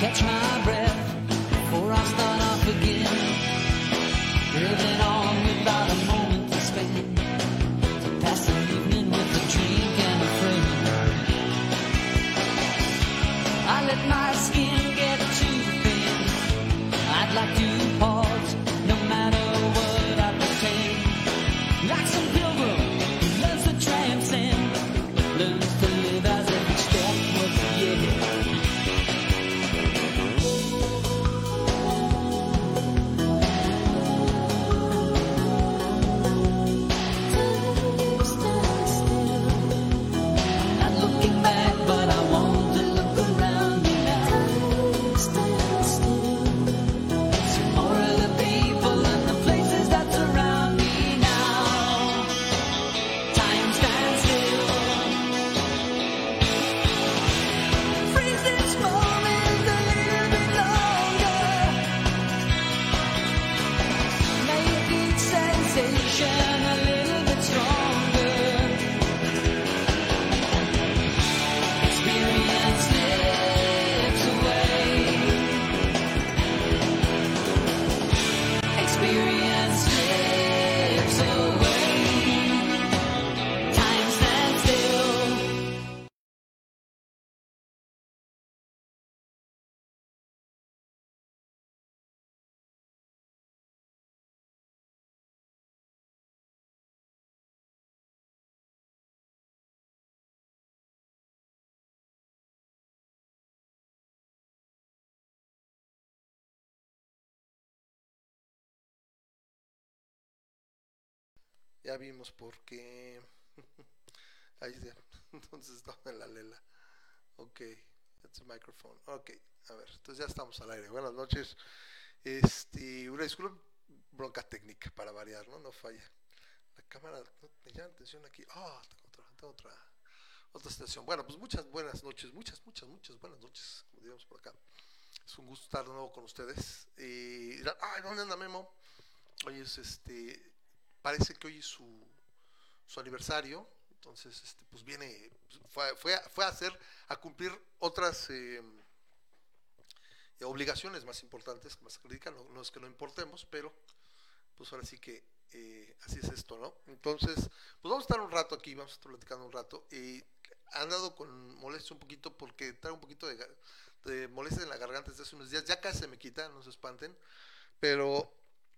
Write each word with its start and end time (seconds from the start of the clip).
catch 0.00 0.22
my 0.22 0.59
Ya 111.82 111.96
vimos 111.96 112.30
por 112.32 112.58
qué. 112.64 113.20
Ahí 114.60 114.72
está. 114.72 114.94
Entonces 115.32 115.76
estaba 115.76 115.98
en 116.06 116.18
la 116.18 116.26
lela. 116.26 116.62
Ok, 117.36 117.60
that's 118.20 118.40
a 118.40 118.44
microphone. 118.44 118.98
Ok, 119.06 119.30
a 119.68 119.74
ver, 119.74 119.88
entonces 119.88 120.18
ya 120.18 120.26
estamos 120.26 120.60
al 120.60 120.72
aire. 120.72 120.90
Buenas 120.90 121.14
noches. 121.14 121.56
Este, 122.22 123.08
una 123.08 123.22
disculpa, 123.22 123.58
bronca 124.10 124.42
técnica 124.42 124.90
para 124.90 125.10
variar, 125.10 125.48
¿no? 125.48 125.58
No 125.58 125.72
falla. 125.72 126.02
La 126.76 126.82
cámara, 126.82 127.18
no, 127.40 127.50
me 127.64 127.72
llama 127.72 127.88
la 127.88 127.94
atención 127.94 128.26
aquí. 128.26 128.44
Ah, 128.50 128.82
tengo 128.90 129.06
otra, 129.06 129.24
tengo 129.36 129.52
otra, 129.52 129.70
otra 130.52 130.70
estación. 130.70 131.06
Bueno, 131.06 131.24
pues 131.24 131.38
muchas 131.38 131.64
buenas 131.70 132.02
noches, 132.02 132.30
muchas, 132.34 132.60
muchas, 132.66 132.88
muchas 132.90 133.18
buenas 133.20 133.40
noches, 133.40 133.86
como 133.88 134.00
diríamos 134.02 134.26
por 134.26 134.40
acá. 134.40 134.52
Es 135.24 135.38
un 135.38 135.46
gusto 135.46 135.64
estar 135.64 135.84
de 135.84 135.92
nuevo 135.92 136.12
con 136.12 136.24
ustedes. 136.24 136.88
Y 136.98 137.56
dirán, 137.56 137.76
ay, 137.80 138.02
¿dónde 138.02 138.22
anda 138.22 138.36
Memo? 138.36 138.74
Hoy 139.46 139.60
es 139.60 139.78
este, 139.78 140.49
parece 141.02 141.34
que 141.34 141.46
hoy 141.46 141.58
es 141.58 141.66
su, 141.66 142.06
su 142.86 143.00
aniversario, 143.00 143.66
entonces 143.92 144.42
este, 144.42 144.64
pues 144.70 144.84
viene, 144.84 145.30
fue, 145.68 145.94
fue, 145.96 146.18
fue 146.30 146.44
a 146.44 146.48
hacer, 146.48 146.76
a 147.08 147.16
cumplir 147.16 147.52
otras 147.78 148.30
eh, 148.30 148.62
obligaciones 150.42 151.04
más 151.04 151.22
importantes 151.22 151.80
más 151.82 151.96
acreditan, 151.98 152.34
no, 152.34 152.44
no 152.50 152.62
es 152.62 152.70
que 152.70 152.80
no 152.80 152.86
importemos, 152.86 153.46
pero 153.50 153.72
pues 154.56 154.72
ahora 154.72 154.86
sí 154.86 154.98
que 154.98 155.22
eh, 155.52 155.96
así 156.02 156.18
es 156.18 156.28
esto, 156.30 156.58
¿no? 156.58 156.74
Entonces, 156.86 157.34
pues 157.34 157.90
vamos 157.90 158.00
a 158.00 158.06
estar 158.06 158.20
un 158.20 158.30
rato 158.30 158.54
aquí, 158.54 158.74
vamos 158.74 158.92
a 158.92 158.94
estar 158.94 159.10
platicando 159.10 159.46
un 159.46 159.52
rato, 159.52 159.86
y 159.90 160.22
han 160.72 160.88
dado 160.88 161.14
con 161.14 161.54
molestia 161.56 161.94
un 161.94 162.00
poquito 162.00 162.36
porque 162.36 162.72
trae 162.74 162.92
un 162.92 163.00
poquito 163.00 163.26
de, 163.26 163.36
de 164.04 164.28
molestia 164.28 164.62
en 164.62 164.68
la 164.68 164.76
garganta 164.76 165.10
desde 165.10 165.24
hace 165.24 165.36
unos 165.36 165.50
días, 165.50 165.64
ya 165.64 165.80
casi 165.80 166.00
se 166.00 166.08
me 166.08 166.18
quita, 166.18 166.48
no 166.50 166.62
se 166.62 166.70
espanten, 166.70 167.16
pero 167.80 168.32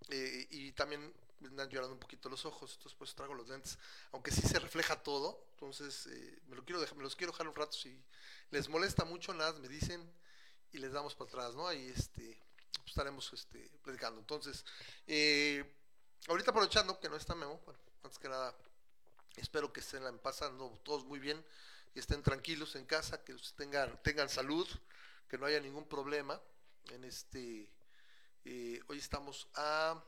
eh, 0.09 0.47
y 0.51 0.73
también 0.73 1.13
me 1.43 1.49
andan 1.49 1.69
llorando 1.69 1.95
un 1.95 2.01
poquito 2.01 2.29
los 2.29 2.45
ojos, 2.45 2.73
entonces 2.75 2.97
pues 2.97 3.15
traigo 3.15 3.35
los 3.35 3.49
lentes, 3.49 3.79
aunque 4.13 4.31
sí 4.31 4.43
se 4.43 4.59
refleja 4.59 5.03
todo, 5.03 5.45
entonces 5.53 6.07
eh, 6.07 6.41
me, 6.47 6.57
lo 6.57 6.65
quiero 6.65 6.81
dejar, 6.81 6.97
me 6.97 7.03
los 7.03 7.17
quiero 7.17 7.33
dejar 7.33 7.49
un 7.49 7.55
rato, 7.55 7.73
si 7.73 8.01
les 8.51 8.69
molesta 8.69 9.05
mucho, 9.05 9.35
nada, 9.35 9.53
me 9.59 9.69
dicen 9.69 10.11
y 10.73 10.79
les 10.79 10.93
damos 10.93 11.15
para 11.15 11.29
atrás, 11.29 11.55
¿no? 11.55 11.67
Ahí 11.67 11.93
este, 11.95 12.41
pues, 12.77 12.89
estaremos 12.89 13.33
este, 13.33 13.71
platicando. 13.83 14.21
Entonces, 14.21 14.65
eh, 15.07 15.65
ahorita 16.29 16.51
aprovechando 16.51 16.99
que 16.99 17.09
no 17.09 17.17
está 17.17 17.35
Memo, 17.35 17.61
bueno, 17.65 17.81
antes 18.05 18.19
que 18.19 18.29
nada, 18.29 18.55
espero 19.37 19.73
que 19.73 19.81
estén 19.81 20.19
pasando 20.19 20.71
todos 20.83 21.05
muy 21.05 21.19
bien 21.19 21.45
y 21.95 21.99
estén 21.99 22.23
tranquilos 22.23 22.75
en 22.77 22.87
casa, 22.87 23.23
que 23.23 23.37
tengan, 23.57 24.01
tengan 24.03 24.29
salud, 24.29 24.67
que 25.29 25.37
no 25.37 25.47
haya 25.47 25.61
ningún 25.61 25.87
problema 25.87 26.41
en 26.91 27.05
este 27.05 27.69
eh, 28.45 28.81
hoy 28.89 28.99
estamos 28.99 29.47
a 29.55 30.03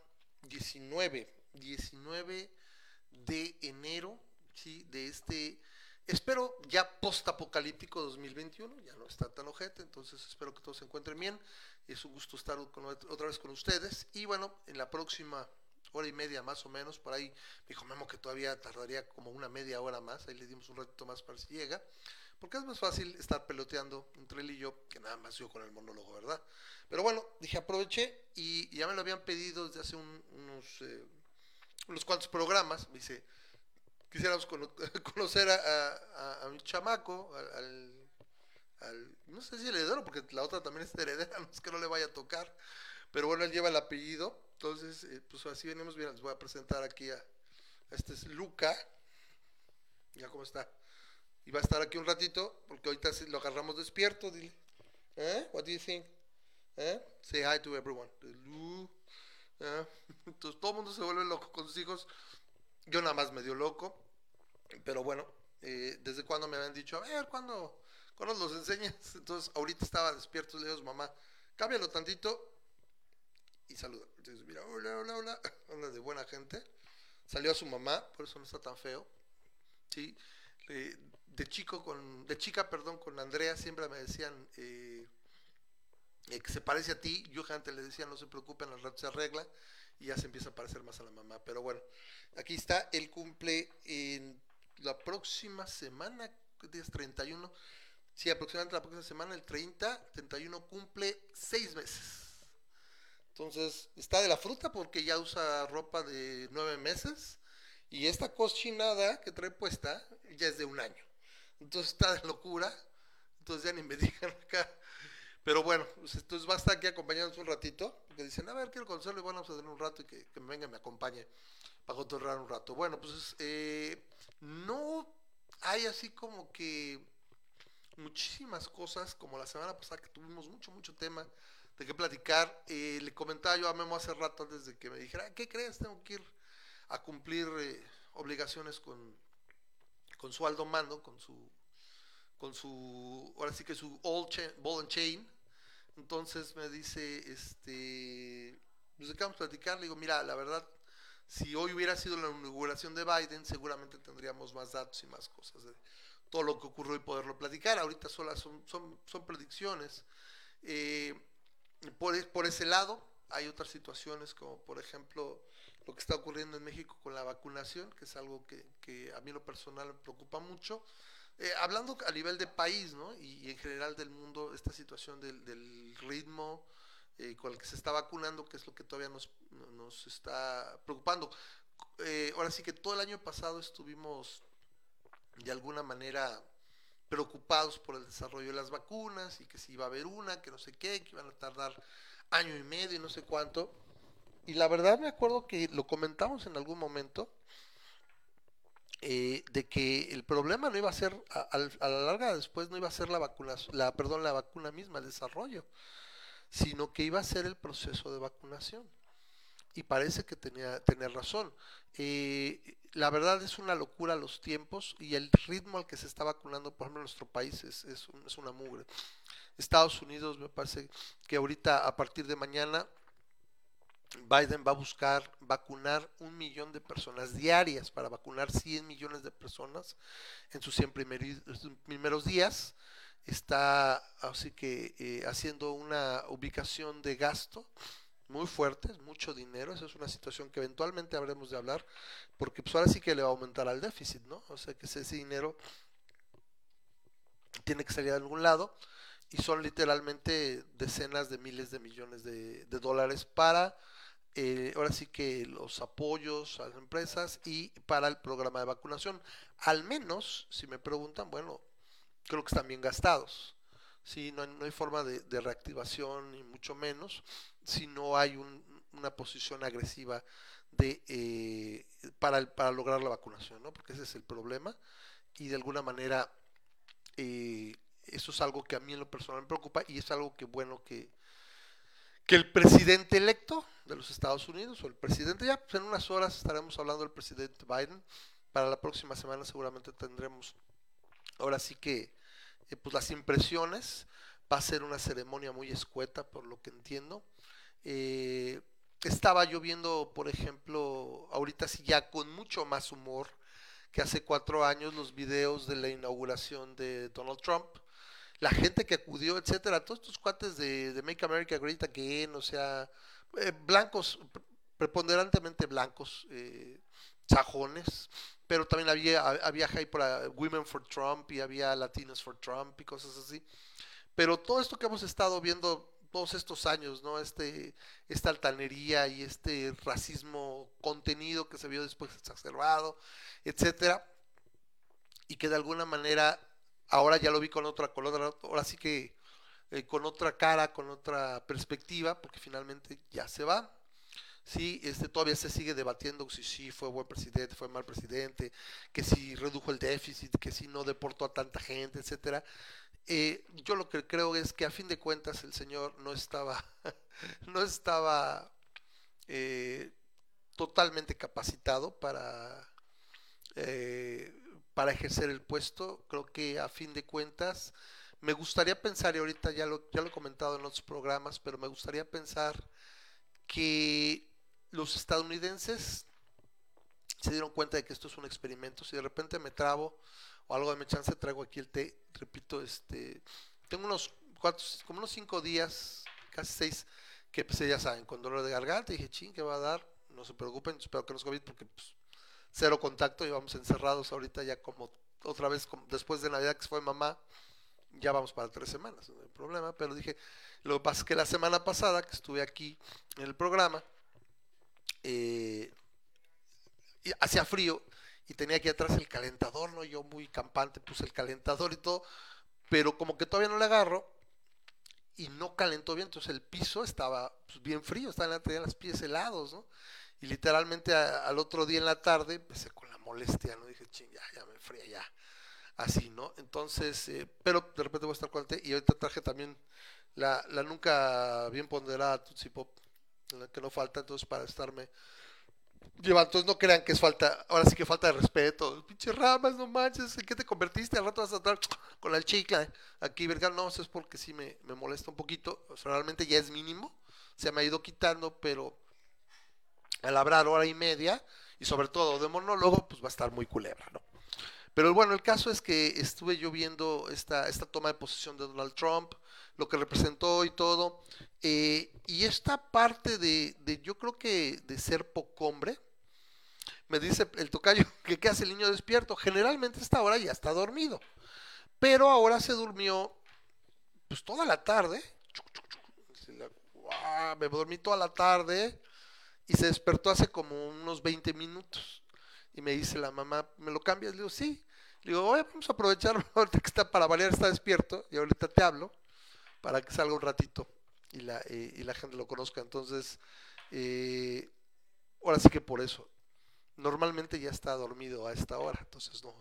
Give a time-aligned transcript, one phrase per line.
[0.49, 2.51] 19, 19
[3.11, 4.19] de enero,
[4.55, 4.85] ¿sí?
[4.91, 5.59] De este,
[6.07, 11.19] espero ya post-apocalíptico 2021, ya no está tan ojete, entonces espero que todos se encuentren
[11.19, 11.39] bien.
[11.87, 14.07] Es un gusto estar con- otra vez con ustedes.
[14.13, 15.47] Y bueno, en la próxima
[15.93, 17.33] hora y media más o menos, por ahí
[17.69, 21.07] dijo Memo que todavía tardaría como una media hora más, ahí le dimos un ratito
[21.07, 21.81] más para si llega,
[22.41, 25.63] porque es más fácil estar peloteando entre él y yo que nada más yo con
[25.63, 26.41] el monólogo, ¿verdad?
[26.89, 31.05] Pero bueno, dije aproveché y, ya me lo habían pedido desde hace un- unos, eh,
[31.89, 32.89] unos cuantos programas.
[32.91, 33.25] Me dice,
[34.11, 34.73] quisiéramos cono-
[35.15, 37.95] conocer a, a- mi chamaco, al,
[39.27, 41.87] no sé si heredero, porque la otra también es heredera, no es que no le
[41.87, 42.53] vaya a tocar.
[43.13, 46.11] Pero bueno, él lleva el apellido, entonces, eh, pues así venimos bien.
[46.13, 47.25] Les voy a presentar aquí a
[47.91, 48.77] este es Luca.
[50.15, 50.69] Ya cómo está.
[51.47, 54.53] Y va a estar aquí un ratito, porque ahorita sí lo agarramos despierto, dile.
[55.17, 55.49] ¿Eh?
[55.53, 56.05] What do you think?
[56.77, 57.01] ¿Eh?
[57.21, 58.09] Say hi to everyone.
[59.61, 59.87] ¿Eh?
[60.27, 62.07] Entonces todo el mundo se vuelve loco con sus hijos.
[62.87, 63.97] Yo nada más medio loco.
[64.85, 65.27] Pero bueno,
[65.63, 67.81] eh, desde cuando me habían dicho, a ver, ¿cuándo,
[68.15, 68.95] ¿cuándo los enseñas?
[69.15, 71.13] Entonces ahorita estaba despierto, le digo mamá,
[71.57, 72.53] cámbialo tantito
[73.69, 74.07] y saluda.
[74.19, 75.41] Entonces, mira, hola, hola, hola,
[75.73, 76.63] anda de buena gente.
[77.27, 79.07] Salió a su mamá, por eso no está tan feo.
[79.89, 80.17] Sí,
[81.37, 85.07] de chico con, de chica, perdón, con Andrea siempre me decían eh,
[86.29, 87.25] eh, que se parece a ti.
[87.31, 89.47] Yo antes le decía, no se preocupen, al rato se arregla
[90.01, 91.39] y ya se empieza a parecer más a la mamá.
[91.45, 91.81] Pero bueno,
[92.37, 94.41] aquí está, él cumple en
[94.79, 97.53] la próxima semana, ¿qué día es 31,
[98.15, 102.45] Sí, aproximadamente la próxima semana, el 30, 31 cumple seis meses.
[103.31, 107.39] Entonces, está de la fruta porque ya usa ropa de nueve meses.
[107.91, 110.03] Y esta cochinada que trae puesta
[110.37, 111.04] ya es de un año.
[111.61, 112.73] Entonces está de locura.
[113.39, 114.71] Entonces ya ni me digan acá.
[115.45, 118.05] Pero bueno, pues entonces va a estar aquí acompañándonos un ratito.
[118.07, 120.41] Porque dicen, a ver, quiero conocerlo y vamos a tener un rato y que, que
[120.41, 121.27] me venga y me acompañe
[121.85, 122.75] para cotorrear un rato.
[122.75, 124.03] Bueno, pues eh,
[124.41, 125.07] no
[125.63, 127.01] hay así como que
[127.97, 131.27] muchísimas cosas, como la semana pasada que tuvimos mucho, mucho tema
[131.79, 132.65] de qué platicar.
[132.69, 135.79] Eh, le comentaba yo a Memo hace rato antes de que me dijera, ¿qué crees?
[135.79, 136.25] Tengo que ir
[136.89, 139.17] a cumplir eh, obligaciones con,
[140.25, 141.53] con su Aldo Mando, con su,
[142.39, 145.31] con su, ahora sí que su all chain, ball and chain.
[145.99, 148.59] Entonces me dice, este, de
[148.99, 149.77] qué vamos a platicar.
[149.77, 150.67] Le digo, mira, la verdad,
[151.27, 155.63] si hoy hubiera sido la inauguración de Biden, seguramente tendríamos más datos y más cosas
[155.63, 155.75] de
[156.31, 157.79] todo lo que ocurrió y poderlo platicar.
[157.79, 160.07] Ahorita solo son, son, son predicciones.
[160.63, 161.13] Eh,
[161.99, 162.99] por, por ese lado,
[163.29, 165.43] hay otras situaciones como por ejemplo
[165.87, 169.33] lo que está ocurriendo en México con la vacunación, que es algo que, a mí
[169.33, 170.83] lo personal me preocupa mucho.
[171.39, 173.13] Eh, hablando a nivel de país, ¿no?
[173.17, 176.65] Y, en general del mundo, esta situación del, ritmo
[177.19, 179.29] eh, con el que se está vacunando, que es lo que todavía nos,
[179.77, 181.31] nos está preocupando.
[181.99, 184.43] Eh, ahora sí que todo el año pasado estuvimos
[185.37, 186.43] de alguna manera
[187.09, 190.51] preocupados por el desarrollo de las vacunas y que si iba a haber una, que
[190.51, 191.81] no sé qué, que iban a tardar
[192.31, 193.71] año y medio y no sé cuánto.
[194.47, 197.31] Y la verdad me acuerdo que lo comentamos en algún momento,
[199.01, 202.77] eh, de que el problema no iba a ser, a, a, la larga después no
[202.77, 205.65] iba a ser la vacuna, la, perdón, la vacuna misma, el desarrollo,
[206.51, 208.89] sino que iba a ser el proceso de vacunación.
[209.75, 211.53] Y parece que tenía, tenía razón.
[211.99, 216.23] Eh, la verdad es una locura los tiempos y el ritmo al que se está
[216.23, 218.85] vacunando, por ejemplo, en nuestro país es, es, es una mugre.
[219.59, 220.89] Estados Unidos me parece
[221.27, 222.87] que ahorita a partir de mañana
[224.23, 229.31] Biden va a buscar vacunar un millón de personas diarias para vacunar 100 millones de
[229.31, 229.97] personas
[230.53, 232.75] en sus 100 primeros días.
[233.27, 237.67] Está así que eh, haciendo una ubicación de gasto
[238.29, 241.85] muy fuerte, mucho dinero, esa es una situación que eventualmente habremos de hablar,
[242.39, 244.43] porque pues ahora sí que le va a aumentar al déficit, ¿no?
[244.49, 245.57] O sea que ese dinero
[247.65, 248.75] tiene que salir de algún lado
[249.31, 253.77] y son literalmente decenas de miles de millones de dólares para
[254.37, 259.23] eh, ahora sí que los apoyos a las empresas y para el programa de vacunación.
[259.59, 261.61] Al menos, si me preguntan, bueno,
[262.27, 263.55] creo que están bien gastados.
[264.03, 267.23] Sí, no hay, no hay forma de, reactivación, ni mucho menos,
[267.65, 270.23] si no hay un, una posición agresiva
[270.73, 271.87] de, eh,
[272.19, 273.73] para, el, para lograr la vacunación, ¿no?
[273.73, 274.77] porque ese es el problema.
[275.39, 276.31] Y de alguna manera,
[277.17, 277.75] eh,
[278.07, 280.45] eso es algo que a mí en lo personal me preocupa y es algo que
[280.45, 281.11] bueno que,
[282.27, 286.11] que el presidente electo de los Estados Unidos o el presidente, ya pues en unas
[286.11, 288.03] horas estaremos hablando del presidente Biden.
[288.53, 290.55] Para la próxima semana seguramente tendremos
[291.39, 292.13] ahora sí que
[292.71, 294.07] eh, pues las impresiones.
[294.53, 297.25] Va a ser una ceremonia muy escueta por lo que entiendo.
[297.83, 298.61] Eh,
[299.03, 303.29] estaba yo viendo, por ejemplo, ahorita sí ya con mucho más humor
[303.91, 307.67] que hace cuatro años los videos de la inauguración de Donald Trump
[308.41, 312.91] la gente que acudió, etcétera, todos estos cuates de, Make America Great Again, o sea,
[313.39, 314.19] eh, blancos,
[314.77, 316.81] preponderantemente blancos, eh,
[317.27, 318.11] sajones,
[318.47, 320.03] pero también había, había por
[320.37, 323.43] Women for Trump y había Latinos for Trump y cosas así.
[324.15, 327.19] Pero todo esto que hemos estado viendo todos estos años, ¿no?
[327.19, 327.75] Este,
[328.09, 332.97] esta altanería y este racismo contenido que se vio después exacerbado,
[333.45, 334.07] etcétera,
[335.27, 336.39] y que de alguna manera
[336.89, 339.15] ahora ya lo vi con otra, con ahora sí que
[339.71, 343.73] eh, con otra cara, con otra perspectiva, porque finalmente ya se va.
[344.45, 348.53] Sí, este, todavía se sigue debatiendo si sí fue buen presidente, fue mal presidente,
[348.93, 352.45] que si redujo el déficit, que si no deportó a tanta gente, etcétera.
[353.07, 356.63] Eh, yo lo que creo es que a fin de cuentas el señor no estaba,
[357.47, 358.51] no estaba
[359.29, 359.93] eh,
[360.57, 362.69] totalmente capacitado para
[363.57, 364.33] eh,
[364.75, 366.05] para ejercer el puesto.
[366.09, 367.73] Creo que a fin de cuentas
[368.21, 371.59] me gustaría pensar, y ahorita ya lo, ya lo he comentado en otros programas, pero
[371.59, 372.63] me gustaría pensar
[373.47, 374.27] que
[374.71, 376.07] los estadounidenses
[377.21, 378.85] se dieron cuenta de que esto es un experimento.
[378.85, 379.99] Si de repente me trabo
[380.47, 381.97] o algo de mi chance, traigo aquí el té.
[382.15, 383.23] Repito, este,
[383.69, 386.87] tengo unos cuatro, como unos cinco días, casi seis,
[387.31, 388.93] que pues ya saben, con dolor de garganta.
[388.93, 389.87] dije, ching, ¿qué va a dar?
[390.11, 391.94] No se preocupen, espero que no es COVID porque pues,
[392.55, 394.89] cero contacto, íbamos encerrados ahorita ya como
[395.25, 397.19] otra vez, después de Navidad que fue mamá,
[397.95, 400.17] ya vamos para tres semanas, no hay problema, pero dije,
[400.63, 402.79] lo que pasa es que la semana pasada que estuve aquí
[403.17, 403.83] en el programa,
[405.03, 405.75] eh,
[407.19, 407.83] hacía frío
[408.29, 409.83] y tenía aquí atrás el calentador, ¿no?
[409.83, 412.05] Yo muy campante puse el calentador y todo,
[412.71, 414.09] pero como que todavía no le agarro
[415.17, 419.03] y no calentó bien, entonces el piso estaba pues, bien frío, estaban tenía los pies
[419.03, 419.67] helados, ¿no?
[420.21, 423.67] Y literalmente al otro día en la tarde empecé con la molestia, ¿no?
[423.67, 425.03] Dije, ching, ya, ya me fría, ya.
[425.77, 426.35] Así, ¿no?
[426.39, 429.57] Entonces, eh, pero de repente voy a estar con y ahorita traje también
[430.15, 432.71] la, la nunca bien ponderada Tootsie Pop,
[433.39, 434.89] la que no falta, entonces para estarme
[436.03, 439.55] llevando, entonces no crean que es falta, ahora sí que falta de respeto, pinches ramas,
[439.55, 440.99] no manches, ¿en qué te convertiste?
[440.99, 441.59] Al rato vas a estar
[442.01, 442.69] con el chicle
[443.01, 443.53] aquí, ¿verdad?
[443.53, 446.93] No, eso es porque sí me, me molesta un poquito, o realmente ya es mínimo,
[447.37, 448.77] se me ha ido quitando, pero
[450.05, 451.23] al hablar hora y media,
[451.59, 454.01] y sobre todo de monólogo, pues va a estar muy culebra, ¿no?
[454.75, 458.45] Pero bueno, el caso es que estuve yo viendo esta, esta toma de posesión de
[458.45, 459.13] Donald Trump,
[459.57, 461.01] lo que representó y todo,
[461.43, 465.79] eh, y esta parte de, de, yo creo que de ser poco hombre,
[466.89, 470.33] me dice el tocayo que qué hace el niño despierto, generalmente a esta hora ya
[470.33, 471.01] está dormido,
[471.79, 473.13] pero ahora se durmió
[474.09, 475.03] pues toda la tarde,
[477.39, 478.81] me dormí toda la tarde
[479.47, 482.03] y se despertó hace como unos 20 minutos.
[482.55, 484.13] Y me dice la mamá, ¿me lo cambias?
[484.13, 484.65] Le digo, sí.
[485.03, 488.49] Le digo, oye, vamos a aprovechar ahorita que está para variar, está despierto y ahorita
[488.49, 488.93] te hablo
[489.61, 490.67] para que salga un ratito
[491.13, 492.61] y la, eh, y la gente lo conozca.
[492.61, 493.19] Entonces,
[493.71, 494.51] eh,
[495.23, 496.09] ahora sí que por eso.
[496.77, 499.33] Normalmente ya está dormido a esta hora, entonces no,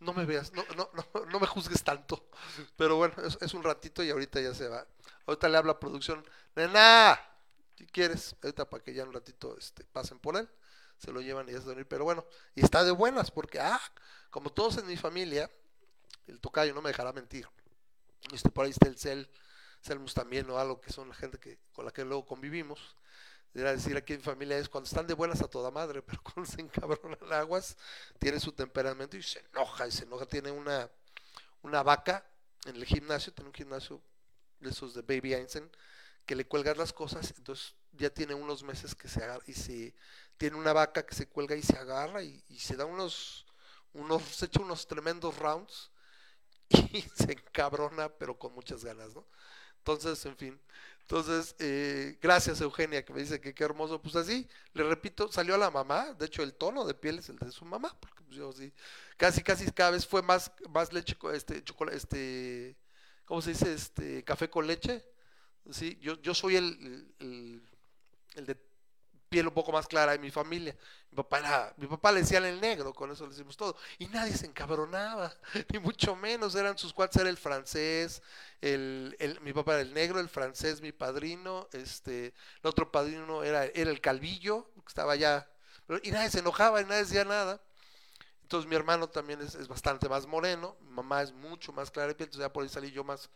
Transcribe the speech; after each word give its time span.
no 0.00 0.14
me 0.14 0.24
veas, 0.24 0.54
no, 0.54 0.64
no, 0.74 0.88
no, 0.94 1.26
no 1.26 1.40
me 1.40 1.46
juzgues 1.46 1.82
tanto. 1.84 2.28
Pero 2.76 2.96
bueno, 2.96 3.14
es, 3.24 3.36
es 3.42 3.52
un 3.52 3.62
ratito 3.62 4.02
y 4.02 4.10
ahorita 4.10 4.40
ya 4.40 4.54
se 4.54 4.68
va. 4.68 4.86
Ahorita 5.26 5.48
le 5.48 5.58
habla 5.58 5.78
producción, 5.78 6.24
nena, 6.56 7.20
si 7.82 7.86
quieres, 7.88 8.36
ahorita 8.40 8.70
para 8.70 8.80
que 8.80 8.94
ya 8.94 9.02
un 9.02 9.12
ratito 9.12 9.58
este, 9.58 9.82
pasen 9.82 10.20
por 10.20 10.36
él, 10.36 10.48
se 10.98 11.10
lo 11.10 11.20
llevan 11.20 11.48
y 11.48 11.52
ya 11.52 11.58
se 11.58 11.66
dormir. 11.66 11.84
Pero 11.88 12.04
bueno, 12.04 12.24
y 12.54 12.62
está 12.62 12.84
de 12.84 12.92
buenas 12.92 13.32
porque, 13.32 13.58
ah, 13.58 13.80
como 14.30 14.52
todos 14.52 14.78
en 14.78 14.86
mi 14.86 14.96
familia, 14.96 15.50
el 16.28 16.38
tocayo 16.38 16.72
no 16.74 16.80
me 16.80 16.90
dejará 16.90 17.12
mentir. 17.12 17.48
Este, 18.32 18.50
por 18.50 18.66
ahí 18.66 18.70
está 18.70 18.86
el 18.86 18.96
Cel, 18.96 19.28
Selmus 19.80 20.14
también 20.14 20.48
o 20.48 20.58
algo 20.58 20.80
que 20.80 20.92
son 20.92 21.08
la 21.08 21.14
gente 21.16 21.40
que, 21.40 21.58
con 21.72 21.84
la 21.84 21.90
que 21.90 22.04
luego 22.04 22.24
convivimos. 22.24 22.94
Era 23.52 23.72
decir 23.72 23.96
aquí 23.96 24.12
en 24.12 24.20
mi 24.20 24.24
familia 24.24 24.56
es 24.58 24.68
cuando 24.68 24.86
están 24.86 25.08
de 25.08 25.14
buenas 25.14 25.42
a 25.42 25.48
toda 25.48 25.72
madre, 25.72 26.02
pero 26.06 26.22
cuando 26.22 26.48
se 26.48 26.60
encabronan 26.60 27.32
aguas, 27.32 27.76
tiene 28.20 28.38
su 28.38 28.52
temperamento 28.52 29.16
y 29.16 29.24
se 29.24 29.40
enoja, 29.52 29.88
y 29.88 29.90
se 29.90 30.04
enoja. 30.04 30.24
Tiene 30.26 30.52
una, 30.52 30.88
una 31.62 31.82
vaca 31.82 32.24
en 32.64 32.76
el 32.76 32.84
gimnasio, 32.84 33.32
tiene 33.32 33.48
un 33.48 33.54
gimnasio 33.54 34.00
de 34.60 34.70
esos 34.70 34.94
de 34.94 35.02
Baby 35.02 35.34
Einstein, 35.34 35.68
que 36.26 36.36
le 36.36 36.46
cuelgas 36.46 36.76
las 36.76 36.92
cosas, 36.92 37.32
entonces 37.36 37.74
ya 37.92 38.10
tiene 38.10 38.34
unos 38.34 38.62
meses 38.62 38.94
que 38.94 39.08
se 39.08 39.22
agarra 39.22 39.44
y 39.46 39.52
se 39.54 39.94
tiene 40.36 40.56
una 40.56 40.72
vaca 40.72 41.04
que 41.04 41.14
se 41.14 41.28
cuelga 41.28 41.56
y 41.56 41.62
se 41.62 41.76
agarra 41.76 42.22
y, 42.22 42.42
se 42.58 42.76
da 42.76 42.84
unos, 42.84 43.46
unos, 43.92 44.22
se 44.22 44.46
echa 44.46 44.60
unos 44.60 44.86
tremendos 44.86 45.38
rounds 45.38 45.90
y 46.68 47.02
se 47.02 47.32
encabrona, 47.32 48.08
pero 48.08 48.38
con 48.38 48.54
muchas 48.54 48.84
ganas, 48.84 49.14
¿no? 49.14 49.26
Entonces, 49.78 50.24
en 50.26 50.36
fin. 50.36 50.60
Entonces, 51.02 51.56
eh, 51.58 52.18
gracias 52.22 52.60
Eugenia 52.60 53.04
que 53.04 53.12
me 53.12 53.20
dice 53.20 53.40
que 53.40 53.52
qué 53.54 53.64
hermoso. 53.64 54.00
Pues 54.00 54.14
así, 54.16 54.48
le 54.72 54.84
repito, 54.84 55.30
salió 55.30 55.56
a 55.56 55.58
la 55.58 55.70
mamá. 55.70 56.14
De 56.14 56.26
hecho, 56.26 56.42
el 56.42 56.54
tono 56.54 56.84
de 56.84 56.94
piel 56.94 57.18
es 57.18 57.28
el 57.28 57.38
de 57.38 57.50
su 57.50 57.64
mamá. 57.64 57.96
Porque 58.00 58.22
pues, 58.22 58.36
yo 58.36 58.52
sí, 58.52 58.72
casi, 59.16 59.42
casi 59.42 59.70
cada 59.72 59.90
vez 59.90 60.06
fue 60.06 60.22
más, 60.22 60.52
más 60.70 60.92
leche, 60.92 61.16
este, 61.34 61.62
chocolate, 61.64 61.96
este, 61.96 62.76
¿cómo 63.24 63.42
se 63.42 63.50
dice? 63.50 63.74
Este, 63.74 64.24
café 64.24 64.48
con 64.48 64.66
leche. 64.66 65.04
Sí, 65.70 65.98
yo, 66.00 66.20
yo 66.20 66.34
soy 66.34 66.56
el, 66.56 67.14
el, 67.20 68.46
de 68.46 68.56
piel 69.28 69.48
un 69.48 69.54
poco 69.54 69.72
más 69.72 69.86
clara 69.88 70.12
de 70.12 70.18
mi 70.18 70.30
familia. 70.30 70.76
Mi 71.10 71.16
papá, 71.16 71.38
era- 71.40 71.74
mi 71.78 71.86
papá 71.86 72.12
le 72.12 72.20
decían 72.20 72.44
el 72.44 72.60
negro, 72.60 72.92
con 72.94 73.10
eso 73.12 73.24
le 73.24 73.30
decimos 73.32 73.56
todo. 73.56 73.76
Y 73.98 74.06
nadie 74.08 74.34
se 74.36 74.46
encabronaba, 74.46 75.34
ni 75.72 75.78
mucho 75.80 76.16
menos. 76.16 76.54
Eran 76.56 76.78
sus 76.78 76.92
cuates, 76.92 77.16
era 77.20 77.30
el 77.30 77.38
francés, 77.38 78.22
el, 78.60 79.16
el- 79.20 79.40
mi 79.42 79.52
papá 79.52 79.74
era 79.74 79.82
el 79.82 79.94
negro, 79.94 80.20
el 80.20 80.28
francés, 80.28 80.80
mi 80.82 80.92
padrino, 80.92 81.68
este, 81.72 82.26
el 82.28 82.68
otro 82.68 82.90
padrino 82.92 83.44
era, 83.44 83.66
era 83.66 83.90
el 83.90 84.00
calvillo, 84.00 84.70
que 84.76 84.88
estaba 84.88 85.12
allá. 85.14 85.48
Y 86.02 86.10
nadie 86.12 86.30
se 86.30 86.40
enojaba 86.40 86.80
y 86.80 86.84
nadie 86.84 87.02
decía 87.04 87.24
nada. 87.24 87.60
Entonces 88.42 88.68
mi 88.68 88.76
hermano 88.76 89.08
también 89.08 89.40
es, 89.40 89.54
es 89.54 89.68
bastante 89.68 90.08
más 90.08 90.26
moreno, 90.26 90.76
mi 90.82 90.90
mamá 90.92 91.22
es 91.22 91.32
mucho 91.32 91.72
más 91.72 91.90
clara 91.90 92.08
de 92.08 92.14
piel, 92.14 92.26
entonces 92.28 92.46
ya 92.46 92.52
por 92.52 92.62
ahí 92.62 92.68
salí 92.68 92.90
yo 92.90 93.02
más 93.04 93.30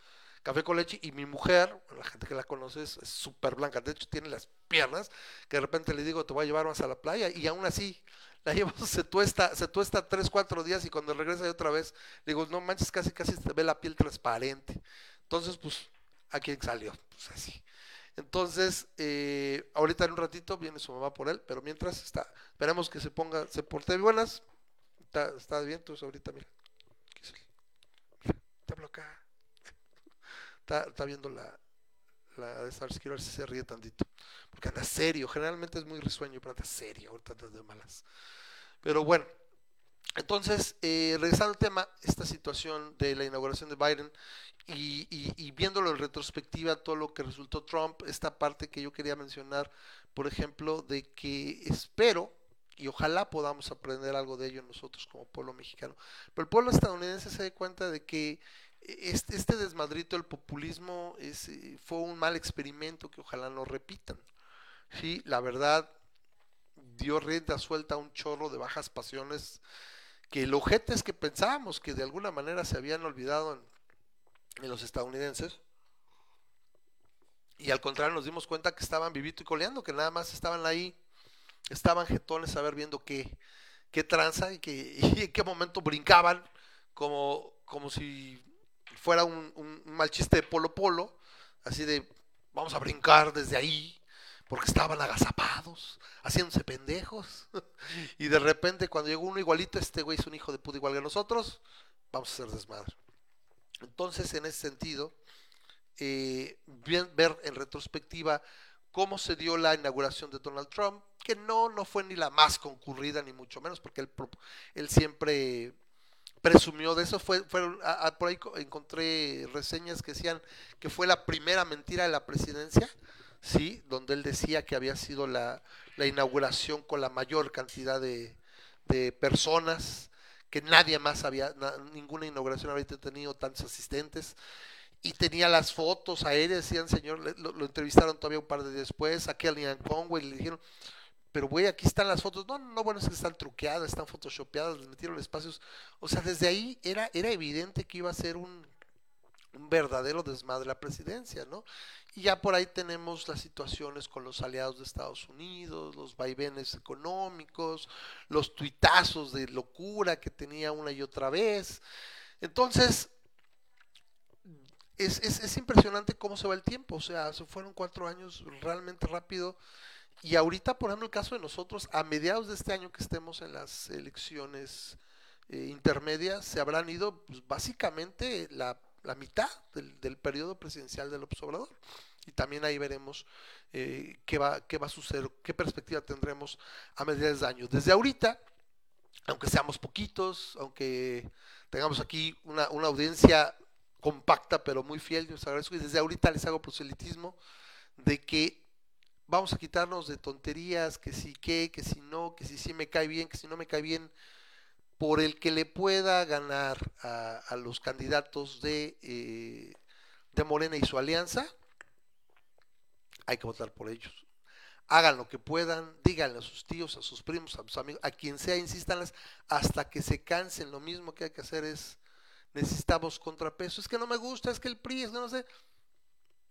café 0.46 0.62
con 0.64 0.76
leche 0.76 0.98
y 1.02 1.12
mi 1.12 1.26
mujer, 1.26 1.76
la 1.96 2.04
gente 2.04 2.26
que 2.26 2.34
la 2.34 2.44
conoce 2.44 2.82
es 2.82 2.98
súper 3.02 3.56
blanca, 3.56 3.80
de 3.80 3.92
hecho 3.92 4.06
tiene 4.08 4.28
las 4.28 4.48
piernas 4.68 5.10
que 5.48 5.56
de 5.56 5.60
repente 5.62 5.94
le 5.94 6.04
digo 6.04 6.24
te 6.24 6.32
voy 6.34 6.44
a 6.44 6.46
llevar 6.46 6.66
más 6.66 6.80
a 6.80 6.86
la 6.86 7.00
playa 7.00 7.30
y 7.30 7.46
aún 7.46 7.64
así 7.66 8.02
la 8.44 8.54
llevo, 8.54 8.72
se 8.86 9.02
tuesta, 9.04 9.54
se 9.56 9.68
tuesta 9.68 10.08
tres, 10.08 10.30
cuatro 10.30 10.62
días 10.62 10.84
y 10.84 10.90
cuando 10.90 11.14
regresa 11.14 11.48
otra 11.50 11.70
vez 11.70 11.94
digo 12.24 12.46
no 12.46 12.60
manches 12.60 12.92
casi 12.92 13.10
casi 13.10 13.32
se 13.32 13.52
ve 13.52 13.64
la 13.64 13.80
piel 13.80 13.96
transparente, 13.96 14.80
entonces 15.22 15.56
pues 15.56 15.88
a 16.30 16.40
quién 16.40 16.60
salió, 16.62 16.92
pues 17.10 17.30
así. 17.30 17.62
Entonces, 18.16 18.86
eh, 18.96 19.70
ahorita 19.74 20.04
en 20.06 20.12
un 20.12 20.16
ratito 20.16 20.56
viene 20.58 20.78
su 20.78 20.92
mamá 20.92 21.12
por 21.12 21.28
él, 21.28 21.40
pero 21.46 21.62
mientras 21.62 22.02
está, 22.02 22.32
esperemos 22.52 22.88
que 22.90 23.00
se 23.00 23.10
ponga, 23.10 23.46
se 23.48 23.62
porte 23.62 23.96
buenas, 23.98 24.42
Está, 25.00 25.32
está 25.36 25.60
bien, 25.62 25.78
entonces 25.78 26.02
ahorita 26.02 26.32
mira. 26.32 26.46
¿Qué 27.14 27.22
es 27.22 27.30
el- 27.30 27.36
Mira, 28.24 28.40
te 28.66 28.74
hablo 28.74 28.86
acá. 28.86 29.06
Está, 30.66 30.82
está 30.82 31.04
viendo 31.04 31.30
la, 31.30 31.56
la 32.38 32.64
de 32.64 32.70
Stars, 32.70 32.98
quiero 32.98 33.12
ver 33.12 33.20
si 33.20 33.30
se 33.30 33.46
ríe 33.46 33.62
tantito. 33.62 34.04
Porque 34.50 34.68
anda 34.68 34.82
serio, 34.82 35.28
generalmente 35.28 35.78
es 35.78 35.84
muy 35.84 36.00
risueño, 36.00 36.40
pero 36.40 36.50
anda 36.50 36.64
serio, 36.64 37.10
ahorita 37.10 37.34
anda 37.34 37.46
de 37.46 37.62
malas. 37.62 38.04
Pero 38.80 39.04
bueno, 39.04 39.24
entonces, 40.16 40.74
eh, 40.82 41.16
regresando 41.20 41.52
al 41.52 41.58
tema, 41.58 41.88
esta 42.02 42.26
situación 42.26 42.96
de 42.98 43.14
la 43.14 43.24
inauguración 43.24 43.70
de 43.70 43.76
Biden 43.76 44.10
y, 44.66 45.06
y, 45.08 45.32
y 45.36 45.52
viéndolo 45.52 45.92
en 45.92 45.98
retrospectiva, 45.98 46.74
todo 46.74 46.96
lo 46.96 47.14
que 47.14 47.22
resultó 47.22 47.62
Trump, 47.62 48.02
esta 48.04 48.36
parte 48.36 48.68
que 48.68 48.82
yo 48.82 48.92
quería 48.92 49.14
mencionar, 49.14 49.70
por 50.14 50.26
ejemplo, 50.26 50.82
de 50.82 51.04
que 51.12 51.62
espero 51.66 52.32
y 52.76 52.88
ojalá 52.88 53.30
podamos 53.30 53.70
aprender 53.70 54.14
algo 54.14 54.36
de 54.36 54.48
ello 54.48 54.62
nosotros 54.62 55.06
como 55.06 55.26
pueblo 55.26 55.54
mexicano. 55.54 55.96
Pero 56.34 56.44
el 56.44 56.48
pueblo 56.48 56.70
estadounidense 56.70 57.30
se 57.30 57.42
da 57.42 57.50
cuenta 57.50 57.90
de 57.90 58.04
que 58.04 58.38
este, 58.80 59.36
este 59.36 59.56
desmadrito 59.56 60.16
del 60.16 60.24
populismo 60.24 61.16
eh, 61.18 61.78
fue 61.84 61.98
un 61.98 62.18
mal 62.18 62.36
experimento 62.36 63.10
que 63.10 63.20
ojalá 63.20 63.50
no 63.50 63.64
repitan. 63.64 64.18
Sí, 65.00 65.22
la 65.24 65.40
verdad 65.40 65.90
dio 66.76 67.20
rienda 67.20 67.58
suelta 67.58 67.96
a 67.96 67.98
un 67.98 68.12
chorro 68.12 68.48
de 68.48 68.58
bajas 68.58 68.88
pasiones 68.88 69.60
que 70.30 70.42
el 70.42 70.54
ojete 70.54 70.94
es 70.94 71.02
que 71.02 71.12
pensábamos 71.12 71.80
que 71.80 71.94
de 71.94 72.02
alguna 72.02 72.30
manera 72.30 72.64
se 72.64 72.76
habían 72.76 73.04
olvidado 73.04 73.54
en, 73.54 74.64
en 74.64 74.70
los 74.70 74.82
estadounidenses 74.82 75.60
y 77.58 77.70
al 77.70 77.80
contrario 77.80 78.14
nos 78.14 78.24
dimos 78.24 78.46
cuenta 78.46 78.74
que 78.74 78.84
estaban 78.84 79.12
vivito 79.12 79.42
y 79.42 79.46
coleando, 79.46 79.82
que 79.82 79.92
nada 79.92 80.10
más 80.10 80.32
estaban 80.34 80.64
ahí 80.66 80.94
estaban 81.70 82.06
jetones 82.06 82.56
a 82.56 82.62
ver 82.62 82.74
viendo 82.74 83.04
qué, 83.04 83.36
qué 83.90 84.04
tranza 84.04 84.52
y, 84.52 84.58
que, 84.58 84.98
y 85.16 85.22
en 85.22 85.32
qué 85.32 85.42
momento 85.42 85.80
brincaban 85.80 86.44
como, 86.94 87.52
como 87.64 87.90
si 87.90 88.35
fuera 89.06 89.22
un, 89.22 89.82
mal 89.84 90.10
chiste 90.10 90.38
de 90.38 90.42
polo 90.42 90.74
polo, 90.74 91.16
así 91.62 91.84
de 91.84 92.04
vamos 92.52 92.74
a 92.74 92.80
brincar 92.80 93.32
desde 93.32 93.56
ahí, 93.56 93.96
porque 94.48 94.66
estaban 94.66 95.00
agazapados, 95.00 96.00
haciéndose 96.24 96.64
pendejos, 96.64 97.46
y 98.18 98.26
de 98.26 98.40
repente 98.40 98.88
cuando 98.88 99.08
llegó 99.08 99.22
uno 99.22 99.38
igualito, 99.38 99.78
este 99.78 100.02
güey 100.02 100.18
es 100.18 100.26
un 100.26 100.34
hijo 100.34 100.50
de 100.50 100.58
puta 100.58 100.78
igual 100.78 100.92
que 100.92 101.00
nosotros, 101.00 101.60
vamos 102.10 102.28
a 102.28 102.32
hacer 102.32 102.46
desmadre. 102.48 102.96
Entonces, 103.80 104.34
en 104.34 104.44
ese 104.44 104.58
sentido, 104.58 105.14
eh, 105.98 106.58
bien- 106.66 107.08
ver 107.14 107.38
en 107.44 107.54
retrospectiva 107.54 108.42
cómo 108.90 109.18
se 109.18 109.36
dio 109.36 109.56
la 109.56 109.76
inauguración 109.76 110.32
de 110.32 110.40
Donald 110.40 110.68
Trump, 110.68 111.00
que 111.22 111.36
no, 111.36 111.68
no 111.68 111.84
fue 111.84 112.02
ni 112.02 112.16
la 112.16 112.30
más 112.30 112.58
concurrida, 112.58 113.22
ni 113.22 113.32
mucho 113.32 113.60
menos, 113.60 113.78
porque 113.80 114.08
él 114.74 114.88
siempre 114.88 115.76
presumió 116.42 116.94
de 116.94 117.04
eso. 117.04 117.18
Fue, 117.18 117.42
fueron, 117.44 117.78
a- 117.84 118.18
por 118.18 118.28
ahí 118.28 118.36
co- 118.36 118.56
encontré 118.56 119.48
reseñas 119.52 120.02
que 120.02 120.12
decían 120.12 120.40
que 120.78 120.90
fue 120.90 121.06
la 121.06 121.24
primera 121.26 121.64
mentira 121.64 122.04
de 122.04 122.10
la 122.10 122.26
presidencia, 122.26 122.88
¿sí? 123.40 123.82
Donde 123.88 124.14
él 124.14 124.22
decía 124.22 124.64
que 124.64 124.76
había 124.76 124.96
sido 124.96 125.26
la, 125.26 125.62
la 125.96 126.06
inauguración 126.06 126.82
con 126.82 127.00
la 127.00 127.08
mayor 127.10 127.52
cantidad 127.52 128.00
de, 128.00 128.36
de 128.86 129.12
personas, 129.12 130.10
que 130.50 130.62
nadie 130.62 130.98
más 130.98 131.24
había, 131.24 131.52
na- 131.56 131.76
ninguna 131.92 132.26
inauguración 132.26 132.70
había 132.70 132.84
tenido 132.86 133.34
tantos 133.34 133.66
asistentes. 133.66 134.36
Y 135.02 135.12
tenía 135.12 135.48
las 135.48 135.72
fotos 135.72 136.24
aéreas, 136.24 136.68
decían, 136.68 136.88
señor, 136.88 137.20
lo, 137.38 137.52
lo 137.52 137.64
entrevistaron 137.66 138.18
todavía 138.18 138.40
un 138.40 138.46
par 138.46 138.62
de 138.64 138.70
días 138.72 138.88
después, 138.88 139.28
a 139.28 139.36
Kellyanne 139.36 139.78
Conway, 139.78 140.24
le 140.24 140.36
dijeron, 140.36 140.60
pero 141.36 141.48
güey, 141.48 141.66
aquí 141.66 141.86
están 141.86 142.08
las 142.08 142.22
fotos. 142.22 142.46
No, 142.48 142.56
no, 142.58 142.72
no, 142.72 142.82
bueno, 142.82 142.98
es 142.98 143.06
que 143.06 143.14
están 143.14 143.34
truqueadas, 143.34 143.90
están 143.90 144.06
photoshopeadas, 144.06 144.78
les 144.78 144.88
metieron 144.88 145.18
espacios. 145.18 145.60
O 146.00 146.08
sea, 146.08 146.22
desde 146.22 146.48
ahí 146.48 146.78
era, 146.82 147.10
era 147.12 147.30
evidente 147.30 147.84
que 147.84 147.98
iba 147.98 148.08
a 148.08 148.14
ser 148.14 148.38
un, 148.38 148.66
un 149.52 149.68
verdadero 149.68 150.22
desmadre 150.22 150.66
la 150.66 150.80
presidencia, 150.80 151.44
¿no? 151.44 151.62
Y 152.14 152.22
ya 152.22 152.40
por 152.40 152.54
ahí 152.54 152.64
tenemos 152.64 153.28
las 153.28 153.42
situaciones 153.42 154.08
con 154.08 154.24
los 154.24 154.40
aliados 154.40 154.78
de 154.78 154.84
Estados 154.84 155.28
Unidos, 155.28 155.94
los 155.94 156.16
vaivenes 156.16 156.72
económicos, 156.72 157.86
los 158.30 158.54
tuitazos 158.54 159.34
de 159.34 159.46
locura 159.48 160.18
que 160.18 160.30
tenía 160.30 160.72
una 160.72 160.90
y 160.90 161.02
otra 161.02 161.28
vez. 161.28 161.82
Entonces, 162.40 163.10
es, 164.96 165.18
es, 165.18 165.40
es 165.40 165.56
impresionante 165.58 166.14
cómo 166.14 166.34
se 166.38 166.48
va 166.48 166.54
el 166.54 166.62
tiempo, 166.62 166.96
o 166.96 167.00
sea, 167.02 167.30
se 167.34 167.44
fueron 167.44 167.74
cuatro 167.74 168.08
años 168.08 168.42
realmente 168.62 169.06
rápido. 169.06 169.54
Y 170.22 170.36
ahorita, 170.36 170.78
por 170.78 170.90
ejemplo, 170.90 171.06
el 171.06 171.10
caso 171.10 171.34
de 171.34 171.40
nosotros, 171.40 171.88
a 171.92 172.02
mediados 172.02 172.48
de 172.48 172.54
este 172.54 172.72
año 172.72 172.90
que 172.90 173.02
estemos 173.02 173.42
en 173.42 173.52
las 173.52 173.90
elecciones 173.90 174.98
eh, 175.48 175.66
intermedias, 175.70 176.44
se 176.44 176.60
habrán 176.60 176.88
ido 176.88 177.24
pues, 177.26 177.46
básicamente 177.46 178.48
la, 178.50 178.78
la 179.02 179.14
mitad 179.14 179.48
del, 179.74 180.00
del, 180.00 180.16
periodo 180.16 180.58
presidencial 180.58 181.10
del 181.10 181.22
Obrador. 181.22 181.68
Y 182.26 182.32
también 182.32 182.64
ahí 182.64 182.76
veremos 182.76 183.24
eh, 183.72 184.18
qué, 184.26 184.38
va, 184.38 184.66
qué 184.66 184.78
va 184.78 184.86
a 184.86 184.90
suceder, 184.90 185.30
qué 185.44 185.54
perspectiva 185.54 186.00
tendremos 186.00 186.58
a 186.96 187.04
mediados 187.04 187.40
de 187.40 187.46
año. 187.46 187.68
Desde 187.68 187.92
ahorita, 187.92 188.40
aunque 189.26 189.48
seamos 189.48 189.78
poquitos, 189.78 190.56
aunque 190.58 191.30
tengamos 191.70 192.00
aquí 192.00 192.36
una, 192.44 192.68
una 192.70 192.88
audiencia 192.88 193.56
compacta 194.00 194.62
pero 194.62 194.82
muy 194.82 194.98
fiel, 194.98 195.26
les 195.28 195.46
agradezco 195.46 195.74
y 195.74 195.78
desde 195.78 195.98
ahorita 195.98 196.30
les 196.30 196.44
hago 196.46 196.60
proselitismo 196.60 197.36
de 197.96 198.20
que 198.20 198.65
vamos 199.26 199.52
a 199.52 199.58
quitarnos 199.58 200.06
de 200.06 200.16
tonterías, 200.16 200.98
que 200.98 201.12
si 201.12 201.32
qué, 201.34 201.70
que 201.72 201.82
si 201.82 202.00
no, 202.00 202.34
que 202.36 202.44
si 202.44 202.58
sí 202.58 202.72
me 202.72 202.88
cae 202.88 203.08
bien, 203.08 203.28
que 203.28 203.36
si 203.36 203.46
no 203.46 203.56
me 203.56 203.66
cae 203.66 203.82
bien, 203.82 204.10
por 204.98 205.20
el 205.20 205.38
que 205.38 205.50
le 205.50 205.66
pueda 205.66 206.24
ganar 206.24 206.78
a, 207.02 207.56
los 207.56 207.80
candidatos 207.80 208.62
de, 208.62 208.98
eh, 209.02 209.72
de 210.32 210.44
Morena 210.44 210.76
y 210.76 210.82
su 210.82 210.96
alianza, 210.96 211.46
hay 213.26 213.36
que 213.36 213.46
votar 213.46 213.72
por 213.72 213.90
ellos. 213.90 214.12
Hagan 214.88 215.16
lo 215.16 215.28
que 215.28 215.38
puedan, 215.38 215.96
díganle 216.04 216.38
a 216.38 216.42
sus 216.42 216.64
tíos, 216.64 216.96
a 216.96 217.02
sus 217.02 217.22
primos, 217.22 217.56
a 217.56 217.62
sus 217.62 217.76
amigos, 217.76 218.00
a 218.04 218.12
quien 218.12 218.38
sea, 218.38 218.56
insístanles 218.56 219.12
hasta 219.48 219.90
que 219.90 220.00
se 220.00 220.22
cansen. 220.22 220.70
Lo 220.70 220.78
mismo 220.78 221.12
que 221.12 221.24
hay 221.24 221.30
que 221.30 221.40
hacer 221.40 221.64
es, 221.64 221.98
necesitamos 222.54 223.18
contrapeso. 223.18 223.80
Es 223.80 223.88
que 223.88 223.98
no 223.98 224.06
me 224.06 224.16
gusta, 224.16 224.52
es 224.52 224.60
que 224.60 224.68
el 224.68 224.78
PRI, 224.78 225.02
es 225.02 225.10
que 225.10 225.18
no 225.18 225.28
sé 225.28 225.44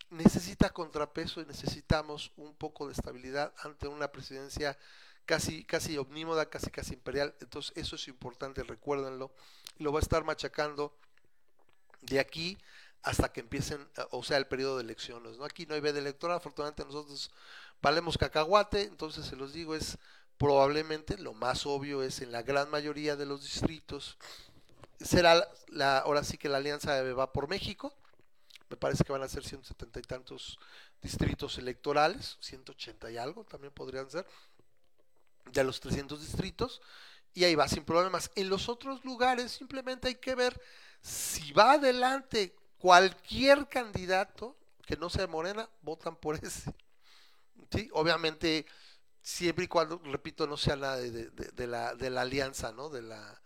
necesita 0.10 0.72
contrapeso 0.72 1.42
y 1.42 1.46
necesitamos 1.46 2.32
un 2.38 2.54
poco 2.56 2.88
de 2.88 2.94
estabilidad 2.94 3.54
ante 3.64 3.88
una 3.88 4.12
presidencia 4.12 4.78
casi, 5.26 5.64
casi 5.64 5.98
omnímoda, 5.98 6.50
casi, 6.50 6.70
casi 6.70 6.94
imperial. 6.94 7.36
Entonces, 7.42 7.74
eso 7.76 7.96
es 7.96 8.08
importante, 8.08 8.64
recuérdenlo. 8.64 9.32
Lo 9.80 9.92
va 9.92 10.00
a 10.00 10.04
estar 10.04 10.24
machacando 10.24 10.96
de 12.02 12.20
aquí 12.20 12.58
hasta 13.04 13.32
que 13.32 13.42
empiecen, 13.42 13.88
o 14.12 14.24
sea, 14.24 14.38
el 14.38 14.48
periodo 14.48 14.78
de 14.78 14.84
elecciones. 14.84 15.38
¿no? 15.38 15.46
Aquí 15.46 15.66
no 15.66 15.76
hay 15.76 15.82
veda 15.82 16.00
electoral, 16.00 16.38
afortunadamente 16.38 16.86
nosotros 16.86 17.32
valemos 17.82 18.18
cacahuate, 18.18 18.84
entonces 18.84 19.26
se 19.26 19.36
los 19.36 19.54
digo, 19.54 19.76
es 19.76 19.98
probablemente 20.38 21.18
lo 21.18 21.34
más 21.34 21.66
obvio 21.66 22.04
es 22.04 22.22
en 22.22 22.32
la 22.32 22.42
gran 22.42 22.70
mayoría 22.70 23.16
de 23.16 23.26
los 23.26 23.44
distritos. 23.44 24.18
Será 25.00 25.36
la, 25.36 25.48
la 25.68 25.98
ahora 26.00 26.24
sí 26.24 26.38
que 26.38 26.50
la 26.50 26.58
alianza 26.58 27.02
va 27.14 27.32
por 27.32 27.48
México, 27.48 27.94
me 28.76 28.80
parece 28.80 29.06
que 29.06 29.14
van 29.14 29.24
a 29.24 29.30
ser 29.30 29.46
170 29.46 30.00
y 30.00 30.04
tantos 30.04 30.60
distritos 31.02 31.58
electorales, 31.58 32.38
180 32.42 33.10
y 33.10 33.18
algo 33.18 33.46
también 33.46 33.72
podrían 33.72 34.12
ser, 34.12 34.28
de 35.50 35.64
los 35.64 35.80
300 35.80 36.20
distritos, 36.20 36.82
y 37.34 37.46
ahí 37.46 37.56
va 37.56 37.70
sin 37.70 37.86
problemas. 37.86 38.30
En 38.36 38.50
los 38.50 38.68
otros 38.68 39.06
lugares 39.06 39.54
simplemente 39.54 40.10
hay 40.10 40.16
que 40.16 40.36
ver 40.36 40.60
si 41.02 41.54
va 41.54 41.74
adelante 41.74 42.54
cualquier 42.78 43.70
candidato 43.70 44.58
que 44.86 44.98
no 44.98 45.10
sea 45.10 45.26
Morena, 45.26 45.70
votan 45.82 46.18
por 46.18 46.36
ese. 46.36 46.76
¿Sí? 47.72 47.90
Obviamente, 47.94 48.66
siempre 49.22 49.66
y 49.66 49.68
cuando, 49.70 50.02
repito, 50.04 50.48
no 50.48 50.58
sea 50.58 50.76
nada 50.76 50.98
de, 50.98 51.68
la, 51.68 51.96
de 51.96 52.10
la 52.10 52.22
alianza, 52.22 52.74
¿no? 52.74 52.90
De 52.90 53.02
la, 53.02 53.42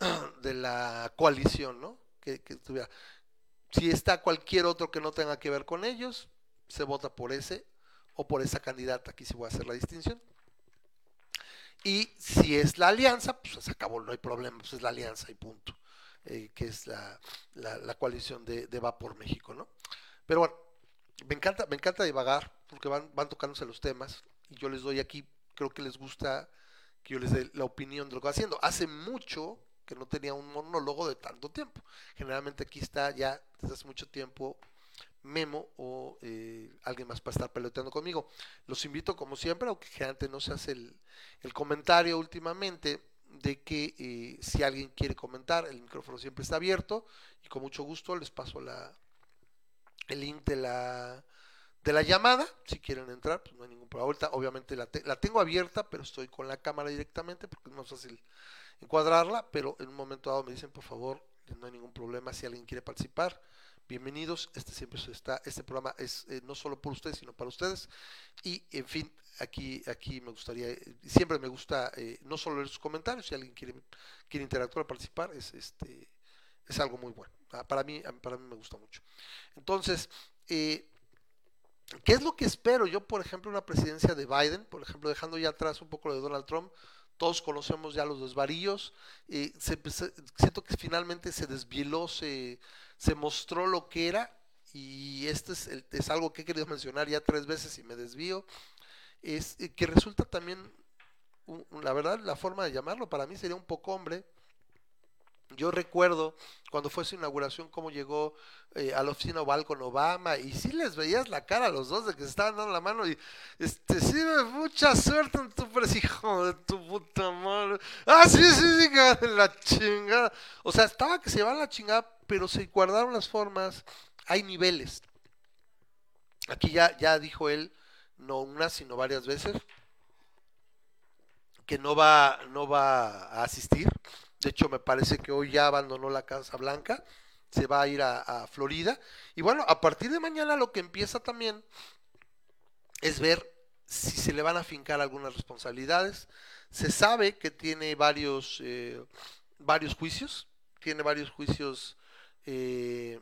de 0.42 0.52
la 0.52 1.12
coalición, 1.16 1.80
¿no? 1.80 1.96
Que, 2.20 2.42
que 2.42 2.56
tuviera 2.56 2.90
si 3.74 3.90
está 3.90 4.22
cualquier 4.22 4.66
otro 4.66 4.90
que 4.90 5.00
no 5.00 5.10
tenga 5.10 5.38
que 5.38 5.50
ver 5.50 5.64
con 5.64 5.84
ellos, 5.84 6.28
se 6.68 6.84
vota 6.84 7.14
por 7.14 7.32
ese 7.32 7.66
o 8.14 8.26
por 8.26 8.40
esa 8.40 8.60
candidata. 8.60 9.10
Aquí 9.10 9.24
sí 9.24 9.34
voy 9.34 9.46
a 9.46 9.48
hacer 9.48 9.66
la 9.66 9.74
distinción. 9.74 10.20
Y 11.82 12.08
si 12.16 12.56
es 12.56 12.78
la 12.78 12.88
alianza, 12.88 13.42
pues 13.42 13.64
se 13.64 13.72
acabó, 13.72 14.00
no 14.00 14.12
hay 14.12 14.18
problema, 14.18 14.58
pues 14.58 14.74
es 14.74 14.82
la 14.82 14.90
alianza 14.90 15.30
y 15.30 15.34
punto. 15.34 15.76
Eh, 16.26 16.52
que 16.54 16.66
es 16.66 16.86
la, 16.86 17.20
la, 17.54 17.94
coalición 17.96 18.46
de, 18.46 18.66
de, 18.66 18.80
Va 18.80 18.98
por 18.98 19.14
México, 19.14 19.52
¿no? 19.52 19.68
Pero 20.24 20.40
bueno, 20.40 20.54
me 21.26 21.34
encanta, 21.34 21.66
me 21.66 21.76
encanta 21.76 22.02
divagar 22.02 22.50
porque 22.66 22.88
van, 22.88 23.10
van 23.14 23.28
tocándose 23.28 23.66
los 23.66 23.78
temas 23.78 24.24
y 24.48 24.54
yo 24.54 24.70
les 24.70 24.80
doy 24.80 25.00
aquí, 25.00 25.28
creo 25.54 25.68
que 25.68 25.82
les 25.82 25.98
gusta 25.98 26.48
que 27.02 27.12
yo 27.12 27.20
les 27.20 27.30
dé 27.30 27.50
la 27.52 27.64
opinión 27.64 28.08
de 28.08 28.14
lo 28.14 28.22
que 28.22 28.26
va 28.26 28.30
haciendo. 28.30 28.58
Hace 28.62 28.86
mucho 28.86 29.58
que 29.84 29.94
no 29.94 30.06
tenía 30.06 30.34
un 30.34 30.50
monólogo 30.52 31.08
de 31.08 31.16
tanto 31.16 31.50
tiempo. 31.50 31.82
Generalmente 32.16 32.62
aquí 32.62 32.80
está 32.80 33.10
ya 33.10 33.42
desde 33.64 33.74
hace 33.74 33.86
mucho 33.86 34.08
tiempo 34.08 34.56
Memo 35.22 35.68
o 35.78 36.18
eh, 36.20 36.70
alguien 36.82 37.08
más 37.08 37.20
para 37.20 37.32
estar 37.32 37.52
peloteando 37.52 37.90
conmigo. 37.90 38.28
Los 38.66 38.84
invito 38.84 39.16
como 39.16 39.36
siempre, 39.36 39.68
aunque 39.68 39.88
generalmente 39.88 40.28
no 40.28 40.38
se 40.38 40.52
hace 40.52 40.72
el, 40.72 40.94
el 41.40 41.52
comentario 41.54 42.18
últimamente, 42.18 43.02
de 43.42 43.62
que 43.62 43.94
eh, 43.98 44.38
si 44.42 44.62
alguien 44.62 44.90
quiere 44.90 45.14
comentar, 45.14 45.66
el 45.66 45.80
micrófono 45.80 46.18
siempre 46.18 46.42
está 46.42 46.56
abierto 46.56 47.06
y 47.42 47.48
con 47.48 47.62
mucho 47.62 47.82
gusto 47.82 48.14
les 48.16 48.30
paso 48.30 48.60
la, 48.60 48.96
el 50.08 50.20
link 50.20 50.44
de 50.44 50.56
la, 50.56 51.24
de 51.82 51.92
la 51.92 52.02
llamada. 52.02 52.46
Si 52.66 52.78
quieren 52.78 53.10
entrar, 53.10 53.42
pues 53.42 53.54
no 53.56 53.64
hay 53.64 53.70
ningún 53.70 53.88
problema. 53.88 54.06
Ahorita 54.06 54.30
obviamente 54.32 54.76
la, 54.76 54.86
te, 54.86 55.02
la 55.04 55.16
tengo 55.18 55.40
abierta, 55.40 55.88
pero 55.88 56.02
estoy 56.02 56.28
con 56.28 56.46
la 56.46 56.58
cámara 56.58 56.90
directamente 56.90 57.48
porque 57.48 57.70
es 57.70 57.76
más 57.76 57.88
fácil 57.88 58.22
encuadrarla, 58.80 59.50
pero 59.50 59.76
en 59.80 59.88
un 59.88 59.94
momento 59.94 60.30
dado 60.30 60.44
me 60.44 60.52
dicen, 60.52 60.70
por 60.70 60.84
favor, 60.84 61.24
no 61.58 61.66
hay 61.66 61.72
ningún 61.72 61.92
problema 61.92 62.32
si 62.32 62.46
alguien 62.46 62.66
quiere 62.66 62.82
participar. 62.82 63.40
Bienvenidos, 63.86 64.48
este 64.54 64.72
siempre 64.72 64.98
está, 65.12 65.42
este 65.44 65.62
programa 65.62 65.94
es 65.98 66.24
eh, 66.30 66.40
no 66.44 66.54
solo 66.54 66.80
por 66.80 66.94
ustedes, 66.94 67.18
sino 67.18 67.34
para 67.34 67.48
ustedes. 67.48 67.90
Y 68.42 68.62
en 68.70 68.86
fin, 68.86 69.12
aquí, 69.40 69.82
aquí 69.86 70.22
me 70.22 70.30
gustaría, 70.30 70.68
siempre 71.06 71.38
me 71.38 71.48
gusta 71.48 71.92
eh, 71.94 72.18
no 72.22 72.38
solo 72.38 72.56
leer 72.56 72.68
sus 72.68 72.78
comentarios, 72.78 73.26
si 73.26 73.34
alguien 73.34 73.52
quiere, 73.52 73.74
quiere 74.26 74.42
interactuar, 74.42 74.86
participar, 74.86 75.34
es 75.34 75.52
este 75.52 76.08
es 76.66 76.80
algo 76.80 76.96
muy 76.96 77.12
bueno. 77.12 77.30
Para 77.68 77.84
mí, 77.84 78.02
para 78.22 78.38
mí 78.38 78.48
me 78.48 78.56
gusta 78.56 78.78
mucho. 78.78 79.02
Entonces, 79.54 80.08
eh, 80.48 80.88
¿qué 82.04 82.14
es 82.14 82.22
lo 82.22 82.34
que 82.34 82.46
espero 82.46 82.86
yo, 82.86 83.06
por 83.06 83.20
ejemplo, 83.20 83.50
una 83.50 83.66
presidencia 83.66 84.14
de 84.14 84.24
Biden? 84.24 84.64
Por 84.64 84.80
ejemplo, 84.80 85.10
dejando 85.10 85.36
ya 85.36 85.50
atrás 85.50 85.82
un 85.82 85.90
poco 85.90 86.08
lo 86.08 86.14
de 86.14 86.22
Donald 86.22 86.46
Trump, 86.46 86.72
todos 87.16 87.42
conocemos 87.42 87.94
ya 87.94 88.04
los 88.04 88.20
desvaríos, 88.20 88.92
eh, 89.28 89.52
siento 89.58 90.64
que 90.64 90.76
finalmente 90.76 91.30
se 91.32 91.46
desvieló, 91.46 92.08
se, 92.08 92.58
se, 93.04 93.14
mostró 93.14 93.66
lo 93.66 93.88
que 93.88 94.08
era 94.08 94.36
y 94.72 95.26
esto 95.28 95.52
es, 95.52 95.68
el, 95.68 95.84
es, 95.92 96.10
algo 96.10 96.32
que 96.32 96.42
he 96.42 96.44
querido 96.44 96.66
mencionar 96.66 97.08
ya 97.08 97.20
tres 97.20 97.46
veces 97.46 97.78
y 97.78 97.84
me 97.84 97.94
desvío, 97.94 98.44
es 99.22 99.56
eh, 99.60 99.72
que 99.72 99.86
resulta 99.86 100.24
también, 100.24 100.72
la 101.82 101.92
verdad, 101.92 102.18
la 102.20 102.36
forma 102.36 102.64
de 102.64 102.72
llamarlo 102.72 103.08
para 103.08 103.26
mí 103.26 103.36
sería 103.36 103.56
un 103.56 103.64
poco 103.64 103.92
hombre. 103.92 104.24
Yo 105.56 105.70
recuerdo 105.70 106.34
cuando 106.70 106.90
fue 106.90 107.04
su 107.04 107.14
inauguración 107.14 107.68
cómo 107.68 107.90
llegó 107.90 108.34
eh, 108.74 108.92
a 108.92 109.02
la 109.04 109.12
oficina 109.12 109.42
oval 109.42 109.64
con 109.64 109.80
Obama 109.82 110.36
y 110.36 110.52
sí 110.52 110.72
les 110.72 110.96
veías 110.96 111.28
la 111.28 111.46
cara 111.46 111.66
a 111.66 111.70
los 111.70 111.88
dos 111.88 112.06
de 112.06 112.14
que 112.14 112.22
se 112.22 112.30
estaban 112.30 112.56
dando 112.56 112.72
la 112.72 112.80
mano 112.80 113.06
y 113.06 113.16
este 113.58 114.00
sí 114.00 114.16
mucha 114.50 114.96
suerte 114.96 115.38
en 115.38 115.52
tu 115.52 115.68
hijo 115.94 116.46
de 116.46 116.54
tu 116.54 116.84
puta 116.88 117.30
madre. 117.30 117.78
Ah, 118.06 118.28
sí, 118.28 118.42
sí, 118.42 118.80
sí, 118.80 119.26
la 119.28 119.54
chingada. 119.60 120.32
O 120.64 120.72
sea, 120.72 120.84
estaba 120.84 121.20
que 121.20 121.30
se 121.30 121.36
llevaban 121.36 121.60
la 121.60 121.68
chingada 121.68 122.13
pero 122.26 122.48
se 122.48 122.66
guardaron 122.66 123.12
las 123.12 123.28
formas, 123.28 123.84
hay 124.26 124.42
niveles. 124.42 125.02
Aquí 126.48 126.70
ya, 126.70 126.96
ya 126.98 127.18
dijo 127.18 127.48
él, 127.48 127.72
no 128.18 128.40
una, 128.40 128.68
sino 128.68 128.96
varias 128.96 129.26
veces, 129.26 129.56
que 131.66 131.78
no 131.78 131.94
va, 131.94 132.40
no 132.50 132.68
va 132.68 133.28
a 133.28 133.44
asistir. 133.44 133.88
De 134.40 134.50
hecho, 134.50 134.68
me 134.68 134.78
parece 134.78 135.18
que 135.18 135.32
hoy 135.32 135.50
ya 135.50 135.66
abandonó 135.66 136.10
la 136.10 136.26
Casa 136.26 136.56
Blanca, 136.56 137.02
se 137.50 137.66
va 137.66 137.82
a 137.82 137.88
ir 137.88 138.02
a, 138.02 138.46
Florida. 138.50 138.98
Y 139.34 139.42
bueno, 139.42 139.64
a 139.68 139.80
partir 139.80 140.10
de 140.10 140.20
mañana 140.20 140.56
lo 140.56 140.72
que 140.72 140.80
empieza 140.80 141.20
también 141.20 141.64
es 143.00 143.20
ver 143.20 143.48
si 143.86 144.10
se 144.10 144.32
le 144.32 144.42
van 144.42 144.56
a 144.56 144.64
fincar 144.64 145.00
algunas 145.00 145.34
responsabilidades. 145.34 146.28
Se 146.70 146.90
sabe 146.90 147.38
que 147.38 147.50
tiene 147.50 147.94
varios, 147.94 148.60
eh, 148.62 149.02
varios 149.58 149.94
juicios, 149.94 150.48
tiene 150.80 151.02
varios 151.02 151.30
juicios 151.30 151.96
eh, 152.46 153.20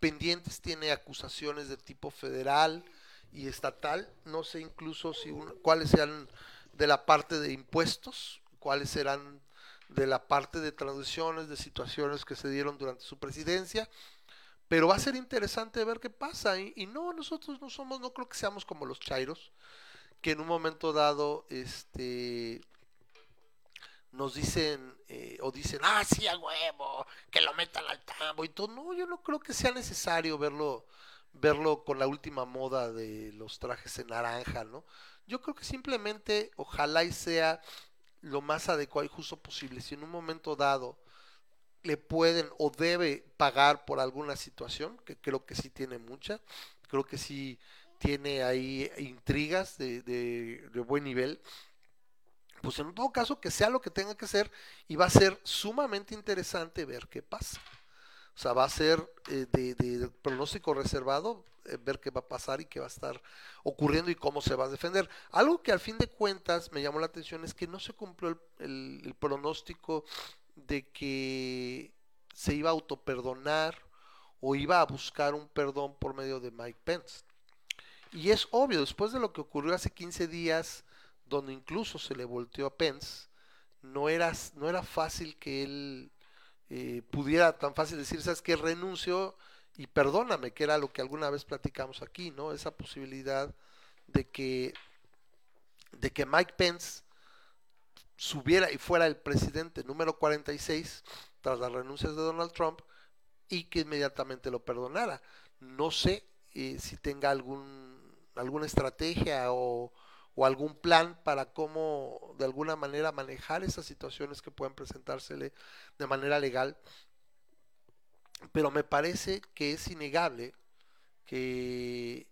pendientes, 0.00 0.60
tiene 0.60 0.92
acusaciones 0.92 1.68
de 1.68 1.76
tipo 1.76 2.10
federal 2.10 2.84
y 3.32 3.48
estatal. 3.48 4.08
No 4.24 4.44
sé 4.44 4.60
incluso 4.60 5.14
si 5.14 5.30
un- 5.30 5.54
cuáles 5.62 5.90
sean 5.90 6.28
de 6.72 6.86
la 6.86 7.06
parte 7.06 7.38
de 7.40 7.52
impuestos, 7.52 8.40
cuáles 8.58 8.90
serán 8.90 9.40
de 9.88 10.06
la 10.06 10.26
parte 10.26 10.60
de 10.60 10.72
transiciones, 10.72 11.48
de 11.48 11.56
situaciones 11.56 12.24
que 12.24 12.36
se 12.36 12.48
dieron 12.50 12.78
durante 12.78 13.04
su 13.04 13.18
presidencia. 13.18 13.88
Pero 14.68 14.88
va 14.88 14.96
a 14.96 15.00
ser 15.00 15.16
interesante 15.16 15.84
ver 15.84 16.00
qué 16.00 16.10
pasa. 16.10 16.58
Y, 16.60 16.72
y 16.76 16.86
no, 16.86 17.12
nosotros 17.12 17.60
no 17.60 17.70
somos, 17.70 18.00
no 18.00 18.12
creo 18.12 18.28
que 18.28 18.38
seamos 18.38 18.64
como 18.64 18.86
los 18.86 19.00
chairos, 19.00 19.52
que 20.22 20.32
en 20.32 20.40
un 20.40 20.48
momento 20.48 20.92
dado, 20.92 21.46
este, 21.50 22.62
nos 24.12 24.34
dicen 24.34 24.94
eh, 25.12 25.38
o 25.42 25.50
dicen, 25.52 25.80
ah, 25.82 26.02
sí, 26.04 26.26
a 26.26 26.38
huevo, 26.38 27.06
que 27.30 27.40
lo 27.42 27.52
metan 27.54 27.84
al 27.88 28.00
tambo 28.04 28.44
y 28.44 28.48
todo. 28.48 28.68
No, 28.68 28.94
yo 28.94 29.06
no 29.06 29.22
creo 29.22 29.40
que 29.40 29.52
sea 29.52 29.72
necesario 29.72 30.38
verlo, 30.38 30.86
verlo 31.32 31.84
con 31.84 31.98
la 31.98 32.06
última 32.06 32.44
moda 32.46 32.92
de 32.92 33.32
los 33.34 33.58
trajes 33.58 33.98
en 33.98 34.08
naranja, 34.08 34.64
¿no? 34.64 34.84
Yo 35.26 35.40
creo 35.42 35.54
que 35.54 35.64
simplemente, 35.64 36.50
ojalá 36.56 37.04
y 37.04 37.12
sea 37.12 37.60
lo 38.22 38.40
más 38.40 38.68
adecuado 38.68 39.06
y 39.06 39.08
justo 39.08 39.36
posible. 39.36 39.80
Si 39.80 39.94
en 39.94 40.04
un 40.04 40.10
momento 40.10 40.56
dado 40.56 40.98
le 41.82 41.96
pueden 41.96 42.48
o 42.58 42.70
debe 42.70 43.24
pagar 43.36 43.84
por 43.84 44.00
alguna 44.00 44.36
situación, 44.36 44.98
que 45.04 45.16
creo 45.16 45.44
que 45.44 45.54
sí 45.54 45.68
tiene 45.70 45.98
mucha, 45.98 46.40
creo 46.88 47.04
que 47.04 47.18
sí 47.18 47.58
tiene 47.98 48.42
ahí 48.42 48.90
intrigas 48.98 49.78
de, 49.78 50.02
de, 50.02 50.68
de 50.72 50.80
buen 50.80 51.04
nivel, 51.04 51.40
pues 52.62 52.78
en 52.78 52.94
todo 52.94 53.12
caso 53.12 53.40
que 53.40 53.50
sea 53.50 53.68
lo 53.68 53.80
que 53.80 53.90
tenga 53.90 54.14
que 54.14 54.26
ser 54.26 54.50
y 54.88 54.96
va 54.96 55.06
a 55.06 55.10
ser 55.10 55.38
sumamente 55.42 56.14
interesante 56.14 56.84
ver 56.84 57.08
qué 57.08 57.22
pasa. 57.22 57.60
O 58.34 58.38
sea, 58.38 58.52
va 58.52 58.64
a 58.64 58.68
ser 58.68 59.06
eh, 59.28 59.46
de, 59.50 60.08
pronóstico 60.22 60.72
reservado 60.72 61.44
eh, 61.66 61.76
ver 61.84 62.00
qué 62.00 62.10
va 62.10 62.20
a 62.20 62.28
pasar 62.28 62.60
y 62.60 62.64
qué 62.64 62.80
va 62.80 62.86
a 62.86 62.88
estar 62.88 63.20
ocurriendo 63.62 64.10
y 64.10 64.14
cómo 64.14 64.40
se 64.40 64.54
va 64.54 64.64
a 64.64 64.68
defender. 64.68 65.08
Algo 65.30 65.62
que 65.62 65.72
al 65.72 65.80
fin 65.80 65.98
de 65.98 66.06
cuentas 66.06 66.72
me 66.72 66.80
llamó 66.82 66.98
la 66.98 67.06
atención 67.06 67.44
es 67.44 67.52
que 67.52 67.66
no 67.66 67.78
se 67.78 67.92
cumplió 67.92 68.30
el, 68.30 68.38
el, 68.58 69.02
el 69.04 69.14
pronóstico 69.14 70.04
de 70.54 70.88
que 70.88 71.92
se 72.34 72.54
iba 72.54 72.70
a 72.70 72.72
autoperdonar 72.72 73.76
o 74.40 74.54
iba 74.54 74.80
a 74.80 74.86
buscar 74.86 75.34
un 75.34 75.48
perdón 75.48 75.94
por 75.98 76.14
medio 76.14 76.40
de 76.40 76.50
Mike 76.50 76.80
Pence. 76.84 77.24
Y 78.12 78.30
es 78.30 78.46
obvio, 78.50 78.80
después 78.80 79.12
de 79.12 79.20
lo 79.20 79.32
que 79.32 79.40
ocurrió 79.40 79.74
hace 79.74 79.90
15 79.90 80.26
días, 80.26 80.84
donde 81.32 81.52
incluso 81.52 81.98
se 81.98 82.14
le 82.14 82.24
volteó 82.24 82.66
a 82.66 82.76
Pence, 82.76 83.28
no 83.80 84.08
era, 84.08 84.32
no 84.54 84.68
era 84.68 84.82
fácil 84.82 85.36
que 85.38 85.64
él 85.64 86.12
eh, 86.70 87.02
pudiera 87.10 87.58
tan 87.58 87.74
fácil 87.74 87.98
decir, 87.98 88.22
sabes 88.22 88.42
que 88.42 88.54
renuncio 88.54 89.36
y 89.76 89.86
perdóname, 89.86 90.52
que 90.52 90.64
era 90.64 90.78
lo 90.78 90.92
que 90.92 91.00
alguna 91.00 91.30
vez 91.30 91.44
platicamos 91.44 92.02
aquí, 92.02 92.30
¿no? 92.30 92.52
Esa 92.52 92.70
posibilidad 92.70 93.52
de 94.06 94.28
que, 94.28 94.74
de 95.92 96.10
que 96.10 96.26
Mike 96.26 96.54
Pence 96.56 97.02
subiera 98.16 98.70
y 98.70 98.78
fuera 98.78 99.06
el 99.06 99.16
presidente 99.16 99.82
número 99.84 100.18
46 100.18 101.02
tras 101.40 101.58
las 101.58 101.72
renuncias 101.72 102.14
de 102.14 102.22
Donald 102.22 102.52
Trump 102.52 102.80
y 103.48 103.64
que 103.64 103.80
inmediatamente 103.80 104.50
lo 104.50 104.64
perdonara. 104.64 105.20
No 105.60 105.90
sé 105.90 106.24
eh, 106.54 106.76
si 106.78 106.96
tenga 106.98 107.30
algún, 107.30 107.98
alguna 108.36 108.66
estrategia 108.66 109.50
o, 109.52 109.92
o, 110.34 110.46
algún 110.46 110.74
plan 110.74 111.18
para 111.24 111.52
cómo 111.52 112.34
de 112.38 112.44
alguna 112.44 112.76
manera 112.76 113.12
manejar 113.12 113.64
esas 113.64 113.86
situaciones 113.86 114.42
que 114.42 114.50
pueden 114.50 114.74
presentársele 114.74 115.52
de 115.98 116.06
manera 116.06 116.38
legal. 116.40 116.76
Pero 118.52 118.70
me 118.70 118.84
parece 118.84 119.40
que 119.54 119.72
es 119.72 119.88
innegable 119.88 120.54
que 121.26 122.26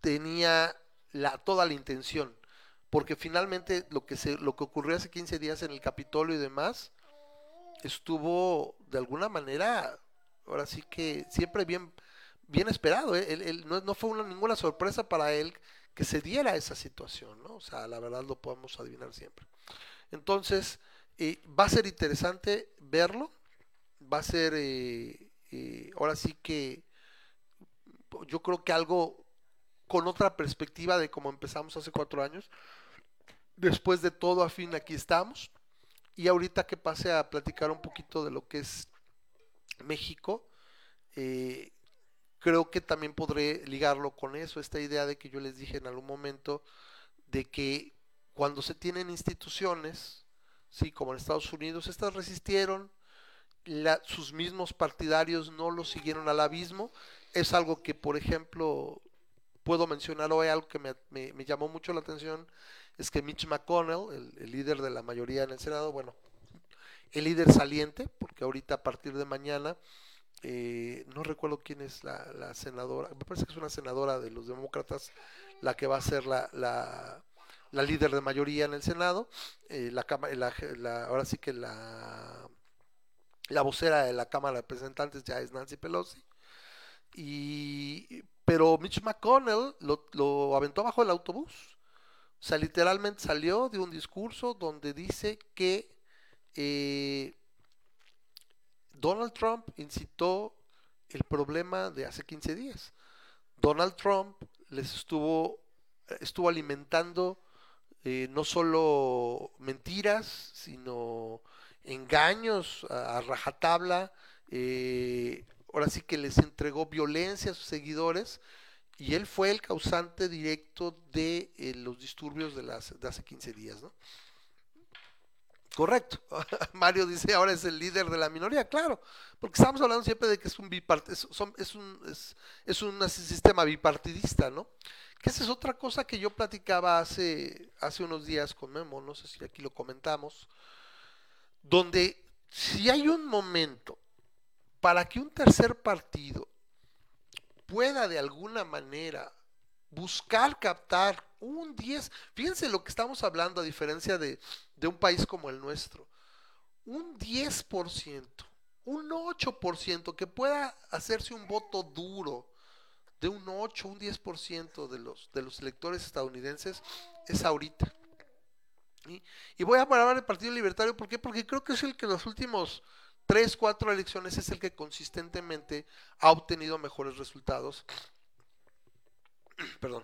tenía 0.00 0.76
la, 1.12 1.38
toda 1.38 1.66
la 1.66 1.74
intención 1.74 2.34
porque 2.92 3.16
finalmente 3.16 3.86
lo 3.88 4.04
que 4.04 4.18
se 4.18 4.36
lo 4.36 4.54
que 4.54 4.64
ocurrió 4.64 4.94
hace 4.94 5.08
15 5.08 5.38
días 5.38 5.62
en 5.62 5.70
el 5.70 5.80
Capitolio 5.80 6.36
y 6.36 6.38
demás 6.38 6.92
estuvo 7.82 8.76
de 8.80 8.98
alguna 8.98 9.30
manera 9.30 9.98
ahora 10.46 10.66
sí 10.66 10.82
que 10.82 11.24
siempre 11.30 11.64
bien 11.64 11.90
bien 12.48 12.68
esperado 12.68 13.16
¿eh? 13.16 13.32
él, 13.32 13.64
no, 13.66 13.80
no, 13.80 13.94
fue 13.94 14.10
una, 14.10 14.24
ninguna 14.24 14.56
sorpresa 14.56 15.08
para 15.08 15.32
él 15.32 15.54
que 15.94 16.04
se 16.04 16.20
diera 16.20 16.56
esa 16.56 16.74
situación 16.74 17.42
no 17.42 17.56
o 17.56 17.60
sea 17.60 17.86
la 17.86 18.00
verdad 18.00 18.24
lo 18.24 18.36
podemos 18.36 18.78
adivinar 18.80 19.12
siempre. 19.12 19.46
Entonces 20.10 20.78
eh, 21.18 21.42
va 21.58 21.64
a 21.64 21.68
ser 21.68 21.86
interesante 21.86 22.72
verlo. 22.80 23.32
Va 24.12 24.18
a 24.18 24.22
ser 24.22 24.54
eh, 24.56 25.30
ahora 25.96 26.16
sí 26.16 26.36
que 26.42 26.82
yo 28.26 28.42
creo 28.42 28.64
que 28.64 28.72
algo 28.72 29.24
con 29.86 30.06
otra 30.06 30.36
perspectiva 30.36 30.98
de 30.98 31.10
cómo 31.10 31.30
empezamos 31.30 31.76
hace 31.76 31.90
cuatro 31.90 32.22
años. 32.22 32.50
Después 33.56 34.02
de 34.02 34.10
todo, 34.10 34.42
a 34.42 34.48
fin, 34.48 34.74
aquí 34.74 34.94
estamos. 34.94 35.50
Y 36.16 36.28
ahorita 36.28 36.66
que 36.66 36.76
pase 36.76 37.12
a 37.12 37.28
platicar 37.28 37.70
un 37.70 37.80
poquito 37.80 38.24
de 38.24 38.30
lo 38.30 38.46
que 38.48 38.58
es 38.58 38.88
México, 39.84 40.48
eh, 41.14 41.72
creo 42.42 42.70
que 42.70 42.80
también 42.80 43.14
podré 43.14 43.64
ligarlo 43.66 44.10
con 44.10 44.34
eso, 44.34 44.58
esta 44.58 44.80
idea 44.80 45.06
de 45.06 45.16
que 45.16 45.30
yo 45.30 45.38
les 45.38 45.56
dije 45.56 45.76
en 45.76 45.86
algún 45.86 46.06
momento, 46.06 46.62
de 47.28 47.44
que 47.44 47.94
cuando 48.34 48.62
se 48.62 48.74
tienen 48.74 49.10
instituciones, 49.10 50.24
sí, 50.68 50.90
como 50.90 51.12
en 51.12 51.18
Estados 51.18 51.52
Unidos, 51.52 51.86
estas 51.86 52.14
resistieron, 52.14 52.90
sus 54.04 54.32
mismos 54.32 54.72
partidarios 54.72 55.52
no 55.52 55.70
lo 55.70 55.84
siguieron 55.84 56.28
al 56.28 56.40
abismo, 56.40 56.90
es 57.32 57.54
algo 57.54 57.80
que, 57.80 57.94
por 57.94 58.16
ejemplo, 58.16 59.00
puedo 59.62 59.86
mencionar 59.86 60.32
hoy, 60.32 60.48
algo 60.48 60.66
que 60.66 60.80
me, 60.80 60.96
me, 61.10 61.32
me 61.34 61.44
llamó 61.44 61.68
mucho 61.68 61.92
la 61.92 62.00
atención, 62.00 62.44
es 62.98 63.12
que 63.12 63.22
Mitch 63.22 63.46
McConnell, 63.46 64.12
el, 64.12 64.42
el, 64.42 64.50
líder 64.50 64.82
de 64.82 64.90
la 64.90 65.02
mayoría 65.02 65.44
en 65.44 65.50
el 65.50 65.60
Senado, 65.60 65.92
bueno, 65.92 66.12
el 67.12 67.22
líder 67.22 67.52
saliente, 67.52 68.08
porque 68.18 68.42
ahorita 68.42 68.74
a 68.74 68.82
partir 68.82 69.12
de 69.12 69.24
mañana, 69.24 69.76
eh, 70.42 71.04
no 71.14 71.22
recuerdo 71.22 71.62
quién 71.62 71.80
es 71.80 72.04
la, 72.04 72.54
senadora, 72.54 73.10
me 73.10 73.24
parece 73.24 73.46
que 73.46 73.52
es 73.52 73.58
una 73.58 73.68
senadora 73.68 74.18
de 74.18 74.30
los 74.30 74.46
demócratas, 74.46 75.12
la 75.60 75.74
que 75.74 75.86
va 75.86 75.96
a 75.98 76.00
ser 76.00 76.26
la, 76.26 76.50
la, 76.52 77.22
la 77.70 77.82
líder 77.82 78.10
de 78.10 78.20
mayoría 78.20 78.64
en 78.64 78.74
el 78.74 78.82
Senado, 78.82 79.28
eh, 79.68 79.90
la, 79.92 80.06
la, 80.76 81.04
ahora 81.06 81.24
sí 81.24 81.38
que 81.38 81.52
la, 81.52 82.48
la 83.48 83.62
vocera 83.62 84.04
de 84.04 84.12
la 84.12 84.26
Cámara 84.26 84.56
de 84.56 84.62
Representantes 84.62 85.24
ya 85.24 85.40
es 85.40 85.52
Nancy 85.52 85.76
Pelosi, 85.76 86.24
y, 87.14 88.22
pero 88.44 88.78
Mitch 88.78 89.02
McConnell 89.02 89.74
lo, 89.80 90.06
lo 90.12 90.56
aventó 90.56 90.82
bajo 90.82 91.02
el 91.02 91.10
autobús. 91.10 91.52
O 92.40 92.44
sea, 92.44 92.58
literalmente 92.58 93.20
salió 93.22 93.68
de 93.68 93.78
un 93.78 93.90
discurso 93.90 94.54
donde 94.54 94.92
dice 94.92 95.38
que 95.54 95.94
eh, 96.56 97.38
Donald 99.02 99.32
Trump 99.32 99.68
incitó 99.76 100.54
el 101.08 101.24
problema 101.24 101.90
de 101.90 102.06
hace 102.06 102.22
15 102.22 102.54
días. 102.54 102.94
Donald 103.56 103.96
Trump 103.96 104.36
les 104.68 104.94
estuvo, 104.94 105.58
estuvo 106.20 106.48
alimentando 106.48 107.42
eh, 108.04 108.28
no 108.30 108.44
solo 108.44 109.50
mentiras, 109.58 110.52
sino 110.54 111.42
engaños 111.82 112.86
a, 112.90 113.20
rajatabla. 113.22 114.12
Eh, 114.48 115.46
ahora 115.74 115.90
sí 115.90 116.02
que 116.02 116.16
les 116.16 116.38
entregó 116.38 116.86
violencia 116.86 117.50
a 117.50 117.54
sus 117.54 117.66
seguidores 117.66 118.40
y 118.98 119.16
él 119.16 119.26
fue 119.26 119.50
el 119.50 119.60
causante 119.60 120.28
directo 120.28 120.96
de 121.10 121.50
eh, 121.56 121.74
los 121.74 121.98
disturbios 121.98 122.54
de, 122.54 122.62
las, 122.62 122.98
de 123.00 123.08
hace 123.08 123.24
15 123.24 123.52
días, 123.52 123.82
¿no? 123.82 123.92
Correcto. 125.74 126.18
Mario 126.72 127.06
dice 127.06 127.32
ahora 127.34 127.52
es 127.52 127.64
el 127.64 127.78
líder 127.78 128.10
de 128.10 128.18
la 128.18 128.28
minoría, 128.28 128.68
claro, 128.68 129.00
porque 129.40 129.60
estamos 129.60 129.80
hablando 129.80 130.04
siempre 130.04 130.28
de 130.28 130.38
que 130.38 130.48
es 130.48 130.58
un 130.58 130.70
es, 131.08 131.74
un, 131.74 132.00
es, 132.06 132.36
es 132.66 132.82
un 132.82 133.08
sistema 133.08 133.64
bipartidista, 133.64 134.50
¿no? 134.50 134.68
Que 135.20 135.30
esa 135.30 135.44
es 135.44 135.48
otra 135.48 135.74
cosa 135.74 136.04
que 136.04 136.18
yo 136.18 136.30
platicaba 136.30 136.98
hace, 136.98 137.70
hace 137.80 138.02
unos 138.02 138.26
días 138.26 138.54
con 138.54 138.72
Memo, 138.72 139.00
no 139.00 139.14
sé 139.14 139.28
si 139.28 139.42
aquí 139.44 139.62
lo 139.62 139.70
comentamos, 139.70 140.48
donde 141.62 142.22
si 142.50 142.90
hay 142.90 143.08
un 143.08 143.24
momento 143.24 143.98
para 144.80 145.08
que 145.08 145.20
un 145.20 145.30
tercer 145.30 145.80
partido 145.80 146.48
pueda 147.66 148.08
de 148.08 148.18
alguna 148.18 148.64
manera 148.64 149.32
buscar 149.90 150.58
captar 150.58 151.24
un 151.38 151.74
10, 151.76 152.10
fíjense 152.34 152.68
lo 152.68 152.82
que 152.82 152.90
estamos 152.90 153.22
hablando 153.22 153.60
a 153.60 153.64
diferencia 153.64 154.18
de, 154.18 154.38
de 154.82 154.88
un 154.88 154.98
país 154.98 155.24
como 155.24 155.48
el 155.48 155.60
nuestro, 155.60 156.08
un 156.86 157.16
10%, 157.16 158.26
un 158.84 159.10
8% 159.10 160.16
que 160.16 160.26
pueda 160.26 160.76
hacerse 160.90 161.32
un 161.34 161.46
voto 161.46 161.84
duro 161.84 162.48
de 163.20 163.28
un 163.28 163.44
8, 163.46 163.86
un 163.86 164.00
10% 164.00 164.88
de 164.88 164.98
los, 164.98 165.30
de 165.32 165.42
los 165.42 165.60
electores 165.60 166.04
estadounidenses 166.04 166.82
es 167.28 167.44
ahorita. 167.44 167.94
Y 169.56 169.62
voy 169.62 169.78
a 169.78 169.88
parar 169.88 170.16
el 170.16 170.24
Partido 170.24 170.52
Libertario, 170.52 170.96
¿por 170.96 171.08
qué? 171.08 171.16
Porque 171.16 171.46
creo 171.46 171.62
que 171.62 171.74
es 171.74 171.82
el 171.84 171.96
que 171.96 172.06
en 172.06 172.12
los 172.12 172.26
últimos 172.26 172.82
3, 173.26 173.56
4 173.56 173.92
elecciones 173.92 174.36
es 174.36 174.48
el 174.48 174.58
que 174.58 174.74
consistentemente 174.74 175.86
ha 176.18 176.32
obtenido 176.32 176.76
mejores 176.76 177.18
resultados. 177.18 177.84
Perdón. 179.80 180.02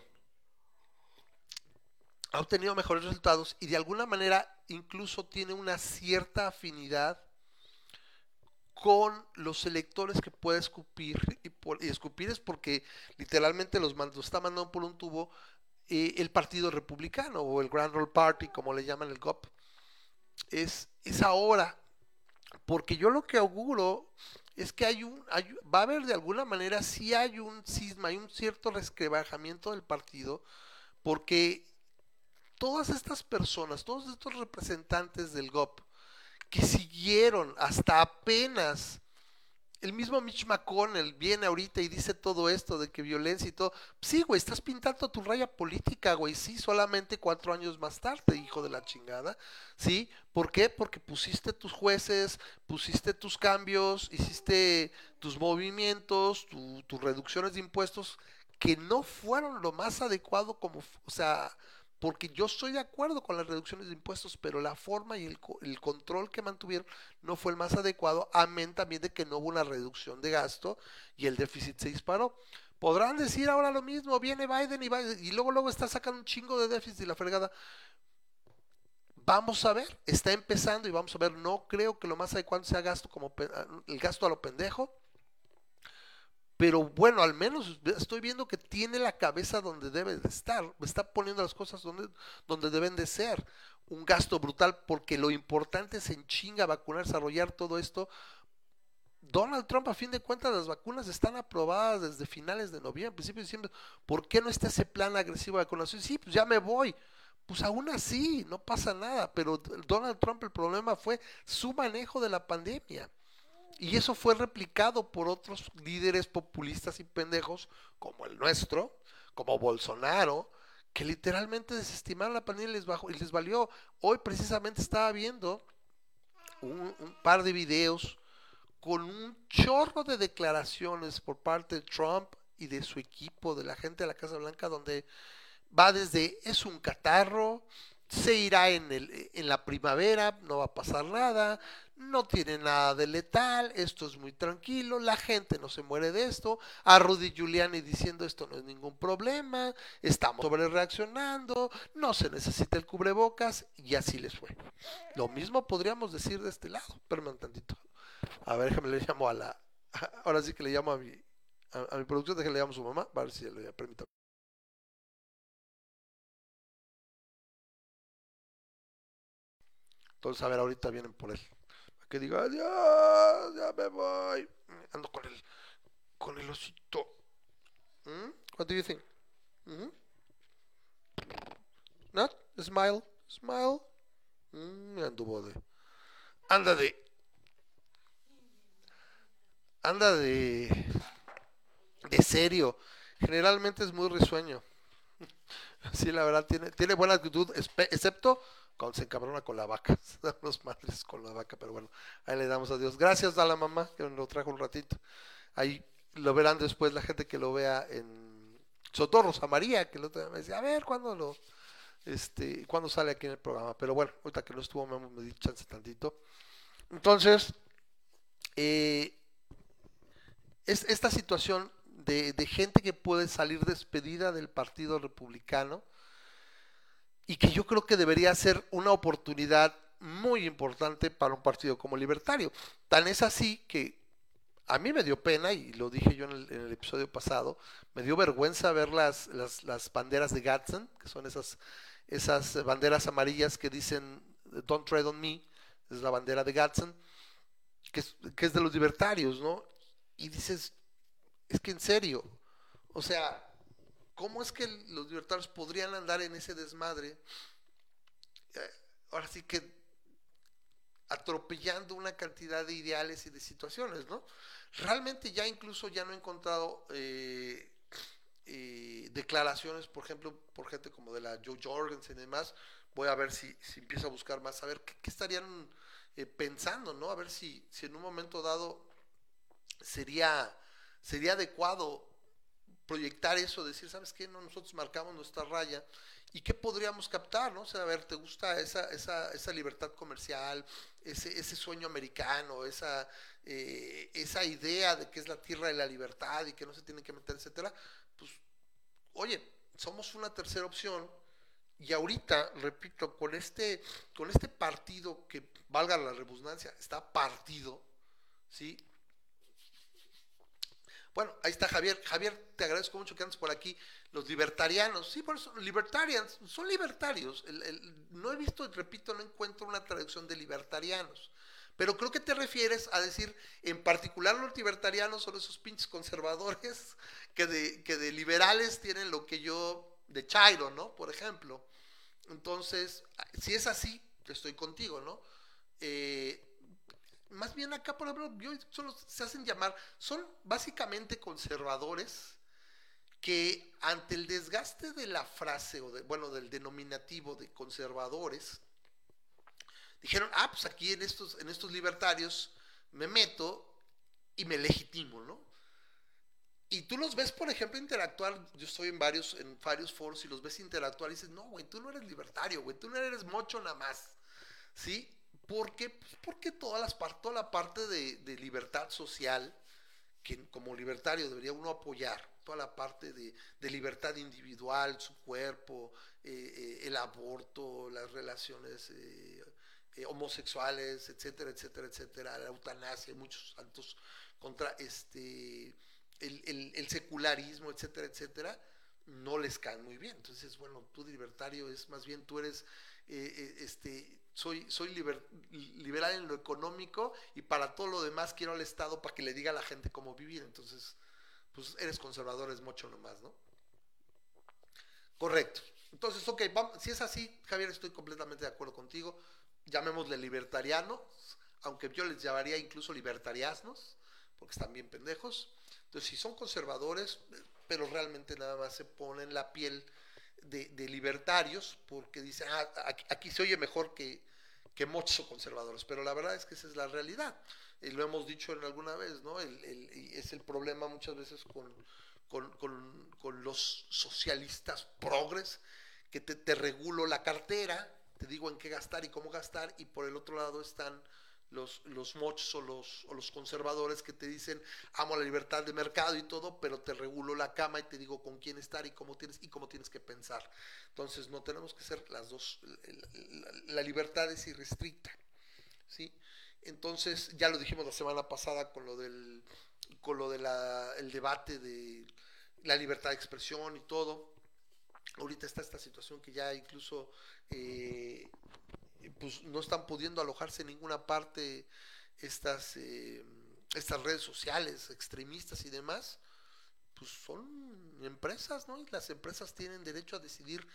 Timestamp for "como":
18.49-18.73, 60.55-60.83, 83.09-83.35, 117.99-118.27, 119.35-119.59, 231.77-231.97, 270.91-271.15, 370.51-370.77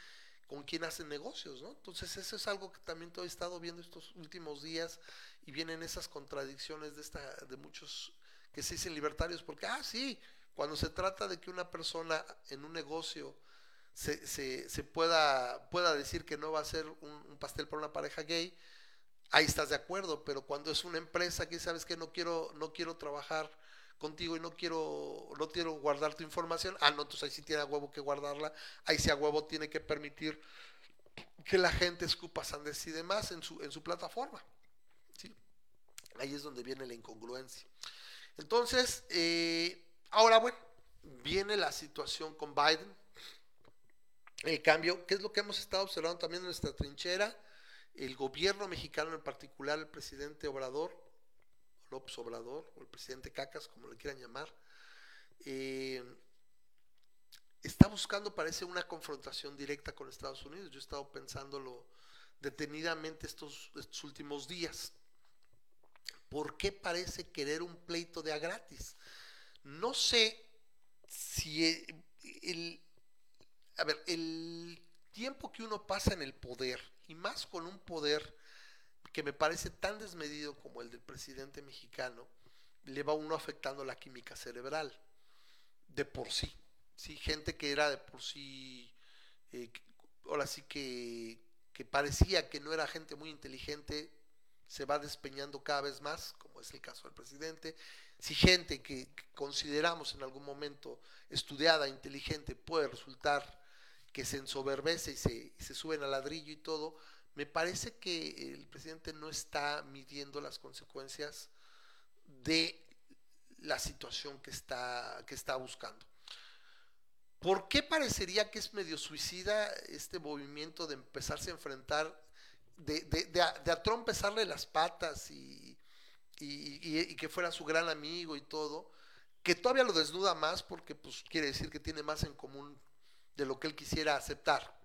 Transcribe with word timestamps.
con 0.47 0.63
quién 0.63 0.83
hacen 0.83 1.09
negocios, 1.09 1.61
¿no? 1.61 1.71
Entonces 1.71 2.15
eso 2.17 2.35
es 2.35 2.47
algo 2.47 2.71
que 2.71 2.79
también 2.81 3.11
he 3.17 3.25
estado 3.25 3.59
viendo 3.59 3.81
estos 3.81 4.13
últimos 4.15 4.61
días 4.61 4.99
y 5.45 5.51
vienen 5.51 5.83
esas 5.83 6.07
contradicciones 6.07 6.95
de 6.95 7.01
esta, 7.01 7.19
de 7.45 7.57
muchos 7.57 8.13
que 8.53 8.61
se 8.61 8.75
dicen 8.75 8.93
libertarios, 8.93 9.41
porque, 9.41 9.65
ah, 9.65 9.83
sí, 9.83 10.19
cuando 10.53 10.75
se 10.75 10.89
trata 10.89 11.27
de 11.27 11.39
que 11.39 11.49
una 11.49 11.69
persona 11.69 12.23
en 12.49 12.63
un 12.63 12.71
negocio 12.71 13.35
se, 13.93 14.67
se, 14.69 14.83
pueda, 14.83 15.69
pueda 15.69 15.93
decir 15.93 16.25
que 16.25 16.37
no 16.37 16.51
va 16.51 16.59
a 16.61 16.65
ser 16.65 16.85
un, 16.87 17.37
pastel 17.39 17.67
para 17.67 17.79
una 17.79 17.93
pareja 17.93 18.23
gay, 18.23 18.57
ahí 19.31 19.45
estás 19.45 19.69
de 19.69 19.75
acuerdo, 19.75 20.23
pero 20.23 20.41
cuando 20.41 20.71
es 20.71 20.83
una 20.83 20.97
empresa 20.97 21.47
que 21.47 21.59
sabes 21.59 21.85
que 21.85 21.97
no 21.97 22.11
quiero, 22.11 22.51
no 22.55 22.73
quiero 22.73 22.97
trabajar 22.97 23.51
contigo 23.97 24.35
y 24.35 24.39
no 24.39 24.51
quiero, 24.51 25.29
no 25.37 25.49
quiero 25.49 25.73
guardar 25.73 26.15
tu 26.15 26.23
información, 26.23 26.75
ah, 26.81 26.91
no, 26.91 27.03
entonces 27.03 27.23
ahí 27.23 27.31
sí 27.31 27.41
tiene 27.41 27.61
a 27.61 27.65
huevo 27.65 27.91
que 27.91 28.01
guardarla, 28.01 28.53
ahí 28.85 28.97
sí 28.97 29.09
a 29.09 29.15
huevo 29.15 29.45
tiene 29.45 29.69
que 29.69 29.79
permitir 29.79 30.41
que 31.45 31.57
la 31.57 31.71
gente 31.71 32.05
escupa 32.05 32.43
sandes 32.43 32.85
y 32.87 32.91
demás 32.91 33.31
en 33.31 33.43
su, 33.43 33.61
en 33.61 33.71
su 33.71 33.83
plataforma. 33.83 34.43
Ahí 36.19 36.33
es 36.33 36.43
donde 36.43 36.61
viene 36.61 36.85
la 36.85 36.93
incongruencia. 36.93 37.67
Entonces, 38.37 39.03
eh, 39.09 39.83
ahora 40.11 40.37
bueno, 40.37 40.57
viene 41.23 41.57
la 41.57 41.71
situación 41.71 42.35
con 42.35 42.53
Biden 42.53 42.95
el 44.43 44.61
cambio, 44.61 45.05
que 45.05 45.15
es 45.15 45.21
lo 45.21 45.31
que 45.31 45.39
hemos 45.39 45.59
estado 45.59 45.83
observando 45.83 46.19
también 46.19 46.41
en 46.41 46.45
nuestra 46.45 46.73
trinchera, 46.73 47.35
el 47.95 48.15
gobierno 48.15 48.67
mexicano 48.67 49.13
en 49.13 49.21
particular, 49.21 49.79
el 49.79 49.87
presidente 49.87 50.47
Obrador, 50.47 50.95
López 51.89 52.17
Obrador, 52.17 52.71
o 52.75 52.81
el 52.81 52.87
presidente 52.87 53.31
Cacas, 53.31 53.67
como 53.67 53.87
le 53.87 53.97
quieran 53.97 54.19
llamar, 54.19 54.53
eh, 55.45 56.03
está 57.61 57.87
buscando, 57.87 58.35
parece, 58.35 58.65
una 58.65 58.87
confrontación 58.87 59.55
directa 59.55 59.93
con 59.93 60.09
Estados 60.09 60.43
Unidos. 60.45 60.71
Yo 60.71 60.77
he 60.77 60.81
estado 60.81 61.09
pensándolo 61.11 61.85
detenidamente 62.41 63.25
estos, 63.25 63.71
últimos 64.03 64.47
días. 64.47 64.93
¿Por 66.29 66.57
qué 66.57 66.71
parece 66.71 67.29
querer 67.29 67.61
un 67.61 67.75
pleito 67.85 68.21
de 68.21 68.33
a 68.33 68.39
gratis? 68.39 68.97
No 69.63 69.93
sé 69.93 70.45
si 71.07 71.85
el 72.41 72.81
a 73.77 73.83
ver, 73.83 74.01
el 74.07 74.81
tiempo 75.11 75.51
que 75.51 75.63
uno 75.63 75.85
pasa 75.85 76.13
en 76.13 76.21
el 76.21 76.33
poder, 76.33 76.79
y 77.07 77.15
más 77.15 77.45
con 77.45 77.65
un 77.65 77.79
poder 77.79 78.37
que 79.11 79.23
me 79.23 79.33
parece 79.33 79.69
tan 79.69 79.99
desmedido 79.99 80.57
como 80.59 80.81
el 80.81 80.89
del 80.89 81.01
presidente 81.01 81.61
mexicano, 81.61 82.27
le 82.85 83.03
va 83.03 83.13
uno 83.13 83.35
afectando 83.35 83.85
la 83.85 83.95
química 83.95 84.35
cerebral, 84.35 84.91
de 85.87 86.05
por 86.05 86.31
sí. 86.31 86.53
¿sí? 86.95 87.15
Gente 87.17 87.55
que 87.55 87.71
era 87.71 87.89
de 87.89 87.97
por 87.97 88.21
sí, 88.21 88.91
eh, 89.51 89.71
ahora 90.25 90.47
sí 90.47 90.63
que, 90.63 91.39
que 91.71 91.85
parecía 91.85 92.49
que 92.49 92.59
no 92.59 92.73
era 92.73 92.87
gente 92.87 93.15
muy 93.15 93.29
inteligente, 93.29 94.11
se 94.67 94.85
va 94.85 94.97
despeñando 94.97 95.63
cada 95.63 95.81
vez 95.81 96.01
más, 96.01 96.33
como 96.33 96.59
es 96.59 96.73
el 96.73 96.81
caso 96.81 97.03
del 97.03 97.13
presidente. 97.13 97.75
Si 98.17 98.33
gente 98.33 98.81
que, 98.81 99.13
consideramos 99.35 100.15
en 100.15 100.23
algún 100.23 100.43
momento 100.43 100.99
estudiada, 101.29 101.87
inteligente, 101.87 102.55
puede 102.55 102.87
resultar 102.87 103.62
que 104.13 104.23
se 104.23 104.37
ensoberbece 104.37 105.11
y 105.11 105.17
se, 105.17 105.53
se 105.59 105.73
suben 105.73 106.03
al 106.03 106.11
ladrillo 106.11 106.53
y 106.53 106.57
todo, 106.57 106.95
me 107.35 107.47
parece 107.47 107.97
que 107.97 108.53
el 108.53 108.67
presidente 108.67 109.11
no 109.11 109.27
está 109.27 109.83
midiendo 109.83 110.39
las 110.39 110.59
consecuencias 110.59 111.49
de 112.25 112.79
la 113.57 113.79
situación 113.79 114.39
que 114.39 114.51
está, 114.51 115.23
que 115.25 115.33
está 115.33 115.55
buscando. 115.55 116.05
¿Por 117.39 117.67
qué 117.67 117.81
parecería 117.81 118.51
que 118.51 118.59
es 118.59 118.73
medio 118.73 118.97
suicida 118.97 119.67
este 119.87 120.19
movimiento 120.19 120.85
de 120.85 120.93
empezarse 120.93 121.49
a 121.49 121.53
enfrentar, 121.53 122.21
de, 122.77 123.01
de, 123.01 123.41
a, 123.41 123.83
Trump 123.83 124.05
pesarle 124.05 124.45
las 124.45 124.65
patas 124.65 125.29
y, 125.31 125.77
y, 126.39 126.99
y, 126.99 127.15
que 127.15 127.29
fuera 127.29 127.51
su 127.51 127.65
gran 127.65 127.89
amigo 127.89 128.35
y 128.35 128.41
todo? 128.41 128.91
Que 129.41 129.55
todavía 129.55 129.83
lo 129.83 129.91
desnuda 129.91 130.35
más 130.35 130.63
porque 130.63 130.95
pues, 130.95 131.23
quiere 131.29 131.47
decir 131.47 131.69
que 131.69 131.79
tiene 131.79 132.03
más 132.03 132.23
en 132.23 132.33
común 132.33 132.79
de 133.35 133.45
lo 133.45 133.59
que 133.59 133.67
él 133.67 133.75
quisiera 133.75 134.15
aceptar. 134.15 134.75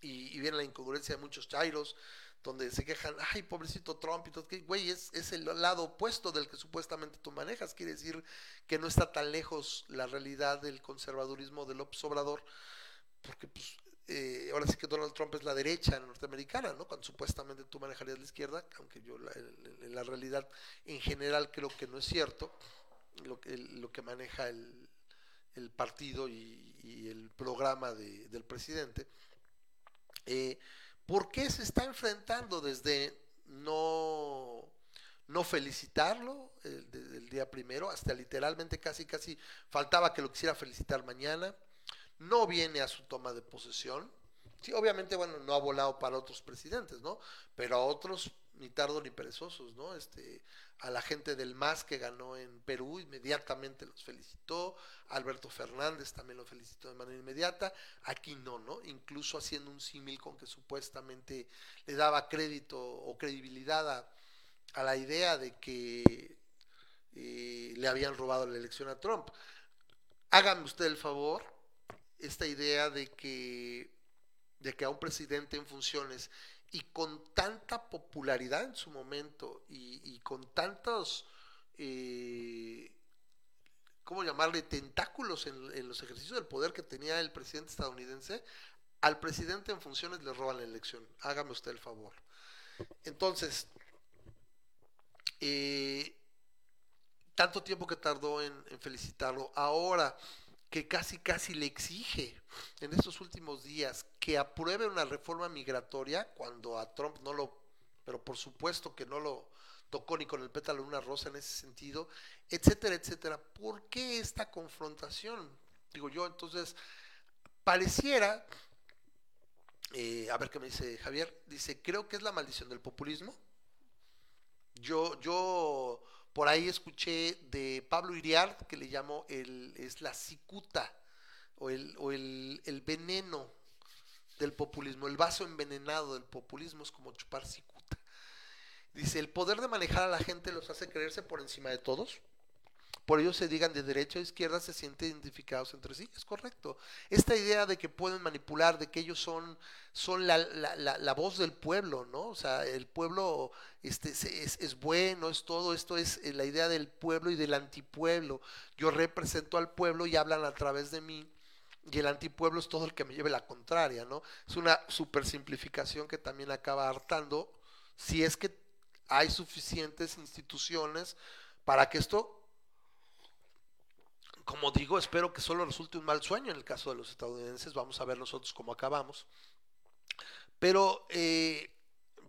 Y, 0.00 0.38
viene 0.38 0.58
la 0.58 0.64
incongruencia 0.64 1.14
de 1.14 1.20
muchos 1.20 1.48
chairos, 1.48 1.96
donde 2.42 2.70
se 2.70 2.84
quejan, 2.84 3.14
ay, 3.32 3.42
pobrecito 3.42 3.96
Trump, 3.96 4.26
y 4.28 4.30
todo, 4.30 4.46
que, 4.46 4.60
güey, 4.60 4.90
es, 4.90 5.10
es, 5.14 5.32
el 5.32 5.46
lado 5.46 5.84
opuesto 5.84 6.30
del 6.30 6.48
que 6.48 6.56
supuestamente 6.56 7.18
tú 7.22 7.32
manejas, 7.32 7.72
quiere 7.72 7.92
decir 7.92 8.22
que 8.66 8.78
no 8.78 8.86
está 8.86 9.10
tan 9.10 9.32
lejos 9.32 9.86
la 9.88 10.06
realidad 10.06 10.60
del 10.60 10.82
conservadurismo 10.82 11.64
de 11.64 11.74
López 11.74 12.04
Obrador, 12.04 12.44
porque 13.22 13.48
pues 13.48 13.78
eh, 14.08 14.50
ahora 14.52 14.66
sí 14.66 14.76
que 14.76 14.86
Donald 14.86 15.14
Trump 15.14 15.34
es 15.34 15.42
la 15.42 15.54
derecha 15.54 15.98
norteamericana, 15.98 16.74
¿no? 16.74 16.86
Cuando 16.86 17.04
supuestamente 17.04 17.64
tú 17.64 17.80
manejarías 17.80 18.18
la 18.18 18.24
izquierda, 18.24 18.66
aunque 18.76 19.00
yo 19.00 19.16
la, 19.16 19.32
la 19.80 20.02
realidad 20.02 20.46
en 20.84 21.00
general 21.00 21.50
creo 21.50 21.70
que 21.70 21.86
no 21.86 21.96
es 21.96 22.04
cierto, 22.04 22.54
lo 23.22 23.40
que, 23.40 23.56
lo 23.56 23.90
que 23.90 24.02
maneja 24.02 24.50
el, 24.50 24.88
el 25.54 25.70
partido 25.70 26.28
y, 26.28 26.73
y, 26.84 27.08
el 27.08 27.30
programa 27.30 27.92
de, 27.92 28.28
del 28.28 28.44
presidente. 28.44 29.06
Eh, 30.26 30.58
¿Por 31.06 31.30
qué 31.30 31.50
se 31.50 31.62
está 31.62 31.84
enfrentando 31.84 32.60
desde 32.60 33.18
no, 33.46 34.68
no 35.28 35.44
felicitarlo 35.44 36.52
el, 36.62 36.86
el, 36.92 37.28
día 37.28 37.50
primero 37.50 37.90
hasta 37.90 38.14
literalmente 38.14 38.80
casi 38.80 39.04
casi 39.04 39.38
faltaba 39.68 40.14
que 40.14 40.22
lo 40.22 40.32
quisiera 40.32 40.54
felicitar 40.54 41.04
mañana? 41.04 41.54
No 42.18 42.46
viene 42.46 42.80
a 42.80 42.88
su 42.88 43.02
toma 43.04 43.32
de 43.32 43.42
posesión. 43.42 44.10
Sí, 44.60 44.72
obviamente, 44.72 45.14
bueno, 45.14 45.38
no 45.40 45.52
ha 45.52 45.58
volado 45.58 45.98
para 45.98 46.16
otros 46.16 46.40
presidentes, 46.40 47.02
¿no? 47.02 47.18
Pero 47.54 47.76
a 47.76 47.84
otros 47.84 48.32
ni 48.56 48.70
tardo 48.70 49.00
ni 49.00 49.10
perezosos, 49.10 49.74
¿no? 49.74 49.94
Este, 49.94 50.42
a 50.80 50.90
la 50.90 51.02
gente 51.02 51.36
del 51.36 51.54
MAS 51.54 51.84
que 51.84 51.98
ganó 51.98 52.36
en 52.36 52.60
Perú, 52.60 53.00
inmediatamente 53.00 53.86
los 53.86 54.02
felicitó, 54.02 54.76
Alberto 55.08 55.48
Fernández 55.50 56.12
también 56.12 56.36
lo 56.36 56.44
felicitó 56.44 56.88
de 56.88 56.94
manera 56.94 57.18
inmediata, 57.18 57.72
aquí 58.04 58.34
no, 58.36 58.58
¿no? 58.58 58.82
Incluso 58.84 59.38
haciendo 59.38 59.70
un 59.70 59.80
símil 59.80 60.20
con 60.20 60.36
que 60.36 60.46
supuestamente 60.46 61.48
le 61.86 61.94
daba 61.94 62.28
crédito 62.28 62.80
o 62.80 63.16
credibilidad 63.16 63.88
a, 63.90 64.08
a 64.74 64.82
la 64.82 64.96
idea 64.96 65.38
de 65.38 65.58
que 65.58 66.36
eh, 67.16 67.74
le 67.76 67.88
habían 67.88 68.16
robado 68.16 68.46
la 68.46 68.58
elección 68.58 68.88
a 68.88 68.98
Trump. 68.98 69.28
Hágame 70.30 70.64
usted 70.64 70.86
el 70.86 70.96
favor, 70.96 71.44
esta 72.18 72.46
idea 72.46 72.90
de 72.90 73.06
que, 73.12 73.90
de 74.58 74.72
que 74.74 74.84
a 74.84 74.90
un 74.90 74.98
presidente 74.98 75.56
en 75.56 75.66
funciones 75.66 76.30
y 76.74 76.80
con 76.92 77.22
tanta 77.34 77.88
popularidad 77.88 78.64
en 78.64 78.74
su 78.74 78.90
momento 78.90 79.62
y, 79.68 80.00
y 80.02 80.18
con 80.18 80.44
tantos, 80.54 81.24
eh, 81.78 82.90
¿cómo 84.02 84.24
llamarle?, 84.24 84.60
tentáculos 84.62 85.46
en, 85.46 85.88
los 85.88 86.02
ejercicios 86.02 86.34
del 86.34 86.48
poder 86.48 86.72
que 86.72 86.82
tenía 86.82 87.20
el 87.20 87.30
presidente 87.30 87.70
estadounidense, 87.70 88.42
al 89.02 89.20
presidente 89.20 89.70
en 89.70 89.80
funciones 89.80 90.24
le 90.24 90.32
roban 90.32 90.56
la 90.56 90.64
elección. 90.64 91.06
Hágame 91.20 91.52
usted 91.52 91.70
el 91.70 91.78
favor. 91.78 92.12
Entonces, 93.04 93.68
eh, 95.38 96.12
tanto 97.36 97.62
tiempo 97.62 97.86
que 97.86 97.94
tardó 97.94 98.42
en 98.42 98.64
felicitarlo, 98.80 99.52
ahora 99.54 100.16
que 100.74 100.88
casi 100.88 101.18
casi 101.18 101.54
le 101.54 101.66
exige 101.66 102.34
en 102.80 102.92
estos 102.92 103.20
últimos 103.20 103.62
días 103.62 104.04
que 104.18 104.36
apruebe 104.36 104.88
una 104.88 105.04
reforma 105.04 105.48
migratoria 105.48 106.24
cuando 106.34 106.80
a 106.80 106.92
Trump 106.96 107.16
no 107.22 107.32
lo, 107.32 107.56
pero 108.04 108.20
por 108.20 108.36
supuesto 108.36 108.92
que 108.92 109.06
no 109.06 109.20
lo 109.20 109.48
tocó 109.88 110.18
ni 110.18 110.26
con 110.26 110.42
el 110.42 110.50
pétalo 110.50 110.82
de 110.82 110.88
una 110.88 111.00
rosa 111.00 111.28
en 111.28 111.36
ese 111.36 111.60
sentido, 111.60 112.08
etcétera, 112.50 112.96
etcétera. 112.96 113.38
¿Por 113.38 113.84
qué 113.84 114.18
esta 114.18 114.50
confrontación? 114.50 115.48
Digo 115.92 116.08
yo, 116.08 116.26
entonces, 116.26 116.74
pareciera, 117.62 118.44
eh, 119.92 120.28
a 120.28 120.36
ver 120.38 120.50
qué 120.50 120.58
me 120.58 120.66
dice 120.66 120.98
Javier, 120.98 121.44
dice, 121.46 121.80
creo 121.82 122.08
que 122.08 122.16
es 122.16 122.22
la 122.22 122.32
maldición 122.32 122.68
del 122.68 122.80
populismo. 122.80 123.32
Yo, 124.74 125.20
yo 125.20 126.02
por 126.34 126.48
ahí 126.48 126.68
escuché 126.68 127.38
de 127.50 127.86
Pablo 127.88 128.14
Iriart 128.14 128.66
que 128.66 128.76
le 128.76 128.86
llamo 128.86 129.24
el, 129.28 129.72
es 129.76 130.02
la 130.02 130.12
cicuta 130.12 130.92
o, 131.56 131.70
el, 131.70 131.94
o 131.98 132.12
el, 132.12 132.60
el, 132.66 132.80
veneno 132.80 133.50
del 134.40 134.52
populismo, 134.52 135.06
el 135.06 135.16
vaso 135.16 135.44
envenenado 135.44 136.14
del 136.14 136.24
populismo 136.24 136.82
es 136.82 136.90
como 136.90 137.12
chupar 137.12 137.46
cicuta. 137.46 137.98
Dice, 138.92 139.20
el 139.20 139.28
poder 139.28 139.60
de 139.60 139.68
manejar 139.68 140.02
a 140.02 140.08
la 140.08 140.18
gente 140.18 140.52
los 140.52 140.68
hace 140.70 140.88
creerse 140.88 141.22
por 141.22 141.40
encima 141.40 141.70
de 141.70 141.78
todos. 141.78 142.20
Por 143.06 143.20
ello 143.20 143.32
se 143.34 143.48
digan 143.48 143.72
de 143.72 143.82
derecha 143.82 144.18
o 144.18 144.22
izquierda, 144.22 144.60
se 144.60 144.72
sienten 144.72 145.10
identificados 145.10 145.74
entre 145.74 145.94
sí. 145.94 146.08
Es 146.16 146.24
correcto. 146.24 146.78
Esta 147.10 147.36
idea 147.36 147.66
de 147.66 147.76
que 147.76 147.88
pueden 147.90 148.22
manipular, 148.22 148.78
de 148.78 148.90
que 148.90 149.00
ellos 149.00 149.20
son, 149.20 149.58
son 149.92 150.26
la, 150.26 150.38
la, 150.38 150.74
la, 150.76 150.96
la 150.96 151.14
voz 151.14 151.36
del 151.36 151.52
pueblo, 151.52 152.06
¿no? 152.06 152.28
O 152.28 152.34
sea, 152.34 152.64
el 152.64 152.86
pueblo 152.86 153.52
este, 153.82 154.08
es, 154.10 154.24
es, 154.58 154.80
bueno, 154.80 155.28
es 155.28 155.44
todo. 155.44 155.74
Esto 155.74 155.98
es 155.98 156.18
eh, 156.24 156.32
la 156.32 156.46
idea 156.46 156.68
del 156.68 156.88
pueblo 156.88 157.30
y 157.30 157.36
del 157.36 157.52
antipueblo. 157.52 158.40
Yo 158.78 158.90
represento 158.90 159.58
al 159.58 159.70
pueblo 159.70 160.06
y 160.06 160.16
hablan 160.16 160.44
a 160.44 160.54
través 160.54 160.90
de 160.90 161.02
mí. 161.02 161.28
Y 161.92 161.98
el 161.98 162.06
antipueblo 162.06 162.60
es 162.60 162.68
todo 162.70 162.86
el 162.86 162.94
que 162.94 163.04
me 163.04 163.14
lleve 163.14 163.28
la 163.28 163.46
contraria, 163.46 164.06
¿no? 164.06 164.22
Es 164.48 164.56
una 164.56 164.80
super 164.88 165.26
simplificación 165.26 166.08
que 166.08 166.16
también 166.16 166.50
acaba 166.50 166.88
hartando 166.88 167.52
si 167.96 168.24
es 168.24 168.38
que 168.38 168.56
hay 169.08 169.30
suficientes 169.30 170.16
instituciones 170.16 171.16
para 171.66 171.90
que 171.90 171.98
esto 171.98 172.40
como 174.44 174.70
digo, 174.70 174.98
espero 174.98 175.32
que 175.32 175.40
solo 175.40 175.64
resulte 175.64 175.98
un 175.98 176.04
mal 176.04 176.22
sueño 176.22 176.50
en 176.50 176.56
el 176.56 176.64
caso 176.64 176.90
de 176.90 176.96
los 176.96 177.10
estadounidenses. 177.10 177.72
Vamos 177.72 178.00
a 178.00 178.04
ver 178.04 178.18
nosotros 178.18 178.52
cómo 178.52 178.72
acabamos. 178.72 179.26
Pero, 180.58 181.06
eh, 181.10 181.70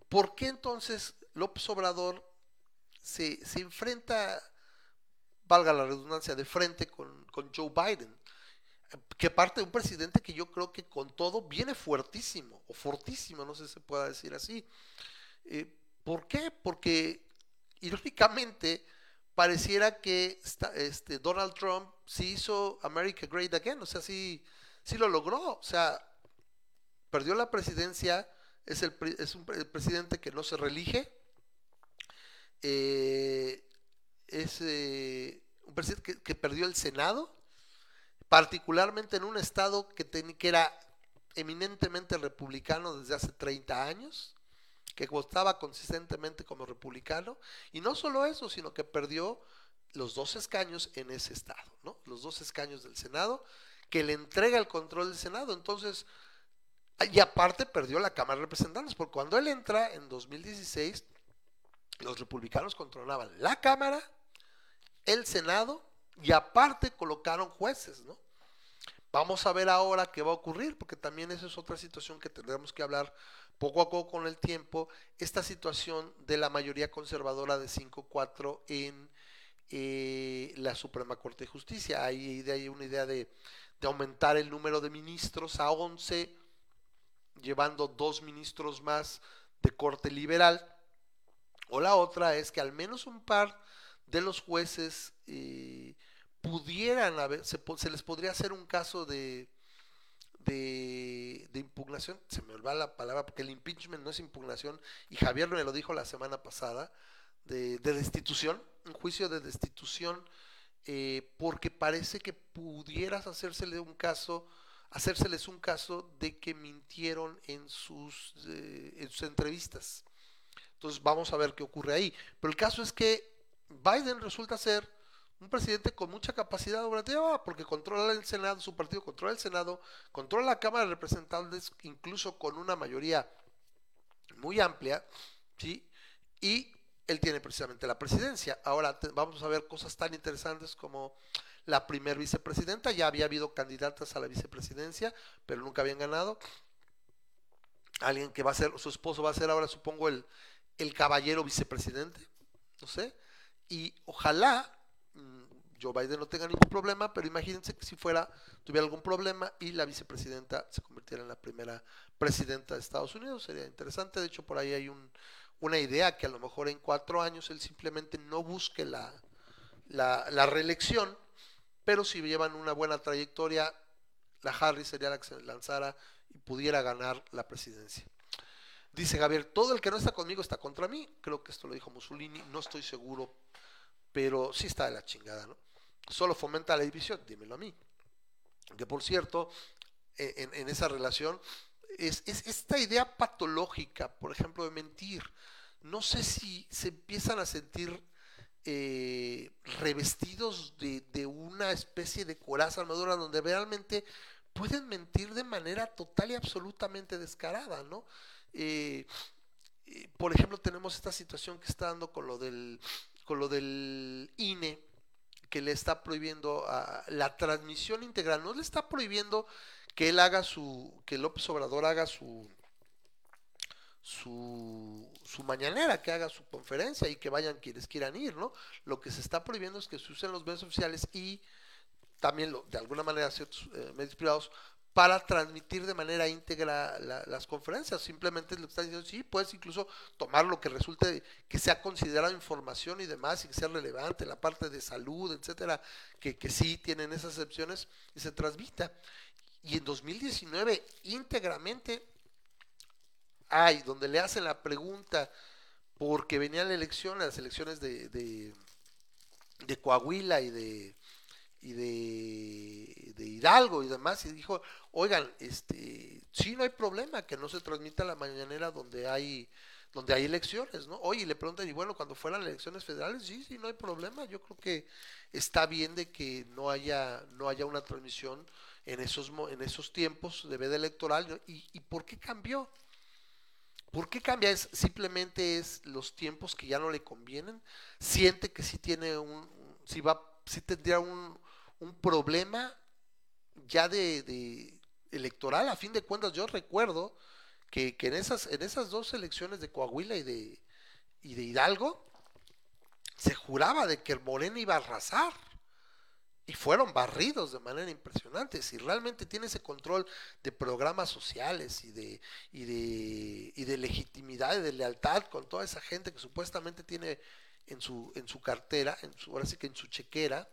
¿por 0.08 0.34
qué 0.34 0.48
entonces 0.48 1.14
López 1.34 1.68
Obrador 1.68 2.24
se, 3.00 3.44
se, 3.44 3.60
enfrenta, 3.60 4.42
valga 5.44 5.72
la 5.72 5.84
redundancia, 5.84 6.34
de 6.34 6.44
frente 6.44 6.86
con, 6.86 7.24
con 7.26 7.52
Joe 7.54 7.70
Biden? 7.70 8.16
Que 9.18 9.30
parte 9.30 9.60
de 9.60 9.64
un 9.64 9.72
presidente 9.72 10.20
que 10.20 10.32
yo 10.32 10.50
creo 10.50 10.72
que 10.72 10.88
con 10.88 11.14
todo 11.14 11.42
viene 11.42 11.74
fuertísimo, 11.74 12.62
o 12.66 12.72
fortísimo, 12.72 13.44
no 13.44 13.54
sé 13.54 13.66
si 13.66 13.74
se 13.74 13.80
pueda 13.80 14.08
decir 14.08 14.32
así. 14.32 14.66
Eh, 15.44 15.66
¿Por 16.02 16.26
qué? 16.26 16.50
Porque, 16.50 17.20
irónicamente, 17.80 18.86
pareciera 19.36 20.00
que 20.00 20.40
este, 20.74 21.18
Donald 21.18 21.52
Trump 21.52 21.88
sí 22.06 22.32
hizo 22.32 22.78
America 22.82 23.26
Great 23.26 23.52
Again, 23.52 23.80
o 23.82 23.86
sea, 23.86 24.00
sí, 24.00 24.42
sí 24.82 24.96
lo 24.96 25.08
logró, 25.08 25.58
o 25.58 25.62
sea, 25.62 26.00
perdió 27.10 27.34
la 27.34 27.50
presidencia, 27.50 28.26
es, 28.64 28.82
el, 28.82 28.96
es 29.18 29.34
un 29.34 29.44
presidente 29.44 30.18
que 30.18 30.32
no 30.32 30.42
se 30.42 30.56
reelige, 30.56 31.12
eh, 32.62 33.62
es 34.26 34.62
eh, 34.62 35.44
un 35.64 35.74
presidente 35.74 36.14
que, 36.14 36.22
que, 36.22 36.34
perdió 36.34 36.64
el 36.64 36.74
Senado, 36.74 37.36
particularmente 38.30 39.18
en 39.18 39.24
un 39.24 39.36
estado 39.36 39.86
que, 39.90 40.04
ten, 40.04 40.32
que 40.32 40.48
era 40.48 40.72
eminentemente 41.34 42.16
republicano 42.16 42.96
desde 42.96 43.14
hace 43.14 43.32
30 43.32 43.84
años, 43.84 44.34
que 44.96 45.06
votaba 45.06 45.58
consistentemente 45.60 46.44
como 46.44 46.66
republicano, 46.66 47.38
y 47.70 47.80
no 47.80 47.94
solo 47.94 48.26
eso, 48.26 48.48
sino 48.48 48.74
que 48.74 48.82
perdió 48.82 49.40
los 49.92 50.14
dos 50.14 50.34
escaños 50.34 50.90
en 50.94 51.10
ese 51.10 51.34
estado, 51.34 51.70
¿no? 51.84 51.98
Los 52.06 52.22
dos 52.22 52.40
escaños 52.40 52.82
del 52.82 52.96
Senado, 52.96 53.44
que 53.90 54.02
le 54.02 54.14
entrega 54.14 54.58
el 54.58 54.66
control 54.66 55.08
del 55.08 55.18
Senado. 55.18 55.52
Entonces, 55.52 56.06
Y 57.12 57.20
aparte 57.20 57.66
perdió 57.66 57.98
la 57.98 58.14
Cámara 58.14 58.36
de 58.36 58.46
Representantes, 58.46 58.94
porque 58.94 59.12
cuando 59.12 59.36
él 59.36 59.48
entra 59.48 59.92
en 59.92 60.08
2016, 60.08 61.04
los 62.00 62.18
republicanos 62.18 62.74
controlaban 62.74 63.30
la 63.38 63.60
Cámara, 63.60 64.02
el 65.04 65.26
Senado 65.26 65.84
y 66.22 66.32
aparte 66.32 66.90
colocaron 66.90 67.50
jueces, 67.50 68.00
¿no? 68.00 68.18
Vamos 69.12 69.46
a 69.46 69.52
ver 69.52 69.68
ahora 69.68 70.06
qué 70.06 70.22
va 70.22 70.30
a 70.30 70.34
ocurrir, 70.34 70.76
porque 70.76 70.96
también 70.96 71.30
esa 71.30 71.46
es 71.46 71.56
otra 71.58 71.76
situación 71.76 72.18
que 72.18 72.28
tendremos 72.28 72.72
que 72.72 72.82
hablar 72.82 73.14
poco 73.58 73.80
a 73.80 73.88
poco 73.88 74.10
con 74.10 74.26
el 74.26 74.36
tiempo, 74.36 74.88
esta 75.18 75.42
situación 75.42 76.12
de 76.26 76.36
la 76.36 76.50
mayoría 76.50 76.90
conservadora 76.90 77.58
de 77.58 77.66
5-4 77.66 78.60
en 78.68 79.08
eh, 79.70 80.52
la 80.56 80.74
Suprema 80.74 81.16
Corte 81.16 81.44
de 81.44 81.48
Justicia. 81.48 82.04
Hay, 82.04 82.48
hay 82.48 82.68
una 82.68 82.84
idea 82.84 83.06
de, 83.06 83.28
aumentar 83.82 84.36
el 84.36 84.50
número 84.50 84.80
de 84.80 84.90
ministros 84.90 85.60
a 85.60 85.70
11, 85.70 86.34
llevando 87.40 87.86
dos 87.86 88.20
ministros 88.22 88.82
más 88.82 89.20
de 89.62 89.70
corte 89.70 90.10
liberal. 90.10 90.60
O 91.68 91.80
la 91.80 91.94
otra 91.94 92.36
es 92.36 92.50
que 92.50 92.60
al 92.60 92.72
menos 92.72 93.06
un 93.06 93.24
par 93.24 93.60
de 94.06 94.20
los 94.20 94.40
jueces 94.40 95.12
eh, 95.26 95.94
pudieran 96.40 97.18
haber, 97.18 97.44
se, 97.44 97.60
les 97.90 98.02
podría 98.02 98.32
hacer 98.32 98.52
un 98.52 98.66
caso 98.66 99.04
de, 99.04 99.48
de, 100.46 101.48
impugnación, 101.54 102.18
se 102.28 102.42
me 102.42 102.54
olvida 102.54 102.74
la 102.74 102.96
palabra 102.96 103.26
porque 103.26 103.42
el 103.42 103.50
impeachment 103.50 104.02
no 104.02 104.10
es 104.10 104.20
impugnación, 104.20 104.80
y 105.10 105.16
Javier 105.16 105.48
me 105.48 105.62
lo 105.64 105.72
dijo 105.72 105.92
la 105.92 106.04
semana 106.04 106.42
pasada, 106.42 106.92
de, 107.44 107.78
de 107.78 107.92
destitución, 107.92 108.62
un 108.86 108.92
juicio 108.92 109.28
de 109.28 109.40
destitución, 109.40 110.24
eh, 110.86 111.28
porque 111.36 111.70
parece 111.70 112.20
que 112.20 112.32
pudieras 112.32 113.26
hacérsele 113.26 113.80
un 113.80 113.94
caso, 113.94 114.46
hacérseles 114.90 115.48
un 115.48 115.58
caso 115.58 116.08
de 116.20 116.38
que 116.38 116.54
mintieron 116.54 117.40
eh, 117.48 117.54
en 117.54 117.68
sus 117.68 119.22
entrevistas. 119.22 120.04
Entonces 120.74 121.02
vamos 121.02 121.32
a 121.32 121.36
ver 121.36 121.54
qué 121.54 121.64
ocurre 121.64 121.94
ahí. 121.94 122.14
Pero 122.40 122.50
el 122.50 122.56
caso 122.56 122.82
es 122.82 122.92
que 122.92 123.36
Biden 123.68 124.20
resulta 124.20 124.56
ser 124.56 124.88
un 125.40 125.50
presidente 125.50 125.92
con 125.92 126.10
mucha 126.10 126.32
capacidad 126.32 126.84
operativa 126.84 127.42
porque 127.44 127.64
controla 127.64 128.12
el 128.12 128.24
Senado, 128.24 128.60
su 128.60 128.74
partido 128.74 129.04
controla 129.04 129.32
el 129.32 129.38
Senado, 129.38 129.80
controla 130.12 130.46
la 130.46 130.58
Cámara 130.58 130.84
de 130.84 130.90
Representantes, 130.90 131.72
incluso 131.82 132.38
con 132.38 132.56
una 132.56 132.74
mayoría 132.76 133.28
muy 134.36 134.60
amplia, 134.60 135.04
¿sí? 135.58 135.86
Y 136.40 136.72
él 137.06 137.20
tiene 137.20 137.40
precisamente 137.40 137.86
la 137.86 137.98
presidencia. 137.98 138.58
Ahora 138.64 138.98
vamos 139.14 139.42
a 139.42 139.48
ver 139.48 139.66
cosas 139.66 139.96
tan 139.96 140.14
interesantes 140.14 140.74
como 140.74 141.14
la 141.66 141.86
primer 141.86 142.16
vicepresidenta, 142.16 142.92
ya 142.92 143.06
había 143.06 143.24
habido 143.24 143.52
candidatas 143.52 144.14
a 144.16 144.20
la 144.20 144.28
vicepresidencia, 144.28 145.12
pero 145.44 145.60
nunca 145.62 145.82
habían 145.82 145.98
ganado. 145.98 146.38
Alguien 148.00 148.32
que 148.32 148.42
va 148.42 148.52
a 148.52 148.54
ser, 148.54 148.72
su 148.78 148.88
esposo 148.88 149.22
va 149.22 149.30
a 149.30 149.34
ser 149.34 149.50
ahora, 149.50 149.66
supongo, 149.66 150.08
el, 150.08 150.24
el 150.78 150.94
caballero 150.94 151.42
vicepresidente, 151.42 152.20
no 152.80 152.86
sé, 152.86 153.16
y 153.68 153.94
ojalá 154.04 154.75
Joe 155.80 155.92
Biden 155.92 156.18
no 156.18 156.26
tenga 156.26 156.46
ningún 156.46 156.68
problema, 156.68 157.12
pero 157.12 157.26
imagínense 157.26 157.74
que 157.74 157.84
si 157.84 157.96
fuera, 157.96 158.28
tuviera 158.64 158.84
algún 158.84 159.02
problema 159.02 159.52
y 159.60 159.72
la 159.72 159.84
vicepresidenta 159.84 160.66
se 160.70 160.82
convirtiera 160.82 161.22
en 161.22 161.28
la 161.28 161.36
primera 161.36 161.82
presidenta 162.18 162.74
de 162.74 162.80
Estados 162.80 163.14
Unidos, 163.14 163.42
sería 163.42 163.66
interesante, 163.66 164.20
de 164.20 164.26
hecho 164.26 164.42
por 164.42 164.58
ahí 164.58 164.72
hay 164.72 164.88
un, 164.88 165.10
una 165.60 165.78
idea 165.78 166.16
que 166.16 166.26
a 166.26 166.30
lo 166.30 166.38
mejor 166.38 166.68
en 166.68 166.78
cuatro 166.78 167.20
años 167.22 167.50
él 167.50 167.60
simplemente 167.60 168.18
no 168.18 168.42
busque 168.42 168.84
la 168.84 169.12
reelección, 170.46 171.16
pero 171.84 172.04
si 172.04 172.20
llevan 172.22 172.54
una 172.54 172.72
buena 172.72 172.98
trayectoria, 172.98 173.72
la 174.42 174.50
Harris 174.50 174.88
sería 174.88 175.10
la 175.10 175.18
que 175.18 175.28
se 175.28 175.40
lanzara 175.42 175.96
y 176.34 176.38
pudiera 176.38 176.82
ganar 176.82 177.22
la 177.30 177.46
presidencia. 177.46 178.04
Dice 178.92 179.18
Javier, 179.18 179.44
todo 179.44 179.74
el 179.74 179.80
que 179.80 179.90
no 179.90 179.98
está 179.98 180.12
conmigo 180.12 180.40
está 180.40 180.56
contra 180.56 180.88
mí. 180.88 181.06
Creo 181.20 181.42
que 181.42 181.52
esto 181.52 181.68
lo 181.68 181.74
dijo 181.74 181.90
Mussolini, 181.90 182.42
no 182.50 182.60
estoy 182.60 182.82
seguro, 182.82 183.34
pero 184.10 184.52
sí 184.52 184.66
está 184.66 184.86
de 184.86 184.92
la 184.92 185.04
chingada, 185.04 185.46
¿no? 185.46 185.56
Solo 186.08 186.34
fomenta 186.34 186.76
la 186.76 186.84
división, 186.84 187.20
dímelo 187.26 187.54
a 187.54 187.58
mí. 187.58 187.74
Que 188.76 188.86
por 188.86 189.02
cierto, 189.02 189.50
en, 190.16 190.68
esa 190.68 190.88
relación 190.88 191.40
es, 191.98 192.22
es, 192.26 192.46
esta 192.46 192.78
idea 192.78 193.16
patológica, 193.16 194.14
por 194.16 194.32
ejemplo, 194.32 194.64
de 194.64 194.70
mentir. 194.70 195.22
No 195.82 196.02
sé 196.02 196.22
si 196.22 196.66
se 196.70 196.88
empiezan 196.88 197.38
a 197.38 197.46
sentir 197.46 198.02
eh, 198.64 199.52
revestidos 199.78 200.76
de, 200.78 201.00
de, 201.12 201.26
una 201.26 201.70
especie 201.70 202.24
de 202.24 202.36
coraza 202.36 202.80
armadura 202.80 203.14
donde 203.14 203.40
realmente 203.40 204.04
pueden 204.52 204.88
mentir 204.88 205.34
de 205.34 205.44
manera 205.44 205.86
total 205.86 206.32
y 206.32 206.34
absolutamente 206.34 207.18
descarada, 207.18 207.84
¿no? 207.84 208.04
Eh, 208.52 209.06
eh, 209.86 210.10
por 210.16 210.34
ejemplo, 210.34 210.58
tenemos 210.58 210.96
esta 210.96 211.12
situación 211.12 211.60
que 211.60 211.68
está 211.68 211.86
dando 211.86 212.10
con 212.10 212.26
lo 212.26 212.38
del, 212.38 212.80
con 213.24 213.38
lo 213.38 213.48
del 213.48 214.32
INE, 214.36 214.80
que 215.48 215.62
le 215.62 215.72
está 215.72 216.02
prohibiendo 216.02 216.64
la 217.08 217.36
transmisión 217.36 218.02
integral, 218.02 218.42
no 218.42 218.54
le 218.54 218.62
está 218.62 218.88
prohibiendo 218.88 219.46
que 219.94 220.10
él 220.10 220.18
haga 220.18 220.42
su, 220.42 220.92
que 221.06 221.18
López 221.18 221.48
Obrador 221.48 221.84
haga 221.84 222.06
su, 222.06 222.48
su, 224.02 225.08
su 225.24 225.42
mañanera, 225.42 226.02
que 226.02 226.12
haga 226.12 226.28
su 226.28 226.44
conferencia 226.44 227.08
y 227.08 227.16
que 227.16 227.30
vayan 227.30 227.58
quienes 227.60 227.86
quieran 227.86 228.14
ir, 228.14 228.36
¿no? 228.36 228.52
Lo 228.84 229.00
que 229.00 229.10
se 229.10 229.20
está 229.20 229.42
prohibiendo 229.42 229.78
es 229.78 229.88
que 229.88 229.98
se 229.98 230.12
usen 230.12 230.32
los 230.32 230.44
medios 230.44 230.62
oficiales 230.62 231.08
y 231.12 231.40
también 232.20 232.52
lo, 232.52 232.64
de 232.70 232.78
alguna 232.78 233.02
manera 233.02 233.30
ciertos 233.30 233.68
eh, 233.74 233.92
medios 233.94 234.14
privados 234.14 234.50
para 234.96 235.20
transmitir 235.20 235.84
de 235.84 235.92
manera 235.92 236.26
íntegra 236.26 236.98
la, 237.00 237.22
las 237.26 237.46
conferencias. 237.46 238.00
Simplemente 238.00 238.54
lo 238.54 238.62
que 238.62 238.70
están 238.70 238.86
diciendo, 238.86 239.06
sí, 239.06 239.22
puedes 239.22 239.52
incluso 239.52 239.86
tomar 240.16 240.46
lo 240.46 240.58
que 240.58 240.70
resulte 240.70 241.22
que 241.46 241.58
sea 241.58 241.82
considerado 241.82 242.32
información 242.32 243.02
y 243.02 243.04
demás 243.04 243.44
y 243.44 243.48
que 243.48 243.52
sea 243.52 243.68
relevante, 243.68 244.24
la 244.24 244.40
parte 244.40 244.70
de 244.70 244.80
salud, 244.80 245.34
etcétera, 245.34 245.82
que, 246.18 246.38
que 246.38 246.48
sí 246.48 246.78
tienen 246.78 247.12
esas 247.12 247.32
excepciones 247.32 247.88
y 248.14 248.20
se 248.20 248.32
transmita 248.32 248.90
y 249.64 249.76
en 249.76 249.84
2019 249.84 250.82
íntegramente 251.02 252.02
hay, 253.50 253.82
donde 253.82 254.08
le 254.08 254.20
hacen 254.20 254.44
la 254.44 254.62
pregunta 254.62 255.30
porque 255.98 256.38
venían 256.38 256.68
la 256.68 256.74
elección, 256.74 257.18
las 257.18 257.36
elecciones 257.36 257.80
de, 257.80 258.08
de 258.08 259.76
Coahuila 259.78 260.40
y 260.40 260.48
de 260.48 260.95
y 261.66 261.72
de, 261.72 263.12
de, 263.16 263.26
Hidalgo 263.26 263.82
y 263.82 263.88
demás, 263.88 264.24
y 264.24 264.32
dijo, 264.32 264.62
oigan, 264.92 265.28
este, 265.40 266.22
sí 266.30 266.54
no 266.54 266.62
hay 266.62 266.68
problema 266.68 267.26
que 267.26 267.36
no 267.36 267.48
se 267.48 267.60
transmita 267.60 268.04
la 268.04 268.14
mañanera 268.14 268.70
donde 268.70 269.08
hay 269.08 269.48
donde 269.92 270.12
hay 270.12 270.26
elecciones, 270.26 270.86
¿no? 270.86 270.96
Oye, 270.96 271.24
le 271.24 271.34
preguntan, 271.34 271.66
y 271.66 271.72
bueno, 271.72 271.94
cuando 271.94 272.14
fueran 272.14 272.42
elecciones 272.42 272.84
federales, 272.84 273.22
sí, 273.22 273.42
sí, 273.42 273.56
no 273.56 273.66
hay 273.66 273.72
problema. 273.72 274.26
Yo 274.26 274.42
creo 274.42 274.58
que 274.58 274.86
está 275.32 275.64
bien 275.64 275.94
de 275.94 276.10
que 276.10 276.44
no 276.50 276.68
haya, 276.68 277.24
no 277.30 277.48
haya 277.48 277.64
una 277.64 277.80
transmisión 277.80 278.46
en 278.84 279.00
esos, 279.00 279.32
en 279.50 279.62
esos 279.62 279.94
tiempos 279.94 280.46
de 280.50 280.56
veda 280.58 280.76
electoral. 280.76 281.40
¿Y, 281.46 281.64
¿Y 281.72 281.80
por 281.80 282.04
qué 282.04 282.18
cambió? 282.18 282.68
¿Por 283.90 284.10
qué 284.10 284.20
cambia? 284.20 284.50
Es, 284.50 284.68
simplemente 284.70 285.56
es 285.56 285.80
los 285.86 286.14
tiempos 286.14 286.54
que 286.54 286.66
ya 286.66 286.78
no 286.78 286.90
le 286.90 287.02
convienen. 287.02 287.62
Siente 287.98 288.52
que 288.52 288.62
sí 288.62 288.76
tiene 288.76 289.16
un, 289.16 289.48
si 289.86 290.02
va, 290.02 290.20
si 290.44 290.60
tendría 290.60 290.98
un, 290.98 291.38
un 291.80 291.94
problema 291.94 292.74
ya 293.66 293.88
de, 293.88 294.78
electoral. 295.10 295.68
A 295.68 295.76
fin 295.76 295.92
de 295.92 296.02
cuentas, 296.02 296.32
yo 296.32 296.46
recuerdo 296.46 297.16
que, 297.70 297.96
que, 297.96 298.08
en 298.08 298.14
esas, 298.14 298.46
en 298.46 298.62
esas 298.62 298.90
dos 298.90 299.14
elecciones 299.14 299.60
de 299.60 299.70
Coahuila 299.70 300.16
y 300.16 300.22
de, 300.22 300.60
y 301.22 301.34
de 301.34 301.42
Hidalgo, 301.42 302.04
se 303.16 303.34
juraba 303.34 303.86
de 303.86 304.02
que 304.02 304.12
el 304.12 304.20
Morena 304.20 304.58
iba 304.58 304.74
a 304.74 304.78
arrasar 304.78 305.32
y 306.46 306.52
fueron 306.52 306.92
barridos 306.92 307.52
de 307.52 307.58
manera 307.58 307.90
impresionante. 307.90 308.62
Si 308.62 308.78
realmente 308.78 309.26
tiene 309.26 309.46
ese 309.46 309.60
control 309.60 310.06
de 310.42 310.52
programas 310.52 311.08
sociales 311.08 311.82
y 311.82 311.90
de, 311.92 312.20
y 312.52 312.64
de, 312.64 313.52
y 313.56 313.64
de 313.64 313.76
legitimidad 313.76 314.56
y 314.56 314.60
de 314.62 314.72
lealtad 314.72 315.24
con 315.24 315.48
toda 315.48 315.64
esa 315.64 315.80
gente 315.80 316.12
que 316.12 316.20
supuestamente 316.20 316.84
tiene 316.84 317.18
en 317.66 317.80
su, 317.80 318.12
en 318.14 318.28
su 318.28 318.40
cartera, 318.40 318.96
en 319.02 319.12
su, 319.18 319.32
ahora 319.32 319.44
sí 319.44 319.56
que 319.56 319.66
en 319.66 319.74
su 319.74 319.88
chequera, 319.88 320.48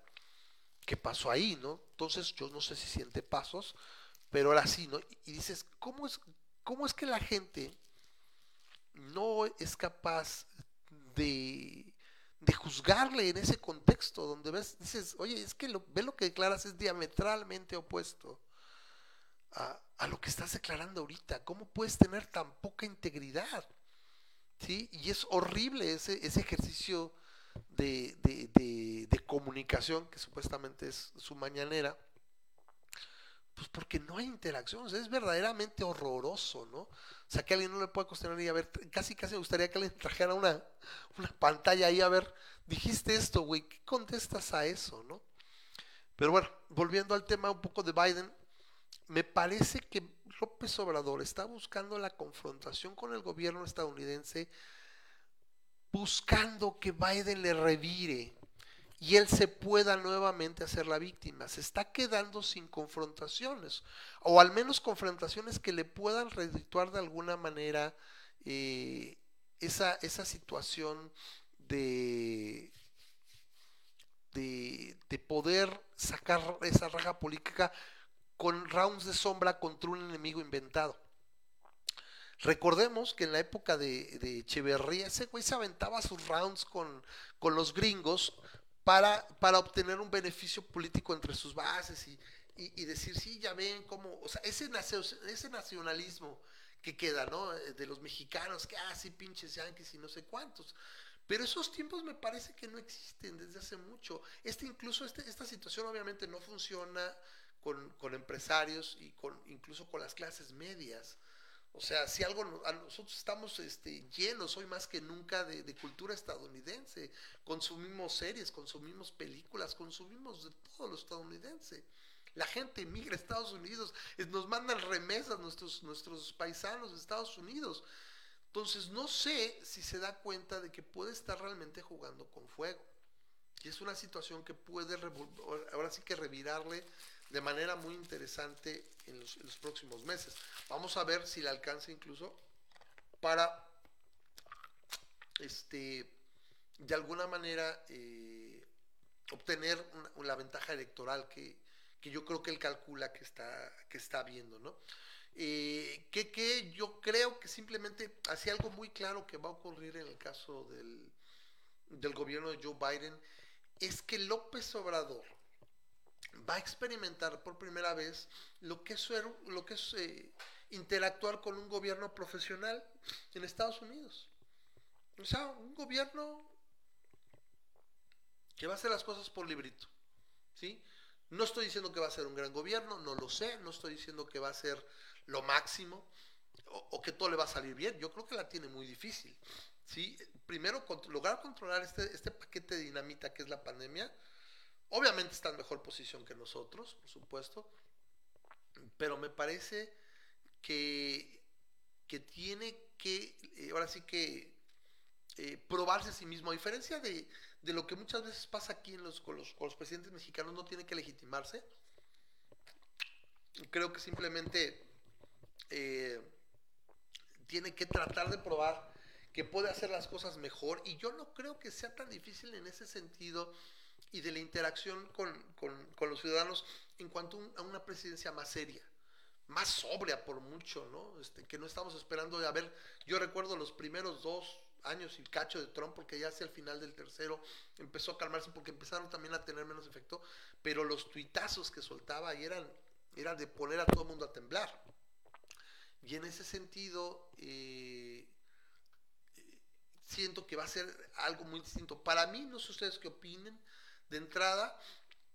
¿qué 0.84 0.98
pasó 0.98 1.32
ahí, 1.32 1.58
no? 1.62 1.82
Entonces 1.92 2.34
yo 2.36 2.50
no 2.50 2.62
sé 2.62 2.76
si 2.76 2.88
siente 2.88 3.22
pasos, 3.22 3.76
pero 4.30 4.50
ahora 4.50 4.68
sí, 4.68 4.88
¿no? 4.88 5.00
Y 5.26 5.34
dices, 5.34 5.66
¿cómo 5.80 6.08
es, 6.08 6.20
cómo 6.64 6.86
es 6.86 6.94
que 6.94 7.06
la 7.06 7.20
gente 7.20 7.78
no 8.94 9.46
es 9.60 9.76
capaz 9.76 10.46
de 11.16 11.94
de 12.46 12.54
juzgarle 12.54 13.30
en 13.30 13.38
ese 13.38 13.58
contexto 13.58 14.26
donde 14.26 14.52
ves, 14.52 14.78
dices, 14.78 15.16
oye, 15.18 15.42
es 15.42 15.54
que 15.54 15.70
lo, 15.70 15.86
ve 15.90 16.04
lo 16.04 16.16
que 16.16 16.26
declaras 16.26 16.66
es 16.66 16.78
diametralmente 16.78 17.78
opuesto 17.78 18.42
a, 19.52 19.80
a, 19.98 20.08
lo 20.08 20.20
que 20.20 20.30
estás 20.30 20.52
declarando 20.52 21.02
ahorita. 21.02 21.44
¿Cómo 21.46 21.66
puedes 21.66 21.98
tener 21.98 22.26
tan 22.28 22.54
poca 22.56 22.86
integridad? 22.86 23.66
¿Sí? 24.60 24.90
Y 24.92 25.10
es 25.10 25.26
horrible 25.30 25.94
ese, 25.94 26.26
ese 26.26 26.42
ejercicio 26.42 27.14
de, 27.78 28.16
de, 28.24 28.50
de, 28.54 29.08
de 29.10 29.20
comunicación 29.20 30.08
que 30.08 30.20
supuestamente 30.20 30.88
es 30.88 31.14
su 31.18 31.36
mañanera. 31.36 31.98
Pues 33.56 33.68
porque 33.70 34.00
no 34.00 34.18
hay 34.18 34.26
interacción, 34.26 34.86
o 34.86 34.90
sea, 34.90 35.00
es 35.00 35.10
verdaderamente 35.10 35.84
horroroso, 35.84 36.66
¿no? 36.72 36.80
O 36.80 36.90
sea, 37.28 37.46
que 37.46 37.54
alguien 37.54 37.72
no 37.72 37.80
le 37.80 37.88
pueda 37.88 38.08
cuestionar 38.08 38.40
y 38.42 38.48
a 38.48 38.54
ver, 38.54 38.70
casi 38.92 39.16
casi 39.16 39.34
me 39.34 39.40
gustaría 39.40 39.70
que 39.70 39.78
alguien 39.78 39.98
trajera 39.98 40.34
una, 40.34 40.64
una 41.20 41.30
pantalla 41.38 41.88
ahí 41.88 42.02
a 42.02 42.10
ver, 42.10 42.34
dijiste 42.66 43.16
esto, 43.16 43.42
güey, 43.42 43.62
¿qué 43.62 43.80
contestas 43.86 44.54
a 44.54 44.66
eso, 44.66 45.04
no? 45.08 45.22
Pero 46.16 46.32
bueno, 46.32 46.50
volviendo 46.70 47.16
al 47.16 47.26
tema 47.26 47.52
un 47.52 47.62
poco 47.62 47.84
de 47.84 47.92
Biden, 47.92 48.32
me 49.08 49.24
parece 49.24 49.80
que 49.82 50.04
López 50.42 50.78
Obrador 50.80 51.22
está 51.22 51.46
buscando 51.46 52.00
la 52.00 52.12
confrontación 52.12 52.96
con 52.96 53.14
el 53.14 53.22
gobierno 53.22 53.64
estadounidense, 53.66 54.50
buscando 55.94 56.80
que 56.80 56.92
Biden 56.92 57.44
le 57.44 57.54
revire 57.54 58.34
y 59.00 59.16
él 59.16 59.28
se 59.28 59.48
pueda 59.48 59.96
nuevamente 59.96 60.64
hacer 60.64 60.88
la 60.88 60.98
víctima. 60.98 61.48
Se 61.48 61.62
está 61.62 61.92
quedando 61.92 62.42
sin 62.42 62.68
confrontaciones, 62.68 63.84
o 64.22 64.42
al 64.42 64.52
menos 64.52 64.82
confrontaciones 64.82 65.60
que 65.60 65.72
le 65.72 65.86
puedan 65.86 66.32
redituar 66.32 66.92
de 66.92 67.00
alguna 67.00 67.38
manera 67.38 67.94
eh, 68.44 69.18
esa, 69.60 69.94
esa 70.02 70.26
situación 70.26 71.12
de, 71.68 72.72
de, 74.34 74.98
de 75.10 75.20
poder 75.20 75.80
sacar 75.96 76.58
esa 76.62 76.90
raja 76.90 77.20
política 77.20 77.72
con 78.38 78.68
rounds 78.70 79.06
de 79.06 79.14
sombra 79.14 79.60
contra 79.60 79.92
un 79.92 80.00
enemigo 80.10 80.42
inventado. 80.42 81.03
Recordemos 82.44 83.14
que 83.14 83.24
en 83.24 83.32
la 83.32 83.40
época 83.40 83.78
de, 83.78 84.20
de 84.20 84.40
Echeverría, 84.40 85.08
ese 85.08 85.26
güey 85.28 85.42
se 85.42 85.56
aventaba 85.56 86.02
sus 86.02 86.28
rounds 86.28 86.66
con, 86.66 87.02
con 87.40 87.56
los 87.56 87.74
gringos 87.74 88.34
para, 88.84 89.26
para 89.40 89.60
obtener 89.60 90.02
un 90.02 90.12
beneficio 90.12 90.62
político 90.62 91.14
entre 91.14 91.34
sus 91.36 91.56
bases 91.56 92.06
y, 92.06 92.20
y, 92.58 92.86
decir, 92.86 93.18
sí, 93.18 93.40
ya 93.40 93.54
ven 93.54 93.84
cómo, 93.84 94.20
o 94.22 94.28
sea, 94.28 94.42
ese, 94.44 94.70
ese 95.28 95.50
nacionalismo 95.50 96.38
que 96.82 96.98
queda, 96.98 97.26
¿no? 97.28 97.50
De 97.50 97.86
los 97.86 98.02
mexicanos, 98.02 98.68
que, 98.68 98.76
ah, 98.76 98.94
pinches 99.18 99.56
yanquis 99.56 99.94
y 99.94 99.98
no 99.98 100.10
sé 100.10 100.24
cuántos. 100.24 100.76
Pero 101.26 101.46
esos 101.46 101.72
tiempos 101.72 102.04
me 102.04 102.14
parece 102.14 102.54
que 102.56 102.68
no 102.68 102.78
existen 102.78 103.38
desde 103.38 103.60
hace 103.60 103.78
mucho. 103.78 104.22
Este 104.44 104.66
incluso 104.66 105.06
este, 105.06 105.28
esta 105.30 105.46
situación 105.46 105.88
obviamente 105.88 106.28
no 106.28 106.42
funciona 106.42 107.16
con, 107.62 107.90
con, 107.92 108.14
empresarios 108.14 108.98
y 109.00 109.12
con 109.12 109.40
incluso 109.46 109.88
con 109.88 110.02
las 110.02 110.14
clases 110.14 110.52
medias. 110.52 111.18
O 111.74 111.82
sea, 111.82 112.08
si 112.08 112.24
algo 112.24 112.44
nosotros 112.46 113.18
estamos 113.18 113.58
este, 113.60 114.08
llenos 114.10 114.56
hoy 114.58 114.66
más 114.68 114.88
que 114.88 115.02
nunca 115.02 115.44
de, 115.44 115.64
de, 115.64 115.76
cultura 115.76 116.14
estadounidense, 116.14 117.12
consumimos 117.44 118.16
series, 118.16 118.52
consumimos 118.52 119.12
películas, 119.12 119.74
consumimos 119.74 120.44
de 120.44 120.52
todo 120.78 120.90
lo 120.90 120.96
estadounidense. 120.96 121.84
La 122.36 122.46
gente 122.46 122.82
emigra 122.82 123.14
a 123.14 123.16
Estados 123.16 123.54
Unidos, 123.54 123.94
nos 124.30 124.48
mandan 124.48 124.80
remesas 124.82 125.40
nuestros, 125.40 125.82
nuestros 125.84 126.34
paisanos 126.34 126.92
de 126.92 126.98
Estados 126.98 127.38
Unidos. 127.40 127.84
Entonces 128.48 128.90
no 128.90 129.08
sé 129.08 129.60
si 129.64 129.82
se 129.82 129.98
da 129.98 130.20
cuenta 130.20 130.62
de 130.62 130.72
que 130.72 130.84
puede 130.84 131.12
estar 131.12 131.42
realmente 131.42 131.82
jugando 131.82 132.28
con 132.28 132.48
fuego. 132.50 132.84
Y 133.64 133.70
es 133.70 133.82
una 133.82 133.96
situación 133.96 134.44
que 134.44 134.54
puede 134.54 134.96
ahora 135.72 135.90
sí 135.90 136.02
que 136.04 136.16
revirarle 136.16 136.86
de 137.34 137.42
manera 137.42 137.76
muy 137.76 137.96
interesante 137.96 138.86
en 139.08 139.20
los, 139.20 139.58
próximos 139.60 140.04
meses. 140.04 140.36
Vamos 140.70 140.96
a 140.98 141.04
ver 141.04 141.28
si 141.28 141.42
le 141.42 141.50
alcanza 141.50 141.92
incluso 141.92 142.32
para 143.20 143.68
este 145.40 146.08
de 146.78 146.94
alguna 146.94 147.26
manera 147.26 147.86
eh, 147.90 148.64
obtener 149.32 149.84
una, 150.16 150.28
la 150.28 150.36
ventaja 150.36 150.74
electoral 150.74 151.28
que, 151.28 151.58
que, 152.00 152.12
yo 152.12 152.24
creo 152.24 152.44
que 152.44 152.52
él 152.52 152.60
calcula 152.60 153.12
que 153.12 153.24
está, 153.24 153.74
que 153.90 153.98
está 153.98 154.22
viendo, 154.22 154.60
¿no? 154.60 154.76
Eh, 155.36 156.06
que, 156.12 156.32
que, 156.32 156.72
yo 156.72 157.02
creo 157.02 157.40
que 157.40 157.48
simplemente 157.48 158.16
hacía 158.30 158.54
algo 158.54 158.70
muy 158.70 158.92
claro 158.92 159.26
que 159.26 159.38
va 159.38 159.50
a 159.50 159.54
ocurrir 159.54 159.98
en 159.98 160.08
el 160.08 160.18
caso 160.20 160.66
del, 160.66 161.12
del 161.90 162.14
gobierno 162.14 162.52
de 162.52 162.60
Joe 162.62 162.76
Biden, 162.76 163.20
es 163.80 164.04
que 164.04 164.20
López 164.20 164.76
Obrador 164.76 165.26
va 166.50 166.56
a 166.56 166.60
experimentar 166.60 167.42
por 167.42 167.58
primera 167.58 167.94
vez 167.94 168.28
lo 168.62 168.84
que 168.84 168.94
es, 168.94 169.94
eh, 169.98 170.32
interactuar 170.72 171.42
con 171.42 171.58
un 171.58 171.70
gobierno 171.70 172.14
profesional 172.14 172.84
en 173.34 173.44
Estados 173.44 173.82
Unidos. 173.82 174.30
O 175.20 175.26
sea, 175.26 175.48
un 175.48 175.76
gobierno 175.76 176.50
que 178.56 178.68
va 178.68 178.74
a 178.74 178.76
hacer 178.76 178.92
las 178.92 179.04
cosas 179.04 179.30
por 179.30 179.48
librito. 179.48 179.88
¿sí? 180.54 180.82
No 181.30 181.44
estoy 181.44 181.66
diciendo 181.66 181.92
que 181.92 182.00
va 182.00 182.08
a 182.08 182.12
ser 182.12 182.26
un 182.26 182.36
gran 182.36 182.54
gobierno, 182.54 183.00
no 183.00 183.16
lo 183.16 183.30
sé, 183.30 183.58
no 183.60 183.70
estoy 183.70 183.96
diciendo 183.96 184.26
que 184.26 184.40
va 184.40 184.50
a 184.50 184.54
ser 184.54 184.84
lo 185.28 185.42
máximo 185.44 186.06
o, 186.66 187.02
que 187.02 187.12
todo 187.12 187.30
le 187.30 187.36
va 187.36 187.44
a 187.44 187.48
salir 187.48 187.76
bien. 187.76 187.98
Yo 188.00 188.12
creo 188.12 188.26
que 188.26 188.36
la 188.36 188.50
tiene 188.50 188.68
muy 188.68 188.88
difícil. 188.88 189.36
¿sí? 189.86 190.18
Primero, 190.46 190.84
lograr 191.10 191.42
controlar 191.42 191.84
este, 191.84 192.04
este 192.14 192.32
paquete 192.32 192.76
de 192.76 192.82
dinamita 192.82 193.34
que 193.34 193.44
es 193.44 193.50
la 193.50 193.64
pandemia 193.64 194.12
Obviamente 194.96 195.34
está 195.34 195.50
en 195.50 195.58
mejor 195.58 195.82
posición 195.82 196.24
que 196.24 196.36
nosotros, 196.36 196.94
por 197.02 197.10
supuesto, 197.10 197.68
pero 198.96 199.18
me 199.18 199.28
parece 199.28 199.92
que, 200.62 201.42
que 202.08 202.20
tiene 202.20 202.78
que, 202.96 203.36
eh, 203.58 203.70
ahora 203.72 203.88
sí 203.88 204.02
que, 204.02 204.54
eh, 205.38 205.58
probarse 205.68 206.10
a 206.10 206.14
sí 206.14 206.28
mismo, 206.28 206.52
a 206.52 206.54
diferencia 206.54 207.00
de, 207.00 207.28
de, 207.64 207.74
lo 207.74 207.88
que 207.88 207.96
muchas 207.96 208.24
veces 208.24 208.46
pasa 208.46 208.74
aquí 208.74 208.94
en 208.94 209.02
los, 209.02 209.20
con, 209.20 209.36
los, 209.36 209.56
con 209.56 209.66
los 209.66 209.76
presidentes 209.76 210.14
mexicanos, 210.14 210.54
no 210.54 210.64
tiene 210.64 210.86
que 210.86 210.94
legitimarse. 210.94 211.64
Creo 213.72 213.92
que 213.92 214.00
simplemente 214.00 214.86
eh, 215.72 216.22
tiene 217.48 217.74
que 217.74 217.88
tratar 217.88 218.30
de 218.30 218.38
probar 218.38 218.94
que 219.34 219.44
puede 219.44 219.72
hacer 219.72 219.90
las 219.90 220.08
cosas 220.08 220.38
mejor 220.38 220.84
y 220.86 220.98
yo 220.98 221.14
no 221.14 221.34
creo 221.34 221.60
que 221.60 221.72
sea 221.72 221.96
tan 221.96 222.12
difícil 222.12 222.54
en 222.54 222.68
ese 222.68 222.86
sentido 222.86 223.52
y 224.14 224.22
de 224.22 224.32
la 224.32 224.40
interacción 224.40 225.06
con, 225.08 225.34
con, 225.56 225.76
con 225.96 226.10
los 226.10 226.22
ciudadanos 226.22 226.64
en 227.00 227.10
cuanto 227.10 227.40
a 227.58 227.64
una 227.64 227.84
presidencia 227.84 228.32
más 228.32 228.50
seria, 228.50 228.84
más 229.48 229.68
sobria 229.68 230.24
por 230.24 230.40
mucho, 230.40 230.88
¿no? 230.92 231.20
Este, 231.20 231.46
que 231.46 231.58
no 231.58 231.66
estamos 231.66 231.96
esperando 231.96 232.40
de, 232.40 232.48
a 232.48 232.52
ver, 232.52 232.74
yo 233.08 233.20
recuerdo 233.20 233.58
los 233.58 233.72
primeros 233.72 234.22
dos 234.22 234.60
años 234.84 235.18
y 235.20 235.24
cacho 235.24 235.60
de 235.60 235.68
Trump, 235.68 235.96
porque 235.96 236.20
ya 236.20 236.28
hacia 236.28 236.46
el 236.46 236.52
final 236.52 236.80
del 236.80 236.94
tercero 236.94 237.42
empezó 237.80 238.12
a 238.12 238.18
calmarse 238.18 238.52
porque 238.52 238.70
empezaron 238.70 239.10
también 239.10 239.34
a 239.34 239.44
tener 239.44 239.66
menos 239.66 239.88
efecto, 239.88 240.22
pero 240.62 240.84
los 240.84 241.10
tuitazos 241.10 241.72
que 241.72 241.82
soltaba 241.82 242.36
y 242.36 242.44
eran, 242.44 242.72
eran 243.16 243.36
de 243.38 243.48
poner 243.48 243.80
a 243.80 243.86
todo 243.86 244.04
el 244.04 244.10
mundo 244.10 244.26
a 244.26 244.32
temblar. 244.32 244.70
Y 246.04 246.16
en 246.16 246.26
ese 246.26 246.44
sentido, 246.44 247.30
eh, 247.40 248.28
siento 250.06 250.46
que 250.46 250.56
va 250.56 250.66
a 250.66 250.68
ser 250.68 251.10
algo 251.16 251.46
muy 251.46 251.62
distinto. 251.62 251.98
Para 252.04 252.28
mí, 252.28 252.42
no 252.42 252.60
sé 252.60 252.72
ustedes 252.72 253.00
qué 253.00 253.08
opinen, 253.08 253.60
de 254.10 254.18
entrada, 254.18 254.78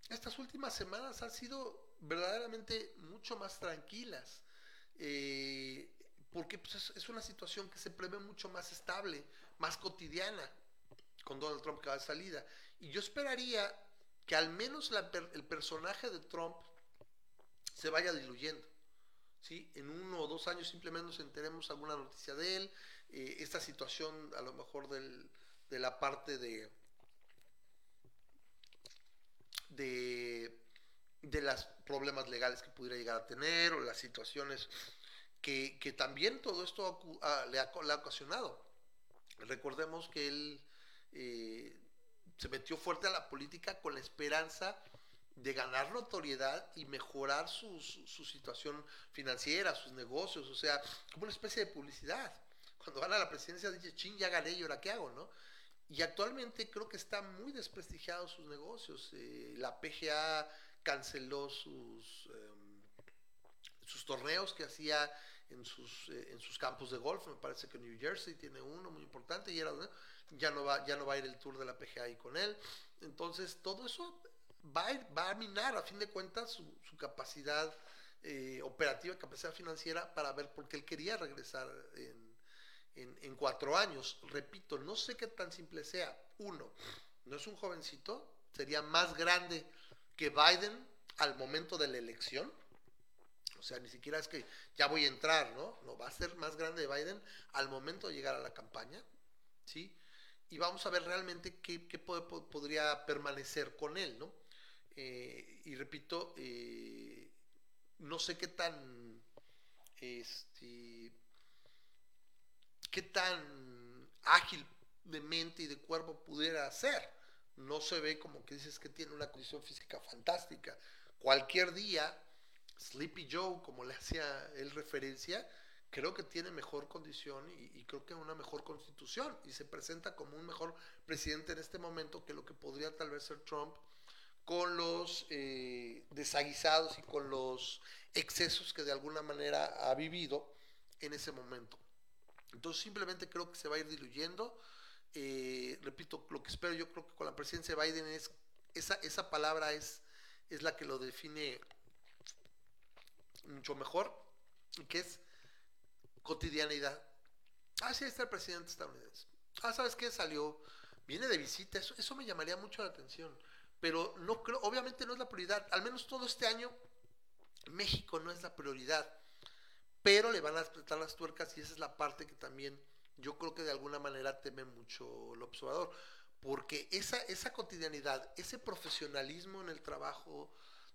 estas 0.09 0.39
últimas 0.39 0.75
semanas 0.75 1.23
han 1.23 1.31
sido 1.31 1.89
verdaderamente 2.01 2.95
mucho 2.99 3.37
más 3.37 3.59
tranquilas, 3.59 4.41
eh, 4.99 5.91
porque 6.33 6.59
pues, 6.59 6.93
es, 6.95 7.09
una 7.09 7.21
situación 7.21 7.69
que 7.69 7.79
se 7.79 7.91
prevé 7.91 8.19
mucho 8.19 8.49
más 8.49 8.73
estable, 8.73 9.25
más 9.59 9.77
cotidiana 9.77 10.51
con 11.25 11.41
Donald 11.41 11.62
Trump 11.62 11.81
que 11.81 11.89
va 11.89 11.97
de 11.97 12.05
salida. 12.05 12.45
Y 12.81 12.91
yo 12.91 13.01
esperaría 13.01 13.75
que 14.25 14.37
al 14.37 14.51
menos 14.51 14.91
el 15.33 15.45
personaje 15.45 16.11
de 16.11 16.21
Trump 16.21 16.57
se 17.75 17.91
vaya 17.91 18.12
diluyendo. 18.12 18.66
¿sí? 19.41 19.71
En 19.75 19.91
uno 19.91 20.21
o 20.23 20.27
dos 20.27 20.49
años 20.49 20.69
simplemente 20.69 21.07
nos 21.07 21.21
enteremos 21.21 21.71
alguna 21.71 21.97
noticia 21.97 22.35
de 22.35 22.57
él, 22.57 22.71
eh, 23.11 23.37
esta 23.41 23.61
situación 23.61 24.33
a 24.37 24.43
lo 24.43 24.53
mejor 24.53 24.89
de 24.89 25.79
la 25.79 25.99
parte 25.99 26.39
de 26.39 26.71
de, 29.79 30.61
de 31.22 31.41
los 31.41 31.64
problemas 31.87 32.29
legales 32.29 32.61
que 32.61 32.68
pudiera 32.68 32.97
llegar 32.97 33.16
a 33.16 33.26
tener 33.26 33.72
o 33.72 33.81
las 33.81 33.97
situaciones 33.97 34.68
que, 35.41 35.79
que 35.81 35.93
también 35.93 36.43
todo 36.43 36.64
esto 36.64 37.01
le, 37.51 37.59
ha, 37.59 37.70
le, 37.83 37.93
ha, 37.93 37.97
ocasionado. 37.97 38.61
Recordemos 39.39 40.09
que 40.09 40.29
él 40.29 40.61
eh, 41.12 41.74
se 42.37 42.49
metió 42.49 42.76
fuerte 42.76 43.07
a 43.07 43.11
la 43.11 43.29
política 43.29 43.81
con 43.81 43.95
la 43.95 44.01
esperanza 44.01 44.76
de 45.37 45.53
ganar 45.53 45.93
notoriedad 45.93 46.66
y 46.74 46.85
mejorar 46.87 47.49
su, 47.49 47.81
su, 47.81 48.05
su, 48.09 48.24
situación 48.24 48.85
financiera, 49.12 49.72
sus 49.76 49.93
negocios, 49.93 50.49
o 50.49 50.55
sea, 50.55 50.83
como 51.12 51.22
una 51.22 51.33
especie 51.33 51.64
de 51.64 51.70
publicidad. 51.70 52.35
Cuando 52.79 53.01
gana 53.01 53.18
la 53.18 53.29
presidencia 53.29 53.70
dice, 53.70 53.95
ching, 53.95 54.16
ya 54.16 54.29
gané, 54.29 54.51
¿y 54.51 54.62
ahora 54.62 54.81
qué 54.81 54.91
hago? 54.91 55.11
¿no? 55.12 55.31
Y 55.91 56.03
actualmente 56.03 56.70
creo 56.70 56.89
que 56.89 56.97
están 56.97 57.43
muy 57.43 57.53
desprestigiados 57.53 58.32
sus 58.32 58.47
negocios. 58.47 59.11
Eh, 59.14 59.55
la 59.57 59.80
PGA 59.80 60.51
canceló 60.82 61.49
sus, 61.49 62.28
eh, 62.34 62.55
sus 63.86 64.05
torneos 64.05 64.53
que 64.53 64.64
hacía 64.64 65.11
en 65.51 65.64
sus, 65.64 66.11
eh, 66.11 66.32
en 66.32 66.41
sus 66.41 66.59
campos 66.59 66.91
de 66.91 66.99
golf. 66.99 67.26
Me 67.26 67.36
parece 67.36 67.68
que 67.68 67.78
New 67.78 67.99
Jersey 67.99 68.34
tiene 68.34 68.61
uno 68.61 68.91
muy 68.91 69.03
importante 69.03 69.51
y 69.51 69.61
era, 69.61 69.72
ya, 70.32 70.51
no 70.51 70.64
va, 70.64 70.84
ya 70.86 70.97
no 70.97 71.07
va 71.07 71.14
a 71.14 71.18
ir 71.18 71.24
el 71.24 71.39
tour 71.39 71.59
de 71.59 71.64
la 71.64 71.78
PGA 71.78 72.05
ahí 72.05 72.16
con 72.16 72.36
él. 72.36 72.57
Entonces 73.01 73.59
todo 73.62 73.86
eso 73.86 74.22
va 74.76 74.86
a, 74.86 74.93
ir, 74.93 75.07
va 75.16 75.30
a 75.30 75.34
minar 75.34 75.76
a 75.76 75.82
fin 75.82 75.99
de 75.99 76.09
cuentas 76.09 76.53
su, 76.53 76.64
su 76.89 76.97
capacidad 76.97 77.74
eh, 78.24 78.61
operativa, 78.62 79.16
capacidad 79.16 79.53
financiera 79.53 80.12
para 80.12 80.32
ver 80.32 80.51
por 80.53 80.68
qué 80.68 80.76
él 80.76 80.84
quería 80.84 81.16
regresar 81.16 81.68
en, 81.95 82.28
en, 83.03 83.36
cuatro 83.36 83.76
años. 83.76 84.18
Repito, 84.28 84.78
no 84.78 84.96
sé 84.96 85.16
qué 85.16 85.28
tan 85.28 85.53
simple 85.53 85.84
sea. 85.84 86.16
Uno, 86.38 86.72
no 87.26 87.36
es 87.36 87.46
un 87.46 87.57
jovencito, 87.57 88.34
sería 88.53 88.82
más 88.82 89.16
grande 89.16 89.64
que 90.16 90.30
Biden 90.30 90.86
al 91.18 91.36
momento 91.36 91.78
de 91.78 91.88
la 91.88 91.99
elección. 91.99 92.53
O 93.59 93.62
sea, 93.62 93.78
ni 93.80 93.88
siquiera 93.88 94.18
es 94.18 94.28
que 94.28 94.44
ya 94.76 94.86
voy 94.86 95.05
a 95.05 95.09
entrar, 95.09 95.51
¿no? 95.57 95.80
No, 95.84 95.96
va 95.99 96.09
a 96.09 96.11
ser 96.12 96.34
más 96.36 96.57
grande 96.57 96.86
Biden 96.86 97.20
al 97.55 97.68
momento 97.68 98.09
de 98.09 98.14
llegar 98.14 98.34
a 98.34 98.38
la 98.38 98.55
campaña, 98.55 99.03
¿sí? 99.64 99.92
Y 100.51 100.59
vamos 100.59 100.84
a 100.86 100.90
ver 100.90 101.03
realmente 101.05 101.61
qué, 101.61 101.88
qué 101.88 102.05
pod- 102.05 102.28
pod- 102.28 102.49
podría 102.49 103.05
permanecer 103.07 103.76
con 103.76 103.96
él, 103.99 104.18
¿no? 104.18 104.32
Eh, 104.96 105.62
y 105.64 105.74
repito, 105.76 106.34
eh, 106.38 107.30
no 108.01 108.18
sé 108.18 108.38
qué 108.38 108.49
tan, 108.49 109.22
este, 110.01 110.66
qué 112.91 113.03
tan 113.03 114.09
ágil 114.24 114.64
de 115.05 115.20
mente 115.20 115.62
y 115.62 115.66
de 115.66 115.76
cuerpo 115.76 116.18
pudiera 116.20 116.70
ser. 116.70 117.11
No 117.57 117.81
se 117.81 118.01
ve 118.01 118.18
como 118.18 118.45
que 118.45 118.55
dices 118.55 118.79
que 118.79 118.89
tiene 118.89 119.14
una 119.14 119.31
condición 119.31 119.62
física 119.62 120.01
fantástica. 120.01 120.76
Cualquier 121.18 121.72
día, 121.72 122.16
Sleepy 122.79 123.29
Joe, 123.31 123.61
como 123.62 123.85
le 123.85 123.95
hacía 123.95 124.51
él 124.57 124.70
referencia, 124.70 125.47
creo 125.91 126.14
que 126.14 126.22
tiene 126.22 126.51
mejor 126.51 126.89
condición 126.89 127.45
y, 127.74 127.85
creo 127.85 128.05
que 128.05 128.14
una 128.14 128.35
mejor 128.35 128.62
constitución 128.62 129.37
y 129.45 129.53
se 129.53 129.64
presenta 129.64 130.14
como 130.14 130.37
un 130.37 130.47
mejor 130.47 130.74
presidente 131.07 131.53
en 131.53 131.59
este 131.59 131.79
momento 131.79 132.24
que 132.24 132.35
lo 132.35 132.45
que 132.45 132.53
podría 132.53 132.95
tal 132.97 133.11
vez 133.11 133.24
ser 133.24 133.41
Trump 133.41 133.74
con 134.45 134.76
los 134.76 135.26
eh, 135.31 136.05
desaguisados 136.11 136.99
y 136.99 137.03
con 137.03 137.31
los 137.31 137.81
excesos 138.14 138.72
que 138.74 138.85
de 138.85 138.93
alguna 138.93 139.22
manera 139.22 139.91
ha 139.91 139.95
vivido 139.95 140.55
en 141.01 141.14
ese 141.14 141.33
momento. 141.33 141.79
Entonces 142.53 142.82
simplemente 142.82 143.28
creo 143.28 143.51
que 143.51 143.59
se 143.59 143.68
va 143.68 143.76
a 143.76 143.78
ir 143.78 143.88
diluyendo. 143.88 144.59
Eh, 145.14 145.78
repito, 145.82 146.26
lo 146.30 146.42
que 146.42 146.51
espero 146.51 146.74
yo 146.74 146.90
creo 146.92 147.07
que 147.07 147.14
con 147.14 147.26
la 147.26 147.36
presidencia 147.36 147.74
de 147.74 147.82
Biden 147.82 148.07
es, 148.07 148.30
esa, 148.74 148.94
esa 149.03 149.30
palabra 149.30 149.72
es, 149.72 150.03
es 150.51 150.62
la 150.62 150.76
que 150.76 150.84
lo 150.84 150.99
define 150.99 151.61
mucho 153.44 153.74
mejor, 153.74 154.12
que 154.88 155.01
es 155.01 155.18
cotidianidad. 156.22 157.03
Ah, 157.80 157.94
sí, 157.94 158.05
está 158.05 158.24
el 158.24 158.28
presidente 158.28 158.70
estadounidense. 158.70 159.26
Ah, 159.62 159.72
¿sabes 159.72 159.96
qué? 159.96 160.11
Salió, 160.11 160.61
viene 161.07 161.28
de 161.28 161.38
visita, 161.38 161.78
eso, 161.78 161.94
eso 161.96 162.14
me 162.14 162.24
llamaría 162.24 162.57
mucho 162.57 162.82
la 162.82 162.90
atención. 162.90 163.36
Pero 163.80 164.14
no 164.18 164.42
creo, 164.42 164.59
obviamente 164.61 165.07
no 165.07 165.12
es 165.12 165.18
la 165.18 165.28
prioridad. 165.28 165.66
Al 165.70 165.82
menos 165.82 166.07
todo 166.07 166.26
este 166.26 166.46
año, 166.46 166.70
México 167.70 168.18
no 168.20 168.30
es 168.30 168.42
la 168.42 168.55
prioridad. 168.55 169.18
Pero 170.03 170.30
le 170.30 170.40
van 170.40 170.57
a 170.57 170.61
apretar 170.61 170.99
las 170.99 171.16
tuercas 171.16 171.57
y 171.57 171.61
esa 171.61 171.72
es 171.72 171.78
la 171.78 171.96
parte 171.96 172.26
que 172.26 172.34
también 172.34 172.80
yo 173.16 173.36
creo 173.36 173.55
que 173.55 173.64
de 173.64 173.72
alguna 173.72 173.99
manera 173.99 174.40
teme 174.40 174.64
mucho 174.64 175.34
el 175.34 175.42
observador. 175.42 175.90
Porque 176.40 176.88
esa, 176.92 177.16
esa 177.22 177.53
cotidianidad, 177.53 178.32
ese 178.36 178.59
profesionalismo 178.59 179.61
en 179.61 179.70
el 179.70 179.82
trabajo 179.82 180.51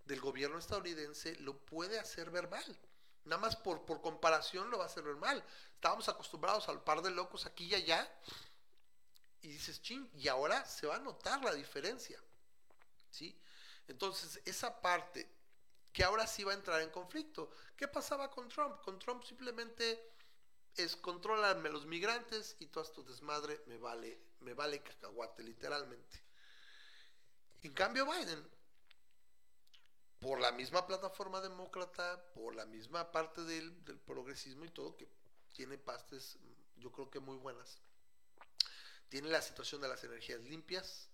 del 0.06 0.22
gobierno 0.22 0.58
estadounidense 0.58 1.36
lo 1.38 1.58
puede 1.58 2.00
hacer 2.00 2.32
ver 2.32 2.50
mal. 2.50 2.80
Nada 3.26 3.42
más 3.42 3.56
por, 3.56 3.86
por 3.86 4.02
comparación 4.02 4.70
lo 4.70 4.78
va 4.78 4.86
a 4.86 4.88
hacer 4.88 5.04
ver 5.04 5.18
mal. 5.18 5.44
Estábamos 5.76 6.08
acostumbrados 6.10 6.68
al 6.70 6.82
par 6.84 7.02
de 7.02 7.12
locos 7.12 7.46
aquí 7.46 7.66
y 7.66 7.76
allá. 7.76 8.10
Y 9.42 9.50
dices, 9.50 9.82
ching, 9.82 10.10
y 10.16 10.30
ahora 10.30 10.66
se 10.66 10.88
va 10.88 10.96
a 10.96 11.00
notar 11.00 11.44
la 11.44 11.54
diferencia. 11.54 12.22
¿Sí? 13.12 13.38
Entonces, 13.88 14.40
esa 14.46 14.82
parte 14.82 15.30
que 15.94 16.04
ahora 16.04 16.26
sí 16.26 16.44
va 16.44 16.52
a 16.52 16.56
entrar 16.56 16.82
en 16.82 16.90
conflicto. 16.90 17.52
¿Qué 17.78 17.88
pasaba 17.88 18.32
con 18.32 18.50
Trump? 18.50 18.82
Con 18.82 18.98
Trump 18.98 19.24
simplemente 19.24 20.12
es 20.76 20.96
contrólame 20.96 21.70
los 21.70 21.86
migrantes 21.86 22.56
y 22.60 22.66
todo 22.66 22.84
tu 22.86 23.04
desmadre 23.04 23.62
me 23.68 23.78
vale, 23.78 24.20
me 24.40 24.56
vale 24.56 24.82
cacahuate, 24.82 25.44
literalmente. 25.44 26.24
En 27.62 27.74
cambio, 27.74 28.08
Biden, 28.08 28.44
por 30.20 30.40
la 30.40 30.52
misma 30.52 30.86
plataforma 30.88 31.40
demócrata, 31.42 32.26
por 32.34 32.56
la 32.56 32.66
misma 32.66 33.12
parte 33.12 33.44
del, 33.44 33.86
del 33.86 34.00
progresismo 34.00 34.66
y 34.66 34.70
todo, 34.70 34.98
que 34.98 35.08
tiene 35.54 35.78
pastes, 35.78 36.40
yo 36.78 36.92
creo 36.92 37.10
que 37.12 37.20
muy 37.20 37.38
buenas, 37.38 37.78
tiene 39.10 39.30
la 39.30 39.44
situación 39.44 39.80
de 39.80 39.90
las 39.90 40.04
energías 40.04 40.42
limpias, 40.42 41.08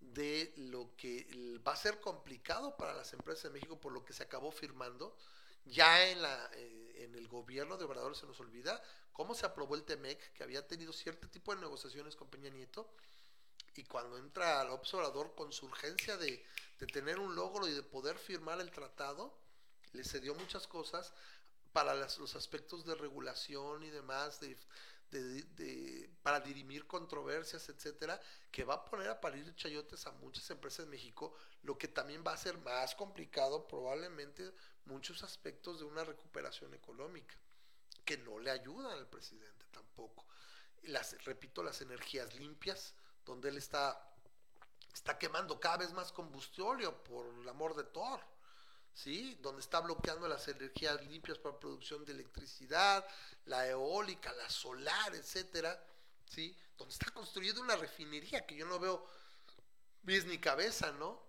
de 0.00 0.52
lo 0.56 0.96
que 0.96 1.58
va 1.66 1.72
a 1.72 1.76
ser 1.76 2.00
complicado 2.00 2.76
para 2.76 2.94
las 2.94 3.12
empresas 3.12 3.44
de 3.44 3.50
México 3.50 3.80
por 3.80 3.92
lo 3.92 4.04
que 4.04 4.12
se 4.12 4.22
acabó 4.22 4.50
firmando. 4.50 5.16
Ya 5.66 6.08
en, 6.08 6.22
la, 6.22 6.50
eh, 6.54 7.04
en 7.04 7.14
el 7.14 7.28
gobierno 7.28 7.76
de 7.76 7.84
Obrador 7.84 8.16
se 8.16 8.26
nos 8.26 8.40
olvida 8.40 8.82
cómo 9.12 9.34
se 9.34 9.46
aprobó 9.46 9.74
el 9.74 9.84
TEMEC, 9.84 10.32
que 10.32 10.42
había 10.42 10.66
tenido 10.66 10.92
cierto 10.92 11.28
tipo 11.28 11.54
de 11.54 11.60
negociaciones 11.60 12.16
con 12.16 12.28
Peña 12.28 12.48
Nieto, 12.48 12.90
y 13.76 13.84
cuando 13.84 14.16
entra 14.18 14.62
al 14.62 14.70
Obrador 14.70 15.34
con 15.34 15.52
su 15.52 15.66
urgencia 15.66 16.16
de, 16.16 16.44
de 16.78 16.86
tener 16.86 17.18
un 17.18 17.34
logro 17.34 17.68
y 17.68 17.72
de 17.72 17.82
poder 17.82 18.18
firmar 18.18 18.60
el 18.60 18.70
tratado, 18.70 19.38
le 19.92 20.04
cedió 20.04 20.34
muchas 20.34 20.66
cosas 20.66 21.12
para 21.72 21.94
las, 21.94 22.18
los 22.18 22.34
aspectos 22.34 22.84
de 22.84 22.94
regulación 22.94 23.82
y 23.82 23.90
demás, 23.90 24.40
de, 24.40 24.56
de, 25.10 25.42
de, 25.42 26.10
para 26.22 26.40
dirimir 26.40 26.86
controversias, 26.86 27.68
etcétera, 27.68 28.20
que 28.50 28.64
va 28.64 28.74
a 28.74 28.84
poner 28.84 29.08
a 29.08 29.20
parir 29.20 29.54
chayotes 29.56 30.06
a 30.06 30.12
muchas 30.12 30.48
empresas 30.50 30.84
en 30.84 30.90
México, 30.90 31.34
lo 31.62 31.76
que 31.76 31.88
también 31.88 32.22
va 32.26 32.32
a 32.32 32.36
ser 32.36 32.58
más 32.58 32.94
complicado 32.94 33.66
probablemente 33.66 34.52
muchos 34.86 35.22
aspectos 35.22 35.78
de 35.78 35.84
una 35.84 36.04
recuperación 36.04 36.74
económica, 36.74 37.34
que 38.04 38.18
no 38.18 38.38
le 38.38 38.50
ayudan 38.50 38.92
al 38.92 39.08
presidente 39.08 39.66
tampoco. 39.70 40.26
Las, 40.82 41.22
repito, 41.24 41.62
las 41.62 41.80
energías 41.80 42.34
limpias, 42.34 42.94
donde 43.24 43.50
él 43.50 43.58
está, 43.58 44.14
está 44.92 45.18
quemando 45.18 45.60
cada 45.60 45.78
vez 45.78 45.92
más 45.92 46.12
combustible 46.12 46.90
por 46.90 47.26
el 47.26 47.48
amor 47.48 47.74
de 47.74 47.84
Thor. 47.84 48.20
¿Sí? 48.94 49.38
Donde 49.42 49.60
está 49.60 49.80
bloqueando 49.80 50.28
las 50.28 50.46
energías 50.48 51.04
limpias 51.06 51.38
para 51.38 51.58
producción 51.58 52.04
de 52.04 52.12
electricidad, 52.12 53.06
la 53.46 53.66
eólica, 53.66 54.32
la 54.32 54.48
solar, 54.48 55.14
etcétera, 55.14 55.82
¿sí? 56.28 56.56
Donde 56.76 56.92
está 56.92 57.10
construyendo 57.10 57.60
una 57.60 57.76
refinería 57.76 58.46
que 58.46 58.56
yo 58.56 58.66
no 58.66 58.78
veo 58.78 59.06
pies 60.04 60.24
ni 60.26 60.38
cabeza, 60.38 60.92
¿no? 60.92 61.22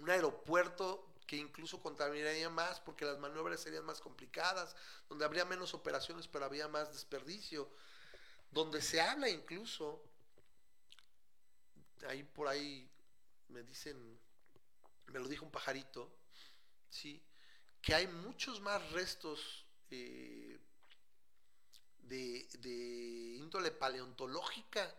Un 0.00 0.10
aeropuerto 0.10 1.06
que 1.26 1.36
incluso 1.36 1.80
contaminaría 1.80 2.50
más 2.50 2.80
porque 2.80 3.04
las 3.04 3.18
maniobras 3.18 3.60
serían 3.60 3.84
más 3.84 4.00
complicadas, 4.00 4.74
donde 5.08 5.24
habría 5.24 5.44
menos 5.44 5.74
operaciones 5.74 6.26
pero 6.26 6.44
habría 6.44 6.66
más 6.66 6.92
desperdicio, 6.92 7.70
donde 8.50 8.82
se 8.82 9.00
habla 9.00 9.28
incluso, 9.28 10.02
ahí 12.08 12.24
por 12.24 12.48
ahí 12.48 12.90
me 13.48 13.62
dicen, 13.62 14.18
me 15.06 15.20
lo 15.20 15.28
dijo 15.28 15.44
un 15.44 15.52
pajarito, 15.52 16.10
¿sí? 16.90 17.22
que 17.80 17.94
hay 17.94 18.06
muchos 18.06 18.60
más 18.60 18.90
restos 18.92 19.64
eh, 19.90 20.58
de, 22.02 22.48
de, 22.58 23.36
índole 23.38 23.70
paleontológica 23.70 24.94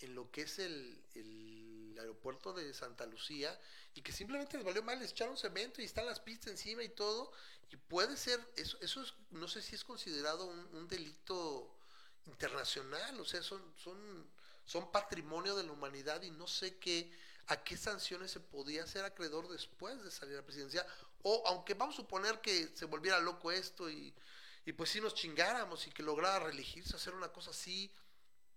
en 0.00 0.14
lo 0.14 0.30
que 0.30 0.42
es 0.42 0.58
el, 0.58 1.02
el, 1.14 1.96
aeropuerto 1.98 2.52
de 2.52 2.72
Santa 2.74 3.06
Lucía 3.06 3.58
y 3.92 4.02
que 4.02 4.12
simplemente 4.12 4.56
les 4.56 4.64
valió 4.64 4.84
mal, 4.84 5.00
les 5.00 5.10
echaron 5.10 5.36
cemento 5.36 5.82
y 5.82 5.84
están 5.84 6.06
las 6.06 6.20
pistas 6.20 6.52
encima 6.52 6.84
y 6.84 6.90
todo 6.90 7.32
y 7.70 7.76
puede 7.76 8.16
ser, 8.16 8.40
eso, 8.54 8.78
eso 8.80 9.02
es, 9.02 9.14
no 9.30 9.48
sé 9.48 9.62
si 9.62 9.74
es 9.74 9.82
considerado 9.82 10.46
un, 10.46 10.86
delito 10.86 11.76
internacional, 12.26 13.18
o 13.18 13.24
sea, 13.24 13.42
son, 13.42 13.60
son, 13.76 14.30
son 14.64 14.92
patrimonio 14.92 15.56
de 15.56 15.64
la 15.64 15.72
humanidad 15.72 16.22
y 16.22 16.30
no 16.30 16.46
sé 16.46 16.78
qué 16.78 17.10
a 17.48 17.64
qué 17.64 17.76
sanciones 17.76 18.30
se 18.30 18.40
podía 18.40 18.84
hacer 18.84 19.04
acreedor 19.04 19.48
después 19.48 20.02
de 20.04 20.10
salir 20.10 20.34
a 20.34 20.40
la 20.40 20.44
presidencia, 20.46 20.86
o 21.22 21.42
aunque 21.46 21.74
vamos 21.74 21.94
a 21.94 22.02
suponer 22.02 22.40
que 22.40 22.68
se 22.74 22.84
volviera 22.84 23.18
loco 23.18 23.50
esto 23.50 23.90
y, 23.90 24.14
y 24.64 24.72
pues 24.72 24.90
si 24.90 25.00
nos 25.00 25.14
chingáramos 25.14 25.86
y 25.86 25.90
que 25.90 26.02
lograra 26.02 26.38
reelegirse, 26.40 26.96
hacer 26.96 27.14
una 27.14 27.32
cosa 27.32 27.50
así, 27.50 27.90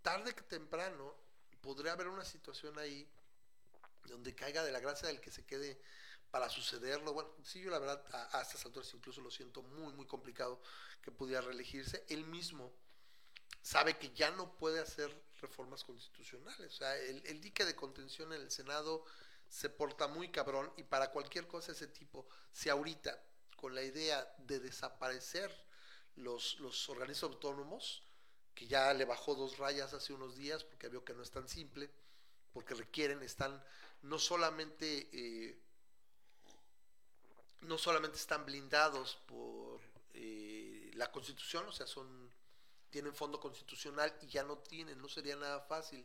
tarde 0.02 0.34
que 0.34 0.42
temprano 0.42 1.14
podría 1.60 1.92
haber 1.92 2.08
una 2.08 2.24
situación 2.24 2.78
ahí 2.78 3.08
donde 4.04 4.34
caiga 4.34 4.64
de 4.64 4.72
la 4.72 4.80
gracia 4.80 5.08
del 5.08 5.20
que 5.20 5.30
se 5.30 5.44
quede 5.44 5.80
para 6.30 6.48
sucederlo. 6.48 7.12
Bueno, 7.12 7.30
sí, 7.44 7.60
yo 7.60 7.70
la 7.70 7.78
verdad 7.78 8.04
a, 8.32 8.42
estas 8.42 8.64
alturas 8.64 8.92
incluso 8.94 9.20
lo 9.20 9.30
siento 9.30 9.62
muy, 9.62 9.92
muy 9.92 10.06
complicado 10.06 10.60
que 11.00 11.12
pudiera 11.12 11.42
reelegirse. 11.42 12.04
Él 12.08 12.24
mismo 12.24 12.72
sabe 13.60 13.96
que 13.98 14.10
ya 14.12 14.30
no 14.32 14.56
puede 14.56 14.80
hacer 14.80 15.14
reformas 15.40 15.84
constitucionales. 15.84 16.74
O 16.74 16.76
sea, 16.76 16.96
el, 16.96 17.22
el, 17.26 17.40
dique 17.40 17.64
de 17.64 17.76
contención 17.76 18.32
en 18.32 18.40
el 18.40 18.50
Senado 18.50 19.04
se 19.52 19.68
porta 19.68 20.08
muy 20.08 20.30
cabrón 20.30 20.72
y 20.78 20.82
para 20.82 21.10
cualquier 21.10 21.46
cosa 21.46 21.68
de 21.68 21.72
ese 21.74 21.86
tipo, 21.86 22.26
si 22.52 22.70
ahorita 22.70 23.22
con 23.54 23.74
la 23.74 23.82
idea 23.82 24.34
de 24.38 24.58
desaparecer 24.60 25.54
los, 26.16 26.58
los 26.60 26.88
organismos 26.88 27.34
autónomos, 27.34 28.02
que 28.54 28.66
ya 28.66 28.94
le 28.94 29.04
bajó 29.04 29.34
dos 29.34 29.58
rayas 29.58 29.92
hace 29.92 30.14
unos 30.14 30.36
días 30.36 30.64
porque 30.64 30.88
vio 30.88 31.04
que 31.04 31.12
no 31.12 31.22
es 31.22 31.30
tan 31.30 31.46
simple, 31.48 31.90
porque 32.54 32.74
requieren, 32.74 33.22
están 33.22 33.62
no 34.00 34.18
solamente... 34.18 35.10
Eh, 35.12 35.58
no 37.60 37.78
solamente 37.78 38.16
están 38.16 38.44
blindados 38.44 39.16
por 39.26 39.80
eh, 40.14 40.90
la 40.94 41.12
Constitución, 41.12 41.64
o 41.68 41.72
sea, 41.72 41.86
son 41.86 42.32
tienen 42.90 43.14
fondo 43.14 43.38
constitucional 43.38 44.12
y 44.22 44.26
ya 44.26 44.42
no 44.42 44.58
tienen, 44.58 45.00
no 45.00 45.08
sería 45.08 45.36
nada 45.36 45.60
fácil 45.60 46.04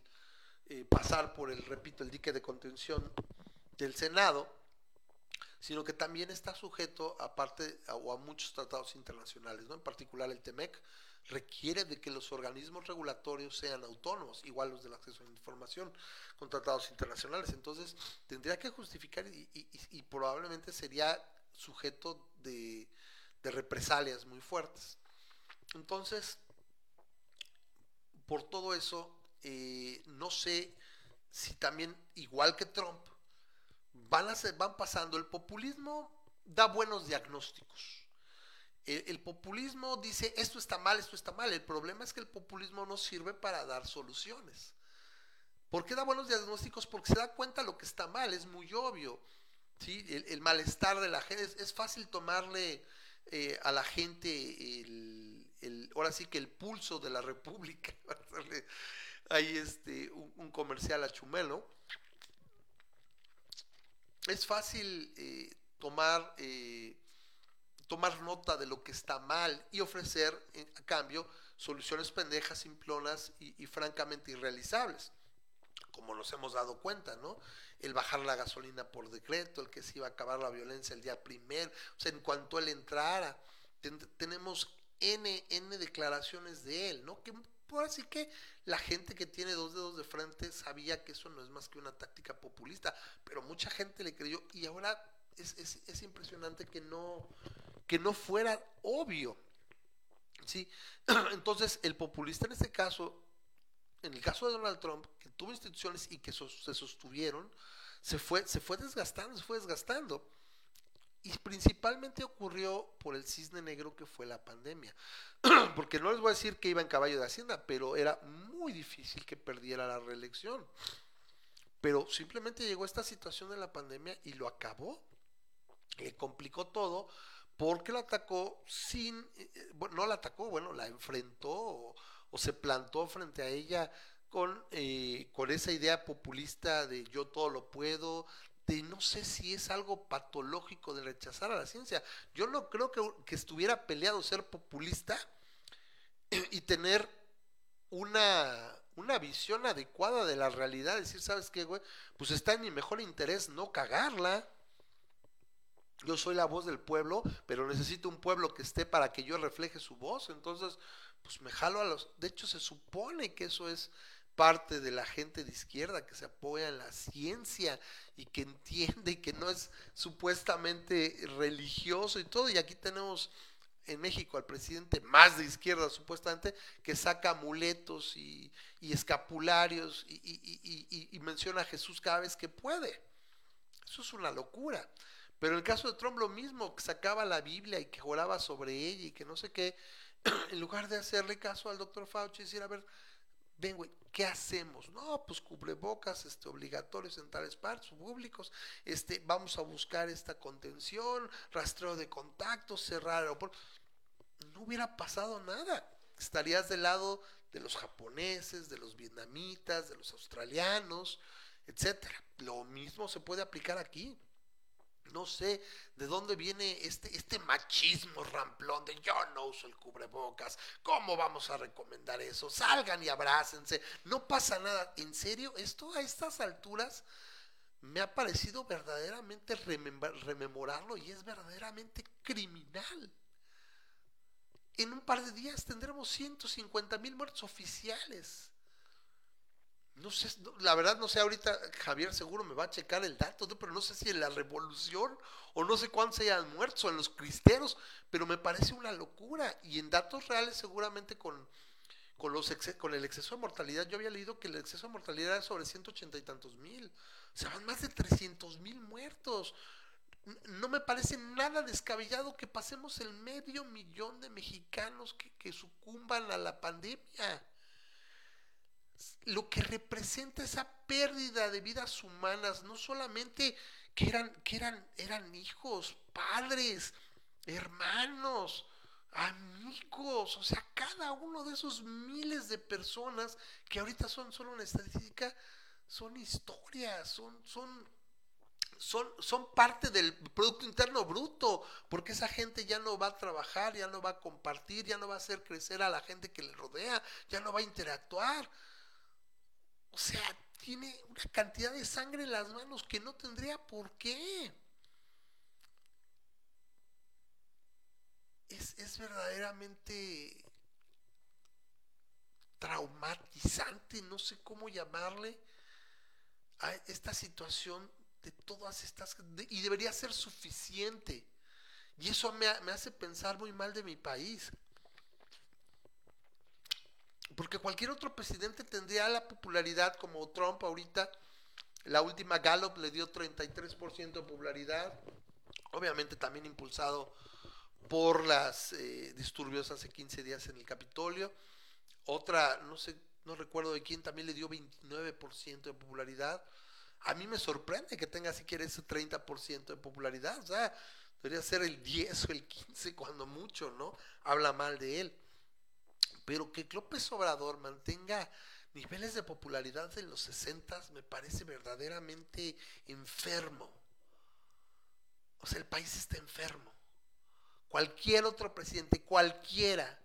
eh, 0.68 0.86
pasar 0.86 1.34
por 1.34 1.50
el, 1.50 1.64
repito, 1.64 2.04
el 2.04 2.12
dique 2.12 2.32
de 2.32 2.42
contención 2.42 3.12
del 3.78 3.96
Senado, 3.96 4.48
sino 5.60 5.84
que 5.84 5.94
también 5.94 6.30
está 6.30 6.54
sujeto 6.56 7.16
a 7.20 7.36
parte 7.36 7.80
o 7.90 8.14
a 8.14 8.18
muchos 8.18 8.54
tratados 8.54 8.96
internacionales, 8.96 9.66
¿no? 9.68 9.76
En 9.76 9.82
particular 9.82 10.30
el 10.30 10.42
TEMEC 10.42 10.80
requiere 11.30 11.84
de 11.84 12.00
que 12.00 12.10
los 12.10 12.32
organismos 12.32 12.88
regulatorios 12.88 13.58
sean 13.58 13.84
autónomos, 13.84 14.42
igual 14.46 14.70
los 14.70 14.84
del 14.84 14.94
acceso 14.94 15.24
a 15.24 15.26
la 15.26 15.32
información, 15.32 15.92
con 16.40 16.50
tratados 16.50 16.90
internacionales. 16.90 17.50
Entonces, 17.50 17.96
tendría 18.28 18.58
que 18.58 18.70
justificar 18.70 19.28
y, 19.28 19.50
y, 19.54 20.04
probablemente 20.04 20.72
sería 20.72 21.22
sujeto 21.52 22.30
de, 22.38 22.88
de 23.44 23.52
represalias 23.52 24.26
muy 24.26 24.40
fuertes. 24.40 24.98
Entonces, 25.74 26.38
por 28.26 28.44
todo 28.44 28.74
eso, 28.74 29.14
eh, 29.44 30.02
no 30.08 30.32
sé 30.32 30.74
si 31.32 31.54
también, 31.56 31.96
igual 32.16 32.56
que 32.56 32.66
Trump, 32.66 33.00
van, 34.10 34.30
a 34.30 34.36
ser, 34.36 34.56
van 34.56 34.76
pasando, 34.78 35.18
el 35.18 35.26
populismo 35.26 36.12
da 36.46 36.68
buenos 36.68 37.08
diagnósticos. 37.08 38.08
El, 38.86 39.20
populismo 39.20 39.98
dice, 39.98 40.34
esto 40.38 40.60
está 40.60 40.78
mal, 40.78 40.98
esto 40.98 41.18
está 41.18 41.34
mal. 41.34 41.52
El 41.52 41.62
problema 41.62 42.06
es 42.06 42.14
que 42.14 42.22
el 42.22 42.28
populismo 42.28 42.86
no 42.86 42.96
sirve 42.96 43.34
para 43.34 43.66
dar 43.66 43.86
soluciones. 43.86 44.74
¿Por 45.70 45.84
qué 45.84 45.94
da 45.94 46.04
buenos 46.04 46.30
diagnósticos? 46.30 46.88
Porque 46.88 47.14
se 47.14 47.20
da 47.20 47.34
cuenta 47.34 47.64
lo 47.64 47.78
que 47.78 47.86
está 47.86 48.08
mal, 48.08 48.34
es 48.34 48.46
muy 48.46 48.74
obvio. 48.74 49.20
¿sí? 49.82 50.06
El, 50.30 50.40
malestar 50.40 51.02
de 51.02 51.10
la 51.10 51.20
gente, 51.20 51.44
es, 51.44 51.74
fácil 51.74 52.08
tomarle 52.08 52.82
eh, 53.26 53.60
a 53.64 53.74
la 53.74 53.84
gente 53.84 54.26
ahora 55.94 56.14
sí 56.14 56.28
que 56.28 56.38
el 56.38 56.48
pulso 56.48 57.00
de 57.00 57.10
la 57.10 57.22
república, 57.22 57.94
ahí 59.30 59.58
este, 59.58 60.10
un, 60.12 60.32
un, 60.38 60.52
comercial 60.52 61.04
a 61.04 61.10
Chumelo. 61.10 61.77
Es 64.28 64.46
fácil 64.46 65.14
eh, 65.18 65.56
tomar, 65.80 66.36
eh, 66.38 66.98
tomar 67.88 68.22
nota 68.22 68.58
de 68.58 68.66
lo 68.66 68.84
que 68.84 68.92
está 68.92 69.20
mal 69.20 69.66
y 69.72 69.80
ofrecer 69.80 70.34
a 70.76 70.86
cambio 70.86 71.28
soluciones 71.56 72.12
pendejas, 72.12 72.60
simplonas 72.60 73.32
y, 73.40 73.66
francamente 73.66 74.32
irrealizables, 74.32 75.12
como 75.92 76.14
nos 76.14 76.32
hemos 76.34 76.54
dado 76.54 76.80
cuenta, 76.80 77.16
¿no? 77.18 77.38
el 77.80 77.94
bajar 77.94 78.20
la 78.22 78.36
gasolina 78.36 78.92
por 78.92 79.10
decreto, 79.10 79.62
el 79.62 79.70
que 79.70 79.82
se 79.82 79.98
iba 79.98 80.08
a 80.08 80.12
acabar 80.12 80.40
la 80.40 80.50
violencia 80.50 80.94
el 80.94 81.02
día 81.02 81.24
primero, 81.24 81.72
o 81.72 82.00
sea, 82.00 82.12
en 82.12 82.20
cuanto 82.20 82.60
él 82.60 82.70
entrara, 82.70 83.38
ten, 83.82 83.98
tenemos 84.18 84.70
N, 85.00 85.46
N 85.50 85.78
declaraciones 85.78 86.64
de 86.64 86.90
él, 86.90 87.06
¿no? 87.06 87.22
Por 87.68 87.84
así 87.84 88.04
que 88.04 88.30
la 88.66 88.78
gente 88.78 89.16
que 89.16 89.26
tiene 89.26 89.54
dos 89.54 89.74
dedos 89.74 89.98
de 89.98 90.04
frente 90.04 90.52
sabía 90.52 91.04
que 91.04 91.12
eso 91.12 91.30
no 91.30 91.42
es 91.42 91.50
más 91.50 91.70
que 91.70 91.80
una 91.80 91.92
táctica 91.92 92.34
populista, 92.34 92.96
pero 93.24 93.42
mucha 93.42 93.70
gente 93.70 94.04
le 94.04 94.16
creyó 94.16 94.42
y 94.54 94.66
ahora 94.66 94.98
es, 95.38 95.56
es, 95.58 95.80
es 95.86 96.02
impresionante 96.02 96.66
que 96.66 96.82
no, 96.82 97.28
que 97.86 98.00
no 98.00 98.14
fuera 98.14 98.62
obvio. 98.84 99.38
¿sí? 100.46 100.68
Entonces, 101.32 101.80
el 101.84 101.96
populista 101.96 102.46
en 102.46 102.54
este 102.54 102.72
caso, 102.72 103.24
en 104.02 104.14
el 104.14 104.22
caso 104.22 104.48
de 104.48 104.54
Donald 104.54 104.80
Trump, 104.80 105.06
que 105.20 105.30
tuvo 105.30 105.52
instituciones 105.52 106.08
y 106.12 106.20
que 106.20 106.32
se 106.32 106.74
sostuvieron, 106.74 107.50
se 108.02 108.18
fue, 108.18 108.48
se 108.48 108.60
fue 108.60 108.78
desgastando, 108.78 109.38
se 109.38 109.44
fue 109.44 109.58
desgastando. 109.58 110.26
Y 111.28 111.38
principalmente 111.40 112.24
ocurrió 112.24 112.88
por 113.00 113.14
el 113.14 113.28
cisne 113.28 113.62
negro 113.62 113.94
que 113.94 114.06
fue 114.06 114.26
la 114.26 114.44
pandemia. 114.44 114.96
Porque 115.76 116.00
no 116.00 116.10
les 116.12 116.22
voy 116.22 116.30
a 116.30 116.34
decir 116.34 116.56
que 116.56 116.70
iba 116.70 116.82
en 116.82 116.88
caballo 116.88 117.20
de 117.20 117.26
Hacienda, 117.26 117.66
pero 117.68 117.98
era 117.98 118.18
muy 118.24 118.72
difícil 118.72 119.26
que 119.26 119.36
perdiera 119.36 119.86
la 119.86 120.00
reelección. 120.00 120.66
Pero 121.82 122.08
simplemente 122.10 122.66
llegó 122.66 122.86
esta 122.86 123.04
situación 123.04 123.50
de 123.50 123.58
la 123.58 123.74
pandemia 123.74 124.18
y 124.24 124.34
lo 124.34 124.48
acabó. 124.48 125.04
Le 125.98 126.16
complicó 126.16 126.68
todo 126.68 127.10
porque 127.58 127.92
la 127.92 128.00
atacó 128.00 128.64
sin, 128.66 129.28
eh, 129.36 129.72
bueno, 129.74 129.96
no 129.96 130.08
la 130.08 130.16
atacó, 130.16 130.50
bueno, 130.50 130.72
la 130.72 130.88
enfrentó 130.88 131.52
o, 131.52 131.96
o 132.32 132.38
se 132.38 132.54
plantó 132.54 133.06
frente 133.08 133.42
a 133.42 133.50
ella 133.50 133.92
con, 134.30 134.64
eh, 134.72 135.30
con 135.34 135.52
esa 135.52 135.74
idea 135.74 136.06
populista 136.06 136.88
de 136.88 137.04
yo 137.06 137.28
todo 137.28 137.50
lo 137.50 137.70
puedo, 137.70 138.26
de 138.68 138.84
no 138.84 139.00
sé 139.00 139.24
si 139.24 139.54
es 139.54 139.70
algo 139.70 140.08
patológico 140.08 140.94
de 140.94 141.04
rechazar 141.04 141.52
a 141.52 141.56
la 141.56 141.66
ciencia. 141.66 142.04
Yo 142.36 142.48
no 142.48 142.70
creo 142.70 142.92
que, 142.92 143.02
que 143.26 143.36
estuviera 143.36 143.88
peleado 143.88 144.22
ser 144.22 144.46
populista 144.46 145.18
y 146.30 146.62
tener 146.62 147.08
una, 147.90 148.76
una 148.98 149.18
visión 149.20 149.66
adecuada 149.66 150.26
de 150.26 150.36
la 150.36 150.50
realidad, 150.50 150.98
decir, 150.98 151.22
¿sabes 151.22 151.50
qué, 151.50 151.64
güey? 151.64 151.82
Pues 152.18 152.32
está 152.32 152.54
en 152.54 152.62
mi 152.62 152.70
mejor 152.72 153.00
interés 153.00 153.48
no 153.48 153.72
cagarla. 153.72 154.48
Yo 156.06 156.18
soy 156.18 156.36
la 156.36 156.46
voz 156.46 156.66
del 156.66 156.80
pueblo, 156.80 157.24
pero 157.46 157.68
necesito 157.68 158.10
un 158.10 158.20
pueblo 158.20 158.54
que 158.54 158.62
esté 158.62 158.86
para 158.86 159.14
que 159.14 159.24
yo 159.24 159.38
refleje 159.38 159.80
su 159.80 159.96
voz. 159.96 160.30
Entonces, 160.30 160.78
pues 161.24 161.42
me 161.42 161.52
jalo 161.52 161.80
a 161.80 161.86
los... 161.86 162.10
De 162.18 162.28
hecho, 162.28 162.46
se 162.46 162.60
supone 162.60 163.34
que 163.34 163.46
eso 163.46 163.70
es 163.70 163.90
parte 164.38 164.80
de 164.80 164.92
la 164.92 165.06
gente 165.06 165.44
de 165.44 165.52
izquierda 165.52 166.06
que 166.06 166.16
se 166.16 166.26
apoya 166.26 166.70
en 166.70 166.78
la 166.78 166.92
ciencia 166.92 167.78
y 168.16 168.26
que 168.26 168.44
entiende 168.44 169.12
y 169.12 169.16
que 169.18 169.34
no 169.34 169.50
es 169.50 169.72
supuestamente 169.96 171.18
religioso 171.38 172.20
y 172.20 172.24
todo. 172.24 172.48
Y 172.48 172.58
aquí 172.58 172.76
tenemos 172.76 173.32
en 173.88 174.00
México 174.00 174.38
al 174.38 174.46
presidente 174.46 175.02
más 175.02 175.40
de 175.40 175.46
izquierda 175.46 175.90
supuestamente 175.90 176.54
que 176.84 176.96
saca 176.96 177.32
amuletos 177.32 178.16
y, 178.16 178.52
escapularios 178.80 180.06
y, 180.08 181.20
menciona 181.20 181.62
a 181.62 181.66
Jesús 181.66 182.00
cada 182.00 182.20
vez 182.20 182.38
que 182.38 182.48
puede. 182.48 183.02
Eso 183.90 184.04
es 184.04 184.14
una 184.14 184.30
locura. 184.30 184.88
Pero 185.40 185.54
en 185.54 185.58
el 185.58 185.64
caso 185.64 185.92
de 185.92 185.98
Trump 185.98 186.20
lo 186.20 186.30
mismo, 186.30 186.76
que 186.76 186.84
sacaba 186.84 187.26
la 187.26 187.42
Biblia 187.42 187.80
y 187.80 187.86
que 187.86 188.02
oraba 188.04 188.40
sobre 188.40 188.74
ella 188.74 189.08
y 189.08 189.12
que 189.12 189.26
no 189.26 189.36
sé 189.36 189.52
qué, 189.52 189.76
en 190.52 190.60
lugar 190.60 190.88
de 190.88 190.98
hacerle 190.98 191.40
caso 191.40 191.72
al 191.72 191.80
doctor 191.80 192.06
Fauci 192.06 192.44
y 192.44 192.46
decir, 192.46 192.62
a 192.62 192.68
ver, 192.68 192.86
ven, 193.58 193.78
¿qué 194.12 194.26
hacemos? 194.26 194.90
No, 194.90 195.24
pues 195.28 195.42
cubrebocas 195.42 196.26
este, 196.26 196.50
obligatorios 196.50 197.18
en 197.18 197.30
tales 197.30 197.56
partes 197.56 197.90
públicos, 197.90 198.52
este, 198.86 199.22
vamos 199.26 199.58
a 199.58 199.62
buscar 199.62 200.10
esta 200.10 200.36
contención, 200.36 201.30
rastreo 201.52 201.96
de 201.96 202.10
contactos, 202.10 202.84
cerrar 202.84 203.24
aeropuertos. 203.24 203.60
No 204.54 204.62
hubiera 204.62 204.98
pasado 204.98 205.40
nada. 205.42 205.88
Estarías 206.18 206.70
del 206.70 206.84
lado 206.84 207.22
de 207.54 207.60
los 207.60 207.76
japoneses, 207.76 208.70
de 208.70 208.78
los 208.78 208.96
vietnamitas, 208.96 209.90
de 209.90 209.96
los 209.96 210.12
australianos, 210.14 211.20
etcétera. 211.68 212.24
Lo 212.40 212.64
mismo 212.64 213.08
se 213.08 213.20
puede 213.20 213.42
aplicar 213.42 213.78
aquí. 213.78 214.18
No 215.12 215.26
sé 215.26 215.62
de 215.96 216.08
dónde 216.08 216.36
viene 216.36 216.80
este, 216.82 217.16
este 217.16 217.40
machismo 217.40 218.24
ramplón 218.24 218.86
de 218.86 218.96
yo 219.02 219.14
no 219.34 219.46
uso 219.46 219.68
el 219.68 219.76
cubrebocas. 219.76 220.58
¿Cómo 220.84 221.18
vamos 221.18 221.50
a 221.50 221.58
recomendar 221.58 222.22
eso? 222.22 222.50
Salgan 222.50 223.04
y 223.04 223.10
abrácense. 223.10 223.82
No 224.06 224.28
pasa 224.28 224.60
nada. 224.60 224.94
¿En 224.98 225.14
serio? 225.14 225.54
Esto 225.58 225.94
a 225.94 226.02
estas 226.02 226.40
alturas 226.40 227.04
me 227.82 228.02
ha 228.02 228.14
parecido 228.14 228.66
verdaderamente 228.66 229.56
rememorarlo 229.56 230.98
y 230.98 231.12
es 231.12 231.24
verdaderamente 231.24 232.04
criminal. 232.24 233.12
En 234.78 234.94
un 234.94 235.02
par 235.02 235.24
de 235.24 235.32
días 235.32 235.66
tendremos 235.66 236.10
150 236.10 236.98
mil 237.00 237.16
muertos 237.16 237.44
oficiales. 237.44 238.52
No 239.98 240.12
sé, 240.12 240.30
la 240.60 240.76
verdad 240.76 240.98
no 240.98 241.08
sé, 241.08 241.20
ahorita 241.20 241.60
Javier 241.80 242.14
seguro 242.14 242.44
me 242.44 242.54
va 242.54 242.66
a 242.66 242.70
checar 242.70 243.04
el 243.04 243.18
dato, 243.18 243.48
pero 243.58 243.72
no 243.72 243.82
sé 243.82 243.96
si 243.96 244.10
en 244.10 244.20
la 244.20 244.30
revolución 244.30 245.18
o 245.56 245.64
no 245.64 245.76
sé 245.76 245.90
cuántos 245.90 246.20
hayan 246.20 246.54
muerto, 246.56 246.88
en 246.88 246.98
los 246.98 247.10
cristeros, 247.10 247.78
pero 248.12 248.28
me 248.28 248.38
parece 248.38 248.74
una 248.74 248.92
locura. 248.92 249.60
Y 249.64 249.80
en 249.80 249.90
datos 249.90 250.28
reales 250.28 250.56
seguramente 250.56 251.18
con, 251.18 251.48
con, 252.16 252.32
los 252.32 252.54
con 252.78 252.94
el 252.94 253.06
exceso 253.06 253.36
de 253.36 253.42
mortalidad, 253.42 253.88
yo 253.88 253.98
había 253.98 254.12
leído 254.12 254.40
que 254.40 254.50
el 254.50 254.56
exceso 254.56 254.86
de 254.86 254.94
mortalidad 254.94 255.34
era 255.34 255.42
sobre 255.42 255.66
180 255.66 256.16
y 256.16 256.22
tantos 256.22 256.56
mil. 256.58 256.92
O 257.34 257.38
sea, 257.38 257.50
van 257.50 257.66
más 257.66 257.82
de 257.82 257.90
300 257.90 258.60
mil 258.60 258.80
muertos. 258.80 259.56
No 260.46 260.70
me 260.70 260.80
parece 260.80 261.18
nada 261.18 261.64
descabellado 261.64 262.38
que 262.38 262.46
pasemos 262.46 263.00
el 263.00 263.14
medio 263.14 263.64
millón 263.64 264.22
de 264.22 264.30
mexicanos 264.30 265.16
que, 265.16 265.32
que 265.40 265.52
sucumban 265.52 266.32
a 266.32 266.38
la 266.38 266.62
pandemia 266.62 267.42
lo 269.26 269.50
que 269.50 269.62
representa 269.62 270.44
esa 270.44 270.68
pérdida 270.88 271.50
de 271.52 271.62
vidas 271.62 272.04
humanas, 272.04 272.64
no 272.64 272.76
solamente 272.76 273.56
que 273.94 274.10
eran, 274.10 274.34
que 274.44 274.56
eran, 274.56 274.88
eran 274.98 275.34
hijos, 275.36 275.96
padres, 276.14 276.94
hermanos, 277.46 278.66
amigos, 279.14 280.38
o 280.38 280.44
sea, 280.44 280.64
cada 280.74 281.12
uno 281.12 281.44
de 281.44 281.54
esos 281.54 281.82
miles 281.82 282.50
de 282.50 282.58
personas 282.58 283.38
que 283.70 283.80
ahorita 283.80 284.08
son 284.08 284.32
solo 284.32 284.52
una 284.52 284.64
estadística, 284.64 285.34
son 285.88 286.18
historias, 286.18 287.10
son, 287.10 287.40
son 287.46 287.88
son, 288.78 289.08
son 289.20 289.54
parte 289.54 289.90
del 289.90 290.14
Producto 290.14 290.66
Interno 290.66 291.04
Bruto, 291.06 291.64
porque 291.90 292.12
esa 292.12 292.28
gente 292.28 292.66
ya 292.66 292.80
no 292.80 292.98
va 292.98 293.08
a 293.08 293.18
trabajar, 293.18 293.76
ya 293.76 293.88
no 293.88 294.02
va 294.02 294.12
a 294.12 294.20
compartir, 294.20 294.86
ya 294.86 294.98
no 294.98 295.08
va 295.08 295.16
a 295.16 295.18
hacer 295.18 295.44
crecer 295.44 295.82
a 295.82 295.90
la 295.90 296.02
gente 296.02 296.32
que 296.32 296.44
le 296.44 296.54
rodea, 296.54 297.02
ya 297.30 297.40
no 297.40 297.52
va 297.52 297.60
a 297.60 297.64
interactuar. 297.64 298.50
O 299.98 300.00
sea, 300.00 300.22
tiene 300.60 300.96
una 301.10 301.24
cantidad 301.32 301.72
de 301.72 301.84
sangre 301.84 302.22
en 302.22 302.32
las 302.32 302.48
manos 302.50 302.84
que 302.84 303.00
no 303.00 303.16
tendría 303.16 303.58
por 303.58 303.90
qué. 303.94 304.54
Es, 308.48 308.76
es 308.78 309.00
verdaderamente 309.00 310.38
traumatizante, 312.60 314.04
no 314.04 314.20
sé 314.20 314.38
cómo 314.44 314.70
llamarle, 314.70 315.36
a 316.60 316.76
esta 316.86 317.16
situación 317.16 317.90
de 318.22 318.32
todas 318.32 318.84
estas, 318.84 319.18
y 319.50 319.64
debería 319.64 319.92
ser 319.92 320.14
suficiente. 320.14 321.26
Y 321.98 322.10
eso 322.10 322.32
me, 322.34 322.46
me 322.62 322.72
hace 322.72 322.92
pensar 322.92 323.40
muy 323.40 323.52
mal 323.52 323.74
de 323.74 323.82
mi 323.82 323.96
país. 323.96 324.52
Porque 327.38 327.60
cualquier 327.60 327.92
otro 327.92 328.16
presidente 328.16 328.64
tendría 328.64 329.08
la 329.08 329.28
popularidad 329.28 329.96
como 329.98 330.28
Trump 330.30 330.64
ahorita. 330.64 331.08
La 331.84 332.02
última 332.02 332.40
Gallup 332.40 332.78
le 332.78 332.90
dio 332.90 333.14
33% 333.14 334.12
de 334.12 334.22
popularidad. 334.24 335.00
Obviamente 335.72 336.16
también 336.16 336.48
impulsado 336.48 337.14
por 337.88 338.26
las 338.26 338.74
eh, 338.74 339.14
disturbios 339.16 339.70
hace 339.70 339.88
15 339.88 340.24
días 340.24 340.48
en 340.48 340.58
el 340.58 340.66
Capitolio. 340.66 341.32
Otra, 342.06 342.60
no 342.64 342.76
sé, 342.76 342.98
no 343.24 343.36
recuerdo 343.36 343.72
de 343.72 343.84
quién, 343.84 344.02
también 344.02 344.26
le 344.26 344.34
dio 344.34 344.50
29% 344.50 345.62
de 345.62 345.74
popularidad. 345.76 346.44
A 347.02 347.14
mí 347.14 347.28
me 347.28 347.38
sorprende 347.38 347.98
que 347.98 348.08
tenga 348.08 348.34
siquiera 348.34 348.64
ese 348.64 348.82
30% 348.82 349.66
de 349.68 349.78
popularidad. 349.78 350.40
O 350.40 350.48
sea, 350.48 350.74
debería 351.22 351.44
ser 351.44 351.62
el 351.62 351.84
10 351.84 352.30
o 352.30 352.32
el 352.32 352.48
15 352.48 352.96
cuando 352.96 353.28
mucho, 353.28 353.70
¿no? 353.78 353.96
Habla 354.24 354.54
mal 354.54 354.80
de 354.80 355.02
él. 355.02 355.27
Pero 356.28 356.52
que 356.52 356.68
López 356.74 357.10
Obrador 357.14 357.58
mantenga 357.60 358.30
niveles 358.74 359.14
de 359.14 359.24
popularidad 359.24 359.90
de 359.92 360.02
los 360.02 360.20
60 360.20 360.78
me 360.92 361.02
parece 361.02 361.46
verdaderamente 361.46 362.58
enfermo. 362.86 363.72
O 365.40 365.48
sea, 365.48 365.60
el 365.60 365.66
país 365.66 365.96
está 365.96 366.18
enfermo. 366.18 366.70
Cualquier 367.70 368.26
otro 368.26 368.54
presidente, 368.54 369.02
cualquiera, 369.04 369.98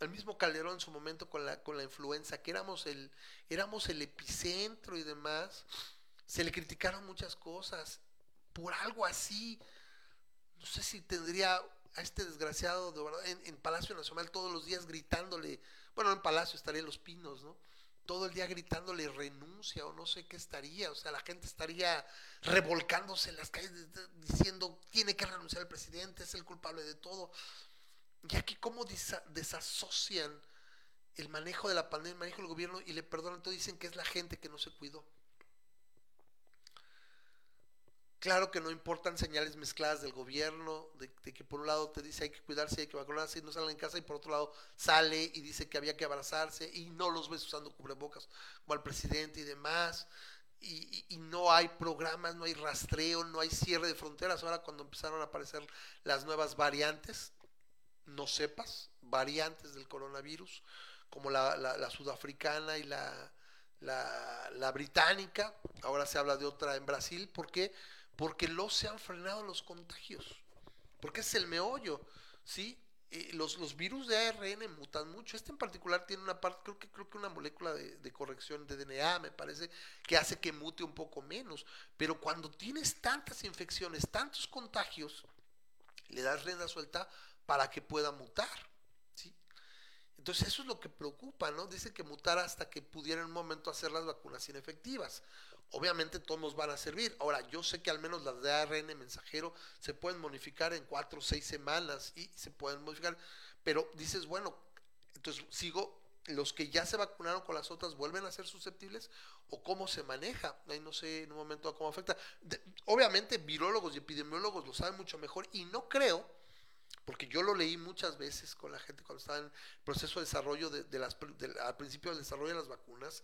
el 0.00 0.08
mismo 0.08 0.38
Calderón 0.38 0.72
en 0.72 0.80
su 0.80 0.90
momento 0.90 1.28
con 1.28 1.44
la, 1.44 1.62
con 1.62 1.76
la 1.76 1.82
influenza, 1.82 2.40
que 2.40 2.50
éramos 2.50 2.86
el, 2.86 3.10
éramos 3.50 3.86
el 3.90 4.00
epicentro 4.00 4.96
y 4.96 5.02
demás, 5.02 5.66
se 6.24 6.42
le 6.42 6.50
criticaron 6.50 7.04
muchas 7.04 7.36
cosas. 7.36 8.00
Por 8.54 8.72
algo 8.72 9.04
así, 9.04 9.60
no 10.58 10.64
sé 10.64 10.82
si 10.82 11.02
tendría 11.02 11.60
a 11.96 12.02
este 12.02 12.24
desgraciado 12.24 12.92
de 12.92 13.30
en, 13.30 13.40
en, 13.46 13.56
Palacio 13.56 13.94
Nacional 13.94 14.30
todos 14.30 14.52
los 14.52 14.64
días 14.64 14.86
gritándole, 14.86 15.60
bueno, 15.94 16.12
en 16.12 16.22
Palacio 16.22 16.56
estaría 16.56 16.80
en 16.80 16.86
Los 16.86 16.98
Pinos, 16.98 17.42
¿no? 17.42 17.56
Todo 18.06 18.26
el 18.26 18.34
día 18.34 18.46
gritándole 18.46 19.08
renuncia 19.08 19.86
o 19.86 19.92
no 19.92 20.06
sé 20.06 20.26
qué 20.26 20.36
estaría, 20.36 20.90
o 20.90 20.94
sea, 20.94 21.12
la 21.12 21.20
gente 21.20 21.46
estaría 21.46 22.04
revolcándose 22.42 23.30
en 23.30 23.36
las 23.36 23.50
calles 23.50 23.72
diciendo 24.16 24.80
tiene 24.90 25.14
que 25.14 25.26
renunciar 25.26 25.62
el 25.62 25.68
presidente, 25.68 26.24
es 26.24 26.34
el 26.34 26.44
culpable 26.44 26.82
de 26.82 26.94
todo. 26.94 27.30
Y 28.28 28.36
aquí 28.36 28.56
cómo 28.56 28.84
desasocian 29.28 30.40
el 31.16 31.28
manejo 31.28 31.68
de 31.68 31.74
la 31.74 31.88
pandemia, 31.88 32.12
el 32.12 32.18
manejo 32.18 32.38
del 32.38 32.48
gobierno 32.48 32.80
y 32.80 32.92
le 32.92 33.02
perdonan 33.02 33.42
todo, 33.42 33.52
dicen 33.52 33.78
que 33.78 33.86
es 33.86 33.96
la 33.96 34.04
gente 34.04 34.38
que 34.38 34.48
no 34.48 34.58
se 34.58 34.70
cuidó. 34.72 35.04
Claro 38.20 38.50
que 38.50 38.60
no 38.60 38.70
importan 38.70 39.16
señales 39.16 39.56
mezcladas 39.56 40.02
del 40.02 40.12
gobierno, 40.12 40.90
de, 40.98 41.10
que 41.32 41.42
por 41.42 41.60
un 41.60 41.66
lado 41.66 41.88
te 41.88 42.02
dice 42.02 42.24
hay 42.24 42.30
que 42.30 42.42
cuidarse, 42.42 42.82
hay 42.82 42.86
que 42.86 42.98
vacunarse 42.98 43.38
y 43.38 43.42
no 43.42 43.50
salen 43.50 43.70
en 43.70 43.78
casa, 43.78 43.96
y 43.96 44.02
por 44.02 44.16
otro 44.16 44.30
lado 44.30 44.52
sale 44.76 45.32
y 45.34 45.40
dice 45.40 45.70
que 45.70 45.78
había 45.78 45.96
que 45.96 46.04
abrazarse 46.04 46.70
y 46.70 46.90
no 46.90 47.08
los 47.08 47.30
ves 47.30 47.42
usando 47.46 47.74
cubrebocas 47.74 48.28
como 48.62 48.74
al 48.74 48.82
presidente 48.82 49.40
y 49.40 49.44
demás. 49.44 50.06
Y, 50.60 51.16
no 51.16 51.50
hay 51.50 51.68
programas, 51.68 52.34
no 52.34 52.44
hay 52.44 52.52
rastreo, 52.52 53.24
no 53.24 53.40
hay 53.40 53.48
cierre 53.48 53.88
de 53.88 53.94
fronteras. 53.94 54.42
Ahora 54.42 54.58
cuando 54.58 54.82
empezaron 54.82 55.20
a 55.22 55.24
aparecer 55.24 55.66
las 56.04 56.26
nuevas 56.26 56.56
variantes, 56.56 57.32
no 58.04 58.26
sepas, 58.26 58.90
variantes 59.00 59.72
del 59.72 59.88
coronavirus, 59.88 60.62
como 61.08 61.30
la, 61.30 61.56
la, 61.56 61.90
sudafricana 61.90 62.76
y 62.76 62.82
la, 62.82 63.32
la, 63.80 64.72
británica, 64.72 65.54
ahora 65.82 66.04
se 66.04 66.18
habla 66.18 66.36
de 66.36 66.44
otra 66.44 66.76
en 66.76 66.84
Brasil, 66.84 67.28
¿por 67.28 67.50
qué? 67.50 67.72
Porque 68.20 68.48
los 68.48 68.74
se 68.74 68.86
han 68.86 68.98
frenado 68.98 69.42
los 69.42 69.62
contagios, 69.62 70.26
porque 71.00 71.22
es 71.22 71.34
el 71.34 71.46
meollo, 71.46 72.02
¿sí? 72.44 72.78
los, 73.32 73.56
los 73.56 73.74
virus 73.76 74.08
de 74.08 74.28
ARN 74.28 74.76
mutan 74.76 75.10
mucho. 75.10 75.38
Este 75.38 75.52
en 75.52 75.56
particular 75.56 76.04
tiene 76.06 76.22
una 76.22 76.38
parte, 76.38 76.60
creo 76.64 76.78
que, 76.78 76.90
creo 76.90 77.08
que 77.08 77.16
una 77.16 77.30
molécula 77.30 77.72
de, 77.72 78.12
corrección 78.12 78.66
de 78.66 78.76
DNA, 78.76 79.20
me 79.20 79.30
parece, 79.30 79.70
que 80.06 80.18
hace 80.18 80.38
que 80.38 80.52
mute 80.52 80.84
un 80.84 80.94
poco 80.94 81.22
menos. 81.22 81.64
Pero 81.96 82.20
cuando 82.20 82.50
tienes 82.50 83.00
tantas 83.00 83.42
infecciones, 83.44 84.06
tantos 84.10 84.46
contagios, 84.46 85.24
le 86.08 86.20
das 86.20 86.44
rienda 86.44 86.68
suelta 86.68 87.08
para 87.46 87.70
que 87.70 87.80
pueda 87.80 88.12
mutar. 88.12 88.68
¿sí? 89.14 89.34
Entonces 90.18 90.48
eso 90.48 90.60
es 90.60 90.68
lo 90.68 90.78
que 90.78 90.90
preocupa, 90.90 91.50
¿no? 91.52 91.68
Dice 91.68 91.94
que 91.94 92.02
mutar 92.02 92.36
hasta 92.36 92.68
que 92.68 92.82
pudiera 92.82 93.22
en 93.22 93.28
un 93.28 93.32
momento 93.32 93.70
hacer 93.70 93.90
las 93.90 94.04
vacunas 94.04 94.46
inefectivas. 94.50 95.22
Obviamente 95.72 96.18
todos 96.18 96.40
nos 96.40 96.56
van 96.56 96.70
a 96.70 96.76
servir. 96.76 97.16
Ahora, 97.20 97.40
yo 97.48 97.62
sé 97.62 97.82
que 97.82 97.90
al 97.90 98.00
menos 98.00 98.22
las 98.22 98.42
de 98.42 98.52
ARN 98.52 98.86
mensajero 98.98 99.54
se 99.78 99.94
pueden 99.94 100.20
modificar 100.20 100.72
en 100.72 100.84
cuatro 100.84 101.20
o 101.20 101.22
seis 101.22 101.44
semanas 101.44 102.12
y 102.16 102.30
se 102.34 102.50
pueden 102.50 102.82
modificar. 102.82 103.16
Pero 103.62 103.88
dices, 103.94 104.26
bueno, 104.26 104.56
entonces 105.14 105.44
sigo, 105.50 106.00
los 106.26 106.52
que 106.52 106.70
ya 106.70 106.84
se 106.86 106.96
vacunaron 106.96 107.42
con 107.42 107.54
las 107.54 107.70
otras 107.70 107.94
vuelven 107.94 108.24
a 108.24 108.32
ser 108.32 108.46
susceptibles 108.46 109.10
o 109.50 109.62
cómo 109.62 109.86
se 109.86 110.02
maneja. 110.02 110.56
Ahí 110.68 110.80
no 110.80 110.92
sé 110.92 111.22
en 111.22 111.32
un 111.32 111.38
momento 111.38 111.74
cómo 111.74 111.90
afecta. 111.90 112.16
obviamente 112.86 113.38
virólogos 113.38 113.94
y 113.94 113.98
epidemiólogos 113.98 114.66
lo 114.66 114.74
saben 114.74 114.96
mucho 114.96 115.18
mejor 115.18 115.48
y 115.52 115.64
no 115.66 115.88
creo 115.88 116.40
porque 117.04 117.26
yo 117.26 117.42
lo 117.42 117.54
leí 117.54 117.76
muchas 117.76 118.18
veces 118.18 118.54
con 118.54 118.72
la 118.72 118.78
gente 118.78 119.02
cuando 119.02 119.20
estaba 119.20 119.38
en 119.38 119.50
proceso 119.84 120.20
de 120.20 120.26
desarrollo 120.26 120.70
de, 120.70 120.98
las, 120.98 121.16
al 121.60 121.76
principio 121.76 122.10
del 122.10 122.20
desarrollo 122.20 122.50
de 122.50 122.60
las 122.60 122.68
vacunas, 122.68 123.22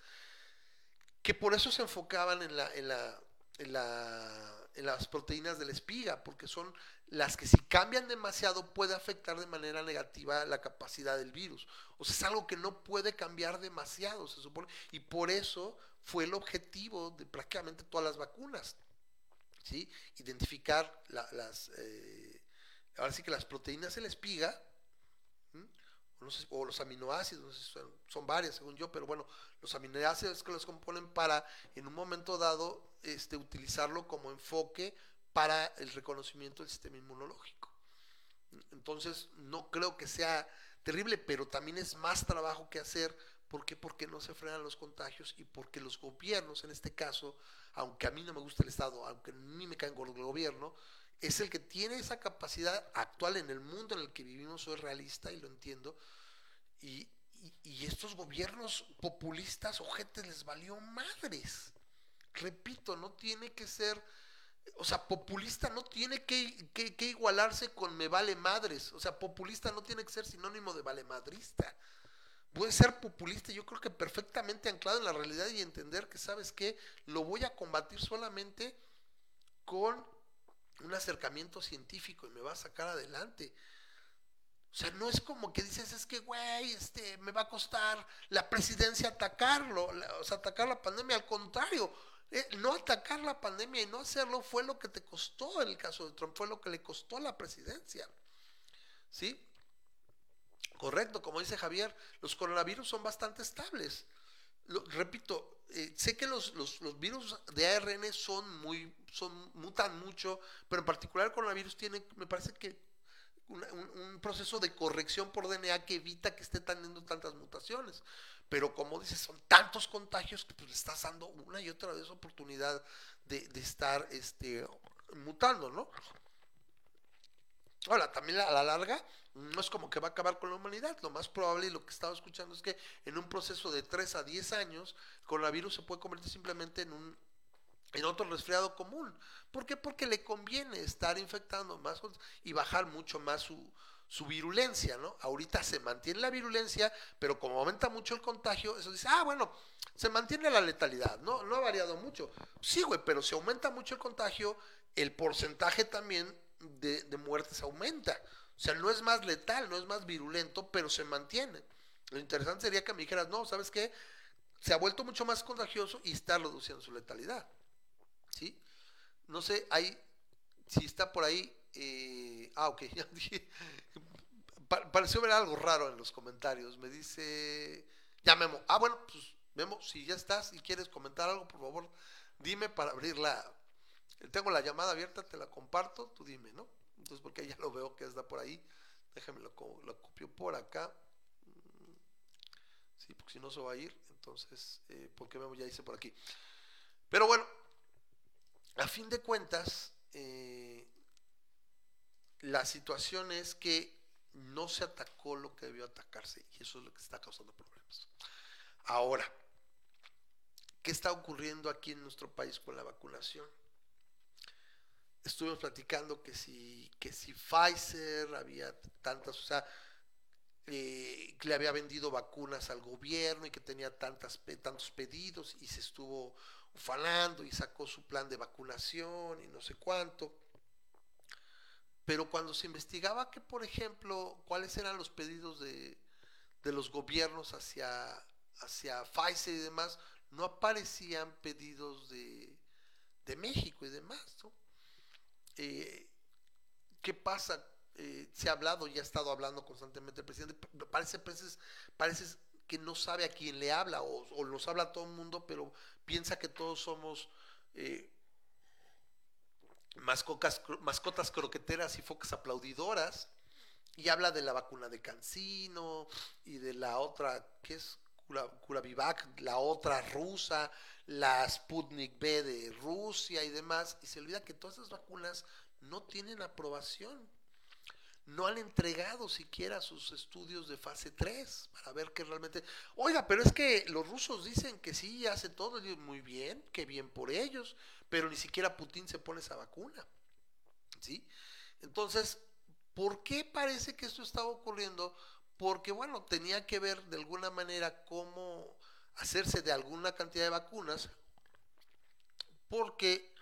que 1.26 1.34
por 1.34 1.54
eso 1.54 1.72
se 1.72 1.82
enfocaban 1.82 2.40
en, 2.40 2.56
la, 2.56 2.72
en, 2.76 2.86
la, 2.86 3.20
en, 3.58 3.72
la, 3.72 4.68
en 4.76 4.86
las 4.86 5.08
proteínas 5.08 5.58
de 5.58 5.64
la 5.64 5.72
espiga, 5.72 6.22
porque 6.22 6.46
son 6.46 6.72
las 7.08 7.36
que 7.36 7.48
si 7.48 7.58
cambian 7.62 8.06
demasiado 8.06 8.72
puede 8.72 8.94
afectar 8.94 9.36
de 9.40 9.46
manera 9.46 9.82
negativa 9.82 10.44
la 10.44 10.60
capacidad 10.60 11.18
del 11.18 11.32
virus. 11.32 11.66
O 11.98 12.04
sea, 12.04 12.14
es 12.14 12.22
algo 12.22 12.46
que 12.46 12.56
no 12.56 12.84
puede 12.84 13.16
cambiar 13.16 13.58
demasiado, 13.58 14.28
se 14.28 14.40
supone, 14.40 14.68
y 14.92 15.00
por 15.00 15.32
eso 15.32 15.76
fue 16.04 16.22
el 16.22 16.32
objetivo 16.32 17.10
de 17.10 17.26
prácticamente 17.26 17.82
todas 17.82 18.06
las 18.06 18.16
vacunas. 18.16 18.76
¿sí? 19.64 19.90
Identificar 20.18 21.02
las... 21.08 21.72
Eh, 21.76 22.40
ahora 22.98 23.10
sí 23.10 23.24
que 23.24 23.32
las 23.32 23.44
proteínas 23.44 23.96
en 23.96 24.04
la 24.04 24.08
espiga, 24.10 24.62
o, 26.50 26.64
los 26.64 26.80
aminoácidos, 26.80 27.76
son, 28.08 28.26
varias 28.26 28.56
según 28.56 28.76
yo, 28.76 28.90
pero 28.90 29.06
bueno, 29.06 29.26
los 29.60 29.74
aminoácidos 29.74 30.42
que 30.42 30.52
los 30.52 30.66
componen 30.66 31.08
para 31.08 31.44
en 31.74 31.86
un 31.86 31.94
momento 31.94 32.38
dado 32.38 32.82
este, 33.02 33.36
utilizarlo 33.36 34.08
como 34.08 34.30
enfoque 34.30 34.96
para 35.32 35.66
el 35.78 35.92
reconocimiento 35.92 36.62
del 36.62 36.70
sistema 36.70 36.96
inmunológico. 36.96 37.70
Entonces, 38.72 39.28
no 39.36 39.70
creo 39.70 39.96
que 39.96 40.06
sea 40.06 40.48
terrible, 40.82 41.18
pero 41.18 41.46
también 41.48 41.78
es 41.78 41.94
más 41.96 42.24
trabajo 42.26 42.70
que 42.70 42.78
hacer. 42.78 43.16
¿Por 43.48 43.64
qué? 43.64 43.76
Porque 43.76 44.06
no 44.06 44.20
se 44.20 44.34
frenan 44.34 44.62
los 44.62 44.76
contagios 44.76 45.34
y 45.36 45.44
porque 45.44 45.80
los 45.80 46.00
gobiernos, 46.00 46.64
en 46.64 46.70
este 46.70 46.94
caso, 46.94 47.36
aunque 47.74 48.06
a 48.06 48.10
mí 48.10 48.22
no 48.22 48.32
me 48.32 48.40
gusta 48.40 48.62
el 48.62 48.70
Estado, 48.70 49.06
aunque 49.06 49.30
a 49.30 49.34
mí 49.34 49.66
me 49.66 49.76
caen 49.76 49.94
gordo 49.94 50.14
el 50.16 50.22
gobierno, 50.22 50.74
es 51.20 51.40
el 51.40 51.50
que 51.50 51.58
tiene 51.58 51.96
esa 51.96 52.20
capacidad 52.20 52.86
actual 52.94 53.36
en 53.36 53.50
el 53.50 53.60
mundo 53.60 53.94
en 53.94 54.02
el 54.02 54.12
que 54.12 54.22
vivimos, 54.22 54.62
soy 54.62 54.76
realista 54.76 55.32
y 55.32 55.40
lo 55.40 55.48
entiendo, 55.48 55.96
y, 56.80 57.08
estos 57.64 58.16
gobiernos 58.16 58.84
populistas, 59.00 59.80
ojetes, 59.80 60.26
les 60.26 60.44
valió 60.44 60.80
madres. 60.80 61.72
Repito, 62.34 62.96
no 62.96 63.12
tiene 63.12 63.52
que 63.52 63.68
ser, 63.68 64.02
o 64.74 64.84
sea, 64.84 65.06
populista 65.06 65.68
no 65.68 65.84
tiene 65.84 66.24
que, 66.24 66.68
que, 66.72 67.04
igualarse 67.04 67.72
con 67.72 67.96
me 67.96 68.08
vale 68.08 68.34
madres, 68.34 68.92
o 68.92 68.98
sea, 68.98 69.16
populista 69.16 69.70
no 69.70 69.82
tiene 69.82 70.04
que 70.04 70.12
ser 70.12 70.26
sinónimo 70.26 70.72
de 70.72 70.82
vale 70.82 71.04
madrista. 71.04 71.72
Puede 72.52 72.72
ser 72.72 72.98
populista, 73.00 73.52
yo 73.52 73.64
creo 73.64 73.80
que 73.80 73.90
perfectamente 73.90 74.68
anclado 74.68 74.98
en 74.98 75.04
la 75.04 75.12
realidad 75.12 75.46
y 75.48 75.60
entender 75.60 76.08
que, 76.08 76.18
¿sabes 76.18 76.52
qué? 76.52 76.76
Lo 77.04 77.22
voy 77.22 77.44
a 77.44 77.54
combatir 77.54 78.00
solamente 78.00 78.76
con 79.64 80.04
un 80.80 80.94
acercamiento 80.94 81.60
científico 81.62 82.26
y 82.26 82.30
me 82.30 82.40
va 82.40 82.52
a 82.52 82.56
sacar 82.56 82.88
adelante. 82.88 83.52
O 84.72 84.76
sea, 84.76 84.90
no 84.92 85.08
es 85.08 85.20
como 85.20 85.52
que 85.52 85.62
dices, 85.62 85.92
es 85.92 86.04
que, 86.06 86.18
güey, 86.18 86.72
este, 86.72 87.16
me 87.18 87.32
va 87.32 87.42
a 87.42 87.48
costar 87.48 88.06
la 88.28 88.48
presidencia 88.48 89.08
atacarlo, 89.08 89.90
o 90.20 90.24
sea, 90.24 90.36
atacar 90.36 90.68
la 90.68 90.80
pandemia. 90.82 91.16
Al 91.16 91.26
contrario, 91.26 91.92
Eh, 92.28 92.44
no 92.58 92.72
atacar 92.72 93.20
la 93.20 93.40
pandemia 93.40 93.82
y 93.82 93.86
no 93.86 94.00
hacerlo 94.00 94.42
fue 94.42 94.64
lo 94.64 94.76
que 94.80 94.88
te 94.88 95.00
costó 95.04 95.62
en 95.62 95.68
el 95.68 95.76
caso 95.76 96.06
de 96.06 96.12
Trump, 96.12 96.36
fue 96.36 96.48
lo 96.48 96.60
que 96.60 96.70
le 96.70 96.82
costó 96.82 97.20
la 97.20 97.36
presidencia. 97.36 98.08
¿Sí? 99.12 99.40
Correcto, 100.76 101.22
como 101.22 101.38
dice 101.38 101.56
Javier, 101.56 101.94
los 102.20 102.34
coronavirus 102.34 102.88
son 102.88 103.04
bastante 103.04 103.42
estables. 103.42 104.06
Repito, 104.88 105.55
eh, 105.70 105.92
sé 105.96 106.16
que 106.16 106.26
los, 106.26 106.54
los, 106.54 106.80
los, 106.80 106.98
virus 106.98 107.36
de 107.54 107.66
ARN 107.66 108.12
son 108.12 108.60
muy, 108.60 108.92
son, 109.10 109.50
mutan 109.54 109.98
mucho, 109.98 110.38
pero 110.68 110.80
en 110.80 110.86
particular 110.86 111.26
el 111.26 111.32
coronavirus 111.32 111.76
tiene, 111.76 112.04
me 112.16 112.26
parece 112.26 112.52
que 112.54 112.78
una, 113.48 113.66
un, 113.72 114.20
proceso 114.20 114.58
de 114.58 114.74
corrección 114.74 115.30
por 115.30 115.48
DNA 115.48 115.84
que 115.84 115.96
evita 115.96 116.34
que 116.34 116.42
esté 116.42 116.60
teniendo 116.60 117.02
tantas 117.04 117.34
mutaciones. 117.34 118.02
Pero 118.48 118.74
como 118.74 119.00
dices, 119.00 119.18
son 119.18 119.40
tantos 119.48 119.88
contagios 119.88 120.44
que 120.44 120.54
pues, 120.54 120.68
le 120.68 120.74
estás 120.74 121.02
dando 121.02 121.26
una 121.26 121.60
y 121.60 121.68
otra 121.68 121.92
vez 121.92 122.08
oportunidad 122.10 122.82
de, 123.24 123.40
de 123.48 123.60
estar 123.60 124.06
este, 124.10 124.64
mutando, 125.24 125.70
¿no? 125.70 125.90
Ahora, 127.88 128.10
también 128.12 128.38
a 128.40 128.50
la 128.50 128.62
larga, 128.62 129.02
no 129.34 129.60
es 129.60 129.70
como 129.70 129.90
que 129.90 130.00
va 130.00 130.08
a 130.08 130.10
acabar 130.10 130.38
con 130.38 130.50
la 130.50 130.56
humanidad. 130.56 130.96
Lo 131.02 131.10
más 131.10 131.28
probable 131.28 131.66
y 131.66 131.70
lo 131.70 131.84
que 131.84 131.92
estaba 131.92 132.14
escuchando 132.14 132.54
es 132.54 132.62
que 132.62 132.76
en 133.04 133.18
un 133.18 133.28
proceso 133.28 133.70
de 133.70 133.82
3 133.82 134.14
a 134.16 134.22
10 134.22 134.52
años, 134.54 134.94
el 135.20 135.26
coronavirus 135.26 135.74
se 135.74 135.82
puede 135.82 136.00
convertir 136.00 136.30
simplemente 136.30 136.82
en 136.82 136.92
un 136.92 137.16
en 137.92 138.04
otro 138.04 138.28
resfriado 138.28 138.74
común. 138.74 139.14
¿Por 139.50 139.64
qué? 139.64 139.76
Porque 139.76 140.06
le 140.06 140.22
conviene 140.22 140.80
estar 140.80 141.18
infectando 141.18 141.78
más 141.78 142.00
y 142.44 142.52
bajar 142.52 142.86
mucho 142.86 143.18
más 143.20 143.42
su, 143.42 143.72
su 144.08 144.26
virulencia, 144.26 144.96
¿no? 144.98 145.16
Ahorita 145.20 145.62
se 145.62 145.80
mantiene 145.80 146.20
la 146.20 146.30
virulencia, 146.30 146.92
pero 147.18 147.38
como 147.38 147.58
aumenta 147.58 147.88
mucho 147.88 148.14
el 148.14 148.20
contagio, 148.20 148.76
eso 148.76 148.92
dice, 148.92 149.08
ah, 149.10 149.22
bueno, 149.22 149.52
se 149.94 150.08
mantiene 150.08 150.50
la 150.50 150.60
letalidad, 150.60 151.18
¿no? 151.20 151.42
No 151.44 151.56
ha 151.56 151.60
variado 151.60 151.96
mucho. 151.96 152.30
Sí, 152.60 152.82
güey, 152.82 153.00
pero 153.04 153.22
si 153.22 153.34
aumenta 153.34 153.70
mucho 153.70 153.94
el 153.94 154.00
contagio, 154.00 154.56
el 154.94 155.12
porcentaje 155.12 155.84
también 155.84 156.34
de, 156.80 157.16
muertes 157.16 157.62
aumenta. 157.62 158.20
O 158.56 158.58
sea, 158.58 158.74
no 158.74 158.90
es 158.90 159.02
más 159.02 159.24
letal, 159.24 159.68
no 159.68 159.76
es 159.76 159.84
más 159.86 160.06
virulento, 160.06 160.70
pero 160.70 160.88
se 160.88 161.04
mantiene. 161.04 161.62
Lo 162.10 162.18
interesante 162.18 162.62
sería 162.62 162.84
que 162.84 162.92
me 162.94 163.02
dijeras, 163.02 163.28
no, 163.28 163.44
¿sabes 163.44 163.70
qué? 163.70 163.92
Se 164.60 164.72
ha 164.72 164.76
vuelto 164.76 165.04
mucho 165.04 165.24
más 165.24 165.42
contagioso 165.44 166.00
y 166.04 166.12
está 166.12 166.38
reduciendo 166.38 166.82
su 166.82 166.92
letalidad. 166.92 167.46
¿Sí? 168.30 168.58
No 169.28 169.42
sé, 169.42 169.66
ahí, 169.70 169.98
si 170.66 170.84
está 170.84 171.12
por 171.12 171.24
ahí, 171.24 171.52
eh, 171.74 172.50
ah, 172.56 172.68
ok, 172.68 172.82
ya 172.94 173.04
dije, 173.12 173.48
pa 174.68 174.90
pareció 174.90 175.20
ver 175.20 175.32
algo 175.32 175.56
raro 175.56 175.88
en 175.88 175.96
los 175.96 176.12
comentarios. 176.12 176.78
Me 176.78 176.88
dice, 176.88 177.86
ya 178.24 178.36
Memo, 178.36 178.60
ah, 178.68 178.78
bueno, 178.78 178.98
pues 179.06 179.34
Memo, 179.54 179.80
si 179.82 180.04
ya 180.04 180.14
estás 180.14 180.52
y 180.52 180.60
quieres 180.60 180.88
comentar 180.88 181.28
algo, 181.28 181.46
por 181.48 181.60
favor, 181.60 181.90
dime 182.38 182.68
para 182.68 182.90
abrir 182.90 183.18
la, 183.18 183.55
tengo 184.30 184.50
la 184.50 184.60
llamada 184.60 184.92
abierta, 184.92 185.22
te 185.24 185.36
la 185.36 185.48
comparto, 185.48 186.08
tú 186.16 186.24
dime, 186.24 186.52
¿no? 186.52 186.66
Entonces, 186.98 187.20
porque 187.22 187.46
ya 187.46 187.56
lo 187.58 187.70
veo 187.70 187.94
que 187.94 188.04
está 188.04 188.26
por 188.26 188.40
ahí, 188.40 188.60
déjame 189.14 189.40
lo, 189.40 189.54
copio 189.54 190.28
por 190.28 190.54
acá. 190.54 190.92
Sí, 192.98 193.14
porque 193.14 193.34
si 193.34 193.40
no 193.40 193.50
se 193.50 193.60
va 193.60 193.72
a 193.72 193.76
ir, 193.76 193.96
entonces, 194.10 194.80
eh, 194.88 195.10
porque 195.14 195.38
ya 195.56 195.66
hice 195.66 195.82
por 195.82 195.94
aquí. 195.94 196.12
Pero 197.08 197.26
bueno, 197.26 197.46
a 198.76 198.88
fin 198.88 199.08
de 199.08 199.20
cuentas, 199.20 199.92
eh, 200.12 200.86
la 202.40 202.64
situación 202.64 203.32
es 203.32 203.54
que 203.54 203.94
no 204.34 204.68
se 204.68 204.84
atacó 204.84 205.36
lo 205.36 205.54
que 205.54 205.66
debió 205.66 205.84
atacarse 205.84 206.44
y 206.58 206.62
eso 206.62 206.78
es 206.78 206.84
lo 206.84 206.92
que 206.92 207.00
está 207.00 207.20
causando 207.20 207.52
problemas. 207.52 208.08
Ahora, 208.84 209.30
¿qué 210.82 210.90
está 210.90 211.12
ocurriendo 211.12 211.70
aquí 211.70 211.92
en 211.92 212.02
nuestro 212.02 212.30
país 212.30 212.60
con 212.60 212.76
la 212.76 212.82
vacunación? 212.82 213.48
Estuvimos 215.26 215.58
platicando 215.58 216.22
que 216.22 216.34
si, 216.34 216.88
que 217.00 217.12
si 217.12 217.34
Pfizer 217.34 218.32
había 218.36 218.72
tantas, 219.02 219.36
o 219.36 219.42
sea, 219.42 219.66
eh, 220.68 221.36
que 221.40 221.48
le 221.48 221.54
había 221.54 221.72
vendido 221.72 222.12
vacunas 222.12 222.70
al 222.70 222.80
gobierno 222.80 223.44
y 223.44 223.50
que 223.50 223.58
tenía 223.58 223.96
tantas, 223.98 224.40
tantos 224.62 224.90
pedidos 224.92 225.56
y 225.60 225.66
se 225.66 225.80
estuvo 225.80 226.36
ufanando 226.74 227.42
y 227.42 227.50
sacó 227.50 227.88
su 227.88 228.04
plan 228.04 228.28
de 228.28 228.36
vacunación 228.36 229.42
y 229.42 229.48
no 229.48 229.60
sé 229.60 229.74
cuánto. 229.74 230.32
Pero 232.04 232.30
cuando 232.30 232.54
se 232.54 232.68
investigaba 232.68 233.28
que, 233.28 233.40
por 233.40 233.64
ejemplo, 233.64 234.40
cuáles 234.46 234.76
eran 234.76 234.96
los 234.96 235.10
pedidos 235.10 235.58
de, 235.58 235.98
de 236.62 236.72
los 236.72 236.92
gobiernos 236.92 237.52
hacia, 237.52 238.24
hacia 238.60 239.02
Pfizer 239.02 239.54
y 239.54 239.58
demás, 239.58 239.98
no 240.30 240.44
aparecían 240.44 241.34
pedidos 241.42 242.08
de, 242.10 242.56
de 243.24 243.36
México 243.36 243.86
y 243.86 243.90
demás. 243.90 244.36
¿no? 244.44 244.52
Eh, 245.56 246.08
¿Qué 247.02 247.14
pasa? 247.14 247.64
Eh, 247.94 248.28
se 248.32 248.48
ha 248.48 248.52
hablado 248.52 248.86
y 248.86 248.98
ha 248.98 249.02
estado 249.02 249.30
hablando 249.30 249.64
constantemente 249.64 250.20
el 250.20 250.26
presidente. 250.26 250.54
Parece, 250.90 251.18
parece, 251.18 251.58
parece 251.96 252.36
que 252.66 252.78
no 252.78 252.94
sabe 252.94 253.24
a 253.24 253.28
quién 253.28 253.58
le 253.58 253.72
habla 253.72 254.02
o, 254.02 254.26
o 254.36 254.44
nos 254.44 254.66
habla 254.68 254.84
a 254.84 254.92
todo 254.92 255.04
el 255.04 255.10
mundo, 255.10 255.46
pero 255.46 255.72
piensa 256.04 256.38
que 256.38 256.48
todos 256.48 256.80
somos 256.80 257.28
eh, 257.74 258.10
mascocas, 259.96 260.60
mascotas 260.80 261.30
croqueteras 261.30 261.98
y 261.98 262.02
focas 262.02 262.32
aplaudidoras. 262.32 263.28
Y 263.98 264.10
habla 264.10 264.30
de 264.30 264.42
la 264.42 264.52
vacuna 264.52 264.90
de 264.90 265.00
Cancino 265.00 266.06
y 266.44 266.58
de 266.58 266.74
la 266.74 266.98
otra, 266.98 267.48
¿qué 267.62 267.74
es? 267.74 267.98
Curavivac, 268.60 269.40
la 269.40 269.58
otra 269.58 270.02
rusa, 270.10 270.70
la 271.06 271.48
Sputnik 271.48 272.18
B 272.18 272.42
de 272.42 272.72
Rusia 272.80 273.42
y 273.44 273.50
demás. 273.50 273.98
Y 274.02 274.06
se 274.06 274.20
olvida 274.20 274.44
que 274.44 274.54
todas 274.54 274.78
esas 274.78 274.90
vacunas 274.90 275.44
no 275.80 276.02
tienen 276.02 276.42
aprobación 276.42 277.28
no 278.26 278.46
han 278.46 278.58
entregado 278.58 279.28
siquiera 279.28 279.80
sus 279.80 280.10
estudios 280.10 280.68
de 280.68 280.76
fase 280.76 281.12
3 281.12 281.70
para 281.72 281.92
ver 281.92 282.12
que 282.12 282.24
realmente... 282.24 282.64
Oiga, 282.96 283.26
pero 283.26 283.42
es 283.42 283.52
que 283.52 283.84
los 283.88 284.06
rusos 284.06 284.44
dicen 284.44 284.78
que 284.80 284.94
sí, 284.94 285.26
hace 285.26 285.48
todo, 285.48 285.80
muy 285.98 286.20
bien, 286.20 286.62
que 286.72 286.86
bien 286.86 287.08
por 287.08 287.30
ellos, 287.30 287.76
pero 288.08 288.28
ni 288.28 288.36
siquiera 288.36 288.76
Putin 288.76 289.06
se 289.06 289.20
pone 289.20 289.40
esa 289.40 289.54
vacuna. 289.54 290.04
¿Sí? 290.98 291.24
Entonces, 291.82 292.38
¿por 292.94 293.22
qué 293.22 293.44
parece 293.44 293.94
que 293.94 294.06
esto 294.06 294.22
estaba 294.22 294.48
ocurriendo? 294.48 295.14
Porque, 295.56 295.92
bueno, 295.92 296.24
tenía 296.24 296.66
que 296.66 296.78
ver 296.78 297.02
de 297.04 297.16
alguna 297.16 297.50
manera 297.50 298.04
cómo 298.04 298.76
hacerse 299.16 299.62
de 299.62 299.72
alguna 299.72 300.14
cantidad 300.14 300.44
de 300.44 300.50
vacunas, 300.50 301.08
porque 302.68 303.32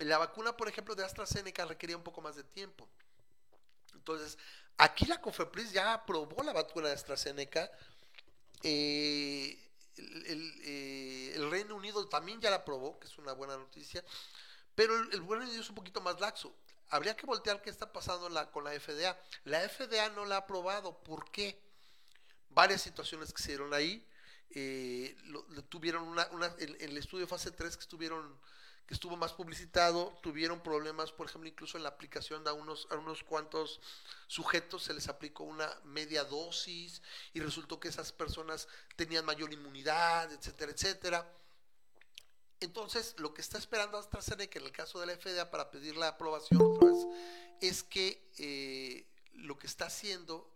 la 0.00 0.18
vacuna, 0.18 0.56
por 0.56 0.68
ejemplo, 0.68 0.94
de 0.94 1.04
AstraZeneca 1.04 1.64
requería 1.64 1.96
un 1.96 2.02
poco 2.02 2.20
más 2.20 2.36
de 2.36 2.44
tiempo. 2.44 2.88
Entonces, 3.94 4.36
aquí 4.76 5.06
la 5.06 5.20
COFEPRIS 5.20 5.72
ya 5.72 5.94
aprobó 5.94 6.42
la 6.42 6.52
vacuna 6.52 6.88
de 6.88 6.94
AstraZeneca. 6.94 7.70
Eh, 8.62 9.58
eh, 9.96 11.32
el, 11.36 11.50
Reino 11.50 11.76
Unido 11.76 12.08
también 12.08 12.40
ya 12.40 12.50
la 12.50 12.56
aprobó, 12.56 12.98
que 12.98 13.06
es 13.06 13.16
una 13.18 13.32
buena 13.32 13.56
noticia. 13.56 14.04
Pero 14.74 14.96
el, 14.96 15.14
el 15.14 15.20
Reino 15.20 15.44
Unido 15.44 15.60
es 15.60 15.68
un 15.68 15.76
poquito 15.76 16.00
más 16.00 16.20
laxo. 16.20 16.54
Habría 16.90 17.16
que 17.16 17.26
voltear 17.26 17.62
qué 17.62 17.70
está 17.70 17.92
pasando 17.92 18.28
con 18.50 18.64
la 18.64 18.78
FDA. 18.78 19.18
La 19.44 19.68
FDA 19.68 20.10
no 20.10 20.24
la 20.24 20.36
ha 20.36 20.38
aprobado. 20.38 21.02
¿Por 21.02 21.30
qué? 21.30 21.60
Varias 22.50 22.82
situaciones 22.82 23.32
que 23.32 23.42
se 23.42 23.48
dieron 23.48 23.74
ahí. 23.74 24.06
Eh, 24.50 25.16
tuvieron 25.68 26.06
una, 26.06 26.26
una, 26.28 26.46
el, 26.58 26.76
el 26.80 26.96
estudio 26.96 27.26
fase 27.26 27.50
3 27.50 27.76
que 27.76 27.82
estuvieron 27.82 28.38
que 28.86 28.94
estuvo 28.94 29.16
más 29.16 29.32
publicitado, 29.32 30.18
tuvieron 30.22 30.62
problemas, 30.62 31.10
por 31.10 31.26
ejemplo, 31.26 31.48
incluso 31.48 31.78
en 31.78 31.84
la 31.84 31.88
aplicación 31.88 32.44
de 32.44 32.50
a 32.50 32.52
unos 32.52 32.86
cuantos 33.26 33.80
sujetos 34.26 34.82
se 34.82 34.92
les 34.92 35.08
aplicó 35.08 35.44
una 35.44 35.70
media 35.84 36.24
dosis 36.24 37.00
y 37.32 37.40
resultó 37.40 37.80
que 37.80 37.88
esas 37.88 38.12
personas 38.12 38.68
tenían 38.96 39.24
mayor 39.24 39.52
inmunidad, 39.52 40.30
etcétera, 40.32 40.72
etcétera. 40.72 41.32
Entonces, 42.64 43.14
lo 43.18 43.34
que 43.34 43.42
está 43.42 43.58
esperando 43.58 43.98
AstraZeneca 43.98 44.58
en 44.58 44.64
el 44.64 44.72
caso 44.72 44.98
de 44.98 45.04
la 45.04 45.16
FDA 45.16 45.50
para 45.50 45.70
pedir 45.70 45.96
la 45.96 46.08
aprobación 46.08 46.60
es 47.60 47.82
que 47.82 48.30
eh, 48.38 49.06
lo 49.34 49.58
que 49.58 49.66
está 49.66 49.86
haciendo 49.86 50.50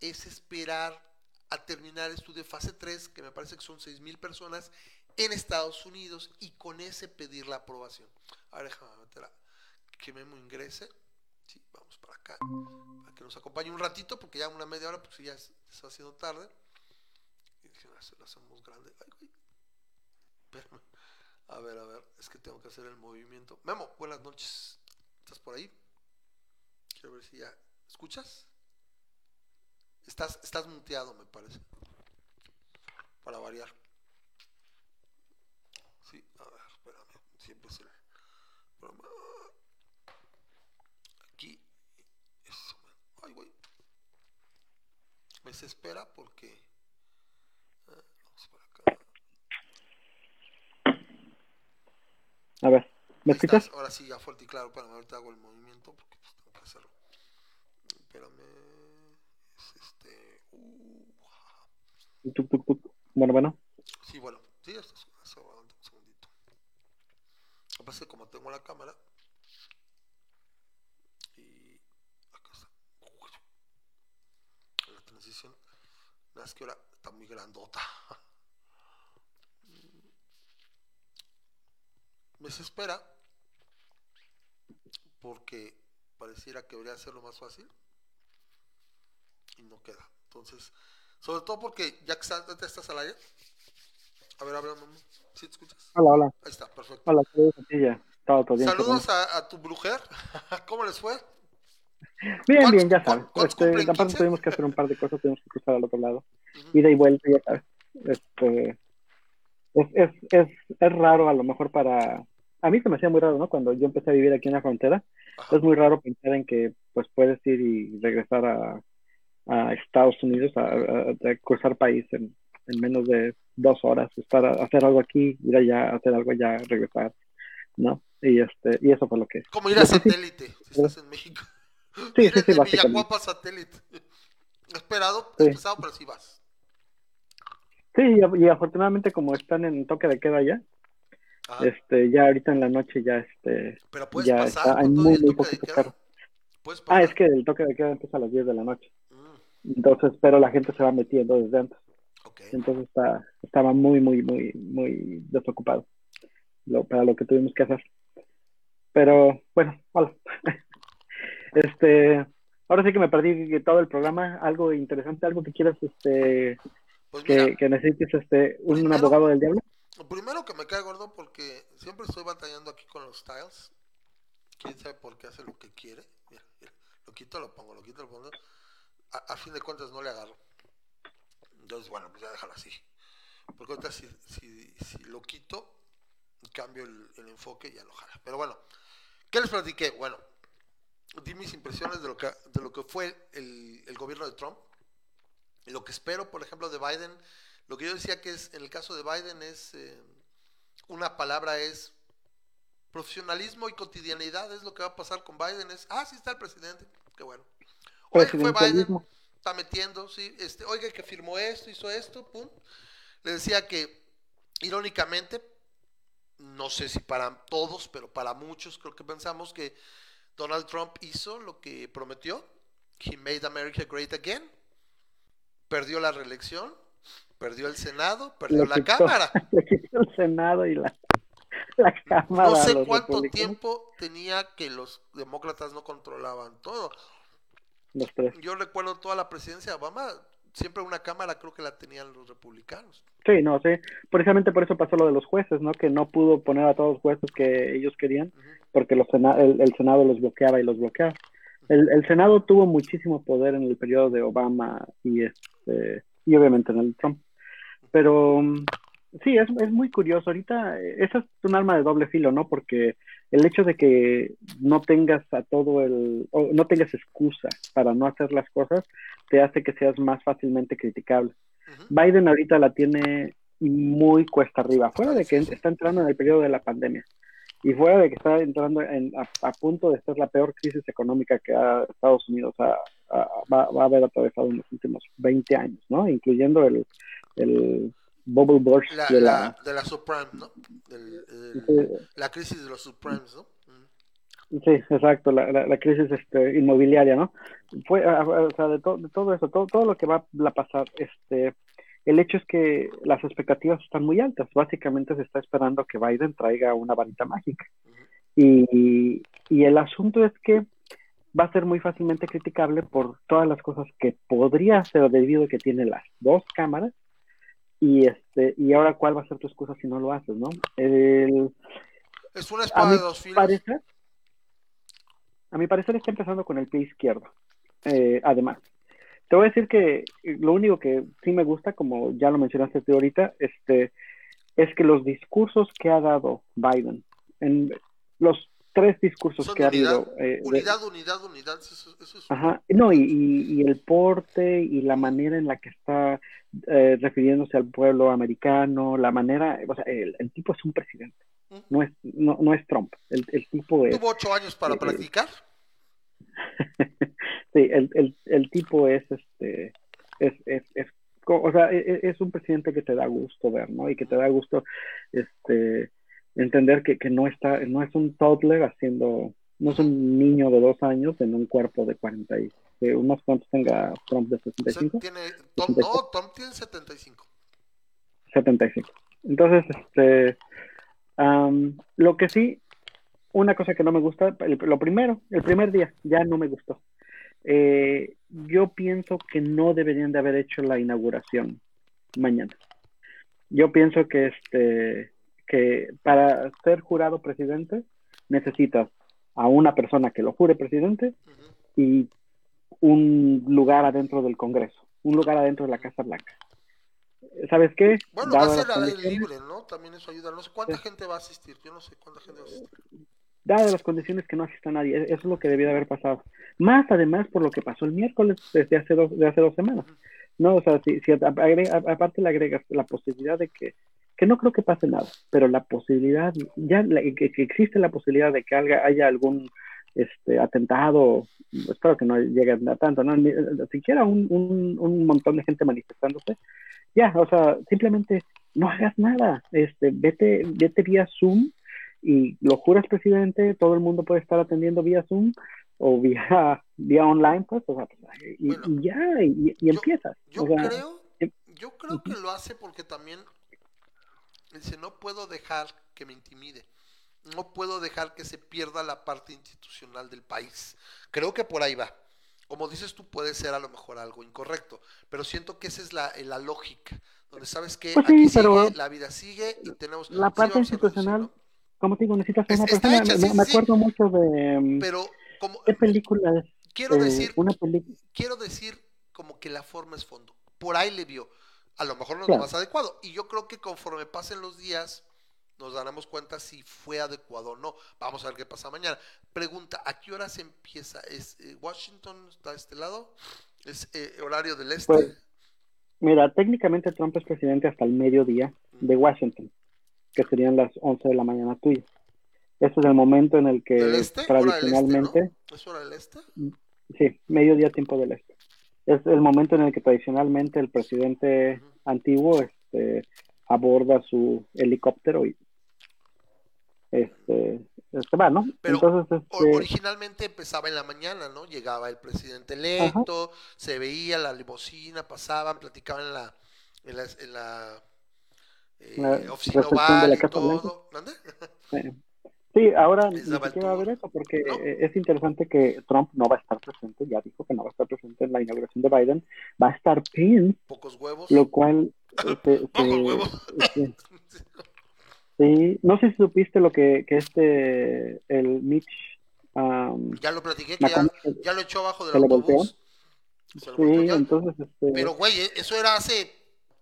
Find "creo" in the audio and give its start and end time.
218.78-218.96, 241.38-241.54, 424.36-424.52, 450.68-451.00, 451.76-452.02, 461.10-461.34, 483.28-483.48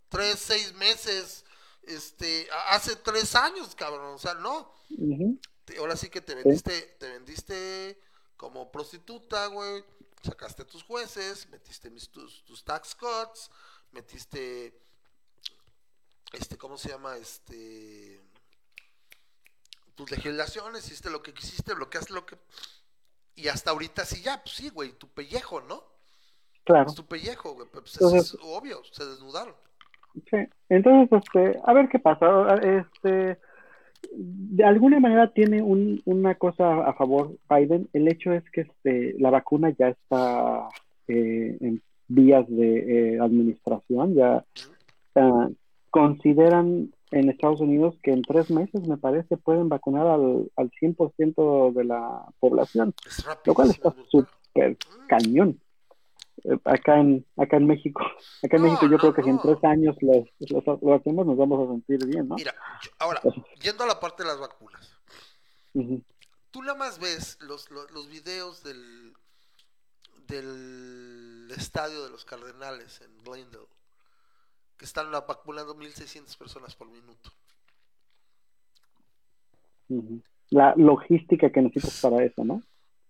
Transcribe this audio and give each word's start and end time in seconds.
tres, 0.09 0.39
seis 0.39 0.75
meses, 0.75 1.45
este, 1.83 2.47
hace 2.71 2.97
tres 2.97 3.35
años, 3.37 3.75
cabrón. 3.75 4.15
O 4.15 4.19
sea, 4.19 4.33
no. 4.35 4.73
ujú, 4.91 5.39
te- 5.67 5.77
ahora 5.79 5.95
sí 5.97 6.09
que 6.09 6.23
te 6.23 6.35
vendiste, 6.35 6.97
te 6.99 7.09
vendiste 7.11 8.01
como 8.39 8.73
prostituta, 8.73 9.47
güey. 9.49 9.85
Sacaste 10.23 10.65
tus 10.65 10.83
jueces, 10.83 11.47
metiste 11.51 11.91
mis, 11.91 12.09
tus, 12.09 12.43
tus 12.45 12.65
tax 12.65 12.95
cuts, 12.95 13.51
metiste, 13.93 14.73
este, 16.33 16.57
¿cómo 16.57 16.79
se 16.79 16.89
llama? 16.89 17.17
Este, 17.17 18.21
tus 19.95 20.11
legislaciones, 20.11 20.87
hiciste 20.87 21.11
lo 21.11 21.23
que 21.23 21.33
quisiste, 21.35 21.75
bloqueaste 21.75 22.13
lo 22.13 22.27
que... 22.27 22.37
Y 23.35 23.49
hasta 23.49 23.71
ahorita 23.71 24.05
sí, 24.05 24.23
ya, 24.23 24.43
pues 24.43 24.57
sí, 24.57 24.71
güey, 24.71 24.93
tu 24.93 25.09
pellejo, 25.09 25.61
¿no? 25.61 25.85
claro, 26.65 26.89
Es 26.89 26.97
tu 26.97 27.07
pellejo, 27.07 27.53
güey, 27.53 27.69
pues, 27.71 27.95
Entonces- 27.95 28.35
es 28.35 28.39
obvio, 28.43 28.83
se 28.91 29.05
desnudaron. 29.05 29.55
sí. 30.31 30.37
Entonces, 30.69 31.23
este, 31.23 31.61
a 31.65 31.73
ver 31.73 31.89
qué 31.89 31.99
pasa, 31.99 32.55
este, 32.57 33.39
de 34.13 34.65
alguna 34.65 35.01
manera 35.01 35.33
tiene 35.33 35.63
un, 35.63 36.03
una 36.05 36.35
cosa 36.35 36.87
a 36.87 36.95
favor 36.95 37.37
Biden, 37.49 37.89
el 37.93 38.09
hecho 38.09 38.33
es 38.33 38.43
que 38.51 38.63
este, 38.63 39.15
la 39.19 39.31
vacuna 39.31 39.71
ya 39.79 39.89
está 39.89 40.69
eh, 41.09 41.57
en 41.61 41.83
vías 42.09 42.47
de 42.49 43.15
eh, 43.15 43.21
administración, 43.21 44.15
ya 44.15 44.45
ah, 45.17 45.49
consideran 45.91 46.91
en 47.11 47.31
Estados 47.31 47.61
Unidos 47.61 47.97
que 48.03 48.13
en 48.13 48.23
tres 48.23 48.51
meses, 48.51 48.87
me 48.87 48.97
parece, 48.97 49.37
pueden 49.37 49.69
vacunar 49.69 50.07
al, 50.07 50.51
al 50.57 50.71
100% 50.71 51.73
de 51.73 51.85
la 51.85 52.25
población, 52.41 52.95
lo 53.45 53.55
cual 53.55 53.71
está 53.71 53.95
súper 54.09 54.77
cañón. 55.07 55.61
Eh, 56.45 56.59
acá 56.65 57.01
en 57.01 57.25
acá 57.37 57.57
en 57.57 57.67
México, 57.67 58.03
acá 58.45 58.57
en 58.57 58.63
No, 58.63 58.69
México 58.69 58.85
yo 58.87 58.91
no, 58.93 58.99
creo 58.99 59.15
que 59.15 59.23
si 59.23 59.31
en 59.31 59.41
tres 59.41 59.65
años 59.65 59.97
lo, 60.03 60.25
lo- 60.51 60.79
lo 60.83 60.95
hacemos 60.95 61.27
nos 61.27 61.37
vamos 61.37 61.67
a 61.69 61.73
sentir 61.73 62.05
bien, 62.07 62.29
¿no? 62.29 62.35
Mira, 62.37 62.55
yo- 62.83 62.91
ahora, 62.99 63.21
yendo 63.63 63.85
a 63.85 63.87
la 63.87 63.99
parte 64.01 64.23
de 64.23 64.29
las 64.29 64.39
vacunas. 64.39 64.93
Ujú. 65.75 66.03
tú 66.51 66.63
nada 66.63 66.79
más 66.79 66.99
ves 66.99 67.39
los, 67.41 67.71
los, 67.71 67.91
los 67.91 68.09
videos 68.09 68.63
del, 68.63 69.13
del 70.27 71.51
estadio 71.57 72.03
de 72.05 72.11
los 72.11 72.25
Cardenales 72.25 73.01
en 73.03 73.17
Glendale, 73.25 73.67
que 74.79 74.85
están 74.85 75.11
vacunando 75.13 75.75
1.600 75.75 76.37
personas 76.37 76.75
por 76.75 76.89
minuto. 76.89 77.31
La 80.51 80.75
logística 80.77 81.51
que 81.51 81.63
necesitas 81.63 82.01
para 82.01 82.25
eso, 82.25 82.45
¿no? 82.45 82.63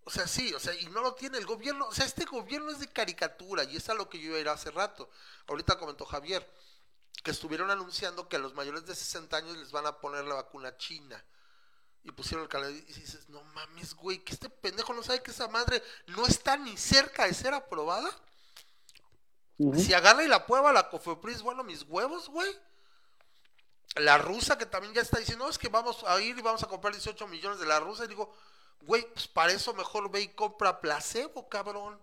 O 0.08 0.10
sea, 0.10 0.28
sí, 0.28 0.54
o 0.54 0.60
sea, 0.60 0.72
y 0.72 0.86
no 0.86 1.00
lo 1.00 1.14
tiene 1.14 1.36
el 1.36 1.46
gobierno. 1.46 1.84
O 1.88 1.92
sea, 1.92 2.06
este 2.06 2.24
gobierno 2.24 2.70
es 2.70 2.78
de 2.78 2.86
caricatura 2.86 3.64
y 3.64 3.76
es 3.76 3.88
a 3.88 3.94
lo 3.94 4.08
que 4.08 4.20
yo 4.20 4.28
iba 4.28 4.36
a 4.36 4.40
ir 4.40 4.48
hace 4.48 4.70
rato. 4.70 5.10
Ahorita 5.48 5.76
comentó 5.80 6.06
Javier 6.06 6.48
que 7.24 7.32
estuvieron 7.32 7.72
anunciando 7.72 8.28
que 8.28 8.36
a 8.36 8.38
los 8.38 8.54
mayores 8.54 8.86
de 8.86 8.94
60 8.94 9.36
años 9.36 9.56
les 9.56 9.72
van 9.72 9.84
a 9.84 9.98
poner 9.98 10.24
la 10.24 10.36
vacuna 10.36 10.76
china. 10.76 11.20
Y 12.04 12.12
pusieron 12.12 12.44
el 12.44 12.48
calendario 12.48 12.84
y 12.88 12.92
dices, 12.92 13.28
no 13.30 13.42
mames, 13.42 13.94
güey, 13.94 14.22
que 14.22 14.32
este 14.32 14.48
pendejo 14.48 14.94
no 14.94 15.02
sabe 15.02 15.24
que 15.24 15.32
esa 15.32 15.48
madre 15.48 15.82
no 16.06 16.24
está 16.24 16.56
ni 16.56 16.76
cerca 16.76 17.26
de 17.26 17.34
ser 17.34 17.52
aprobada. 17.52 18.08
Si 19.74 19.92
agarra 19.92 20.22
y 20.22 20.28
la 20.28 20.46
prueba 20.46 20.72
la 20.72 20.88
Cofepris, 20.88 21.42
bueno, 21.42 21.64
mis 21.64 21.82
huevos, 21.82 22.28
güey. 22.28 22.56
La 23.96 24.18
rusa 24.18 24.56
que 24.56 24.66
también 24.66 24.94
ya 24.94 25.02
está 25.02 25.18
diciendo, 25.18 25.46
no, 25.46 25.50
es 25.50 25.58
que 25.58 25.68
vamos 25.68 26.04
a 26.06 26.20
ir 26.20 26.38
y 26.38 26.42
vamos 26.42 26.62
a 26.62 26.68
comprar 26.68 26.94
18 26.94 27.26
millones 27.26 27.58
de 27.58 27.66
la 27.66 27.80
rusa. 27.80 28.04
Y 28.04 28.08
digo, 28.08 28.32
güey, 28.82 29.06
pues 29.12 29.28
para 29.28 29.52
eso 29.52 29.74
mejor 29.74 30.10
ve 30.10 30.22
y 30.22 30.28
compra 30.28 30.80
placebo, 30.80 31.48
cabrón. 31.48 32.00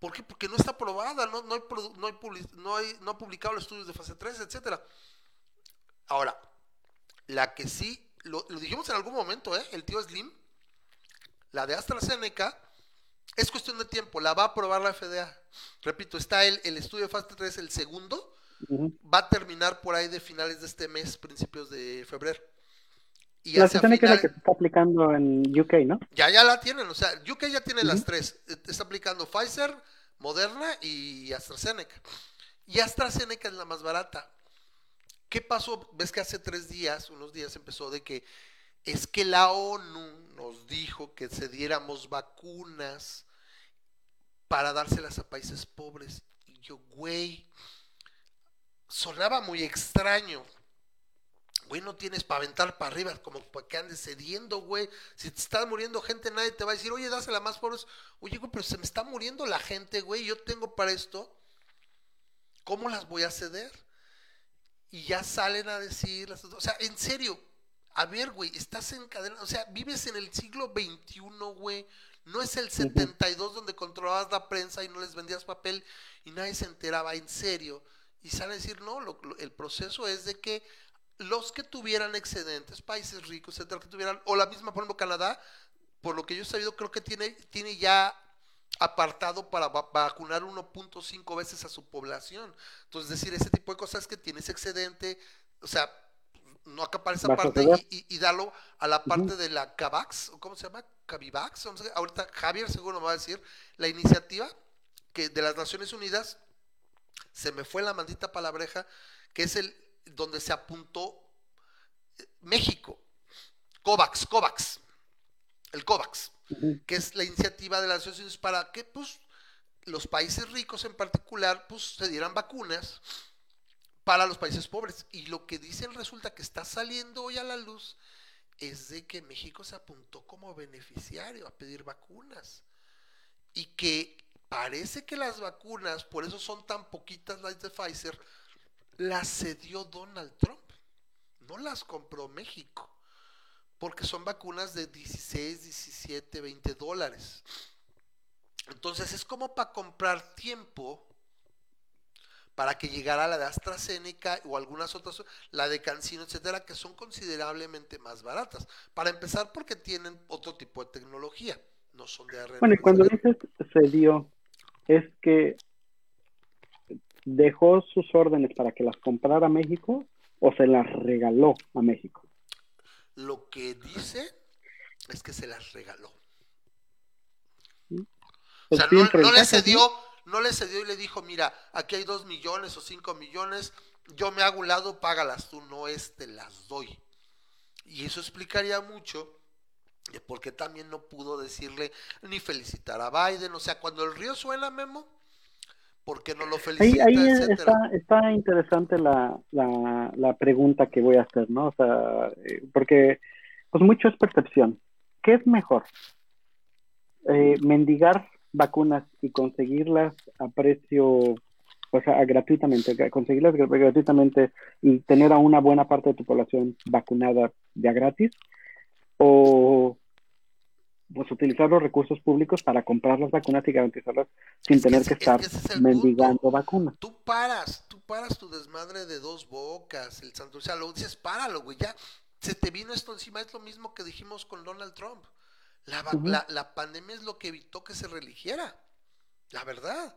¿Por 0.00 0.12
qué? 0.12 0.22
Porque 0.22 0.48
no 0.48 0.56
está 0.56 0.72
aprobada, 0.72 1.26
no, 1.26 1.42
no, 1.42 1.54
hay, 1.54 1.62
no, 1.96 2.06
hay, 2.06 2.12
publi- 2.14 2.50
no, 2.52 2.76
hay, 2.76 2.96
no 3.00 3.12
ha 3.12 3.18
publicado 3.18 3.54
los 3.54 3.64
estudios 3.64 3.86
de 3.86 3.94
fase 3.94 4.14
3, 4.14 4.40
etcétera. 4.40 4.82
Ahora, 6.08 6.38
la 7.26 7.54
que 7.54 7.66
sí, 7.68 8.10
lo, 8.24 8.44
lo 8.50 8.60
dijimos 8.60 8.88
en 8.90 8.96
algún 8.96 9.14
momento, 9.14 9.56
¿eh? 9.56 9.66
El 9.72 9.84
tío 9.84 10.02
Slim, 10.02 10.30
la 11.52 11.66
de 11.66 11.74
AstraZeneca, 11.74 12.58
es 13.36 13.50
cuestión 13.50 13.78
de 13.78 13.84
tiempo, 13.86 14.20
la 14.20 14.34
va 14.34 14.42
a 14.42 14.46
aprobar 14.46 14.82
la 14.82 14.92
FDA. 14.92 15.34
Repito, 15.82 16.18
está 16.18 16.44
el, 16.44 16.60
el 16.64 16.76
estudio 16.76 17.04
de 17.06 17.10
fase 17.10 17.34
3, 17.34 17.58
el 17.58 17.70
segundo, 17.70 18.36
va 18.70 19.18
a 19.18 19.28
terminar 19.28 19.80
por 19.80 19.94
ahí 19.94 20.08
de 20.08 20.20
finales 20.20 20.60
de 20.60 20.66
este 20.66 20.86
mes, 20.88 21.16
principios 21.16 21.70
de 21.70 22.04
febrero. 22.08 22.40
Y 23.46 23.58
La 23.58 23.66
es 23.66 23.74
la 23.74 23.98
que 23.98 24.06
se 24.06 24.26
está 24.28 24.52
aplicando 24.52 25.14
en 25.14 25.42
UK, 25.60 25.74
¿no? 25.86 26.00
ya, 26.12 26.30
ya 26.30 26.42
la 26.44 26.60
tienen, 26.60 26.88
o 26.88 26.94
sea, 26.94 27.10
UK 27.30 27.44
ya 27.48 27.60
tiene 27.60 27.84
las 27.84 28.02
tres. 28.04 28.40
Eh, 28.48 28.56
Está 28.66 28.84
aplicando 28.84 29.26
Pfizer, 29.26 29.76
Moderna 30.18 30.66
y 30.80 31.30
AstraZeneca. 31.32 31.94
Y 32.66 32.80
AstraZeneca 32.80 33.48
es 33.48 33.54
la 33.54 33.66
más 33.66 33.82
barata. 33.82 34.30
¿Qué 35.28 35.42
pasó? 35.42 35.90
Ves 35.92 36.10
que 36.10 36.20
hace 36.20 36.38
tres 36.38 36.70
días, 36.70 37.10
unos 37.10 37.34
días 37.34 37.54
empezó 37.56 37.90
de 37.90 38.02
que 38.02 38.24
es 38.84 39.06
que 39.06 39.26
la 39.26 39.50
ONU 39.50 40.34
nos 40.36 40.66
dijo 40.66 41.14
que 41.14 41.28
cediéramos 41.28 42.08
vacunas 42.08 43.26
para 44.48 44.72
dárselas 44.72 45.18
a 45.18 45.28
países 45.28 45.66
pobres. 45.66 46.22
Y 46.46 46.58
yo, 46.60 46.78
güey, 46.90 47.46
sonaba 48.88 49.40
muy 49.42 49.62
extraño. 49.62 50.42
Güey, 51.68 51.80
no 51.80 51.96
tienes 51.96 52.22
para 52.24 52.38
aventar 52.44 52.76
para 52.78 52.92
arriba, 52.92 53.16
como 53.22 53.40
para 53.50 53.66
que 53.66 53.76
andes 53.78 54.00
cediendo, 54.02 54.58
güey. 54.58 54.88
Si 55.16 55.30
te 55.30 55.40
está 55.40 55.64
muriendo 55.66 56.00
gente, 56.02 56.30
nadie 56.30 56.52
te 56.52 56.64
va 56.64 56.72
a 56.72 56.74
decir, 56.74 56.92
oye, 56.92 57.08
dásela 57.08 57.40
más 57.40 57.58
pobres. 57.58 57.86
Oye, 58.20 58.36
güey, 58.38 58.50
pero 58.52 58.62
se 58.62 58.76
me 58.78 58.84
está 58.84 59.02
muriendo 59.02 59.46
la 59.46 59.58
gente, 59.58 60.00
güey. 60.02 60.24
Yo 60.24 60.36
tengo 60.42 60.74
para 60.74 60.92
esto. 60.92 61.34
¿Cómo 62.64 62.88
las 62.88 63.08
voy 63.08 63.22
a 63.22 63.30
ceder? 63.30 63.70
Y 64.90 65.04
ya 65.04 65.24
salen 65.24 65.68
a 65.68 65.78
decir, 65.80 66.28
las- 66.30 66.44
o 66.44 66.60
sea, 66.60 66.76
en 66.80 66.96
serio, 66.96 67.38
a 67.94 68.06
ver, 68.06 68.30
güey, 68.30 68.56
estás 68.56 68.92
en 68.92 69.06
cadena, 69.08 69.40
o 69.42 69.46
sea, 69.46 69.64
vives 69.66 70.06
en 70.06 70.16
el 70.16 70.32
siglo 70.32 70.72
XXI, 70.74 71.20
güey. 71.56 71.86
No 72.26 72.40
es 72.40 72.56
el 72.56 72.70
72 72.70 73.54
donde 73.54 73.74
controlabas 73.74 74.30
la 74.32 74.48
prensa 74.48 74.82
y 74.82 74.88
no 74.88 75.00
les 75.00 75.14
vendías 75.14 75.44
papel 75.44 75.84
y 76.24 76.30
nadie 76.30 76.54
se 76.54 76.64
enteraba, 76.64 77.14
en 77.14 77.28
serio. 77.28 77.82
Y 78.22 78.30
salen 78.30 78.52
a 78.52 78.54
decir, 78.54 78.80
no, 78.80 79.00
lo- 79.00 79.20
lo- 79.22 79.36
el 79.38 79.52
proceso 79.52 80.08
es 80.08 80.24
de 80.24 80.40
que 80.40 80.62
los 81.18 81.52
que 81.52 81.62
tuvieran 81.62 82.14
excedentes, 82.16 82.82
países 82.82 83.26
ricos, 83.28 83.56
etcétera, 83.58 83.80
que 83.80 83.88
tuvieran, 83.88 84.20
o 84.24 84.36
la 84.36 84.46
misma, 84.46 84.72
por 84.74 84.82
ejemplo, 84.82 84.96
Canadá, 84.96 85.40
por 86.00 86.16
lo 86.16 86.26
que 86.26 86.34
yo 86.36 86.42
he 86.42 86.46
sabido, 86.46 86.74
creo 86.76 86.90
que 86.90 87.00
tiene, 87.00 87.30
tiene 87.50 87.76
ya 87.76 88.14
apartado 88.80 89.48
para 89.50 89.68
va- 89.68 89.88
vacunar 89.92 90.42
1.5 90.42 91.36
veces 91.36 91.64
a 91.64 91.68
su 91.68 91.84
población. 91.86 92.54
Entonces, 92.84 93.08
decir 93.10 93.32
ese 93.32 93.48
tipo 93.50 93.72
de 93.72 93.78
cosas 93.78 94.06
que 94.06 94.16
tienes 94.16 94.48
excedente, 94.48 95.18
o 95.62 95.66
sea, 95.66 95.90
no 96.64 96.82
acapar 96.82 97.14
esa 97.14 97.28
parte 97.36 97.60
y, 97.90 97.96
y- 97.98 98.06
y 98.16 98.18
darlo 98.18 98.52
a 98.78 98.88
la 98.88 99.04
parte 99.04 99.36
de 99.36 99.50
la 99.50 99.76
CAVAX, 99.76 100.30
o 100.30 100.40
¿cómo 100.40 100.56
se 100.56 100.64
llama? 100.64 100.84
Cavivax, 101.06 101.66
o 101.66 101.72
no 101.72 101.78
sé, 101.78 101.92
ahorita 101.94 102.26
Javier 102.32 102.70
seguro 102.70 102.98
me 102.98 103.04
va 103.06 103.12
a 103.12 103.16
decir, 103.18 103.40
la 103.76 103.86
iniciativa 103.88 104.48
que 105.12 105.28
de 105.28 105.42
las 105.42 105.54
Naciones 105.56 105.92
Unidas, 105.92 106.38
se 107.32 107.52
me 107.52 107.64
fue 107.64 107.82
la 107.82 107.94
maldita 107.94 108.32
palabreja, 108.32 108.86
que 109.32 109.42
es 109.44 109.56
el 109.56 109.76
donde 110.06 110.40
se 110.40 110.52
apuntó 110.52 111.20
eh, 112.18 112.26
México, 112.42 112.98
COVAX, 113.82 114.26
COVAX, 114.26 114.80
el 115.72 115.84
COVAX 115.84 116.30
que 116.86 116.96
es 116.96 117.14
la 117.14 117.24
iniciativa 117.24 117.80
de 117.80 117.88
las 117.88 117.98
Naciones 117.98 118.20
Unidas 118.20 118.38
para 118.38 118.70
que 118.70 118.84
pues 118.84 119.18
los 119.84 120.06
países 120.06 120.50
ricos 120.50 120.84
en 120.84 120.94
particular 120.94 121.66
pues 121.68 121.96
se 121.96 122.08
dieran 122.08 122.34
vacunas 122.34 123.00
para 124.04 124.26
los 124.26 124.38
países 124.38 124.68
pobres. 124.68 125.06
Y 125.10 125.26
lo 125.26 125.46
que 125.46 125.58
dicen 125.58 125.94
resulta 125.94 126.34
que 126.34 126.42
está 126.42 126.64
saliendo 126.64 127.22
hoy 127.22 127.38
a 127.38 127.44
la 127.44 127.56
luz 127.56 127.96
es 128.58 128.88
de 128.88 129.06
que 129.06 129.22
México 129.22 129.64
se 129.64 129.74
apuntó 129.74 130.26
como 130.26 130.54
beneficiario 130.54 131.46
a 131.46 131.56
pedir 131.56 131.82
vacunas. 131.82 132.62
Y 133.52 133.66
que 133.66 134.16
parece 134.48 135.04
que 135.04 135.16
las 135.16 135.40
vacunas, 135.40 136.04
por 136.04 136.24
eso 136.24 136.38
son 136.38 136.66
tan 136.66 136.90
poquitas 136.90 137.40
las 137.40 137.60
de 137.60 137.70
Pfizer, 137.70 138.18
las 138.98 139.28
cedió 139.28 139.84
Donald 139.84 140.32
Trump, 140.38 140.60
no 141.48 141.58
las 141.58 141.84
compró 141.84 142.28
México 142.28 142.90
porque 143.78 144.04
son 144.04 144.24
vacunas 144.24 144.72
de 144.72 144.86
16, 144.86 145.62
17, 145.62 146.40
20 146.40 146.74
dólares. 146.74 147.44
Entonces 148.68 149.12
es 149.12 149.24
como 149.24 149.54
para 149.54 149.72
comprar 149.72 150.34
tiempo 150.34 151.06
para 152.54 152.78
que 152.78 152.88
llegara 152.88 153.26
la 153.26 153.36
de 153.36 153.44
AstraZeneca 153.44 154.40
o 154.44 154.56
algunas 154.56 154.94
otras, 154.94 155.22
la 155.50 155.68
de 155.68 155.82
Cancino, 155.82 156.22
etcétera, 156.22 156.64
que 156.64 156.74
son 156.74 156.94
considerablemente 156.94 157.98
más 157.98 158.22
baratas. 158.22 158.68
Para 158.94 159.10
empezar, 159.10 159.52
porque 159.52 159.76
tienen 159.76 160.18
otro 160.28 160.54
tipo 160.54 160.84
de 160.84 160.92
tecnología, 160.92 161.60
no 161.94 162.06
son 162.06 162.28
de 162.28 162.40
ARN. 162.40 162.60
Bueno, 162.60 162.74
y 162.74 162.78
cuando 162.78 163.04
dices 163.04 163.36
se 163.58 164.24
es 164.86 165.04
que 165.20 165.56
dejó 167.24 167.82
sus 167.82 168.06
órdenes 168.14 168.54
para 168.54 168.72
que 168.72 168.84
las 168.84 168.96
comprara 168.98 169.48
México 169.48 170.06
o 170.40 170.52
se 170.54 170.66
las 170.66 170.90
regaló 170.92 171.54
a 171.74 171.82
México. 171.82 172.22
Lo 173.16 173.48
que 173.50 173.74
dice 173.74 174.34
es 175.08 175.22
que 175.22 175.32
se 175.32 175.46
las 175.46 175.72
regaló. 175.72 176.12
O 178.68 178.76
Pues 178.76 178.80
sea, 178.80 178.86
sí, 178.88 178.96
no, 178.96 179.10
no 179.20 179.32
le 179.32 179.44
cedió, 179.44 179.78
no 180.26 180.40
le 180.40 180.52
cedió 180.52 180.80
y 180.80 180.86
le 180.86 180.96
dijo, 180.96 181.22
mira, 181.22 181.52
aquí 181.72 181.96
hay 181.96 182.04
dos 182.04 182.24
millones 182.26 182.76
o 182.76 182.80
cinco 182.80 183.14
millones, 183.14 183.72
yo 184.16 184.30
me 184.32 184.42
hago 184.42 184.60
un 184.60 184.68
lado, 184.68 185.00
págalas 185.00 185.48
tú, 185.50 185.60
no 185.62 185.88
es, 185.88 186.16
te 186.16 186.26
las 186.26 186.68
doy. 186.68 186.98
Y 187.84 188.04
eso 188.06 188.20
explicaría 188.20 188.80
mucho 188.80 189.40
de 190.12 190.20
por 190.20 190.40
qué 190.40 190.52
también 190.52 190.90
no 190.90 191.08
pudo 191.08 191.38
decirle 191.38 191.92
ni 192.22 192.40
felicitar 192.40 193.00
a 193.00 193.10
Biden. 193.10 193.54
O 193.54 193.60
sea, 193.60 193.80
cuando 193.80 194.04
el 194.04 194.14
río 194.14 194.34
suena, 194.34 194.70
Memo, 194.70 195.13
porque 196.04 196.34
no 196.34 196.46
lo 196.46 196.58
felicita, 196.58 197.04
ahí 197.06 197.14
está, 197.50 197.90
está 197.92 198.32
interesante 198.32 198.98
la, 198.98 199.38
la, 199.52 200.12
la 200.16 200.36
pregunta 200.36 200.86
que 200.86 201.00
voy 201.00 201.16
a 201.16 201.22
hacer, 201.22 201.48
¿no? 201.50 201.68
O 201.68 201.72
sea, 201.76 202.30
eh, 202.44 202.62
porque 202.72 203.18
pues 203.70 203.82
mucho 203.82 204.08
es 204.08 204.16
percepción. 204.16 204.78
¿Qué 205.22 205.34
es 205.34 205.46
mejor? 205.46 205.84
Eh, 207.28 207.56
mendigar 207.62 208.28
vacunas 208.52 209.04
y 209.22 209.30
conseguirlas 209.30 210.14
a 210.38 210.48
precio, 210.48 211.06
o 211.08 212.00
sea, 212.04 212.22
gratuitamente, 212.24 212.94
gra- 212.94 213.08
conseguirlas 213.10 213.54
gra- 213.54 213.78
gratuitamente 213.78 214.50
y 214.82 214.98
tener 215.00 215.32
a 215.32 215.38
una 215.38 215.60
buena 215.60 215.88
parte 215.88 216.10
de 216.10 216.14
tu 216.16 216.24
población 216.24 216.76
vacunada 216.84 217.50
de 217.74 217.88
a 217.88 217.92
gratis, 217.92 218.30
o 219.16 219.96
pues 221.14 221.30
utilizar 221.30 221.70
los 221.70 221.82
recursos 221.82 222.20
públicos 222.20 222.62
para 222.62 222.84
comprar 222.84 223.20
las 223.20 223.30
vacunas 223.30 223.66
y 223.68 223.72
garantizarlas 223.72 224.28
sin 224.60 224.80
Es 224.80 224.82
tener 224.82 225.04
que 225.06 225.14
es 225.14 225.14
estar 225.14 225.40
es 225.40 225.74
mendigando 225.74 226.40
punto. 226.40 226.50
vacunas. 226.50 226.94
Tú 226.98 227.22
paras, 227.24 227.86
tú 227.88 228.00
paras 228.02 228.38
tu 228.38 228.48
desmadre 228.50 229.06
de 229.06 229.20
dos 229.20 229.48
bocas, 229.48 230.22
el 230.22 230.34
santo, 230.34 230.58
o 230.58 230.60
sea, 230.60 230.76
lo 230.76 230.92
dices, 230.92 231.16
páralo, 231.16 231.62
güey, 231.62 231.78
ya 231.78 231.94
se 232.40 232.54
te 232.54 232.70
vino 232.70 232.92
esto 232.94 233.12
encima, 233.12 233.40
es 233.40 233.52
lo 233.52 233.60
mismo 233.60 233.94
que 233.94 234.04
dijimos 234.04 234.46
con 234.46 234.64
Donald 234.64 234.94
Trump. 234.94 235.24
La, 235.86 236.02
la, 236.22 236.46
la 236.48 236.74
pandemia 236.74 237.14
es 237.14 237.22
lo 237.24 237.38
que 237.38 237.48
evitó 237.48 237.84
que 237.84 237.94
se 237.94 238.08
religiera, 238.08 238.80
la 239.50 239.64
verdad. 239.64 240.16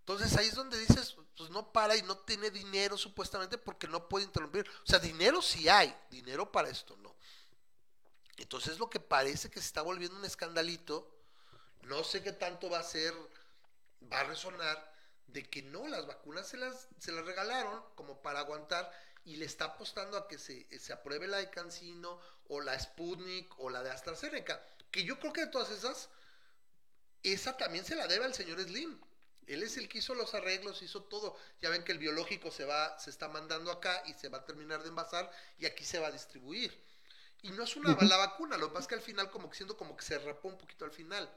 Entonces 0.00 0.36
ahí 0.36 0.46
es 0.46 0.54
donde 0.54 0.78
dices, 0.78 1.16
pues 1.36 1.50
no 1.50 1.72
para 1.72 1.96
y 1.96 2.02
no 2.02 2.18
tiene 2.18 2.50
dinero 2.50 2.96
supuestamente 2.96 3.58
porque 3.58 3.88
no 3.88 4.08
puede 4.08 4.24
interrumpir. 4.24 4.64
O 4.84 4.86
sea, 4.86 5.00
dinero 5.00 5.42
sí 5.42 5.68
hay, 5.68 5.92
dinero 6.10 6.52
para 6.52 6.68
esto 6.68 6.96
no. 6.98 7.15
Entonces 8.36 8.78
lo 8.78 8.90
que 8.90 9.00
parece 9.00 9.50
que 9.50 9.60
se 9.60 9.66
está 9.66 9.82
volviendo 9.82 10.16
un 10.16 10.24
escandalito, 10.24 11.10
no 11.82 12.04
sé 12.04 12.22
qué 12.22 12.32
tanto 12.32 12.68
va 12.68 12.80
a 12.80 12.84
ser, 12.84 13.14
va 14.12 14.20
a 14.20 14.24
resonar, 14.24 14.94
de 15.26 15.48
que 15.48 15.62
no, 15.62 15.86
las 15.88 16.06
vacunas 16.06 16.48
se 16.48 16.56
las, 16.56 16.88
se 16.98 17.12
las 17.12 17.24
regalaron 17.24 17.82
como 17.94 18.22
para 18.22 18.40
aguantar 18.40 18.90
y 19.24 19.36
le 19.36 19.44
está 19.44 19.66
apostando 19.66 20.16
a 20.16 20.28
que 20.28 20.38
se, 20.38 20.66
se 20.78 20.92
apruebe 20.92 21.26
la 21.26 21.38
de 21.38 21.50
Cancino 21.50 22.20
o 22.48 22.60
la 22.60 22.78
Sputnik 22.78 23.58
o 23.58 23.70
la 23.70 23.82
de 23.82 23.90
AstraZeneca. 23.90 24.64
Que 24.90 25.04
yo 25.04 25.18
creo 25.18 25.32
que 25.32 25.42
de 25.42 25.46
todas 25.48 25.70
esas, 25.70 26.08
esa 27.22 27.56
también 27.56 27.84
se 27.84 27.96
la 27.96 28.06
debe 28.06 28.24
al 28.24 28.34
señor 28.34 28.60
Slim. 28.62 29.00
Él 29.46 29.62
es 29.62 29.76
el 29.76 29.88
que 29.88 29.98
hizo 29.98 30.14
los 30.14 30.34
arreglos, 30.34 30.82
hizo 30.82 31.04
todo. 31.04 31.36
Ya 31.60 31.70
ven 31.70 31.84
que 31.84 31.92
el 31.92 31.98
biológico 31.98 32.50
se 32.50 32.64
va, 32.64 32.98
se 32.98 33.10
está 33.10 33.28
mandando 33.28 33.70
acá 33.70 34.02
y 34.06 34.14
se 34.14 34.28
va 34.28 34.38
a 34.38 34.44
terminar 34.44 34.82
de 34.82 34.88
envasar 34.88 35.30
y 35.58 35.66
aquí 35.66 35.84
se 35.84 35.98
va 35.98 36.08
a 36.08 36.12
distribuir. 36.12 36.85
Y 37.42 37.50
no 37.50 37.64
es 37.64 37.76
una 37.76 37.96
la 38.00 38.16
vacuna, 38.16 38.56
lo 38.56 38.68
que 38.68 38.74
pasa 38.74 38.82
es 38.82 38.88
que 38.88 38.94
al 38.96 39.00
final 39.02 39.30
como 39.30 39.48
que 39.48 39.56
siento 39.56 39.76
como 39.76 39.96
que 39.96 40.04
se 40.04 40.18
rapó 40.18 40.48
un 40.48 40.58
poquito 40.58 40.84
al 40.84 40.90
final. 40.90 41.30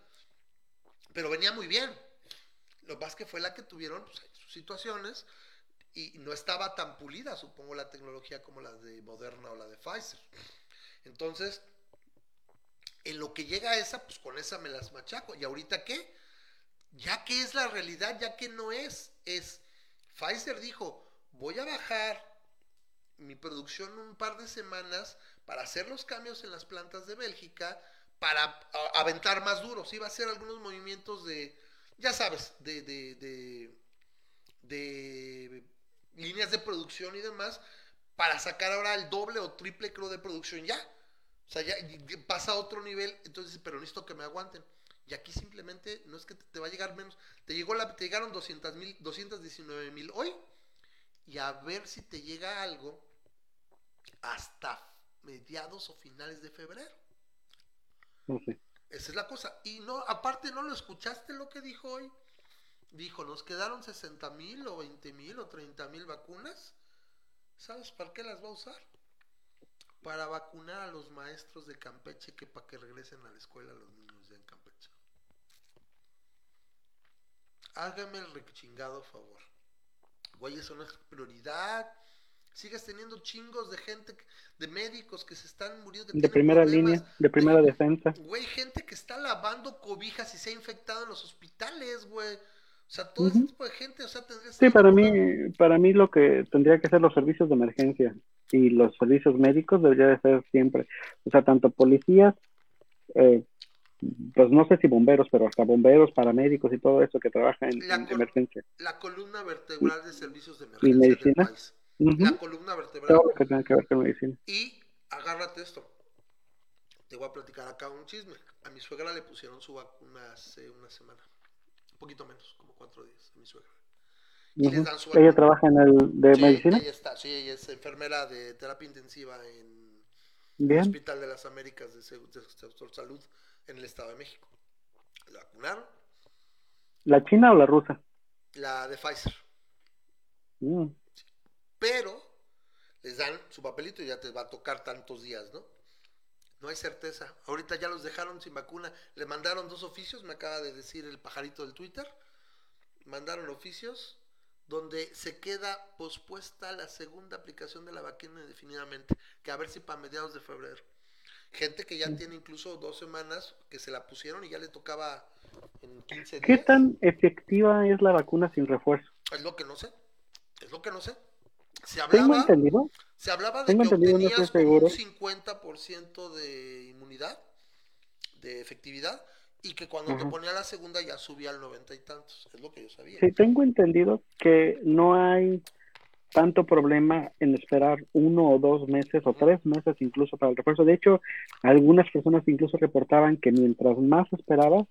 Pero 1.14 1.30
venía 1.30 1.52
muy 1.52 1.68
bien. 1.68 1.90
Lo 2.84 2.96
que 2.96 3.02
pasa 3.02 3.10
es 3.10 3.16
que 3.16 3.26
fue 3.26 3.40
la 3.40 3.54
que 3.54 3.62
tuvieron 3.62 4.04
pues, 4.04 4.22
sus 4.34 4.52
situaciones 4.52 5.26
y 5.94 6.12
no 6.20 6.34
estaba 6.34 6.76
tan 6.76 6.98
pulida, 6.98 7.36
supongo, 7.36 7.76
la 7.76 7.90
tecnología 7.90 8.42
como 8.42 8.62
la 8.62 8.72
de 8.72 9.02
Moderna 9.02 9.52
o 9.52 9.56
la 9.56 9.68
de 9.68 9.78
Pfizer. 9.78 10.20
Entonces, 11.06 11.62
en 13.04 13.20
lo 13.20 13.34
que 13.34 13.46
llega 13.46 13.72
a 13.72 13.78
esa, 13.78 14.06
pues 14.06 14.20
con 14.20 14.38
esa 14.38 14.58
me 14.60 14.70
las 14.70 14.92
machaco. 14.92 15.36
¿Y 15.36 15.44
ahorita 15.44 15.84
qué? 15.84 16.16
Ya 16.94 17.24
que 17.26 17.42
es 17.42 17.54
la 17.54 17.68
realidad, 17.68 18.20
ya 18.20 18.36
que 18.36 18.50
no 18.50 18.72
es, 18.72 19.12
es, 19.26 19.62
Pfizer 20.18 20.60
dijo, 20.60 21.12
voy 21.34 21.60
a 21.60 21.66
bajar 21.66 22.30
mi 23.18 23.36
producción 23.36 23.98
un 24.00 24.16
par 24.16 24.38
de 24.38 24.48
semanas 24.48 25.18
para 25.50 25.64
hacer 25.64 25.90
los 25.90 26.06
cambios 26.06 26.44
en 26.44 26.52
las 26.52 26.64
plantas 26.64 27.08
de 27.08 27.16
Bélgica, 27.16 27.82
para 28.20 28.44
aventar 28.94 29.44
más 29.44 29.64
duro, 29.64 29.84
sí, 29.84 29.98
va 29.98 30.06
a 30.06 30.10
hacer 30.10 30.28
algunos 30.28 30.60
movimientos 30.60 31.26
de, 31.26 31.60
ya 31.98 32.14
sabes, 32.14 32.54
de, 32.60 32.84
de, 32.84 33.16
de, 33.16 33.76
de 34.62 35.64
líneas 36.14 36.52
de 36.52 36.60
producción 36.60 37.16
y 37.16 37.22
demás, 37.22 37.60
para 38.16 38.38
sacar 38.38 38.74
ahora 38.74 38.94
el 38.94 39.10
doble 39.10 39.40
o 39.40 39.54
triple 39.54 39.92
creo 39.92 40.08
de 40.10 40.20
producción 40.20 40.64
ya. 40.66 40.78
O 41.48 41.52
sea, 41.52 41.64
ya 41.64 41.76
pasa 42.28 42.52
a 42.52 42.56
otro 42.56 42.84
nivel, 42.84 43.18
entonces, 43.26 43.60
pero 43.64 43.80
necesito 43.80 44.06
que 44.06 44.14
me 44.14 44.26
aguanten. 44.26 44.64
Y 45.08 45.16
aquí 45.16 45.34
simplemente 45.34 46.04
no 46.06 46.18
es 46.18 46.28
que 46.28 46.36
te, 46.36 46.60
va 46.60 46.68
a 46.68 46.70
llegar 46.70 46.96
menos. 46.96 47.18
Te, 47.46 47.56
llegó 47.56 47.74
la, 47.74 47.96
te 47.96 48.04
llegaron 48.04 48.32
200 48.32 48.76
mil, 48.76 48.96
219 49.00 49.90
mil 49.90 50.12
hoy. 50.14 50.32
Y 51.26 51.40
a 51.40 51.54
ver 51.54 51.88
si 51.88 52.04
te 52.04 52.22
llega 52.22 52.62
algo 52.62 53.04
hasta 54.22 54.86
mediados 55.24 55.90
o 55.90 55.96
finales 55.96 56.42
de 56.42 56.50
febrero. 56.50 56.92
Sé. 58.46 58.60
Esa 58.90 59.10
es 59.12 59.16
la 59.16 59.28
cosa. 59.28 59.60
Y 59.64 59.80
no, 59.82 59.98
aparte, 60.08 60.52
¿no 60.52 60.62
lo 60.64 60.74
escuchaste 60.74 61.34
lo 61.34 61.50
que 61.50 61.62
dijo 61.62 61.90
hoy? 61.90 62.12
Dijo, 62.92 63.24
nos 63.24 63.44
quedaron 63.44 63.84
60 63.84 64.30
mil 64.32 64.68
o 64.68 64.78
20 64.78 65.14
mil 65.14 65.40
o 65.40 65.48
30 65.48 65.88
mil 65.90 66.06
vacunas. 66.06 66.74
¿Sabes 67.58 67.92
para 67.92 68.14
qué 68.14 68.24
las 68.24 68.44
va 68.44 68.48
a 68.48 68.54
usar? 68.54 68.82
Para 70.02 70.28
vacunar 70.28 70.82
a 70.82 70.92
los 70.92 71.12
maestros 71.12 71.68
de 71.68 71.78
Campeche 71.78 72.34
que 72.34 72.48
para 72.48 72.66
que 72.66 72.78
regresen 72.78 73.24
a 73.26 73.32
la 73.32 73.38
escuela 73.38 73.74
los 73.74 73.90
niños 73.92 74.30
de 74.30 74.36
en 74.36 74.44
Campeche. 74.44 74.90
Hágame 77.76 78.18
el 78.18 78.34
rechingado 78.34 79.04
favor. 79.04 79.42
Güey, 80.40 80.56
eso 80.56 80.74
no 80.74 80.84
es 80.84 80.94
prioridad. 81.10 81.94
Sigues 82.54 82.86
teniendo 82.86 83.20
chingos 83.20 83.72
de 83.72 83.78
gente, 83.78 84.16
de 84.58 84.68
médicos 84.68 85.24
que 85.24 85.36
se 85.36 85.48
están 85.48 85.82
muriendo. 85.84 86.12
De 86.14 86.30
primera 86.30 86.66
línea, 86.66 87.02
de 87.18 87.30
primera 87.30 87.62
defensa. 87.62 88.14
Güey, 88.20 88.44
gente 88.44 88.84
que 88.86 88.96
está 88.96 89.18
lavando 89.18 89.80
cobijas 89.80 90.34
y 90.34 90.38
se 90.38 90.50
ha 90.50 90.54
infectado 90.54 91.04
en 91.04 91.10
los 91.10 91.24
hospitales, 91.24 92.08
güey. 92.10 92.36
O 92.36 92.92
sea, 92.92 93.14
todo 93.14 93.28
ese 93.28 93.42
tipo 93.42 93.64
de 93.64 93.70
gente, 93.70 94.04
o 94.04 94.08
sea, 94.08 94.24
tendría 94.26 94.52
Sí, 94.52 94.70
para 94.72 94.92
mí, 94.92 95.52
para 95.60 95.78
mí 95.78 95.94
lo 95.94 96.10
que 96.10 96.44
tendría 96.52 96.80
que 96.80 96.90
ser 96.90 97.00
los 97.00 97.14
servicios 97.14 97.48
de 97.48 97.54
emergencia 97.54 98.16
y 98.52 98.72
los 98.72 98.96
servicios 98.98 99.36
médicos 99.36 99.84
debería 99.84 100.08
de 100.08 100.20
ser 100.22 100.44
siempre, 100.52 100.88
o 101.24 101.30
sea, 101.30 101.44
tanto 101.44 101.70
policías, 101.70 102.34
eh, 103.14 103.44
pues 104.34 104.50
no 104.50 104.68
sé 104.68 104.78
si 104.78 104.88
bomberos, 104.88 105.28
pero 105.32 105.48
hasta 105.48 105.64
bomberos, 105.64 106.12
paramédicos 106.14 106.74
y 106.74 106.80
todo 106.80 107.04
eso 107.04 107.20
que 107.20 107.30
trabaja 107.30 107.68
en, 107.68 107.82
emergencia. 108.10 108.64
La 108.80 108.98
columna 108.98 109.44
vertebral 109.44 110.04
de 110.04 110.14
servicios 110.14 110.60
de 110.60 110.66
emergencia. 110.66 110.96
¿Y 110.96 111.00
medicina? 111.00 111.52
La 112.00 112.38
columna 112.38 112.76
vertebral. 112.76 113.08
Todo 113.08 113.30
lo 113.30 113.36
que 113.36 113.46
tenga 113.46 113.64
que 113.64 113.76
ver 113.76 113.88
con 113.88 114.00
medicina. 114.00 114.38
Y 114.46 114.80
agárrate 115.10 115.62
esto. 115.62 115.86
Te 117.10 117.18
voy 117.18 117.28
a 117.28 117.34
platicar 117.34 117.68
acá 117.68 117.90
un 117.90 118.06
chisme. 118.06 118.36
A 118.64 118.70
mi 118.70 118.80
suegra 118.80 119.14
le 119.14 119.22
pusieron 119.22 119.62
su 119.62 119.74
vacuna 119.74 120.32
hace 120.32 120.70
una 120.70 120.90
semana. 120.90 121.22
Un 121.94 122.00
poquito 122.00 122.26
menos, 122.26 122.56
como 122.58 122.74
cuatro 122.74 123.04
días, 123.04 123.32
a 123.36 123.40
mi 123.40 123.46
suegra. 123.46 123.70
Y 124.56 124.70
les 124.70 124.84
dan 124.84 124.98
su 124.98 125.12
¿Ella 125.18 125.32
trabaja 125.32 125.68
en 125.68 125.78
el 125.78 126.22
de 126.22 126.30
medicina? 126.38 126.78
Ella 126.78 126.90
está, 126.90 127.18
sí, 127.18 127.30
ella 127.30 127.54
es 127.54 127.68
enfermera 127.70 128.26
de 128.28 128.54
terapia 128.54 128.88
intensiva 128.88 129.38
en 129.48 130.02
el 130.60 130.80
Hospital 130.80 131.20
de 131.20 131.28
las 131.28 131.46
Américas 131.46 131.94
de, 131.94 132.02
Sector 132.02 132.94
Salud 132.94 133.22
en 133.68 133.78
el 133.78 133.86
Estado 133.86 134.10
de 134.10 134.16
México. 134.16 134.48
¿La 135.32 135.40
vacunaron? 135.40 135.84
¿La 137.06 137.24
china 137.26 137.52
o 137.52 137.56
la 137.56 137.66
rusa? 137.66 138.02
La 138.54 138.88
de 138.88 138.98
Pfizer. 138.98 139.34
Mm. 140.60 140.88
Pero 141.80 142.22
les 143.02 143.18
dan 143.18 143.40
su 143.50 143.62
papelito 143.62 144.04
y 144.04 144.08
ya 144.08 144.20
te 144.20 144.32
va 144.32 144.42
a 144.42 144.50
tocar 144.50 144.84
tantos 144.84 145.24
días, 145.24 145.52
¿no? 145.54 145.66
No 146.62 146.68
hay 146.68 146.76
certeza. 146.76 147.34
Ahorita 147.46 147.76
ya 147.78 147.88
los 147.88 148.04
dejaron 148.04 148.42
sin 148.42 148.54
vacuna. 148.54 148.94
Le 149.16 149.26
mandaron 149.26 149.70
dos 149.70 149.84
oficios, 149.84 150.24
me 150.24 150.34
acaba 150.34 150.60
de 150.60 150.74
decir 150.74 151.06
el 151.06 151.18
pajarito 151.18 151.64
del 151.64 151.74
Twitter. 151.74 152.06
Mandaron 153.06 153.50
oficios 153.50 154.18
donde 154.68 155.14
se 155.16 155.40
queda 155.40 155.96
pospuesta 155.98 156.72
la 156.74 156.88
segunda 156.88 157.38
aplicación 157.38 157.86
de 157.86 157.92
la 157.92 158.02
vacuna 158.02 158.42
indefinidamente, 158.42 159.16
que 159.42 159.52
a 159.52 159.58
ver 159.58 159.70
si 159.70 159.80
para 159.80 160.00
mediados 160.00 160.34
de 160.34 160.42
febrero. 160.42 160.84
Gente 161.52 161.86
que 161.86 161.98
ya 161.98 162.16
tiene 162.16 162.36
incluso 162.36 162.78
dos 162.78 163.00
semanas 163.00 163.56
que 163.70 163.80
se 163.80 163.90
la 163.90 164.06
pusieron 164.06 164.44
y 164.44 164.50
ya 164.50 164.60
le 164.60 164.68
tocaba 164.68 165.26
en 165.82 166.04
15 166.04 166.40
días. 166.40 166.46
¿Qué 166.46 166.58
tan 166.60 166.98
efectiva 167.02 167.88
es 167.88 168.00
la 168.02 168.12
vacuna 168.12 168.52
sin 168.54 168.68
refuerzo? 168.68 169.10
Es 169.32 169.42
lo 169.42 169.56
que 169.56 169.64
no 169.64 169.76
sé. 169.76 169.92
Es 170.62 170.70
lo 170.70 170.82
que 170.82 170.92
no 170.92 171.02
sé. 171.02 171.16
Se 171.84 172.02
hablaba, 172.02 172.26
¿Tengo 172.26 172.36
entendido? 172.36 172.90
Se 173.18 173.32
hablaba 173.32 173.64
de 173.64 173.76
que 173.76 173.82
obtenías 173.82 174.40
un 174.40 174.90
50% 174.90 176.34
de 176.34 176.84
inmunidad, 176.90 177.40
de 178.42 178.62
efectividad, 178.62 179.22
y 179.62 179.74
que 179.74 179.88
cuando 179.88 180.16
te 180.16 180.26
ponía 180.26 180.54
la 180.54 180.64
segunda 180.64 181.02
ya 181.02 181.18
subía 181.18 181.50
al 181.50 181.60
noventa 181.60 181.94
y 181.94 182.00
tantos. 182.00 182.48
Es 182.54 182.62
lo 182.62 182.72
que 182.72 182.84
yo 182.84 182.90
sabía. 182.90 183.20
Sí, 183.20 183.32
tengo 183.32 183.62
entendido 183.64 184.24
que 184.38 184.80
no 184.84 185.16
hay 185.16 185.62
tanto 186.32 186.64
problema 186.64 187.32
en 187.40 187.56
esperar 187.56 187.98
uno 188.14 188.50
o 188.52 188.60
dos 188.60 188.88
meses 188.88 189.22
o 189.26 189.34
tres 189.34 189.66
meses 189.66 189.96
incluso 190.00 190.38
para 190.38 190.52
el 190.52 190.56
refuerzo. 190.56 190.86
De 190.86 190.94
hecho, 190.94 191.22
algunas 191.64 192.10
personas 192.12 192.44
incluso 192.48 192.78
reportaban 192.78 193.38
que 193.38 193.52
mientras 193.52 193.98
más 193.98 194.32
esperabas, 194.34 194.86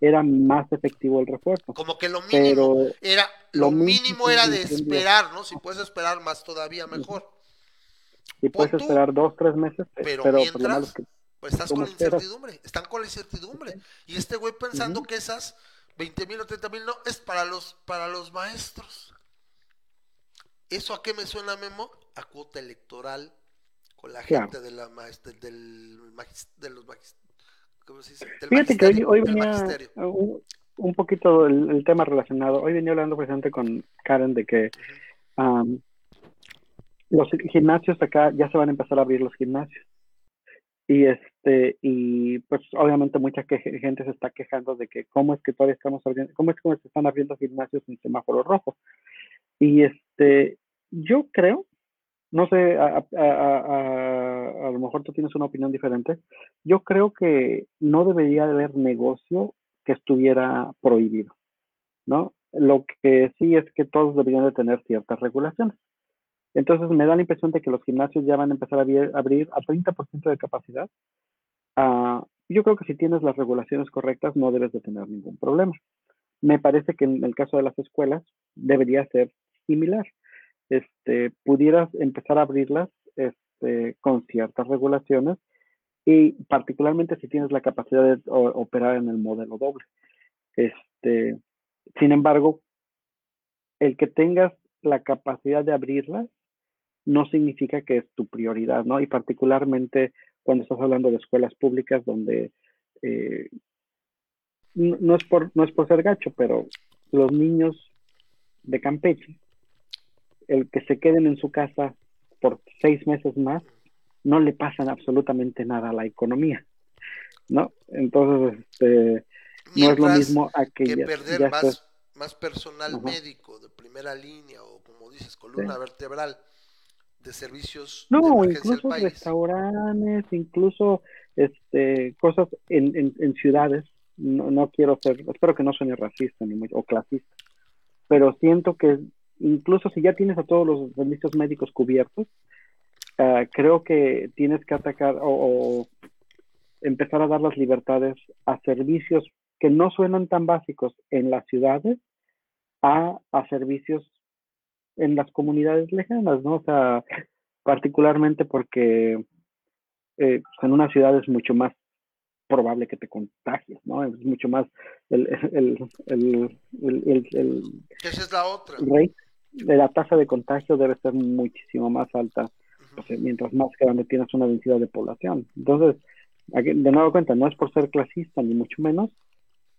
era 0.00 0.22
más 0.22 0.70
efectivo 0.72 1.20
el 1.20 1.26
refuerzo. 1.26 1.74
Como 1.74 1.98
que 1.98 2.08
lo 2.08 2.22
mínimo 2.22 2.86
era 3.00 3.28
lo, 3.52 3.70
mínimo 3.70 4.30
era 4.30 4.48
de 4.48 4.62
esperar, 4.62 5.32
¿no? 5.32 5.44
Si 5.44 5.56
puedes 5.56 5.80
esperar 5.80 6.20
más 6.22 6.42
todavía 6.42 6.86
mejor. 6.86 7.28
Si 8.40 8.48
puedes 8.48 8.72
esperar 8.72 9.12
dos, 9.12 9.34
tres 9.36 9.54
meses, 9.54 9.86
pero, 9.94 10.24
mientras, 10.32 10.94
pues 11.40 11.52
estás 11.52 11.70
con 11.70 11.84
la 11.84 11.90
incertidumbre, 11.90 12.60
están 12.64 12.84
con 12.86 13.02
la 13.02 13.06
incertidumbre. 13.06 13.78
Y 14.06 14.16
este 14.16 14.36
güey 14.36 14.54
pensando 14.58 15.02
que 15.02 15.16
esas 15.16 15.54
20 15.98 16.26
mil 16.26 16.40
o 16.40 16.46
30 16.46 16.68
mil 16.70 16.86
no, 16.86 16.94
es 17.04 17.18
para 17.18 17.44
los, 17.44 17.76
para 17.84 18.08
los 18.08 18.32
maestros. 18.32 19.14
¿Eso 20.70 20.94
a 20.94 21.02
qué 21.02 21.12
me 21.14 21.22
suena, 21.22 21.56
Memo? 21.56 21.90
A 22.14 22.22
cuota 22.22 22.60
electoral 22.60 23.32
con 23.96 24.12
la 24.12 24.22
gente 24.22 24.60
de 24.60 24.70
la 24.70 24.88
del, 25.42 25.98
de 26.58 26.70
los 26.70 26.84
¿cómo 27.84 28.02
se 28.02 28.12
dice? 28.12 28.26
Fíjate 28.48 28.76
que 28.76 29.04
hoy, 29.04 29.20
venía 29.20 29.64
un, 30.76 30.94
poquito 30.94 31.46
el, 31.46 31.82
tema 31.84 32.04
relacionado. 32.04 32.62
Hoy 32.62 32.72
venía 32.72 32.92
hablando 32.92 33.16
precisamente 33.16 33.50
con 33.50 33.84
Karen 34.04 34.32
de 34.32 34.46
que 34.46 34.70
los 37.10 37.28
gimnasios 37.50 38.00
acá 38.00 38.32
ya 38.34 38.48
se 38.50 38.56
van 38.56 38.68
a 38.68 38.72
empezar 38.72 38.98
a 38.98 39.02
abrir 39.02 39.20
los 39.20 39.34
gimnasios. 39.34 39.84
Y 40.86 41.04
este, 41.04 41.78
y 41.82 42.38
pues 42.40 42.62
obviamente 42.72 43.18
mucha 43.18 43.44
gente 43.44 44.04
se 44.04 44.10
está 44.10 44.30
quejando 44.30 44.74
de 44.76 44.88
que 44.88 45.04
cómo 45.04 45.34
es 45.34 45.42
que 45.42 45.52
todavía 45.52 45.74
estamos 45.74 46.04
abriendo, 46.04 46.32
cómo 46.34 46.50
es 46.50 46.56
que 46.60 46.82
se 46.82 46.88
están 46.88 47.06
abriendo 47.06 47.36
gimnasios 47.36 47.82
en 47.88 47.98
semáforo 48.00 48.42
rojo. 48.42 48.76
Y 49.60 49.82
este, 49.82 50.58
yo 50.90 51.26
creo, 51.30 51.66
no 52.32 52.48
sé, 52.48 52.78
a, 52.78 53.04
a, 53.16 54.70
lo 54.72 54.78
mejor 54.78 55.02
tú 55.02 55.12
tienes 55.12 55.34
una 55.34 55.44
opinión 55.44 55.70
diferente, 55.70 56.18
yo 56.64 56.80
creo 56.80 57.12
que 57.12 57.66
no 57.78 58.04
debería 58.04 58.44
haber 58.44 58.74
negocio 58.74 59.54
que 59.84 59.92
estuviera 59.92 60.72
prohibido, 60.80 61.34
¿no? 62.06 62.32
Lo 62.52 62.84
que 63.02 63.32
sí 63.38 63.54
es 63.54 63.64
que 63.74 63.84
todos 63.84 64.16
deberían 64.16 64.44
de 64.44 64.52
tener 64.52 64.82
ciertas 64.86 65.20
regulaciones. 65.20 65.76
Entonces 66.54 66.88
me 66.90 67.06
da 67.06 67.14
la 67.14 67.22
impresión 67.22 67.52
de 67.52 67.60
que 67.60 67.70
los 67.70 67.82
gimnasios 67.84 68.24
ya 68.24 68.36
van 68.36 68.50
a 68.50 68.54
empezar 68.54 68.78
a 68.78 68.82
abrir, 68.82 69.48
a 69.52 69.60
30% 69.60 70.30
de 70.30 70.38
capacidad. 70.38 70.88
Uh, 71.76 72.24
yo 72.48 72.64
creo 72.64 72.76
que 72.76 72.84
si 72.86 72.96
tienes 72.96 73.22
las 73.22 73.36
regulaciones 73.36 73.90
correctas 73.90 74.34
no 74.34 74.50
debes 74.50 74.72
de 74.72 74.80
tener 74.80 75.08
ningún 75.08 75.36
problema. 75.36 75.72
Me 76.42 76.58
parece 76.58 76.94
que 76.94 77.04
en 77.04 77.22
el 77.22 77.34
caso 77.34 77.56
de 77.58 77.62
las 77.62 77.78
escuelas 77.78 78.24
debería 78.56 79.06
ser 79.06 79.30
similar. 79.70 80.06
este, 80.68 81.32
pudieras 81.44 81.88
empezar 81.94 82.38
a 82.38 82.42
abrirlas 82.42 82.88
este, 83.16 83.96
con 84.00 84.24
ciertas 84.26 84.66
regulaciones 84.68 85.38
y 86.04 86.32
particularmente 86.44 87.16
si 87.16 87.28
tienes 87.28 87.52
la 87.52 87.60
capacidad 87.60 88.16
de 88.16 88.20
operar 88.26 88.96
en 88.96 89.08
el 89.08 89.18
modelo 89.18 89.58
doble. 89.58 89.84
Este, 90.56 91.38
sin 91.98 92.12
embargo, 92.12 92.60
el 93.80 93.96
que 93.96 94.06
tengas 94.06 94.52
la 94.82 95.02
capacidad 95.02 95.64
de 95.64 95.72
abrirlas 95.72 96.26
no 97.04 97.26
significa 97.26 97.82
que 97.82 97.98
es 97.98 98.04
tu 98.14 98.26
prioridad, 98.26 98.84
¿no? 98.84 99.00
Y 99.00 99.06
particularmente 99.06 100.12
cuando 100.42 100.62
estás 100.62 100.80
hablando 100.80 101.10
de 101.10 101.16
escuelas 101.16 101.54
públicas 101.54 102.04
donde 102.04 102.52
eh, 103.02 103.48
no, 104.74 105.16
es 105.16 105.24
por, 105.24 105.50
no 105.54 105.64
es 105.64 105.72
por 105.72 105.88
ser 105.88 106.02
gacho, 106.02 106.30
pero 106.36 106.66
los 107.10 107.32
niños 107.32 107.92
de 108.62 108.80
Campeche, 108.80 109.38
el 110.50 110.68
que 110.68 110.80
se 110.82 110.98
queden 110.98 111.26
en 111.26 111.36
su 111.36 111.50
casa 111.50 111.94
por 112.40 112.60
seis 112.80 113.06
meses 113.06 113.36
más, 113.36 113.62
no 114.24 114.40
le 114.40 114.52
pasan 114.52 114.88
absolutamente 114.88 115.64
nada 115.64 115.90
a 115.90 115.92
la 115.92 116.04
economía, 116.04 116.66
¿no? 117.48 117.72
Entonces, 117.88 118.58
este, 118.72 119.24
no 119.76 119.92
es 119.92 119.98
lo 119.98 120.08
mismo 120.08 120.50
a 120.52 120.66
que, 120.66 120.96
perder 120.96 121.50
más, 121.50 121.86
más 122.16 122.34
personal 122.34 123.00
médico 123.02 123.60
de 123.60 123.68
primera 123.68 124.14
línea 124.14 124.62
o 124.62 124.82
como 124.82 125.10
dices, 125.10 125.36
columna 125.36 125.78
vertebral 125.78 126.36
de 127.22 127.32
servicios 127.34 128.06
no 128.08 128.42
incluso 128.44 128.88
restaurantes 128.88 130.24
incluso 130.30 131.02
este 131.36 132.16
cosas 132.18 132.48
en, 132.70 132.96
en, 132.96 133.14
en 133.18 133.34
ciudades. 133.34 133.84
No, 134.16 134.50
no, 134.50 134.70
quiero 134.70 134.98
ser 135.02 135.20
espero 135.20 135.54
que 135.54 135.62
no 135.62 135.72
suene 135.72 135.96
racista 135.96 136.44
ni 136.44 136.58
o 136.72 136.82
clasista 136.82 137.34
pero 138.08 138.36
siento 138.40 138.74
que 138.76 138.98
incluso 139.40 139.90
si 139.90 140.02
ya 140.02 140.14
tienes 140.14 140.38
a 140.38 140.44
todos 140.44 140.66
los 140.66 140.92
servicios 140.94 141.34
médicos 141.34 141.70
cubiertos 141.72 142.26
uh, 143.18 143.46
creo 143.52 143.82
que 143.82 144.30
tienes 144.36 144.64
que 144.64 144.74
atacar 144.74 145.16
o, 145.16 145.28
o, 145.82 145.86
empezar 146.82 147.20
a 147.20 147.28
dar 147.28 147.40
las 147.40 147.56
libertades 147.56 148.14
a 148.46 148.58
servicios 148.60 149.24
que 149.58 149.68
no 149.68 149.90
suenan 149.90 150.28
tan 150.28 150.46
básicos 150.46 150.94
en 151.10 151.30
las 151.30 151.44
ciudades 151.46 151.98
a, 152.82 153.18
a 153.32 153.48
servicios 153.48 154.10
en 154.96 155.14
las 155.14 155.30
comunidades 155.32 155.90
lejanas, 155.92 156.42
¿no? 156.42 156.56
O 156.56 156.62
sea, 156.62 157.04
particularmente 157.62 158.44
porque 158.44 159.24
eh, 160.18 160.42
en 160.62 160.72
una 160.72 160.88
ciudad 160.88 161.16
es 161.18 161.28
mucho 161.28 161.54
más 161.54 161.72
probable 162.46 162.86
que 162.86 162.96
te 162.96 163.08
contagies, 163.08 163.78
¿no? 163.84 164.04
Es 164.04 164.18
mucho 164.24 164.48
más 164.48 164.66
el, 165.08 165.26
el, 165.52 165.88
el, 166.06 167.28
el 167.32 167.62
Esa 168.02 168.22
es 168.22 168.32
la 168.32 168.44
otra. 168.44 168.76
Rate, 168.80 169.14
la 169.52 169.88
tasa 169.88 170.16
de 170.16 170.26
contagio 170.26 170.76
debe 170.76 170.96
ser 170.96 171.12
muchísimo 171.12 171.90
más 171.90 172.08
alta, 172.14 172.50
mientras 173.08 173.52
más 173.52 173.70
grande 173.78 174.04
tienes 174.04 174.32
una 174.34 174.46
densidad 174.46 174.78
de 174.78 174.86
población. 174.86 175.46
Entonces, 175.56 176.00
de 176.48 176.92
nuevo 176.92 177.12
cuenta, 177.12 177.34
no 177.34 177.46
es 177.48 177.54
por 177.54 177.72
ser 177.72 177.90
clasista 177.90 178.42
ni 178.42 178.54
mucho 178.54 178.82
menos, 178.82 179.10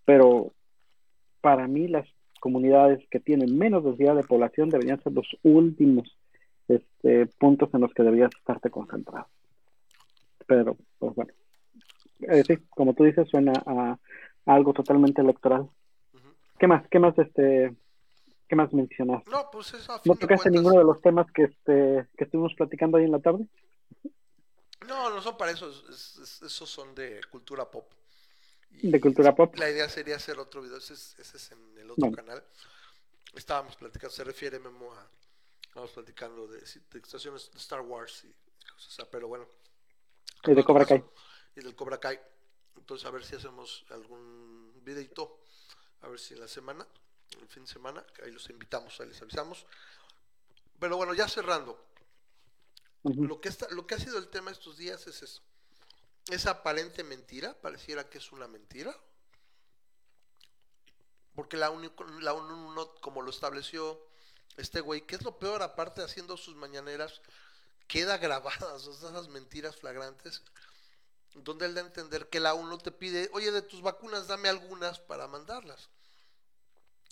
pero 0.06 0.52
para 1.41 1.68
mí 1.68 1.88
las 1.88 2.07
comunidades 2.39 2.99
que 3.10 3.19
tienen 3.19 3.57
menos 3.57 3.84
densidad 3.84 4.15
de 4.15 4.23
población 4.23 4.69
deberían 4.69 5.02
ser 5.03 5.14
los 5.14 5.27
últimos 5.43 6.18
este, 6.68 7.27
puntos 7.38 7.69
en 7.73 7.81
los 7.81 7.93
que 7.93 8.03
deberías 8.03 8.31
estarte 8.38 8.69
concentrado. 8.69 9.27
Pero, 10.48 10.77
pues 10.99 11.15
bueno, 11.15 11.31
eh, 12.22 12.43
sí, 12.45 12.57
como 12.69 12.93
tú 12.93 13.03
dices, 13.03 13.27
suena 13.30 13.53
a, 13.65 13.98
algo 14.45 14.73
totalmente 14.73 15.22
electoral. 15.22 15.68
¿Qué 16.60 16.68
más? 16.68 16.88
¿Qué 16.89 16.99
más 16.99 17.18
este 17.18 17.73
qué 18.52 18.56
más 18.57 18.73
mencionas? 18.73 19.26
No, 19.28 19.49
pues 19.49 19.73
eso 19.73 20.02
¿No 20.03 20.15
tocaste 20.18 20.49
ninguno 20.49 20.78
de 20.78 20.84
los 20.84 21.02
temas 21.02 21.26
que 21.32 21.44
este 21.44 22.06
que 22.18 22.26
estuvimos 22.26 22.53
platicando 22.53 22.98
ahí 22.98 23.06
en 23.06 23.14
la 23.14 23.19
tarde? 23.19 23.48
No, 24.86 25.10
no 25.10 25.22
son 25.22 25.38
para 25.38 25.52
eso, 25.52 25.72
esos 25.90 26.69
son 26.69 26.94
de 26.94 27.22
cultura 27.32 27.72
pop 27.72 27.90
de 28.82 28.99
cultura 28.99 29.34
pop. 29.34 29.56
La 29.56 29.69
idea 29.69 29.88
sería 29.88 30.18
hacer 30.18 30.38
otro 30.38 30.61
video, 30.61 30.78
ese 30.78 30.94
es, 30.94 31.52
en 31.52 31.78
el 31.78 31.91
otro 31.91 32.11
canal. 32.11 32.44
Estábamos 33.34 33.78
platicando, 33.78 34.14
se 34.14 34.23
refiere 34.26 34.60
Memo 34.60 34.94
a, 34.94 35.07
estábamos 35.61 35.91
platicando 35.91 36.48
de, 36.48 36.60
de 36.60 36.99
estaciones 36.99 37.52
de 37.52 37.57
Star 37.57 37.82
Wars 37.82 38.26
y 38.26 38.34
cosas, 38.73 39.07
pero 39.10 39.30
bueno. 39.30 39.48
Y 40.45 40.53
de 40.53 40.64
Cobra 40.64 40.86
Kai. 40.86 41.03
Y 41.56 41.61
del 41.61 41.76
Cobra 41.76 41.99
Kai. 41.99 42.19
Entonces 42.76 43.07
a 43.07 43.11
ver 43.11 43.23
si 43.23 43.36
hacemos 43.36 43.86
algún 43.91 44.73
videito, 44.84 45.40
a 46.02 46.10
ver 46.10 46.19
si 46.19 46.34
en 46.34 46.41
la 46.41 46.48
semana, 46.48 46.86
el 47.40 47.48
fin 47.48 47.64
de 47.66 47.72
semana, 47.72 48.06
ahí 48.24 48.32
los 48.32 48.49
invitamos, 48.49 48.99
ahí 48.99 49.08
les 49.08 49.22
avisamos. 49.22 49.66
Pero 50.80 50.98
bueno, 50.98 51.14
ya 51.14 51.28
cerrando. 51.28 51.84
lo, 53.03 53.40
que 53.40 53.49
está, 53.49 53.68
lo 53.70 53.86
que 53.88 53.95
ha 53.95 53.99
sido 53.99 54.18
el 54.18 54.30
tema 54.30 54.52
estos 54.52 54.78
días 54.78 55.06
es 55.08 55.22
eso 55.22 55.41
esa 56.30 56.52
aparente 56.52 57.03
mentira, 57.03 57.60
pareciera 57.62 58.10
que 58.10 58.20
es 58.20 58.32
una 58.32 58.48
mentira. 58.48 58.95
Porque 61.34 61.58
la, 61.58 61.72
la 62.20 62.34
ONU, 62.34 62.91
como 63.02 63.22
lo 63.22 63.30
estableció 63.30 63.99
este 64.58 64.82
güey, 64.82 65.02
que 65.02 65.16
es 65.16 65.24
lo 65.24 65.40
peor, 65.40 65.64
aparte 65.64 66.03
haciendo 66.03 66.38
sus 66.38 66.56
mañaneras, 66.56 67.22
queda 67.88 68.18
grabadas 68.18 68.88
esas 68.88 69.30
mentiras 69.30 69.78
flagrantes, 69.78 70.44
donde 71.34 71.66
él 71.66 71.74
da 71.74 71.82
a 71.82 71.86
entender 71.86 72.30
que 72.30 72.41
la 72.41 72.53
ONU 72.53 72.78
te 72.78 72.91
pide, 72.91 73.30
oye, 73.34 73.52
de 73.52 73.62
tus 73.62 73.82
vacunas 73.82 74.28
dame 74.28 74.49
algunas 74.49 74.99
para 74.99 75.28
mandarlas. 75.28 75.90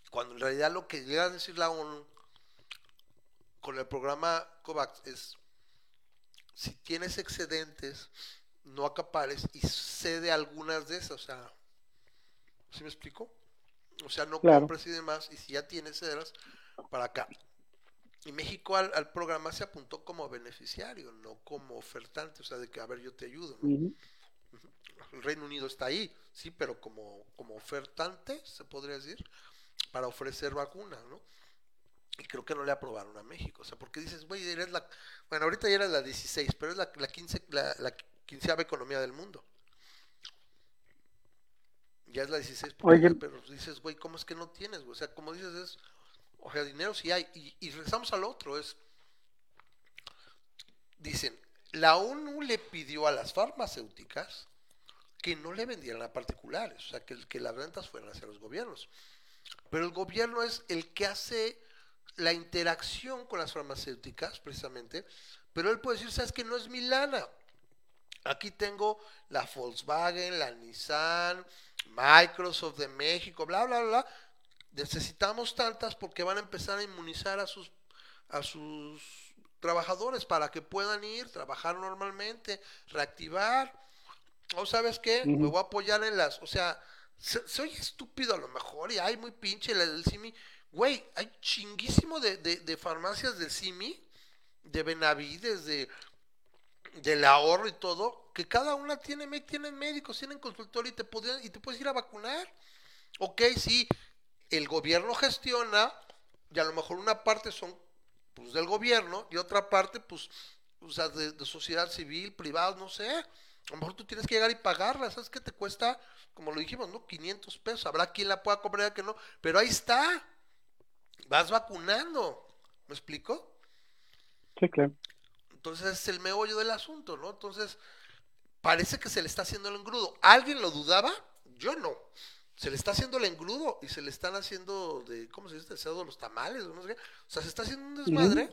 Cuando 0.10 0.36
en 0.36 0.42
realidad 0.42 0.72
lo 0.72 0.88
que 0.88 1.04
llega 1.06 1.26
a 1.26 1.30
decir 1.30 1.58
la 1.58 1.70
ONU 1.70 2.06
con 3.62 3.78
el 3.78 3.86
programa 3.88 4.48
COVAX 4.64 5.02
es, 5.06 5.38
si 6.56 6.72
tienes 6.72 7.18
excedentes, 7.18 8.10
no 8.64 8.86
acapares 8.86 9.48
y 9.54 9.60
cede 9.62 10.32
algunas 10.32 10.88
de 10.88 10.98
esas, 10.98 11.12
o 11.12 11.18
sea, 11.18 11.54
¿sí 12.72 12.82
me 12.82 12.90
explico? 12.90 13.32
O 14.06 14.10
sea, 14.10 14.26
no 14.26 14.40
compres 14.40 14.88
y 14.88 14.92
demás, 14.92 15.30
y 15.32 15.38
si 15.38 15.54
ya 15.54 15.68
tienes, 15.68 16.00
cederas 16.00 16.34
para 16.90 17.06
acá. 17.06 17.28
Y 18.26 18.32
México 18.32 18.76
al, 18.76 19.12
programa 19.12 19.52
se 19.52 19.64
apuntó 19.64 20.04
como 20.04 20.28
beneficiario, 20.30 21.12
no 21.12 21.40
como 21.44 21.78
ofertante, 21.78 22.42
o 22.42 22.46
sea, 22.46 22.58
de 22.58 22.70
que, 22.70 22.80
a 22.80 22.86
ver, 22.86 23.00
yo 23.00 23.14
te 23.14 23.26
ayudo. 23.26 23.58
El 23.62 25.24
Reino 25.24 25.46
Unido 25.46 25.68
está 25.68 25.86
ahí, 25.86 26.14
sí, 26.32 26.52
pero 26.52 26.80
como, 26.80 27.26
como 27.36 27.56
ofertante, 27.56 28.42
se 28.46 28.64
podría 28.66 28.98
decir, 28.98 29.24
para 29.92 30.08
ofrecer 30.08 30.54
vacunas, 30.54 31.04
¿no? 31.06 31.22
Y 32.18 32.26
creo 32.26 32.44
que 32.44 32.56
no 32.56 32.66
le 32.66 32.72
aprobaron 32.72 33.16
a 33.18 33.24
México, 33.24 33.62
o 33.62 33.66
sea, 33.66 33.78
porque 33.78 34.02
dices, 34.02 34.26
güey, 34.26 34.48
eres 34.48 34.70
la, 34.72 34.86
bueno, 35.30 35.46
ahorita 35.46 35.70
ya 35.70 35.76
eres 35.76 35.90
la 35.90 36.02
16, 36.02 36.54
pero 36.60 36.72
es 36.72 36.78
la, 36.78 36.92
la 36.96 37.08
15, 37.08 37.44
la, 37.50 37.76
la 37.80 37.96
quinceava 38.26 38.62
economía 38.62 39.00
del 39.00 39.14
mundo. 39.14 39.44
Ya 42.08 42.24
es 42.24 42.30
la 42.30 42.38
16, 42.38 42.76
pero 43.20 43.42
dices, 43.50 43.80
güey, 43.80 43.96
¿cómo 43.96 44.18
es 44.18 44.26
que 44.26 44.36
no 44.36 44.50
tienes? 44.50 44.82
O 44.82 44.96
sea, 44.96 45.14
como 45.14 45.32
dices, 45.32 45.54
es, 45.54 45.78
o 46.40 46.52
sea, 46.52 46.64
dinero 46.64 46.94
sí 46.94 47.12
hay. 47.12 47.28
Y, 47.34 47.56
y 47.60 47.72
regresamos 47.72 48.12
al 48.12 48.24
otro, 48.24 48.58
es, 48.58 48.76
dicen, 50.98 51.40
la 51.72 51.98
ONU 51.98 52.42
le 52.42 52.58
pidió 52.58 53.08
a 53.08 53.12
las 53.12 53.34
farmacéuticas 53.34 54.48
que 55.22 55.36
no 55.36 55.54
le 55.54 55.66
vendieran 55.66 56.02
a 56.02 56.14
particulares, 56.14 56.86
o 56.86 56.90
sea, 56.90 57.06
que, 57.06 57.28
que 57.28 57.40
las 57.40 57.56
rentas 57.56 57.90
fueran 57.90 58.10
hacia 58.10 58.28
los 58.28 58.40
gobiernos. 58.40 58.90
Pero 59.70 59.86
el 59.86 59.92
gobierno 59.92 60.44
es 60.44 60.64
el 60.68 60.94
que 60.94 61.06
hace 61.06 61.62
la 62.16 62.34
interacción 62.34 63.26
con 63.26 63.40
las 63.40 63.54
farmacéuticas, 63.54 64.40
precisamente, 64.40 65.06
pero 65.54 65.72
él 65.72 65.80
puede 65.80 65.98
decir, 65.98 66.12
sabes 66.12 66.32
que 66.32 66.44
no 66.44 66.58
es 66.58 66.68
mi 66.68 66.82
lana, 66.82 67.26
Aquí 68.26 68.52
tengo 68.52 69.00
la 69.30 69.48
Volkswagen, 69.56 70.40
la 70.40 70.52
Nissan, 70.52 71.46
Microsoft 71.88 72.78
de 72.78 72.88
México, 72.88 73.46
bla, 73.46 73.66
bla, 73.66 73.82
bla. 73.82 74.06
Necesitamos 74.74 75.56
tantas 75.56 75.96
porque 75.96 76.24
van 76.24 76.38
a 76.38 76.42
empezar 76.42 76.80
a 76.80 76.84
inmunizar 76.84 77.40
a 77.40 77.48
sus, 77.48 77.72
a 78.30 78.44
sus 78.44 79.02
trabajadores 79.60 80.26
para 80.26 80.52
que 80.52 80.62
puedan 80.62 81.04
ir, 81.04 81.32
trabajar 81.32 81.76
normalmente, 81.78 82.62
reactivar. 82.88 83.74
O 84.56 84.66
sabes 84.66 85.00
qué, 85.00 85.24
me 85.26 85.48
voy 85.48 85.58
a 85.58 85.62
apoyar 85.62 86.04
en 86.04 86.18
las, 86.18 86.42
o 86.42 86.48
sea, 86.48 86.82
soy 87.20 87.70
estúpido 87.72 88.34
a 88.34 88.38
lo 88.38 88.48
mejor 88.48 88.92
y 88.92 89.00
hay 89.00 89.18
muy 89.18 89.32
pinche 89.32 89.72
el, 89.74 89.82
el 89.82 90.04
CIMI. 90.04 90.34
Güey, 90.72 91.04
hay 91.16 91.32
chinguísimo 91.42 92.20
de, 92.20 92.38
de, 92.38 92.78
farmacias 92.78 93.38
del 93.40 93.50
CIMI, 93.50 94.08
de 94.64 94.84
Benavides, 94.84 95.66
de 95.66 95.90
del 96.94 97.24
ahorro 97.24 97.68
y 97.68 97.74
todo, 97.74 98.32
que 98.34 98.48
cada 98.48 98.74
una 98.76 98.98
tiene, 98.98 99.28
tienen 99.42 99.76
médicos, 99.76 100.18
tienen 100.18 100.40
consultorio 100.40 100.92
y 100.92 100.96
te, 100.96 101.04
podrían, 101.04 101.44
y 101.44 101.50
te 101.50 101.60
puedes 101.60 101.80
ir 101.80 101.88
a 101.88 101.94
vacunar. 101.94 102.52
Ok, 103.20 103.42
sí, 103.58 103.88
el 104.50 104.68
gobierno 104.68 105.14
gestiona 105.14 105.94
y 106.52 106.60
a 106.60 106.64
lo 106.64 106.74
mejor 106.74 106.98
una 106.98 107.24
parte 107.24 107.52
son 107.52 107.76
pues 108.34 108.54
del 108.54 108.66
gobierno 108.66 109.28
y 109.30 109.38
otra 109.38 109.70
parte 109.70 110.00
pues 110.00 110.30
o 110.82 110.90
sea, 110.90 111.10
de, 111.10 111.46
sociedad 111.46 111.90
civil, 111.92 112.34
privada, 112.34 112.76
no 112.76 112.90
sé. 112.90 113.10
A 113.10 113.26
lo 113.72 113.78
mejor 113.78 113.94
tú 113.94 114.06
tienes 114.06 114.26
que 114.26 114.36
llegar 114.36 114.52
y 114.52 114.56
pagarla, 114.56 115.12
¿sabes 115.12 115.30
que 115.30 115.40
te 115.40 115.52
cuesta? 115.52 116.00
Como 116.40 116.54
lo 116.54 116.62
dijimos, 116.62 116.88
¿no? 116.88 117.06
500 117.06 117.58
pesos. 117.58 117.86
Habrá 117.86 118.14
quien 118.14 118.30
la 118.30 118.42
pueda 118.42 118.62
comprar, 118.62 118.94
que 118.94 119.04
no. 119.04 119.14
Pero 119.42 119.60
ahí 119.60 119.68
está. 119.68 120.26
Vas 121.28 121.52
vacunando. 121.52 122.48
¿Me 122.88 122.94
explico? 122.94 123.58
Sí, 124.58 124.70
claro. 124.70 124.94
Entonces 125.52 125.86
es 125.88 126.08
el 126.08 126.22
meollo 126.22 126.58
del 126.58 126.72
asunto, 126.72 127.18
¿no? 127.18 127.32
Entonces, 127.32 127.78
parece 128.62 128.98
que 129.02 129.10
se 129.10 129.22
le 129.22 129.28
está 129.28 129.42
haciendo 129.42 129.68
el 129.68 129.76
engrudo. 129.76 130.18
¿Alguien 130.22 130.62
lo 130.62 130.72
dudaba? 130.72 131.12
Yo 131.58 131.76
no. 131.76 131.94
Se 132.56 132.70
le 132.70 132.78
está 132.78 132.92
haciendo 132.92 133.18
el 133.18 133.26
engrudo 133.26 133.78
y 133.82 133.90
se 133.90 134.02
le 134.02 134.10
están 134.10 134.34
haciendo 134.36 135.04
de, 135.10 135.28
¿cómo 135.28 135.50
se 135.50 135.56
dice? 135.56 135.74
El 135.74 135.78
cerdo 135.78 136.00
de 136.00 136.06
los 136.06 136.18
tamales, 136.18 136.64
o 136.64 136.74
no 136.74 136.84
sé 136.84 136.96
qué. 136.96 137.02
O 137.02 137.30
sea, 137.30 137.42
se 137.42 137.50
está 137.50 137.64
haciendo 137.64 137.86
un 137.86 137.96
desmadre. 137.98 138.50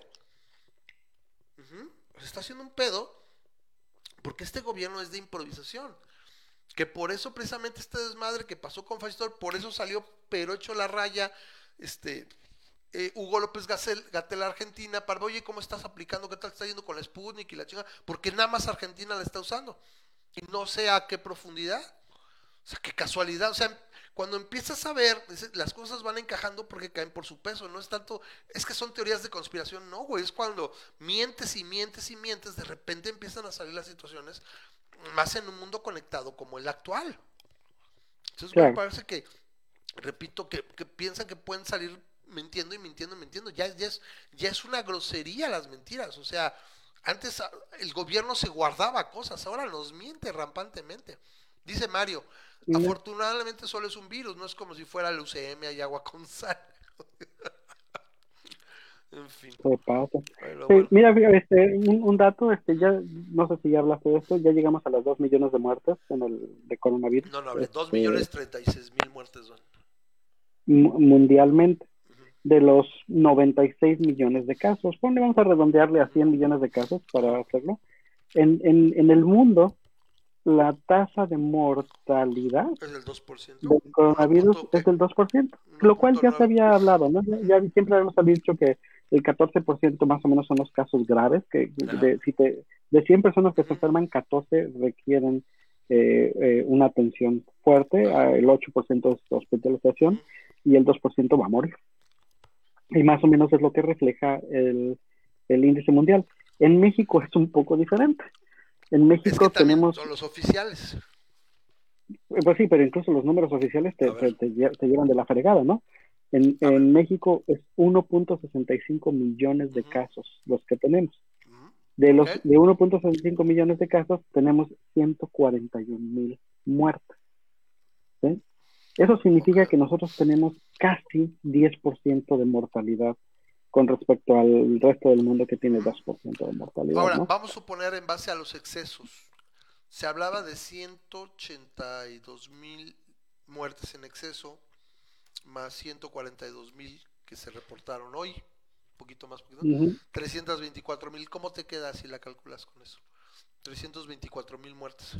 Se 2.19 2.25
está 2.25 2.41
haciendo 2.41 2.65
un 2.65 2.71
pedo 2.71 3.17
porque 4.23 4.43
este 4.43 4.61
gobierno 4.61 5.01
es 5.01 5.13
de 5.13 5.19
improvisación. 5.19 5.97
Que 6.77 6.87
por 6.87 7.11
eso 7.11 7.35
precisamente 7.35 7.81
este 7.81 7.99
desmadre 7.99 8.47
que 8.47 8.55
pasó 8.55 8.85
con 8.85 9.01
Fastor, 9.01 9.39
por 9.39 9.57
eso 9.57 9.73
salió 9.73 10.07
pero 10.29 10.55
hecho 10.55 10.75
la 10.75 10.87
raya, 10.87 11.33
este, 11.79 12.29
eh, 12.93 13.13
Hugo 13.15 13.41
López 13.41 13.67
Gatel, 13.67 14.43
Argentina, 14.43 15.05
para 15.05 15.25
oye, 15.25 15.43
¿cómo 15.43 15.61
estás 15.61 15.85
aplicando? 15.85 16.29
¿Qué 16.29 16.37
tal 16.37 16.53
está 16.53 16.67
yendo 16.67 16.85
con 16.85 16.97
la 16.97 17.03
Sputnik 17.03 17.51
y 17.53 17.57
la 17.57 17.67
chinga? 17.67 17.85
Porque 18.05 18.31
nada 18.31 18.47
más 18.47 18.69
Argentina 18.69 19.15
la 19.15 19.23
está 19.23 19.41
usando. 19.41 19.79
Y 20.35 20.43
no 20.51 20.67
sé 20.67 20.91
a 20.91 21.07
qué 21.07 21.19
profundidad. 21.19 21.83
O 22.65 22.69
sea, 22.69 22.79
qué 22.81 22.93
casualidad. 22.93 23.51
O 23.51 23.55
sea, 23.55 23.79
cuando 24.13 24.37
empiezas 24.37 24.85
a 24.87 24.93
ver, 24.93 25.23
las 25.55 25.73
cosas 25.73 26.03
van 26.03 26.19
encajando 26.19 26.69
porque 26.69 26.93
caen 26.93 27.11
por 27.11 27.25
su 27.25 27.41
peso. 27.41 27.69
No 27.69 27.81
es 27.81 27.89
tanto, 27.89 28.21
es 28.49 28.67
que 28.67 28.75
son 28.75 28.93
teorías 28.93 29.23
de 29.23 29.31
conspiración. 29.31 29.89
No, 29.89 30.05
güey, 30.05 30.25
es 30.25 30.33
cuando 30.33 30.75
mientes 30.99 31.57
y 31.57 31.65
mientes 31.65 32.11
y 32.11 32.17
mientes, 32.17 32.57
de 32.57 32.65
repente 32.65 33.09
empiezan 33.09 33.47
a 33.47 33.53
salir 33.53 33.75
las 33.75 33.87
situaciones 33.87 34.43
más 35.15 35.37
en 35.37 35.49
un 35.49 35.59
mundo 35.59 35.83
conectado 35.83 36.37
como 36.37 36.59
el 36.59 36.69
actual. 36.69 37.19
Entonces, 38.33 38.53
Claro. 38.53 38.71
me 38.71 38.71
parece 38.73 39.05
que, 39.05 39.25
repito, 39.97 40.49
que, 40.49 40.65
que 40.65 40.87
piensan 40.87 41.27
que 41.27 41.37
pueden 41.37 41.65
salir 41.65 42.01
mintiendo 42.27 42.75
y 42.75 42.79
mintiendo 42.79 43.17
y 43.17 43.19
mintiendo. 43.19 43.51
Ya, 43.51 43.69
ya, 43.77 43.87
es, 43.87 44.01
ya 44.33 44.51
es 44.51 44.65
una 44.65 44.83
grosería 44.83 45.49
las 45.49 45.69
mentiras. 45.69 46.19
O 46.19 46.25
sea, 46.25 46.57
antes 47.05 47.41
ah, 47.41 47.51
el 47.81 47.93
gobierno 47.93 48.35
se 48.35 48.49
guardaba 48.49 49.11
cosas, 49.11 49.47
ahora 49.47 49.67
nos 49.67 49.93
miente 49.93 50.33
rampantemente. 50.33 51.19
Dice 51.65 51.89
Mario, 51.89 52.25
afortunadamente 52.73 53.67
solo 53.67 53.89
es 53.89 53.97
un 53.97 54.09
virus, 54.09 54.37
no 54.37 54.47
es 54.47 54.55
como 54.55 54.75
si 54.75 54.85
fuera 54.85 55.11
leucemia 55.11 55.73
y 55.73 55.81
agua 55.81 56.03
con 56.05 56.27
sal. 56.27 56.59
en 59.13 59.29
fin. 59.29 59.51
Se 59.53 59.79
pasa. 59.79 60.19
pero 60.41 60.67
Sí, 60.67 60.75
bueno. 60.75 60.89
mira, 60.91 61.31
este, 61.37 61.77
un, 61.89 62.03
un 62.03 62.17
dato, 62.17 62.53
este, 62.53 62.77
ya, 62.79 63.01
no 63.33 63.49
sé 63.49 63.57
si 63.63 63.71
ya 63.71 63.79
hablaste 63.81 64.09
de 64.11 64.19
esto, 64.19 64.37
ya 64.37 64.53
llegamos 64.53 64.83
a 64.85 64.91
las 64.91 65.05
2 65.05 65.21
millones 65.21 65.53
de 65.53 65.59
muertes 65.59 65.97
en 66.11 66.23
el, 66.23 66.41
de 66.69 66.77
coronavirus. 66.79 67.31
No, 67.33 67.43
no, 67.43 67.51
hablé, 67.51 67.69
2 67.73 67.85
este, 67.85 67.97
millones 67.97 68.31
36 68.31 68.93
mil 68.93 69.13
muertes. 69.13 69.49
van. 69.49 69.59
mu- 70.67 70.99
mundialmente. 71.01 71.87
Ujú. 72.11 72.23
De 72.45 72.61
los 72.61 72.87
96 73.09 74.01
millones 74.01 74.47
de 74.47 74.57
casos, 74.57 74.97
ponle, 74.99 75.21
vamos 75.21 75.39
a 75.39 75.45
redondearle 75.45 76.01
a 76.01 76.09
100 76.09 76.31
millones 76.31 76.61
de 76.61 76.71
casos 76.71 77.03
para 77.13 77.39
hacerlo. 77.39 77.81
En, 78.35 78.61
en, 78.65 78.93
en 78.97 79.11
el 79.11 79.25
mundo, 79.25 79.77
la 80.45 80.77
tasa 80.87 81.27
de 81.27 81.37
mortalidad 81.39 82.69
Es 82.81 82.93
del 82.93 83.05
2%. 83.05 83.61
del 83.61 83.93
coronavirus 83.93 84.57
punto 84.57 84.79
es 84.79 84.85
del 84.85 84.99
2%, 84.99 85.51
lo 85.81 85.97
cual 85.97 86.19
ya 86.23 86.31
se 86.33 86.45
había 86.45 86.71
hablado, 86.75 87.09
¿no? 87.09 87.23
Ya, 87.23 87.39
ya 87.61 87.61
siempre 87.71 87.95
habíamos 87.95 88.15
dicho 88.25 88.55
que 88.57 88.79
el 89.11 89.23
14% 89.23 90.07
más 90.07 90.25
o 90.25 90.29
menos 90.29 90.47
son 90.47 90.57
los 90.59 90.71
casos 90.73 91.07
graves, 91.07 91.43
que 91.51 91.71
de, 91.77 92.19
si 92.25 92.33
te- 92.33 92.63
de 92.91 93.03
100 93.03 93.23
personas 93.23 93.55
que 93.55 93.63
se 93.65 93.73
enferman, 93.75 94.07
14 94.09 94.71
requieren 94.81 95.45
eh, 95.89 96.33
eh, 96.41 96.65
una 96.67 96.87
atención 96.87 97.45
fuerte, 97.63 98.11
ah, 98.13 98.33
el 98.37 98.47
8% 98.47 99.15
es 99.15 99.21
hospitalización 99.31 100.21
y 100.65 100.75
el 100.77 100.85
2% 100.85 101.39
va 101.39 101.47
a 101.47 101.49
morir. 101.49 101.75
Y 102.91 103.03
más 103.03 103.23
o 103.23 103.27
menos 103.29 103.53
es 103.53 103.61
lo 103.61 103.73
que 103.73 103.83
refleja 103.83 104.41
el, 104.51 104.99
el 105.49 105.65
índice 105.65 105.93
mundial. 105.93 106.25
En 106.59 106.81
México 106.81 107.23
es 107.23 107.35
un 107.37 107.51
poco 107.51 107.77
diferente. 107.77 108.25
En 108.91 109.03
Es 109.03 109.07
México 109.09 109.51
que 109.51 109.59
tenemos 109.59 109.95
son 109.97 110.09
los 110.09 110.23
oficiales. 110.23 110.97
eh, 112.09 112.41
Pues 112.45 112.57
sí, 112.57 112.67
pero 112.69 112.85
incluso 112.85 113.13
los 113.13 113.25
números 113.25 113.53
oficiales 113.53 113.97
te, 113.97 114.11
te 114.11 114.87
llevan 114.87 115.09
de 115.09 115.15
la 115.15 115.25
fregada, 115.27 115.65
¿no? 115.65 115.83
En, 116.33 116.57
en 116.61 116.93
México 116.93 117.45
es 117.47 117.61
1.65 117.77 119.13
millones 119.13 119.73
de 119.73 119.85
casos 119.85 120.43
los 120.45 120.65
que 120.67 120.77
tenemos. 120.77 121.21
De 121.97 122.13
los 122.13 122.29
Ok. 122.29 122.43
de 122.43 122.59
1.65 122.59 123.45
millones 123.45 123.79
de 123.79 123.89
casos 123.89 124.21
tenemos 124.33 124.69
141 124.95 125.99
mil 125.99 126.39
muertes. 126.67 127.17
¿sí? 128.21 128.43
Eso 128.99 129.17
significa 129.23 129.67
que 129.67 129.77
nosotros 129.77 130.15
tenemos 130.17 130.55
casi 130.79 131.35
10% 131.43 132.37
de 132.37 132.45
mortalidad 132.45 133.17
con 133.71 133.89
respecto 133.89 134.39
al 134.39 134.81
resto 134.81 135.11
del 135.11 135.23
mundo 135.23 135.47
que 135.47 135.57
tiene 135.57 135.81
2% 135.81 136.47
de 136.47 136.53
mortalidad. 136.53 137.03
Ahora, 137.03 137.17
¿no? 137.17 137.27
vamos 137.27 137.51
a 137.51 137.55
suponer 137.55 137.95
en 137.95 138.07
base 138.07 138.31
a 138.31 138.35
los 138.35 138.55
excesos. 138.55 139.09
Se 139.89 140.07
hablaba 140.07 140.43
de 140.43 140.57
182 140.57 142.51
mil 142.51 142.97
muertes 143.47 143.95
en 143.95 144.05
exceso, 144.05 144.59
más 145.47 145.75
142 145.75 146.75
mil 146.75 147.01
que 147.25 147.37
se 147.37 147.51
reportaron 147.51 148.15
hoy. 148.15 148.31
Un 148.31 148.99
poquito 148.99 149.29
más, 149.29 149.43
poquito. 149.43 149.63
Ujú. 149.65 149.95
324 150.13 151.11
mil. 151.11 151.29
¿Cómo 151.29 151.53
te 151.53 151.65
queda 151.65 151.93
si 151.93 152.09
la 152.09 152.19
calculas 152.19 152.65
con 152.67 152.83
eso? 152.83 152.99
324 153.63 154.59
mil 154.59 154.75
muertes. 154.75 155.17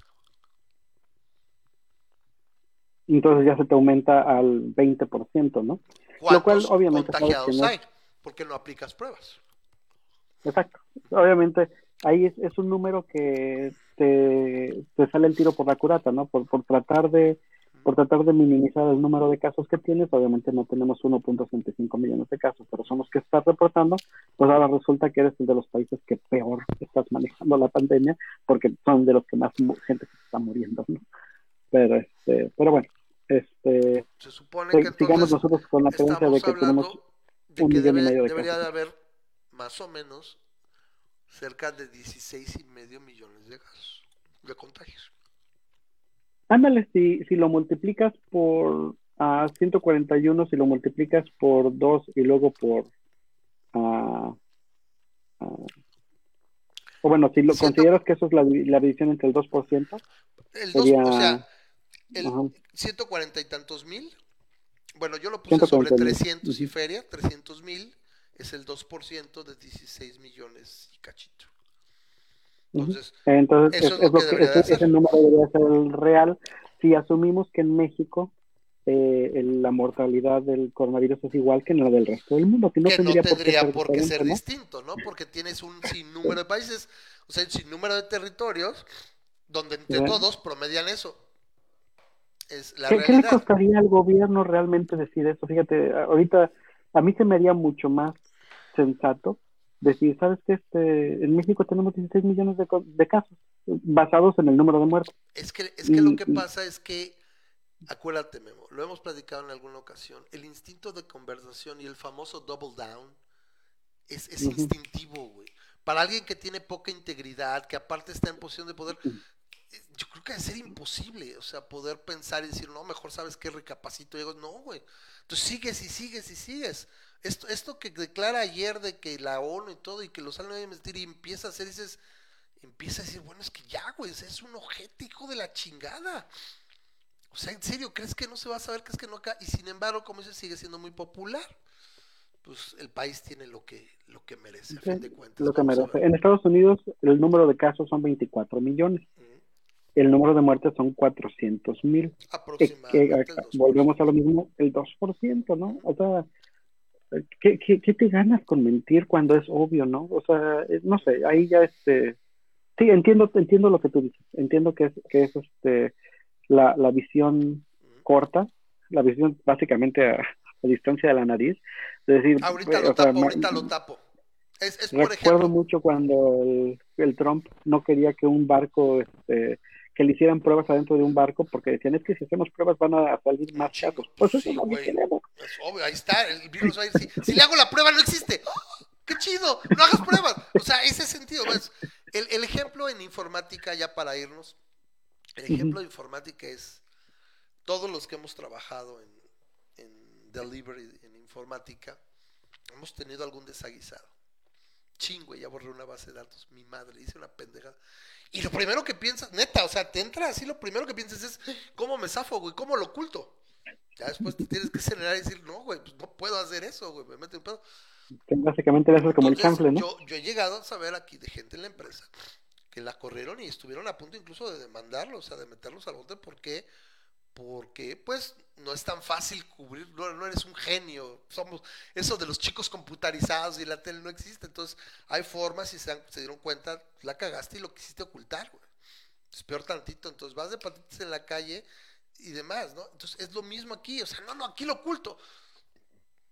Entonces 3.09 3.47
ya 3.47 3.57
se 3.57 3.65
te 3.65 3.75
aumenta 3.75 4.23
al 4.23 4.75
20%, 4.75 5.65
¿no? 5.65 5.81
¿Cuántos 6.19 6.43
cual, 6.43 6.67
obviamente, 6.69 7.13
contagiados 7.13 7.63
hay? 7.63 7.81
Porque 8.23 8.45
no 8.45 8.55
aplicas 8.55 8.95
pruebas. 8.95 9.41
Exacto. 10.45 10.81
Obviamente, 11.11 11.69
ahí 12.05 12.27
es, 12.27 12.39
es 12.39 12.57
un 12.59 12.69
número 12.69 13.07
que 13.07 13.73
te, 13.97 14.85
te 14.97 15.11
sale 15.11 15.27
el 15.29 15.37
tiro 15.37 15.53
por 15.53 15.67
la 15.67 15.77
culata, 15.77 16.11
¿no? 16.11 16.27
Por, 16.27 16.47
por 16.47 16.65
tratar 16.65 17.11
de 17.11 17.39
por 17.87 17.95
tratar 17.95 18.25
de 18.25 18.33
minimizar 18.33 18.83
el 18.89 19.01
número 19.01 19.31
de 19.31 19.39
casos 19.39 19.69
que 19.69 19.79
tienes, 19.79 20.09
obviamente 20.11 20.51
no 20.51 20.65
tenemos 20.65 20.99
1.65 21.05 21.99
millones 21.99 22.29
de 22.29 22.37
casos, 22.37 22.67
pero 22.69 22.83
son 22.85 22.99
los 22.99 23.09
que 23.11 23.21
estás 23.21 23.45
reportando, 23.45 23.95
pues 24.37 24.51
ahora 24.51 24.67
resulta 24.67 25.09
que 25.11 25.21
eres 25.21 25.35
el 25.39 25.47
de 25.47 25.55
los 25.55 25.69
países 25.69 26.01
que 26.05 26.17
peor 26.29 26.65
estás 26.81 27.07
manejando 27.13 27.57
la 27.57 27.69
pandemia, 27.69 28.17
porque 28.45 28.73
son 28.85 29.07
de 29.07 29.13
los 29.13 29.25
que 29.27 29.37
más 29.37 29.53
gente 29.87 30.05
se 30.05 30.17
está 30.25 30.41
muriendo, 30.41 30.85
¿no? 30.89 30.99
Pero 31.71 31.95
este, 31.95 32.51
pero 32.57 32.73
bueno, 32.73 32.89
este, 33.29 34.05
Se 34.19 34.33
supone 34.33 34.73
si- 34.73 34.83
que 34.83 34.91
sigamos 34.93 35.31
nosotros 35.31 35.65
con 35.69 35.85
la 35.85 35.91
creencia 35.91 36.29
de 36.29 36.41
que 36.41 36.53
tenemos 36.55 36.99
de 37.51 37.63
un 37.63 37.71
que 37.71 37.79
millón 37.79 37.99
y 37.99 38.01
debe- 38.01 38.11
medio 38.11 38.23
de 38.25 38.29
debería 38.31 38.59
de 38.59 38.67
haber 38.67 38.89
más 39.53 39.81
o 39.81 39.87
menos 39.87 40.41
cerca 41.29 41.71
de 41.71 41.87
16 41.87 42.59
y 42.59 42.65
medio 42.65 42.99
millones 43.01 43.47
de 43.49 43.61
casos 43.61 44.03
de 44.43 44.55
contagios. 44.57 45.13
Ándale, 46.49 46.89
si, 46.93 47.25
si 47.25 47.35
lo 47.37 47.49
multiplicas 47.49 48.13
por 48.31 48.95
ah, 49.19 49.49
141, 49.59 50.47
si 50.47 50.57
lo 50.57 50.67
multiplicas 50.67 51.25
por 51.39 51.77
2 51.77 52.11
y 52.15 52.23
luego 52.23 52.51
por... 52.53 52.87
ah, 53.73 54.35
ah, 55.41 55.57
o 57.03 57.09
bueno, 57.09 57.31
si 57.35 57.43
lo 57.43 57.53
Ciento- 57.55 57.77
consideras 57.77 58.05
que 58.05 58.13
eso 58.15 58.27
es 58.27 58.33
la, 58.33 58.43
la 58.45 58.81
división 58.81 59.11
entre 59.11 59.29
el 59.29 59.35
2%, 59.35 60.03
El 60.55 60.73
dos, 60.73 60.85
sería... 60.85 61.03
o 61.03 61.13
sea, 61.13 61.49
el 62.15 62.27
ajá, 62.27 62.41
140 62.75 63.41
y 63.41 63.45
tantos 63.45 63.85
mil, 63.85 64.09
bueno, 64.99 65.17
yo 65.17 65.31
lo 65.31 65.43
puse 65.43 65.67
sobre 65.67 65.89
140 65.89 66.05
mil. 66.05 66.15
300 66.15 66.61
y 66.61 66.67
feria, 66.67 67.09
300 67.09 67.63
mil 67.63 67.95
es 68.37 68.53
el 68.53 68.65
2% 68.65 69.45
de 69.45 69.55
16 69.57 70.19
millones 70.21 70.91
y 70.95 70.99
cachito. 70.99 71.47
Entonces, 72.79 73.13
Entonces, 73.27 73.83
eso 73.83 73.95
es, 73.97 74.03
es 74.03 74.13
lo 74.13 74.13
que 74.13 74.19
que, 74.21 74.37
debería 74.37 74.63
de 74.63 74.75
ese, 74.75 74.87
número 74.87 75.17
debería 75.17 75.49
ser 75.49 75.63
el 75.63 75.93
real. 75.93 76.39
Si 76.81 76.95
asumimos 76.95 77.51
que 77.53 77.63
en 77.63 77.77
México 77.77 78.31
eh, 78.89 79.33
el- 79.35 79.63
la 79.63 79.73
mortalidad 79.73 80.43
del 80.43 80.73
coronavirus 80.73 81.19
es 81.25 81.35
igual 81.35 81.65
que 81.65 81.73
en 81.73 81.81
la 81.81 81.91
del 81.91 82.07
resto 82.07 82.37
del 82.37 82.47
mundo, 82.47 82.71
que 82.71 82.81
no 82.81 82.89
que 82.89 83.03
no 83.03 83.13
tendría, 83.21 83.63
por 83.65 83.73
por 83.73 83.93
qué 83.93 84.03
ser 84.03 84.23
distinto, 84.25 84.83
¿no? 84.83 84.95
Porque 85.05 85.27
tienes 85.27 85.63
un 85.63 85.75
sinnúmero 85.83 86.37
de 86.37 86.45
países, 86.45 86.89
o 87.29 87.33
sea, 87.33 87.45
un 87.45 87.51
sinnúmero 87.51 87.97
de 87.97 88.03
territorios 88.05 88.87
donde 89.49 89.77
entre 89.77 90.01
todos 90.03 90.37
promedian 90.37 90.89
eso. 90.89 91.17
Es 92.49 92.79
la 92.79 92.89
¿Qué, 92.91 92.99
qué 92.99 93.13
le 93.15 93.23
costaría 93.25 93.79
al 93.81 93.89
gobierno 93.89 94.45
realmente 94.45 94.97
decir 94.97 95.27
eso? 95.27 95.47
Fíjate, 95.49 95.93
ahorita 95.93 96.53
a 96.93 97.01
mí 97.01 97.13
se 97.15 97.25
me 97.25 97.35
haría 97.35 97.55
mucho 97.55 97.89
más 97.91 98.15
sensato 98.77 99.39
decir, 99.81 100.17
¿sabes 100.19 100.39
qué? 100.47 100.55
Este, 100.55 101.25
en 101.25 101.37
México 101.37 101.65
tenemos 101.65 101.95
16 101.95 102.25
millones 102.25 102.57
de, 102.57 102.67
de 102.71 103.09
casos 103.09 103.37
basados 103.67 104.35
en 104.39 104.49
el 104.49 104.57
número 104.57 104.81
de 104.81 104.87
muertes. 104.87 105.15
Es 105.35 105.53
que, 105.53 105.73
es 105.77 105.89
que 105.89 106.01
lo 106.01 106.17
que 106.17 106.27
pasa 106.27 106.65
es 106.65 106.79
que, 106.79 107.17
acuérdate, 107.89 108.41
Memo, 108.41 108.67
lo 108.71 108.83
hemos 108.83 109.01
platicado 109.01 109.45
en 109.45 109.51
alguna 109.51 109.79
ocasión, 109.79 110.25
el 110.33 110.45
instinto 110.45 110.93
de 110.93 111.07
conversación 111.07 111.81
y 111.81 111.87
el 111.87 111.97
famoso 111.97 112.41
double 112.41 112.75
down 112.77 113.15
es, 114.09 114.29
es 114.29 114.43
instintivo, 114.43 115.29
güey. 115.31 115.49
Para 115.85 116.01
alguien 116.01 116.25
que 116.25 116.35
tiene 116.35 116.61
poca 116.61 116.91
integridad, 116.91 117.67
que 117.67 117.77
aparte 117.77 118.13
está 118.13 118.31
en 118.31 118.39
posición 118.39 118.67
de 118.67 118.75
poder, 118.75 118.99
eh, 119.05 119.83
yo 119.97 120.07
creo 120.09 120.25
que 120.25 120.33
debe 120.33 120.45
ser 120.45 120.57
imposible, 120.57 121.37
o 121.37 121.43
sea, 121.43 121.69
poder 121.69 122.05
pensar 122.05 122.45
y 122.45 122.49
decir, 122.49 122.69
no, 122.69 122.85
mejor 122.85 123.13
sabes 123.13 123.37
que 123.37 123.51
recapacito. 123.51 124.17
Y 124.17 124.21
digo, 124.21 124.35
no, 124.35 124.51
güey. 124.63 124.83
Entonces 125.23 125.47
sigues 125.47 125.83
y 125.83 125.89
sigues 125.89 126.31
y 126.31 126.37
sigues. 126.37 126.89
Esto, 127.27 127.49
esto 127.49 127.79
que 127.79 127.91
declara 127.91 128.41
ayer 128.41 128.81
de 128.81 128.99
que 128.99 129.19
la 129.19 129.41
ONU 129.41 129.71
y 129.71 129.77
todo 129.77 130.03
y 130.03 130.09
que 130.09 130.23
los 130.23 130.37
salen 130.37 130.53
a 130.53 130.67
mentir 130.67 130.97
y 130.97 131.03
empieza 131.03 131.49
a 131.49 131.51
hacer, 131.51 131.67
dices, 131.67 131.99
empieza 132.63 133.03
a 133.03 133.05
decir, 133.05 133.21
bueno, 133.23 133.41
es 133.41 133.51
que 133.51 133.63
ya, 133.69 133.83
güey, 133.99 134.11
es 134.11 134.43
un 134.43 134.55
objetivo 134.55 135.27
de 135.29 135.37
la 135.37 135.53
chingada. 135.53 136.27
O 137.31 137.37
sea, 137.37 137.53
en 137.53 137.63
serio, 137.63 137.93
¿crees 137.93 138.15
que 138.15 138.27
no 138.27 138.37
se 138.37 138.49
va 138.49 138.57
a 138.57 138.61
saber? 138.61 138.83
¿Crees 138.83 138.97
que 138.97 139.07
no 139.07 139.17
acá? 139.17 139.37
Y 139.41 139.45
sin 139.45 139.69
embargo, 139.69 140.03
como 140.05 140.21
dice, 140.21 140.33
sigue 140.33 140.57
siendo 140.57 140.79
muy 140.79 140.91
popular. 140.91 141.43
Pues 142.43 142.77
el 142.79 142.89
país 142.89 143.23
tiene 143.23 143.47
lo 143.47 143.65
que, 143.65 143.89
lo 144.07 144.25
que 144.25 144.37
merece, 144.37 144.79
a 144.79 144.81
fin 144.81 145.01
de 145.01 145.11
cuentas. 145.11 145.45
Lo 145.45 145.53
que 145.53 145.65
merece. 145.65 145.99
En 145.99 146.15
Estados 146.15 146.45
Unidos 146.45 146.81
el 147.03 147.21
número 147.21 147.47
de 147.47 147.57
casos 147.57 147.89
son 147.89 148.03
24 148.03 148.61
millones. 148.61 149.07
Mm, 149.17 149.23
El 149.97 150.11
número 150.13 150.33
de 150.33 150.41
muertes 150.43 150.73
son 150.77 150.93
400 150.95 151.85
mil. 151.85 152.15
Aproximadamente 152.31 153.15
el 153.15 153.27
2%. 153.27 153.59
volvemos 153.59 154.01
a 154.01 154.05
lo 154.05 154.13
mismo, 154.13 154.51
el 154.59 154.73
2%, 154.73 155.59
¿no? 155.59 155.79
O 155.83 155.95
sea, 155.95 156.25
¿qué, 157.41 157.59
qué, 157.59 157.81
qué 157.81 157.95
te 157.95 158.09
ganas 158.09 158.45
con 158.45 158.63
mentir 158.65 159.07
cuando 159.07 159.37
es 159.37 159.45
obvio, 159.49 159.87
¿no? 159.87 160.07
O 160.11 160.23
sea, 160.27 160.65
eh, 160.69 160.81
no 160.83 160.99
sé, 160.99 161.23
ahí 161.27 161.47
ya 161.49 161.63
este... 161.63 162.17
Sí, 162.79 162.91
entiendo, 162.91 163.31
entiendo 163.35 163.71
lo 163.71 163.81
que 163.81 163.89
tú 163.89 164.03
dices. 164.03 164.21
Entiendo 164.35 164.75
que 164.75 164.85
es, 164.85 164.93
que 165.09 165.23
es 165.25 165.35
este, 165.35 165.95
la, 166.49 166.77
la 166.77 166.91
visión 166.91 167.65
corta, 168.03 168.47
la 168.91 169.03
visión 169.03 169.39
básicamente 169.47 170.07
a, 170.07 170.13
a 170.63 170.67
distancia 170.67 171.09
de 171.09 171.15
la 171.15 171.25
nariz. 171.25 171.57
De 172.07 172.15
decir, 172.15 172.37
Ahorita 172.43 172.79
eh, 172.79 172.83
lo 172.83 172.95
sea, 172.95 173.11
ahorita 173.13 173.51
lo 173.51 173.67
tapo. 173.67 173.99
Es, 174.61 174.79
es 174.81 174.91
por 174.91 175.09
Recuerdo 175.11 175.39
ejemplo. 175.39 175.49
mucho 175.49 175.81
cuando 175.81 176.43
el, 176.43 176.79
el 176.97 177.17
Trump 177.17 177.47
no 177.65 177.83
quería 177.83 178.13
que 178.15 178.27
un 178.27 178.47
barco, 178.47 179.01
este, 179.01 179.59
que 179.97 180.05
le 180.05 180.13
hicieran 180.13 180.41
pruebas 180.41 180.69
adentro 180.69 180.97
de 180.97 181.03
un 181.03 181.15
barco, 181.15 181.45
porque 181.45 181.71
decían, 181.73 181.95
es 181.95 182.05
que 182.05 182.15
si 182.15 182.25
hacemos 182.25 182.51
pruebas 182.51 182.77
van 182.79 182.95
a 182.95 183.21
salir 183.25 183.55
más 183.55 183.73
Chingo. 183.73 183.93
casos. 183.95 184.13
Pues 184.17 184.35
eso 184.35 184.43
Sí, 184.51 184.55
no 184.55 184.63
lo 184.63 184.67
güey. 184.69 184.85
queremos. 184.85 185.23
Es 185.37 185.51
obvio, 185.65 185.85
ahí 185.85 185.93
está, 185.95 186.29
el 186.29 186.49
virus 186.51 186.79
va 186.79 186.83
a 186.83 186.87
ir. 186.87 186.93
Si, 186.93 187.09
si 187.23 187.35
le 187.35 187.43
hago 187.43 187.57
la 187.57 187.71
prueba, 187.71 187.91
no 187.93 188.01
existe. 188.01 188.43
¡Oh! 188.47 188.85
¡Qué 189.07 189.15
chido! 189.19 189.61
No 189.77 189.83
hagas 189.85 190.01
pruebas. 190.03 190.35
O 190.55 190.61
sea, 190.61 190.83
ese 190.85 191.07
sentido. 191.07 191.45
El, 192.13 192.27
el 192.31 192.45
ejemplo 192.45 192.89
en 192.89 193.01
informática, 193.01 193.73
ya 193.75 193.95
para 193.95 194.17
irnos, 194.17 194.57
el 195.35 195.45
ejemplo 195.45 195.81
de 195.81 195.87
informática 195.87 196.47
es 196.47 196.83
todos 197.65 197.91
los 197.91 198.07
que 198.07 198.17
hemos 198.17 198.35
trabajado 198.35 199.01
en, 199.01 199.09
en 199.77 200.33
delivery, 200.33 200.99
en 201.03 201.17
informática, 201.17 201.99
hemos 202.75 202.95
tenido 202.95 203.25
algún 203.25 203.45
desaguisado. 203.47 204.07
Chingo, 204.99 205.35
ya 205.35 205.49
borré 205.49 205.69
una 205.69 205.85
base 205.85 206.13
de 206.13 206.19
datos. 206.19 206.47
Mi 206.51 206.65
madre 206.65 207.01
hice 207.01 207.19
una 207.19 207.29
pendejada. 207.29 207.77
Y 208.33 208.43
lo 208.43 208.51
primero 208.51 208.85
que 208.85 208.95
piensas, 208.95 209.33
neta, 209.33 209.65
o 209.65 209.69
sea, 209.69 209.91
te 209.91 210.01
entra 210.01 210.29
así, 210.29 210.45
lo 210.45 210.59
primero 210.59 210.87
que 210.87 210.95
piensas 210.95 211.23
es, 211.23 211.41
¿cómo 211.75 211.97
me 211.97 212.09
zafo, 212.09 212.41
güey? 212.41 212.55
¿Cómo 212.55 212.77
lo 212.77 212.87
oculto? 212.87 213.37
Ya 213.97 214.07
después 214.07 214.37
te 214.37 214.45
tienes 214.45 214.71
que 214.71 214.79
acelerar 214.79 215.17
y 215.17 215.21
decir, 215.21 215.43
no, 215.45 215.63
güey, 215.63 215.81
pues 215.81 215.95
no 215.95 216.11
puedo 216.11 216.39
hacer 216.39 216.65
eso, 216.65 216.93
güey, 216.93 217.07
me 217.07 217.17
mete 217.17 217.37
un 217.37 217.43
pedo. 217.43 217.63
Básicamente 218.29 218.95
eso 218.95 219.09
es 219.09 219.15
como 219.15 219.29
el 219.29 219.37
chanfle, 219.37 219.73
¿no? 219.73 219.81
yo, 219.81 219.99
yo 220.07 220.17
he 220.17 220.23
llegado 220.23 220.59
a 220.59 220.65
saber 220.65 220.95
aquí 220.95 221.19
de 221.19 221.29
gente 221.29 221.57
en 221.57 221.63
la 221.63 221.69
empresa 221.69 222.09
que 222.71 222.81
la 222.81 222.99
corrieron 222.99 223.41
y 223.41 223.47
estuvieron 223.47 223.89
a 223.89 223.97
punto 223.97 224.17
incluso 224.17 224.51
de 224.51 224.59
demandarlos, 224.59 225.25
o 225.25 225.29
sea, 225.29 225.37
de 225.39 225.47
meterlos 225.47 225.89
al 225.89 225.95
bote 225.95 226.15
porque 226.17 226.67
porque 227.33 227.97
pues 227.97 228.37
no 228.57 228.73
es 228.73 228.85
tan 228.85 229.03
fácil 229.03 229.45
cubrir, 229.47 229.89
no, 229.91 230.27
eres 230.27 230.45
un 230.45 230.55
genio, 230.55 231.23
somos 231.29 231.63
eso 231.95 232.17
de 232.17 232.27
los 232.27 232.39
chicos 232.39 232.71
computarizados 232.71 233.59
y 233.59 233.65
la 233.65 233.83
tele 233.83 234.01
no 234.01 234.09
existe, 234.09 234.47
entonces 234.47 234.77
hay 235.09 235.23
formas 235.23 235.73
y 235.75 235.79
se, 235.79 236.03
dieron 236.17 236.39
cuenta, 236.39 236.83
la 237.03 237.17
cagaste 237.17 237.59
y 237.59 237.61
lo 237.61 237.75
quisiste 237.75 238.03
ocultar, 238.03 238.51
güey. 238.51 238.65
Es 239.33 239.43
peor 239.43 239.65
tantito, 239.65 240.09
entonces 240.09 240.35
vas 240.35 240.51
de 240.51 240.57
patitas 240.57 241.01
en 241.01 241.11
la 241.11 241.27
calle 241.27 241.65
y 242.19 242.31
demás, 242.31 242.73
¿no? 242.75 242.89
Entonces 242.93 243.21
es 243.21 243.35
lo 243.35 243.43
mismo 243.43 243.75
aquí, 243.75 244.01
o 244.01 244.07
sea, 244.07 244.21
no, 244.21 244.35
no, 244.35 244.47
aquí 244.47 244.65
lo 244.65 244.75
oculto. 244.75 245.19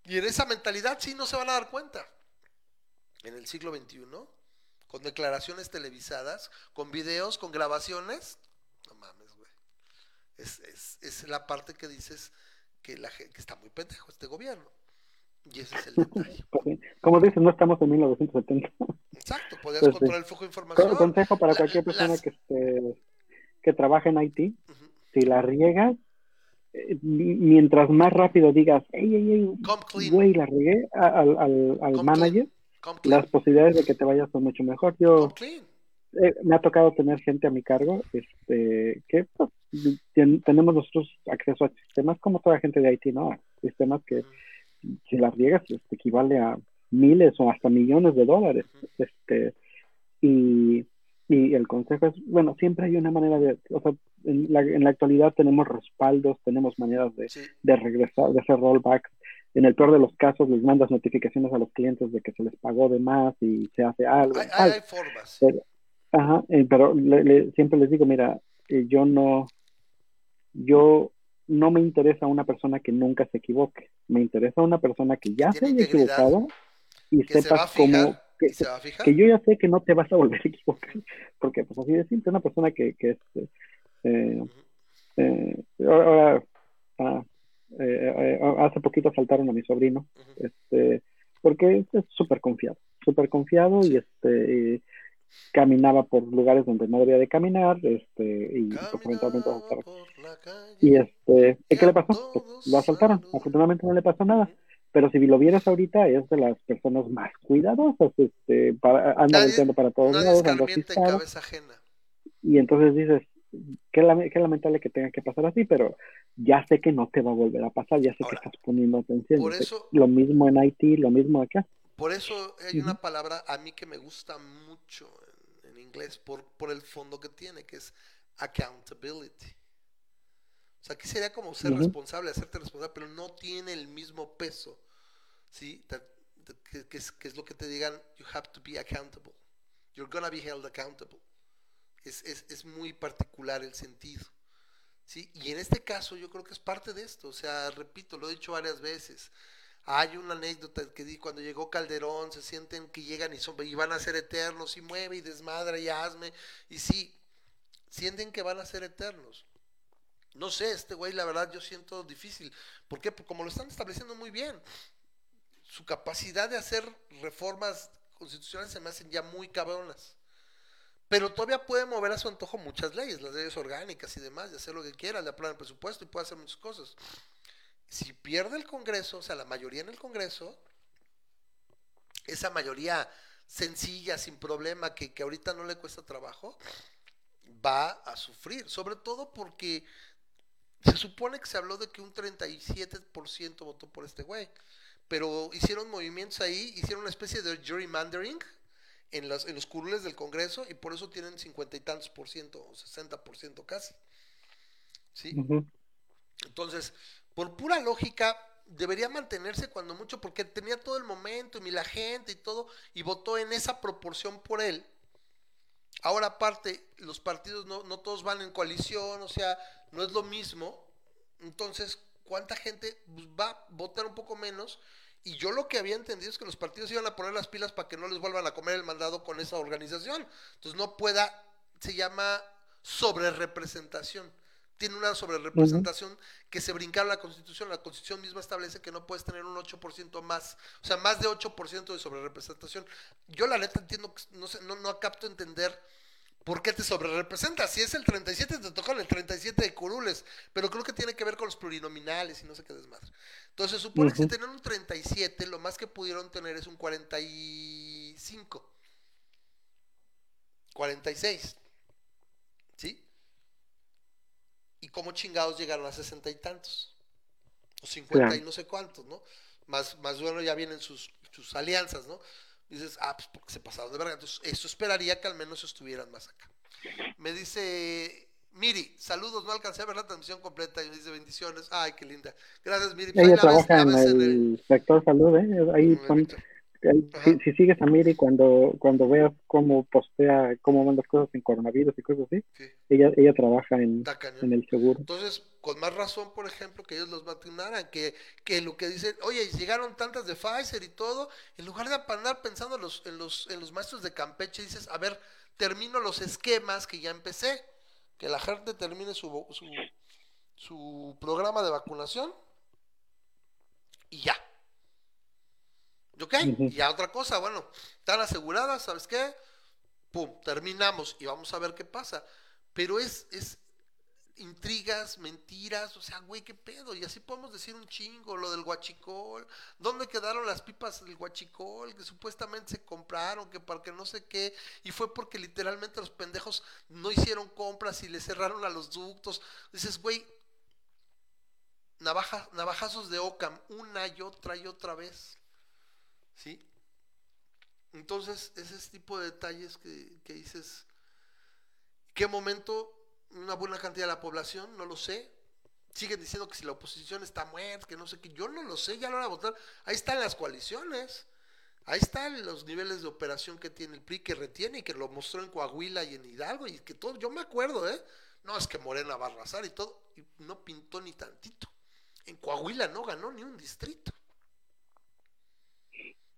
Y 0.05 0.19
en 0.19 0.25
esa 0.25 0.47
mentalidad 0.47 0.99
sí 1.01 1.15
no 1.15 1.27
se 1.27 1.37
van 1.37 1.51
a 1.51 1.55
dar 1.55 1.71
cuenta. 1.71 2.07
En 3.23 3.35
el 3.35 3.47
siglo 3.47 3.75
XXI, 3.75 4.05
con 4.87 5.03
declaraciones 5.03 5.71
televisadas, 5.71 6.51
con 6.73 6.91
videos, 6.91 7.37
con 7.37 7.53
grabaciones. 7.53 8.39
Es, 10.37 10.61
es, 10.61 10.99
es 11.03 11.29
la 11.29 11.47
parte 11.47 11.75
que 11.75 11.89
dices 11.89 12.33
que, 12.83 12.97
la, 12.97 13.09
que 13.11 13.29
está 13.41 13.57
muy 13.57 13.71
pendejo 13.71 14.11
este 14.11 14.27
gobierno. 14.27 14.65
Y 15.45 15.61
ese 15.61 15.77
es 15.77 15.87
el 15.89 15.95
detalle. 15.97 16.45
Como 17.03 17.21
dices, 17.21 17.43
no 17.43 17.51
estamos 17.51 17.81
en 17.83 17.91
1970. 17.91 18.71
Exacto, 19.13 19.57
podías 19.63 19.81
Pues 19.83 19.93
controlar 19.93 20.19
el 20.21 20.25
flujo 20.25 20.41
de 20.45 20.47
información. 20.49 20.97
Consejo 20.97 21.37
para 21.39 21.53
La- 21.53 21.59
cualquier 21.59 21.85
persona 21.85 22.09
las- 22.09 22.23
que, 22.23 22.33
que 23.63 23.73
trabaje 23.75 24.09
en 24.09 24.23
IT, 24.23 24.55
Ujú. 24.69 24.85
si 25.13 25.21
la 25.23 25.43
riegas, 25.43 25.97
eh, 26.73 26.99
mi- 27.03 27.35
mientras 27.37 27.89
más 27.91 28.13
rápido 28.13 28.53
digas, 28.53 28.83
ey, 28.93 29.15
ey, 29.15 29.33
ey, 29.33 30.11
güey, 30.11 30.33
la 30.35 30.47
regué 30.47 30.89
a- 30.95 31.09
al, 31.21 31.39
al, 31.39 31.79
al 31.83 32.05
manager, 32.05 32.49
clean. 32.81 33.01
las 33.05 33.27
posibilidades 33.31 33.77
de 33.77 33.85
que 33.85 33.95
te 33.95 34.05
vayas 34.05 34.31
son 34.31 34.43
mucho 34.45 34.63
mejor. 34.65 34.97
Yo 34.99 35.17
Come 35.29 35.35
clean. 35.35 35.65
Eh, 36.23 36.35
me 36.43 36.55
ha 36.57 36.61
tocado 36.61 36.93
tener 36.93 37.21
gente 37.21 37.47
a 37.47 37.51
mi 37.51 37.63
cargo 37.63 38.03
este 38.13 39.03
que 39.09 39.27
pues, 39.37 39.51
ten- 40.13 40.41
tenemos 40.43 40.75
nosotros 40.75 41.09
acceso 41.31 41.65
a 41.65 41.69
sistemas 41.87 42.19
como 42.21 42.41
toda 42.41 42.61
gente 42.61 42.81
de 42.81 42.93
IT, 42.93 43.07
¿no? 43.13 43.31
Sistemas 43.61 44.03
que 44.05 44.23
si 45.09 45.17
las 45.17 45.35
riegas 45.35 45.63
este, 45.69 45.95
equivale 45.97 46.39
a 46.39 46.57
miles 46.91 47.35
o 47.39 47.51
hasta 47.51 47.69
millones 47.69 48.15
de 48.15 48.25
dólares. 48.25 48.67
Este, 48.99 49.55
y, 50.21 50.87
y 51.29 51.55
el 51.55 51.67
consejo 51.67 52.07
es, 52.07 52.15
bueno, 52.27 52.55
siempre 52.59 52.87
hay 52.87 52.97
una 52.97 53.11
manera 53.11 53.39
de, 53.39 53.59
o 53.71 53.81
sea, 53.81 53.93
en 54.25 54.53
la, 54.53 54.61
en 54.61 54.85
la 54.85 54.91
actualidad 54.91 55.35
tenemos 55.35 55.67
respaldos, 55.69 56.39
tenemos 56.45 56.79
maneras 56.79 57.15
de, 57.17 57.29
Sí, 57.29 57.41
de 57.63 57.77
regresar, 57.77 58.31
de 58.31 58.41
hacer 58.41 58.57
rollbacks. 58.59 59.11
En 59.55 59.65
el 59.65 59.75
peor 59.75 59.93
de 59.93 59.99
los 60.01 60.15
casos, 60.17 60.49
les 60.51 60.63
mandas 60.63 60.91
notificaciones 60.91 61.53
a 61.53 61.59
los 61.59 61.71
clientes 61.73 62.11
de 62.11 62.21
que 62.21 62.33
se 62.33 62.43
les 62.43 62.57
pagó 62.57 62.89
de 62.89 62.99
más 62.99 63.35
y 63.41 63.71
se 63.77 63.85
hace 63.85 64.05
algo. 64.07 64.39
hay, 64.41 64.47
hay, 64.53 64.63
algo. 64.65 64.75
hay 64.75 64.81
formas. 64.81 65.39
Pero, 65.41 65.63
ajá, 66.15 66.45
eh, 66.49 66.67
pero 66.69 66.95
le- 66.95 67.25
le- 67.25 67.51
siempre 67.53 67.79
les 67.79 67.91
digo, 67.91 68.07
mira, 68.07 68.39
eh, 68.69 68.87
yo 68.89 69.05
no, 69.05 69.49
yo 70.53 71.13
no 71.47 71.71
me 71.71 71.81
interesa 71.81 72.27
una 72.27 72.45
persona 72.45 72.81
que 72.81 72.93
nunca 72.93 73.27
se 73.27 73.39
equivoque. 73.39 73.91
Me 74.09 74.21
interesa 74.21 74.63
una 74.63 74.79
persona 74.79 75.17
que 75.17 75.35
ya 75.35 75.53
se 75.53 75.67
haya 75.67 75.85
equivocado 75.85 76.49
y 77.11 77.23
Que 77.25 77.43
sepas 77.43 77.75
cómo, 77.77 78.21
que, 78.39 78.53
se 78.55 78.67
que 79.05 79.15
yo 79.15 79.27
ya 79.27 79.39
sé 79.41 79.59
que 79.59 79.69
no 79.69 79.81
te 79.81 79.95
vas 79.95 80.11
a 80.13 80.17
volver 80.17 80.41
a 80.43 80.49
equivocar. 80.49 80.95
Porque, 81.39 81.65
pues 81.65 81.79
así 81.79 81.93
de 81.93 82.05
simple, 82.05 82.31
una 82.31 82.41
persona 82.41 82.71
que, 82.71 82.95
que 82.95 83.11
este, 83.11 83.49
eh, 84.05 84.37
Ujú. 84.41 84.51
eh, 85.17 85.63
ahora, 85.87 86.43
ah, 86.99 87.25
eh, 87.79 88.39
hace 88.59 88.81
poquito 88.81 89.09
asaltaron 89.09 89.49
a 89.49 89.53
mi 89.53 89.63
sobrino 89.63 90.07
este 90.37 91.03
porque 91.41 91.85
es 91.93 92.05
súper 92.09 92.41
confiado 92.41 92.77
súper 93.05 93.29
confiado 93.29 93.85
y 93.85 93.97
este 93.97 94.83
caminaba 95.53 96.03
por 96.05 96.23
lugares 96.25 96.65
donde 96.67 96.89
no 96.89 96.99
debía 97.01 97.19
de 97.19 97.29
caminar 97.29 97.79
este 97.83 98.51
y 98.59 98.71
calle. 100.43 100.77
y 100.81 100.97
este 100.97 101.59
¿y 101.69 101.77
qué 101.77 101.87
le 101.87 101.93
pasó? 101.93 102.31
Pues, 102.33 102.67
lo 102.67 102.79
asaltaron 102.79 103.21
afortunadamente 103.33 103.87
no 103.87 103.93
le 103.95 104.03
pasó 104.03 104.25
nada 104.25 104.49
pero 104.93 105.11
si 105.11 105.19
lo 105.27 105.39
vieras 105.39 105.67
ahorita 105.67 106.09
es 106.09 106.29
de 106.29 106.37
las 106.37 106.59
personas 106.67 107.09
más 107.09 107.31
cuidadosas 107.43 108.13
este 108.17 108.75
para, 108.75 109.13
anda 109.13 109.41
volteando 109.45 109.73
para 109.75 109.91
todos 109.91 110.13
lados 110.25 110.39
anda 110.39 110.65
ajena. 111.37 111.75
y 112.43 112.59
entonces 112.59 112.95
dices 112.95 113.23
qué, 113.93 114.03
lame- 114.03 114.31
qué 114.33 114.41
lamentable 114.41 114.81
que 114.81 114.91
tenga 114.91 115.11
que 115.11 115.23
pasar 115.23 115.47
así 115.47 115.65
pero 115.65 115.97
ya 116.37 116.67
sé 116.67 116.81
que 116.81 116.91
no 116.93 117.09
te 117.13 117.21
va 117.23 117.31
a 117.31 117.35
volver 117.35 117.63
a 117.63 117.71
pasar 117.71 118.01
ya 118.01 118.13
sé 118.15 118.25
Ahora, 118.25 118.41
que 118.43 118.49
estás 118.49 118.61
poniendo 118.65 118.99
atención 118.99 119.41
por 119.41 119.53
eso- 119.55 119.89
lo 119.93 120.09
mismo 120.09 120.49
en 120.49 120.59
Haití 120.59 120.97
lo 120.97 121.11
mismo 121.11 121.43
acá 121.43 121.65
Por 121.97 122.13
eso 122.13 122.57
hay 122.61 122.81
una 122.81 123.01
palabra 123.01 123.45
a 123.47 123.59
mí 123.59 123.73
que 123.73 123.87
me 123.87 123.97
gusta 123.99 124.37
mucho 124.39 125.15
en, 125.63 125.71
en 125.71 125.79
inglés 125.79 126.19
por, 126.19 126.45
por 126.57 126.71
el 126.71 126.83
fondo 126.83 127.21
que 127.21 127.29
tiene, 127.29 127.65
que 127.65 127.77
es 127.77 127.93
accountability. 128.39 129.47
O 130.81 130.85
sea, 130.87 130.95
aquí 130.95 131.09
sería 131.09 131.33
como 131.33 131.55
ser 131.55 131.73
Ujú. 131.73 131.83
responsable, 131.83 132.31
hacerte 132.31 132.59
responsable, 132.59 132.93
pero 132.95 133.09
no 133.09 133.31
tiene 133.35 133.73
el 133.73 133.89
mismo 133.89 134.37
peso. 134.37 134.79
¿Sí? 135.51 135.85
That- 135.89 136.03
that- 136.45 136.57
que, 136.65 136.87
que 136.89 136.99
es, 136.99 137.13
que 137.13 137.29
es 137.29 137.37
lo 137.37 137.45
que 137.45 137.55
te 137.55 137.69
digan, 137.69 137.95
you 138.19 138.27
have 138.33 138.49
to 138.53 138.61
be 138.63 138.79
accountable. 138.79 139.33
You're 139.95 140.11
gonna 140.11 140.31
be 140.31 140.41
held 140.43 140.67
accountable. 140.67 141.21
Es, 142.03 142.23
es, 142.25 142.45
es 142.49 142.65
muy 142.65 142.93
particular 142.93 143.63
el 143.63 143.73
sentido. 143.75 144.25
¿Sí? 145.07 145.31
Y 145.35 145.53
en 145.53 145.59
este 145.59 145.85
caso 145.85 146.17
yo 146.17 146.29
creo 146.31 146.45
que 146.45 146.53
es 146.53 146.59
parte 146.59 146.93
de 146.93 147.03
esto. 147.03 147.29
O 147.29 147.33
sea, 147.33 147.71
repito, 147.71 148.19
lo 148.19 148.29
he 148.29 148.33
dicho 148.33 148.53
varias 148.53 148.81
veces. 148.81 149.31
Hay 149.87 150.17
una 150.17 150.33
anécdota 150.33 150.83
que 150.95 151.05
di 151.05 151.19
cuando 151.19 151.43
llegó 151.43 151.69
Calderón, 151.69 152.33
se 152.33 152.41
sienten 152.41 152.89
que 152.89 153.03
llegan 153.03 153.35
y, 153.35 153.39
son, 153.39 153.55
y 153.67 153.75
van 153.75 153.93
a 153.93 153.99
ser 153.99 154.17
eternos, 154.17 154.77
y 154.79 154.81
mueve 154.81 155.17
y 155.17 155.21
desmadra 155.21 155.79
y 155.79 155.91
hazme, 155.91 156.33
y 156.71 156.79
sí, 156.79 157.15
sienten 157.91 158.33
que 158.33 158.43
van 158.43 158.59
a 158.59 158.67
ser 158.67 158.83
eternos. 158.83 159.45
No 160.35 160.51
sé, 160.51 160.73
este 160.73 160.95
güey, 160.95 161.13
la 161.13 161.27
verdad, 161.27 161.53
yo 161.53 161.61
siento 161.61 162.03
difícil. 162.03 162.53
¿Por 162.89 163.01
qué? 163.01 163.13
Porque 163.13 163.29
como 163.29 163.45
lo 163.45 163.51
están 163.51 163.69
estableciendo 163.69 164.15
muy 164.15 164.31
bien, 164.31 164.59
su 165.69 165.85
capacidad 165.85 166.49
de 166.49 166.57
hacer 166.57 166.85
reformas 167.21 167.91
constitucionales 168.15 168.73
se 168.73 168.81
me 168.81 168.89
hacen 168.89 169.11
ya 169.11 169.23
muy 169.23 169.49
cabronas. 169.49 170.15
Pero 171.09 171.31
todavía 171.31 171.65
puede 171.65 171.85
mover 171.85 172.11
a 172.11 172.19
su 172.19 172.29
antojo 172.29 172.57
muchas 172.57 172.95
leyes, 172.95 173.21
las 173.21 173.35
leyes 173.35 173.57
orgánicas 173.59 174.17
y 174.17 174.21
demás, 174.21 174.51
y 174.51 174.57
hacer 174.57 174.75
lo 174.75 174.83
que 174.83 174.93
quiera, 174.93 175.21
le 175.21 175.29
aprueban 175.29 175.53
el 175.53 175.59
presupuesto 175.59 176.05
y 176.05 176.09
puede 176.09 176.25
hacer 176.25 176.39
muchas 176.39 176.57
cosas 176.57 176.97
si 177.95 178.13
pierde 178.13 178.57
el 178.57 178.65
Congreso, 178.65 179.19
o 179.19 179.23
sea, 179.23 179.37
la 179.37 179.45
mayoría 179.45 179.83
en 179.83 179.89
el 179.89 179.97
Congreso, 179.97 180.59
esa 182.27 182.51
mayoría 182.51 183.09
sencilla, 183.47 184.19
sin 184.19 184.37
problema, 184.37 184.97
que, 184.97 185.13
que 185.13 185.23
ahorita 185.23 185.55
no 185.55 185.63
le 185.63 185.77
cuesta 185.77 186.03
trabajo, 186.03 186.59
va 187.65 187.91
a 187.91 188.17
sufrir, 188.17 188.69
sobre 188.69 188.97
todo 188.97 189.33
porque 189.33 189.85
se 190.85 190.97
supone 190.97 191.39
que 191.39 191.47
se 191.47 191.57
habló 191.57 191.77
de 191.77 191.89
que 191.89 192.03
un 192.03 192.13
37% 192.13 193.59
votó 193.65 193.87
por 193.87 194.05
este 194.05 194.25
güey, 194.25 194.49
pero 195.07 195.51
hicieron 195.53 195.89
movimientos 195.89 196.41
ahí, 196.41 196.75
hicieron 196.75 197.03
una 197.03 197.11
especie 197.11 197.43
de 197.43 197.59
gerrymandering 197.59 198.41
en, 199.13 199.29
las, 199.29 199.47
en 199.47 199.55
los 199.55 199.67
curules 199.67 200.03
del 200.03 200.17
Congreso 200.17 200.67
y 200.69 200.75
por 200.75 200.93
eso 200.93 201.11
tienen 201.11 201.39
cincuenta 201.39 201.77
y 201.77 201.81
tantos 201.81 202.09
por 202.09 202.29
ciento, 202.29 202.67
o 202.67 202.75
60 202.75 203.23
por 203.23 203.37
ciento 203.37 203.65
casi. 203.65 203.95
¿Sí? 205.13 205.33
Entonces, 206.45 206.93
por 207.35 207.57
pura 207.57 207.81
lógica, 207.81 208.37
debería 208.67 209.09
mantenerse 209.09 209.69
cuando 209.69 209.95
mucho, 209.95 210.21
porque 210.21 210.45
tenía 210.45 210.81
todo 210.81 210.97
el 210.97 211.05
momento 211.05 211.59
y 211.59 211.71
la 211.71 211.85
gente 211.85 212.33
y 212.33 212.37
todo, 212.37 212.69
y 212.95 213.03
votó 213.03 213.39
en 213.39 213.53
esa 213.53 213.81
proporción 213.81 214.41
por 214.41 214.61
él. 214.61 214.85
Ahora 216.03 216.27
aparte, 216.27 216.87
los 216.99 217.21
partidos 217.21 217.67
no, 217.67 217.83
no 217.85 218.01
todos 218.01 218.23
van 218.23 218.41
en 218.41 218.51
coalición, 218.51 219.23
o 219.23 219.29
sea, 219.29 219.59
no 219.93 220.03
es 220.03 220.13
lo 220.13 220.23
mismo. 220.23 220.85
Entonces, 221.41 221.99
¿cuánta 222.25 222.57
gente 222.57 223.03
pues, 223.15 223.27
va 223.29 223.51
a 223.51 223.67
votar 223.71 224.07
un 224.07 224.15
poco 224.15 224.37
menos? 224.37 224.81
Y 225.23 225.37
yo 225.39 225.53
lo 225.53 225.69
que 225.69 225.79
había 225.79 225.97
entendido 225.97 226.31
es 226.31 226.37
que 226.37 226.45
los 226.45 226.57
partidos 226.57 226.91
iban 226.91 227.07
a 227.07 227.17
poner 227.17 227.33
las 227.33 227.49
pilas 227.49 227.73
para 227.73 227.89
que 227.89 227.97
no 227.97 228.09
les 228.09 228.19
vuelvan 228.19 228.47
a 228.47 228.53
comer 228.53 228.75
el 228.75 228.85
mandado 228.85 229.25
con 229.25 229.41
esa 229.41 229.57
organización. 229.57 230.27
Entonces 230.57 230.79
no 230.79 230.97
pueda, 230.97 231.43
se 231.81 231.95
llama 231.95 232.43
sobrerepresentación. 232.83 234.31
Tiene 234.77 234.97
una 234.97 235.15
sobrerepresentación 235.15 236.19
que 236.51 236.61
se 236.61 236.73
brincaron 236.73 237.09
la 237.09 237.21
constitución. 237.21 237.69
La 237.69 237.83
constitución 237.83 238.21
misma 238.21 238.41
establece 238.41 238.81
que 238.81 238.93
no 238.93 239.07
puedes 239.07 239.25
tener 239.25 239.45
un 239.45 239.57
8% 239.57 240.23
más, 240.23 240.57
o 240.83 240.87
sea, 240.87 240.97
más 240.97 241.21
de 241.21 241.29
8% 241.29 241.93
de 241.93 241.99
sobrerepresentación. 241.99 242.85
Yo 243.29 243.47
la 243.47 243.59
neta 243.59 243.81
entiendo, 243.81 244.15
no, 244.33 244.47
sé, 244.47 244.61
no, 244.63 244.77
no 244.77 244.99
capto 244.99 245.27
entender 245.27 245.81
¿Por 246.45 246.61
qué 246.61 246.73
te 246.75 246.85
sobrerepresenta? 246.85 247.67
Si 247.67 247.81
es 247.81 247.95
el 247.95 248.05
37, 248.05 248.59
te 248.59 248.71
tocan 248.71 249.01
el 249.01 249.07
37 249.07 249.63
de 249.63 249.73
curules. 249.73 250.27
Pero 250.53 250.71
creo 250.71 250.85
que 250.85 250.93
tiene 250.93 251.15
que 251.15 251.25
ver 251.25 251.39
con 251.39 251.47
los 251.47 251.57
plurinominales 251.57 252.43
y 252.43 252.45
no 252.45 252.55
sé 252.55 252.63
qué 252.63 252.75
desmadre. 252.75 253.11
Entonces, 253.49 253.81
supone 253.81 254.13
que 254.13 254.19
si 254.19 254.29
tenían 254.29 254.51
un 254.51 254.61
37, 254.61 255.47
lo 255.47 255.59
más 255.59 255.79
que 255.79 255.87
pudieron 255.87 256.31
tener 256.31 256.55
es 256.57 256.67
un 256.67 256.77
45. 256.77 258.71
46. 260.75 261.57
¿Sí? 262.77 263.03
¿Y 264.85 264.89
cómo 264.89 265.13
chingados 265.13 265.59
llegaron 265.59 265.87
a 265.87 265.93
60 265.93 266.29
y 266.29 266.35
tantos? 266.35 266.95
O 267.83 267.87
50 267.87 268.37
y 268.37 268.41
no 268.43 268.53
sé 268.53 268.67
cuántos, 268.67 269.07
¿no? 269.07 269.23
Más, 269.67 269.99
más 270.01 270.21
bueno 270.21 270.43
ya 270.43 270.55
vienen 270.55 270.79
sus, 270.79 271.11
sus 271.31 271.55
alianzas, 271.57 272.07
¿no? 272.07 272.21
Dices, 272.69 272.99
ah, 273.01 273.17
pues 273.17 273.27
porque 273.33 273.51
se 273.51 273.61
pasaron 273.61 273.91
de 273.93 273.97
verga. 273.99 274.13
Entonces, 274.13 274.41
eso 274.43 274.67
esperaría 274.67 275.19
que 275.23 275.27
al 275.29 275.37
menos 275.37 275.65
estuvieran 275.65 276.11
más 276.11 276.29
acá. 276.29 276.51
Me 277.17 277.33
dice, 277.33 278.29
Miri, 278.53 278.95
saludos, 278.99 279.43
no 279.45 279.53
alcancé 279.53 279.81
a 279.81 279.87
ver 279.87 279.97
la 279.97 280.07
transmisión 280.07 280.41
completa 280.43 280.83
y 280.85 280.91
me 280.91 280.97
dice 280.97 281.11
bendiciones. 281.11 281.67
Ay, 281.71 281.93
qué 281.95 282.05
linda. 282.05 282.35
Gracias, 282.63 282.95
Miri. 282.95 283.13
Pues 283.13 283.25
Ella 283.27 283.37
ves- 283.37 283.41
trabaja 283.41 283.81
en 283.81 283.89
ves 283.89 284.05
en 284.05 284.21
el- 284.21 284.31
el 284.59 284.65
sector 284.69 285.03
salud, 285.03 285.35
¿eh? 285.39 285.73
Ahí 285.75 285.93
el 285.93 286.07
son. 286.07 286.29
Si, 287.25 287.39
si 287.39 287.53
sigues 287.53 287.81
a 287.81 287.87
Miri 287.87 288.15
cuando, 288.15 288.75
cuando 288.79 289.09
veas 289.09 289.33
cómo 289.47 289.85
postea, 289.85 290.57
cómo 290.61 290.85
van 290.85 290.97
las 290.97 291.07
cosas 291.07 291.29
en 291.35 291.41
coronavirus 291.41 291.95
y 291.97 292.03
cosas 292.03 292.27
así, 292.27 292.45
Sí, 292.57 292.65
ella, 292.91 293.11
ella 293.17 293.33
trabaja 293.33 293.77
en, 293.77 294.05
en 294.43 294.53
el 294.53 294.67
seguro. 294.69 295.01
Entonces, 295.01 295.43
con 295.61 295.81
más 295.81 295.95
razón, 295.95 296.33
por 296.35 296.47
ejemplo, 296.47 296.85
que 296.85 296.97
ellos 296.97 297.09
los 297.09 297.25
vacunaran, 297.25 297.89
que, 297.91 298.15
que 298.45 298.61
lo 298.61 298.77
que 298.77 298.89
dicen, 298.89 299.17
oye, 299.23 299.47
llegaron 299.59 299.97
tantas 299.97 300.27
de 300.27 300.35
Pfizer 300.35 300.83
y 300.83 300.89
todo, 300.89 301.31
en 301.57 301.65
lugar 301.65 301.89
de 301.89 301.95
andar 301.95 302.43
pensando 302.43 302.77
en 302.77 302.83
los, 302.83 303.03
en 303.07 303.19
los, 303.19 303.49
en 303.51 303.61
los 303.61 303.73
maestros 303.73 304.03
de 304.03 304.13
Campeche, 304.13 304.63
dices, 304.63 304.89
a 304.89 304.99
ver, 304.99 305.19
termino 305.57 306.01
los 306.01 306.21
esquemas 306.21 306.87
que 306.87 307.01
ya 307.01 307.11
empecé, 307.11 307.61
que 308.19 308.29
la 308.29 308.39
gente 308.39 308.75
termine 308.75 309.15
su, 309.15 309.47
su, 309.51 309.67
su 310.55 311.17
programa 311.21 311.63
de 311.63 311.71
vacunación 311.71 312.33
y 314.11 314.21
ya. 314.21 314.35
¿Ok? 316.21 316.35
Ujú. 316.53 316.65
Y 316.65 316.75
ya 316.75 316.91
otra 316.91 317.11
cosa, 317.11 317.39
bueno, 317.39 317.65
están 317.99 318.21
aseguradas, 318.21 318.85
¿sabes 318.85 319.07
qué? 319.07 319.35
Pum, 320.11 320.41
terminamos 320.45 321.17
y 321.19 321.27
vamos 321.27 321.53
a 321.53 321.59
ver 321.59 321.75
qué 321.75 321.85
pasa. 321.85 322.25
Pero 322.73 322.99
es, 322.99 323.27
es 323.31 323.59
intrigas, 324.37 325.19
mentiras, 325.19 325.97
o 325.97 326.03
sea, 326.03 326.19
güey, 326.21 326.43
qué 326.43 326.55
pedo. 326.55 326.95
Y 326.95 327.05
así 327.05 327.21
podemos 327.21 327.53
decir 327.53 327.75
un 327.75 327.87
chingo, 327.87 328.37
lo 328.37 328.51
del 328.51 328.63
guachicol. 328.63 329.47
¿Dónde 329.79 330.07
quedaron 330.07 330.47
las 330.47 330.63
pipas 330.63 331.05
del 331.05 331.17
guachicol? 331.17 331.95
Que 331.95 332.03
supuestamente 332.03 332.73
se 332.73 332.85
compraron, 332.85 333.51
que 333.51 333.61
para 333.61 333.83
que 333.83 333.93
no 333.93 334.07
sé 334.07 334.25
qué. 334.27 334.55
Y 334.83 334.91
fue 334.91 335.13
porque 335.13 335.39
literalmente 335.39 336.01
los 336.01 336.11
pendejos 336.11 336.63
no 336.89 337.11
hicieron 337.11 337.49
compras 337.51 338.03
y 338.03 338.09
le 338.09 338.21
cerraron 338.21 338.65
a 338.65 338.71
los 338.71 338.91
ductos. 338.91 339.41
Dices, 339.73 340.01
güey, 340.01 340.27
navaja, 342.01 342.49
navajazos 342.53 343.11
de 343.11 343.19
Ocam, 343.19 343.59
una 343.69 344.07
y 344.07 344.21
otra 344.21 344.57
y 344.57 344.67
otra 344.67 344.95
vez. 344.95 345.39
¿Sí? 346.35 346.65
Entonces, 347.93 348.53
ese 348.57 348.91
tipo 348.91 349.19
de 349.19 349.27
detalles 349.27 349.77
que, 349.79 350.21
que 350.25 350.33
dices, 350.33 350.85
¿qué 352.13 352.27
momento 352.27 352.93
una 353.31 353.55
buena 353.55 353.79
cantidad 353.79 354.07
de 354.07 354.13
la 354.13 354.21
población? 354.21 354.77
No 354.77 354.85
lo 354.85 354.97
sé. 354.97 355.31
Siguen 355.95 356.21
diciendo 356.21 356.49
que 356.49 356.57
si 356.57 356.65
la 356.65 356.73
oposición 356.73 357.23
está 357.23 357.45
muerta, 357.45 357.87
que 357.87 357.97
no 357.97 358.07
sé 358.07 358.19
qué. 358.19 358.31
Yo 358.31 358.49
no 358.49 358.65
lo 358.65 358.77
sé, 358.77 358.99
ya 358.99 359.09
lo 359.11 359.17
van 359.17 359.25
a 359.25 359.29
votar. 359.29 359.55
Ahí 359.85 359.95
están 359.95 360.19
las 360.19 360.35
coaliciones. 360.35 361.27
Ahí 361.87 362.01
están 362.01 362.45
los 362.45 362.65
niveles 362.65 363.03
de 363.03 363.09
operación 363.09 363.59
que 363.59 363.71
tiene 363.71 363.95
el 363.95 364.03
PRI, 364.03 364.21
que 364.21 364.35
retiene 364.35 364.79
y 364.79 364.83
que 364.83 364.95
lo 364.95 365.07
mostró 365.09 365.43
en 365.43 365.51
Coahuila 365.51 366.03
y 366.03 366.15
en 366.17 366.25
Hidalgo. 366.25 366.67
Y 366.67 366.81
que 366.81 366.95
todo, 366.95 367.17
yo 367.17 367.31
me 367.31 367.43
acuerdo, 367.43 367.89
¿eh? 367.89 368.03
No, 368.43 368.57
es 368.57 368.67
que 368.67 368.79
Morena 368.79 369.17
va 369.17 369.27
a 369.27 369.31
arrasar 369.31 369.65
y 369.65 369.71
todo. 369.71 370.03
Y 370.17 370.25
no 370.39 370.65
pintó 370.65 371.01
ni 371.01 371.13
tantito. 371.13 371.71
En 372.27 372.37
Coahuila 372.37 372.89
no 372.89 373.05
ganó 373.05 373.31
ni 373.31 373.43
un 373.43 373.57
distrito. 373.57 374.13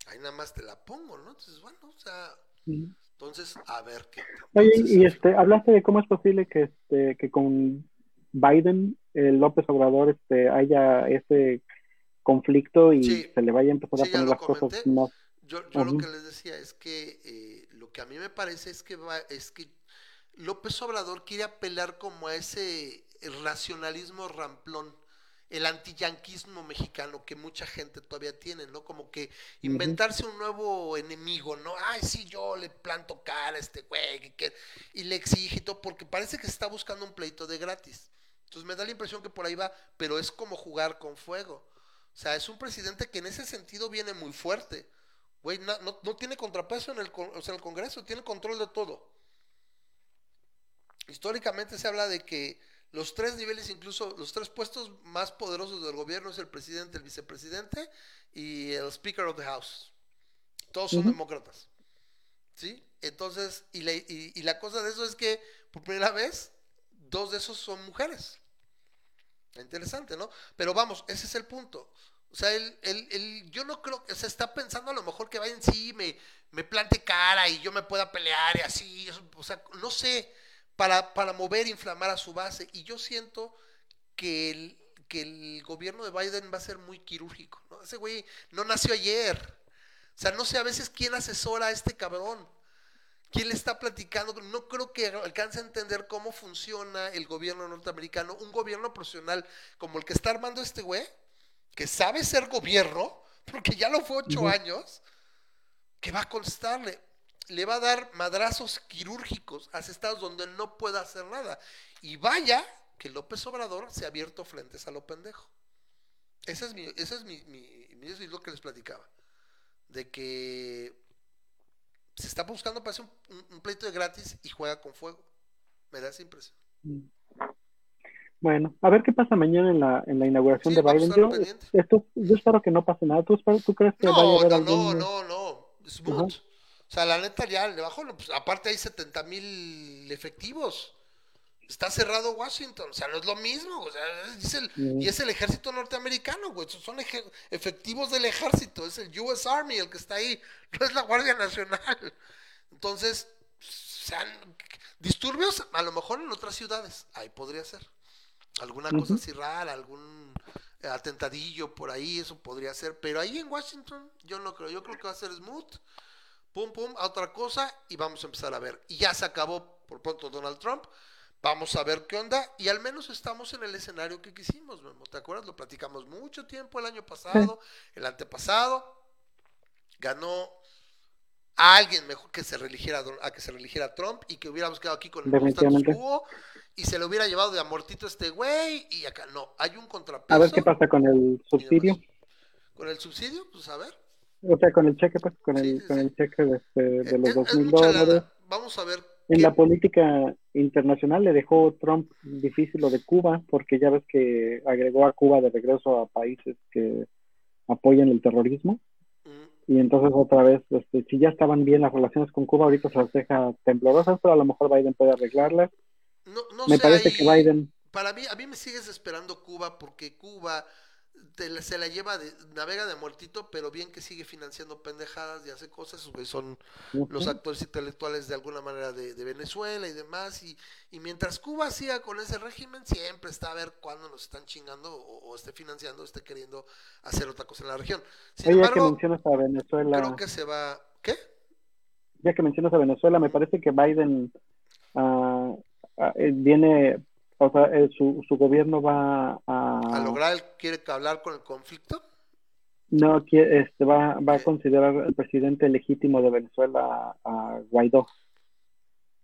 Ahí 0.06 0.18
nada 0.18 0.32
más 0.32 0.54
te 0.54 0.62
la 0.62 0.76
pongo, 0.84 1.18
¿no? 1.18 1.30
Entonces, 1.30 1.60
bueno, 1.60 1.78
o 1.82 1.98
sea, 2.00 2.30
entonces, 2.66 3.54
a 3.66 3.82
ver 3.82 4.08
qué. 4.10 4.22
Oye, 4.54 4.72
y 4.76 5.04
este, 5.04 5.34
hablaste 5.34 5.72
de 5.72 5.82
cómo 5.82 6.00
es 6.00 6.06
posible 6.06 6.46
que 6.46 6.62
este, 6.64 7.16
que 7.16 7.30
con 7.30 7.88
Biden, 8.32 8.98
eh, 9.14 9.32
López 9.32 9.64
Obrador, 9.68 10.10
este, 10.10 10.48
haya 10.48 11.08
ese 11.08 11.62
conflicto 12.22 12.92
y 12.92 13.02
Sí. 13.04 13.30
se 13.34 13.42
le 13.42 13.52
vaya 13.52 13.70
a 13.70 13.72
empezar 13.72 13.98
Sí, 14.00 14.08
a 14.08 14.12
poner 14.12 14.28
las 14.28 14.38
cosas 14.38 14.60
comenté. 14.82 14.90
más. 14.90 15.10
Yo, 15.42 15.68
yo 15.70 15.84
lo 15.84 15.96
que 15.96 16.06
les 16.08 16.24
decía 16.24 16.58
es 16.58 16.74
que 16.74 17.20
eh, 17.24 17.68
lo 17.72 17.92
que 17.92 18.00
a 18.00 18.06
mí 18.06 18.18
me 18.18 18.30
parece 18.30 18.70
es 18.70 18.82
que 18.82 18.96
va, 18.96 19.18
es 19.30 19.52
que 19.52 19.68
López 20.34 20.80
Obrador 20.82 21.24
quiere 21.24 21.44
apelar 21.44 21.98
como 21.98 22.26
a 22.26 22.34
ese 22.34 23.04
racionalismo 23.44 24.28
ramplón, 24.28 24.94
el 25.50 25.64
antiyanquismo 25.66 26.62
mexicano 26.64 27.24
que 27.24 27.36
mucha 27.36 27.66
gente 27.66 28.00
todavía 28.00 28.38
tiene, 28.38 28.66
¿no? 28.66 28.84
Como 28.84 29.10
que 29.10 29.30
inventarse 29.62 30.24
un 30.26 30.36
nuevo 30.38 30.96
enemigo, 30.96 31.56
¿no? 31.56 31.74
Ay, 31.86 32.00
sí, 32.02 32.24
yo 32.26 32.56
le 32.56 32.68
planto 32.70 33.22
cara 33.22 33.56
a 33.56 33.60
este 33.60 33.82
güey, 33.82 34.20
que, 34.20 34.34
que- 34.34 34.54
y 34.94 35.04
le 35.04 35.14
exige 35.16 35.56
y 35.58 35.60
todo, 35.60 35.80
porque 35.80 36.04
parece 36.06 36.36
que 36.38 36.44
se 36.46 36.52
está 36.52 36.66
buscando 36.66 37.04
un 37.06 37.14
pleito 37.14 37.46
de 37.46 37.58
gratis. 37.58 38.10
Entonces 38.44 38.66
me 38.66 38.74
da 38.76 38.84
la 38.84 38.90
impresión 38.92 39.22
que 39.22 39.30
por 39.30 39.46
ahí 39.46 39.54
va, 39.54 39.72
pero 39.96 40.18
es 40.18 40.30
como 40.32 40.56
jugar 40.56 40.98
con 40.98 41.16
fuego. 41.16 41.68
O 42.14 42.16
sea, 42.18 42.34
es 42.36 42.48
un 42.48 42.58
presidente 42.58 43.10
que 43.10 43.18
en 43.18 43.26
ese 43.26 43.44
sentido 43.46 43.88
viene 43.90 44.14
muy 44.14 44.32
fuerte. 44.32 44.88
Güey, 45.42 45.58
no, 45.58 45.78
no- 45.80 46.00
no 46.02 46.16
tiene 46.16 46.36
contrapeso 46.36 46.92
en 46.92 46.98
el, 46.98 47.12
o 47.14 47.42
sea, 47.42 47.52
en 47.54 47.56
el 47.56 47.62
Congreso, 47.62 48.04
tiene 48.04 48.24
control 48.24 48.58
de 48.58 48.66
todo. 48.68 49.10
Históricamente 51.08 51.78
se 51.78 51.86
habla 51.88 52.08
de 52.08 52.20
que 52.24 52.60
los 52.92 53.14
tres 53.14 53.34
niveles, 53.36 53.68
incluso 53.70 54.14
los 54.18 54.32
tres 54.32 54.48
puestos 54.48 54.90
más 55.04 55.32
poderosos 55.32 55.82
del 55.84 55.94
gobierno 55.96 56.30
es 56.30 56.38
el 56.38 56.48
presidente, 56.48 56.96
el 56.98 57.04
vicepresidente 57.04 57.90
y 58.32 58.72
el 58.72 58.88
Speaker 58.90 59.26
of 59.26 59.36
the 59.36 59.44
House. 59.44 59.92
Todos 60.72 60.90
son 60.92 61.06
demócratas. 61.06 61.68
¿Sí? 62.54 62.82
Entonces, 63.02 63.64
y 63.72 63.82
la, 63.82 63.92
y- 63.92 64.32
y 64.34 64.42
la 64.42 64.58
cosa 64.58 64.82
de 64.82 64.90
eso 64.90 65.04
es 65.04 65.14
que 65.14 65.40
por 65.70 65.82
primera 65.84 66.10
vez, 66.10 66.52
dos 66.90 67.30
de 67.32 67.38
esos 67.38 67.58
son 67.58 67.84
mujeres. 67.84 68.38
Interesante, 69.56 70.16
¿no? 70.16 70.28
Pero 70.56 70.74
vamos, 70.74 71.04
ese 71.08 71.26
es 71.26 71.34
el 71.34 71.46
punto. 71.46 71.90
O 72.30 72.36
sea, 72.36 72.52
él, 72.54 72.78
él, 72.82 73.08
él- 73.10 73.50
yo 73.50 73.64
no 73.64 73.80
creo 73.80 74.04
que 74.04 74.14
se 74.14 74.26
está 74.26 74.52
pensando 74.52 74.90
a 74.90 74.94
lo 74.94 75.02
mejor 75.02 75.30
que 75.30 75.38
vaya 75.38 75.54
en 75.54 75.62
sí, 75.62 75.92
me, 75.94 76.18
me 76.50 76.62
plante 76.64 77.02
cara 77.02 77.48
y 77.48 77.60
yo 77.60 77.72
me 77.72 77.82
pueda 77.82 78.12
pelear 78.12 78.56
y 78.58 78.60
así. 78.60 79.08
O 79.34 79.42
sea, 79.42 79.62
no 79.80 79.90
sé, 79.90 80.30
para, 80.76 81.14
para 81.14 81.32
mover, 81.32 81.66
inflamar 81.66 82.10
a 82.10 82.16
su 82.16 82.32
base. 82.32 82.68
Y 82.72 82.84
yo 82.84 82.98
siento 82.98 83.54
que 84.14 84.50
el, 84.50 84.78
que 85.08 85.22
el 85.22 85.62
gobierno 85.64 86.04
de 86.04 86.10
Biden 86.10 86.50
va 86.52 86.58
a 86.58 86.60
ser 86.60 86.78
muy 86.78 86.98
quirúrgico. 87.00 87.62
¿no? 87.70 87.82
Ese 87.82 87.96
güey 87.96 88.24
no 88.50 88.64
nació 88.64 88.94
ayer. 88.94 89.36
O 90.14 90.18
sea, 90.18 90.32
no 90.32 90.44
sé 90.44 90.58
a 90.58 90.62
veces 90.62 90.90
quién 90.90 91.14
asesora 91.14 91.66
a 91.66 91.70
este 91.70 91.96
cabrón. 91.96 92.48
¿Quién 93.30 93.48
le 93.48 93.54
está 93.54 93.78
platicando? 93.78 94.32
No 94.40 94.68
creo 94.68 94.92
que 94.92 95.08
alcance 95.08 95.58
a 95.58 95.62
entender 95.62 96.06
cómo 96.06 96.32
funciona 96.32 97.08
el 97.08 97.26
gobierno 97.26 97.66
norteamericano. 97.68 98.34
Un 98.34 98.52
gobierno 98.52 98.94
profesional 98.94 99.44
como 99.78 99.98
el 99.98 100.04
que 100.04 100.12
está 100.12 100.30
armando 100.30 100.62
este 100.62 100.80
güey, 100.80 101.06
que 101.74 101.86
sabe 101.86 102.24
ser 102.24 102.46
gobierno, 102.46 103.20
porque 103.44 103.74
ya 103.74 103.88
lo 103.88 104.00
fue 104.00 104.18
ocho 104.18 104.48
años. 104.48 105.02
¿qué 106.06 106.12
va 106.12 106.20
a 106.20 106.28
contestarle? 106.28 107.00
Le 107.48 107.64
va 107.64 107.76
a 107.76 107.80
dar 107.80 108.10
madrazos 108.14 108.80
quirúrgicos 108.80 109.70
a 109.72 109.78
estados 109.78 110.20
donde 110.20 110.46
no 110.48 110.76
pueda 110.78 111.00
hacer 111.00 111.24
nada. 111.26 111.58
Y 112.02 112.16
vaya 112.16 112.64
que 112.98 113.08
López 113.10 113.46
Obrador 113.46 113.90
se 113.90 114.04
ha 114.04 114.08
abierto 114.08 114.44
frentes 114.44 114.86
a 114.88 114.90
lo 114.90 115.06
pendejo. 115.06 115.48
Ese 116.46 116.66
es 116.66 116.74
mi, 116.74 116.86
ese 116.96 117.14
es 117.16 117.24
mi, 117.24 117.40
mi, 117.46 117.86
eso 118.02 118.22
es 118.22 118.30
lo 118.30 118.40
que 118.40 118.50
les 118.50 118.60
platicaba. 118.60 119.04
De 119.88 120.10
que 120.10 120.96
se 122.16 122.26
está 122.26 122.42
buscando 122.44 122.80
para 122.82 122.90
hacer 122.92 123.04
un, 123.50 123.60
pleito 123.60 123.86
de 123.86 123.92
gratis 123.92 124.38
y 124.42 124.48
juega 124.48 124.80
con 124.80 124.92
fuego. 124.94 125.22
Me 125.92 126.00
da 126.00 126.08
esa 126.08 126.22
impresión. 126.22 126.56
Bueno, 128.40 128.74
a 128.82 128.90
ver 128.90 129.02
qué 129.02 129.12
pasa 129.12 129.34
mañana 129.36 129.70
en 129.70 129.80
la, 129.80 130.04
en 130.06 130.18
la 130.18 130.26
inauguración 130.26 130.74
Sí, 130.74 130.80
de 130.80 130.92
Biden. 130.92 131.12
Yo, 131.14 131.28
pendientes. 131.30 131.68
esto, 131.72 132.04
yo 132.14 132.34
espero 132.36 132.60
que 132.60 132.70
no 132.70 132.84
pase 132.84 133.06
nada. 133.06 133.22
¿Tú, 133.22 133.34
espero- 133.34 133.60
tú 133.64 133.74
crees 133.74 133.94
que 133.98 134.06
vaya 134.08 134.18
a 134.18 134.22
No, 134.24 134.38
haber 134.40 134.50
no, 134.50 134.56
algún... 134.56 134.98
no, 134.98 135.22
no, 135.24 135.28
no. 135.28 135.66
Smooth. 135.88 136.32
O 136.88 136.92
sea, 136.92 137.04
la 137.04 137.18
neta 137.18 137.44
ya 137.46 137.68
le 137.68 137.80
bajó. 137.82 138.04
Pues, 138.16 138.30
aparte 138.30 138.68
hay 138.68 138.78
70 138.78 139.22
mil 139.24 140.10
efectivos. 140.12 140.92
Está 141.68 141.90
cerrado 141.90 142.30
Washington. 142.32 142.90
O 142.90 142.94
sea, 142.94 143.08
no 143.08 143.16
es 143.18 143.24
lo 143.24 143.34
mismo. 143.36 143.80
O 143.82 143.90
sea, 143.90 144.02
es 144.38 144.54
el, 144.54 144.70
y 144.76 145.08
es 145.08 145.18
el 145.18 145.28
ejército 145.30 145.72
norteamericano, 145.72 146.50
güey. 146.52 146.68
Son- 146.68 146.96
efectivos 147.50 148.10
del 148.12 148.24
ejército. 148.24 148.86
Es 148.86 148.98
el 148.98 149.18
US 149.20 149.46
Army 149.46 149.76
el 149.78 149.90
que 149.90 149.98
está 149.98 150.16
ahí. 150.16 150.40
No 150.78 150.86
es 150.86 150.94
la 150.94 151.02
Guardia 151.02 151.34
Nacional. 151.34 152.12
Entonces, 152.70 153.26
o 153.60 154.06
sea, 154.06 154.24
disturbios 155.00 155.66
a 155.72 155.82
lo 155.82 155.90
mejor 155.92 156.20
en 156.20 156.30
otras 156.30 156.54
ciudades. 156.54 157.06
Ahí 157.14 157.28
podría 157.30 157.64
ser. 157.64 157.84
Alguna 158.60 158.90
cosa 158.90 159.14
así 159.14 159.32
rara, 159.32 159.72
algún 159.72 160.32
atentadillo 160.82 161.74
por 161.74 161.90
ahí, 161.90 162.20
eso 162.20 162.38
podría 162.38 162.72
ser. 162.74 162.98
Pero 163.00 163.20
ahí 163.20 163.38
en 163.38 163.48
Washington, 163.50 164.10
yo 164.24 164.38
no 164.38 164.54
creo. 164.54 164.70
Yo 164.70 164.82
creo 164.82 164.96
que 164.96 165.04
va 165.04 165.10
a 165.10 165.14
ser 165.14 165.32
smooth. 165.32 165.66
Pum, 166.56 166.72
pum, 166.72 166.94
a 166.96 167.04
otra 167.04 167.34
cosa 167.34 167.70
y 167.90 167.96
vamos 167.96 168.24
a 168.24 168.28
empezar 168.28 168.54
a 168.54 168.58
ver. 168.58 168.82
Y 168.88 168.96
ya 168.96 169.12
se 169.12 169.26
acabó 169.26 169.76
por 169.86 170.00
pronto 170.00 170.30
Donald 170.30 170.58
Trump. 170.58 170.84
Vamos 171.42 171.76
a 171.76 171.84
ver 171.84 172.06
qué 172.06 172.16
onda. 172.16 172.50
Y 172.56 172.68
al 172.68 172.80
menos 172.80 173.10
estamos 173.10 173.52
en 173.52 173.62
el 173.62 173.74
escenario 173.74 174.22
que 174.22 174.32
quisimos, 174.32 174.82
Memo. 174.82 175.04
¿Te 175.04 175.18
acuerdas? 175.18 175.44
Lo 175.44 175.54
platicamos 175.54 176.06
mucho 176.06 176.46
tiempo 176.46 176.80
el 176.80 176.86
año 176.86 177.04
pasado, 177.04 177.60
el 177.94 178.06
antepasado. 178.06 178.82
Ganó 179.98 180.48
a 181.56 181.76
alguien 181.76 182.06
mejor 182.06 182.30
que 182.30 182.42
se 182.42 182.56
religiera 182.56 183.04
a 183.20 183.30
que 183.32 183.42
se 183.42 183.52
religiera 183.52 183.94
Trump 183.94 184.22
y 184.26 184.38
que 184.38 184.48
hubiéramos 184.48 184.80
quedado 184.80 184.96
aquí 184.96 185.10
con 185.10 185.24
el 185.26 185.48
status 185.48 185.82
quo 185.94 186.24
y 186.74 186.84
se 186.84 186.98
le 186.98 187.04
hubiera 187.04 187.28
llevado 187.28 187.50
de 187.50 187.60
amortito 187.60 188.06
este 188.06 188.30
güey 188.30 188.86
y 188.90 189.04
acá 189.04 189.26
no, 189.26 189.52
hay 189.58 189.76
un 189.76 189.88
contrapeso. 189.88 190.34
A 190.34 190.38
ver 190.38 190.50
qué 190.50 190.62
pasa 190.62 190.88
con 190.88 191.06
el 191.06 191.38
subsidio. 191.50 192.00
Con 192.74 192.88
el 192.88 192.98
subsidio, 192.98 193.46
pues 193.52 193.68
a 193.68 193.76
ver. 193.76 194.05
O 194.42 194.56
sea, 194.58 194.70
con 194.72 194.86
el 194.86 194.96
cheque, 194.96 195.18
pues, 195.20 195.34
con 195.42 195.56
Sí, 195.56 195.70
el, 195.70 195.80
sí, 195.80 195.86
con 195.86 195.98
el 195.98 196.14
cheque 196.14 196.44
de, 196.44 196.56
este, 196.58 196.82
de 196.82 197.18
los 197.18 197.28
Es- 197.30 197.34
dos 197.34 197.54
mil 197.56 197.70
dólares. 197.70 198.22
Vamos 198.48 198.78
a 198.78 198.84
ver. 198.84 198.98
En 199.28 199.36
qué- 199.38 199.42
la 199.42 199.54
política 199.54 200.34
internacional 200.54 201.24
le 201.24 201.32
dejó 201.32 201.74
Trump 201.80 202.10
difícil 202.22 202.80
lo 202.80 202.90
de 202.90 203.04
Cuba, 203.04 203.42
porque 203.48 203.78
ya 203.80 203.90
ves 203.90 204.04
que 204.08 204.62
agregó 204.66 205.04
a 205.06 205.12
Cuba 205.12 205.40
de 205.40 205.50
regreso 205.50 205.98
a 206.00 206.06
países 206.06 206.56
que 206.70 207.06
apoyan 207.66 208.08
el 208.08 208.20
terrorismo. 208.22 208.78
Mm, 209.24 209.72
Y 209.72 209.80
entonces 209.80 210.12
otra 210.14 210.44
vez, 210.44 210.62
este, 210.70 211.04
si 211.10 211.18
ya 211.18 211.30
estaban 211.30 211.64
bien 211.64 211.80
las 211.80 211.92
relaciones 211.92 212.30
con 212.30 212.46
Cuba, 212.46 212.66
ahorita 212.66 212.88
se 212.88 212.98
las 212.98 213.12
deja 213.12 213.52
temblorosas, 213.64 214.20
pero 214.22 214.34
a 214.34 214.36
lo 214.36 214.44
mejor 214.44 214.72
Biden 214.72 214.94
puede 214.94 215.10
arreglarlas. 215.12 215.70
No, 216.26 216.40
no 216.56 216.66
Me 216.68 216.76
sé 216.76 216.82
parece 216.82 217.08
ahí- 217.08 217.14
que 217.16 217.24
Biden, 217.24 217.72
Para 217.90 218.12
mí, 218.12 218.22
a 218.30 218.36
mí 218.36 218.46
me 218.46 218.56
sigues 218.56 218.88
esperando 218.88 219.42
Cuba 219.42 219.78
porque 219.78 220.16
Cuba 220.16 220.64
te 221.34 221.48
la- 221.50 221.60
se 221.62 221.76
la 221.78 221.86
lleva 221.86 222.16
de, 222.18 222.32
navega 222.54 222.86
de 222.86 222.94
muertito, 222.96 223.50
pero 223.50 223.70
bien 223.70 223.92
que 223.92 224.00
sigue 224.00 224.24
financiando 224.24 224.82
pendejadas 224.82 225.46
y 225.46 225.50
hace 225.50 225.68
cosas, 225.68 226.06
güeyes 226.06 226.28
son 226.28 226.58
los 227.10 227.28
actores 227.28 227.60
intelectuales 227.62 228.26
de 228.28 228.34
alguna 228.34 228.60
manera 228.62 228.92
de, 228.92 229.14
de 229.14 229.24
Venezuela 229.24 229.86
y 229.86 229.92
demás, 229.92 230.42
y, 230.42 230.56
y 230.90 231.00
mientras 231.00 231.38
Cuba 231.38 231.70
siga 231.70 232.00
con 232.00 232.18
ese 232.20 232.38
régimen, 232.38 232.86
siempre 232.86 233.30
está 233.30 233.50
a 233.50 233.54
ver 233.54 233.74
cuándo 233.80 234.08
nos 234.08 234.22
están 234.22 234.46
chingando 234.46 234.94
o, 234.94 235.30
o 235.30 235.36
esté 235.36 235.52
financiando, 235.52 236.02
o 236.02 236.04
esté 236.04 236.22
queriendo 236.22 236.64
hacer 237.02 237.28
otra 237.28 237.44
cosa 237.44 237.64
en 237.64 237.68
la 237.68 237.76
región. 237.76 238.02
Sin 238.34 238.48
oye, 238.48 238.56
ya 238.56 238.62
que 238.62 238.78
embargo, 238.78 238.90
mencionas 238.92 239.26
a 239.26 239.36
Venezuela, 239.36 239.98
creo 239.98 240.16
que 240.16 240.28
se 240.28 240.44
va... 240.44 240.80
¿Qué? 241.02 241.14
ya 242.22 242.34
que 242.34 242.42
mencionas 242.42 242.72
a 242.72 242.78
Venezuela, 242.78 243.20
me 243.20 243.30
parece 243.30 243.60
que 243.60 243.70
Biden 243.70 244.32
ah, 244.94 245.54
ah, 245.98 246.12
eh, 246.16 246.30
viene, 246.34 246.98
o 247.38 247.50
sea, 247.50 247.64
eh, 247.66 247.88
su, 247.96 248.22
su 248.28 248.36
gobierno 248.36 248.80
va 248.80 249.40
a, 249.46 249.80
¿A 249.92 250.00
lograr, 250.00 250.56
quiere 250.58 250.82
que 250.82 250.92
hablar 250.92 251.22
con 251.22 251.34
el 251.34 251.40
conflicto? 251.40 252.02
no 252.90 253.24
quiere, 253.24 253.62
este, 253.62 253.84
va, 253.84 254.18
va 254.20 254.34
a 254.34 254.38
considerar 254.42 254.94
el 255.06 255.14
presidente 255.14 255.68
legítimo 255.68 256.22
de 256.22 256.30
Venezuela 256.30 257.16
a, 257.24 257.60
Guaidó, 257.70 258.06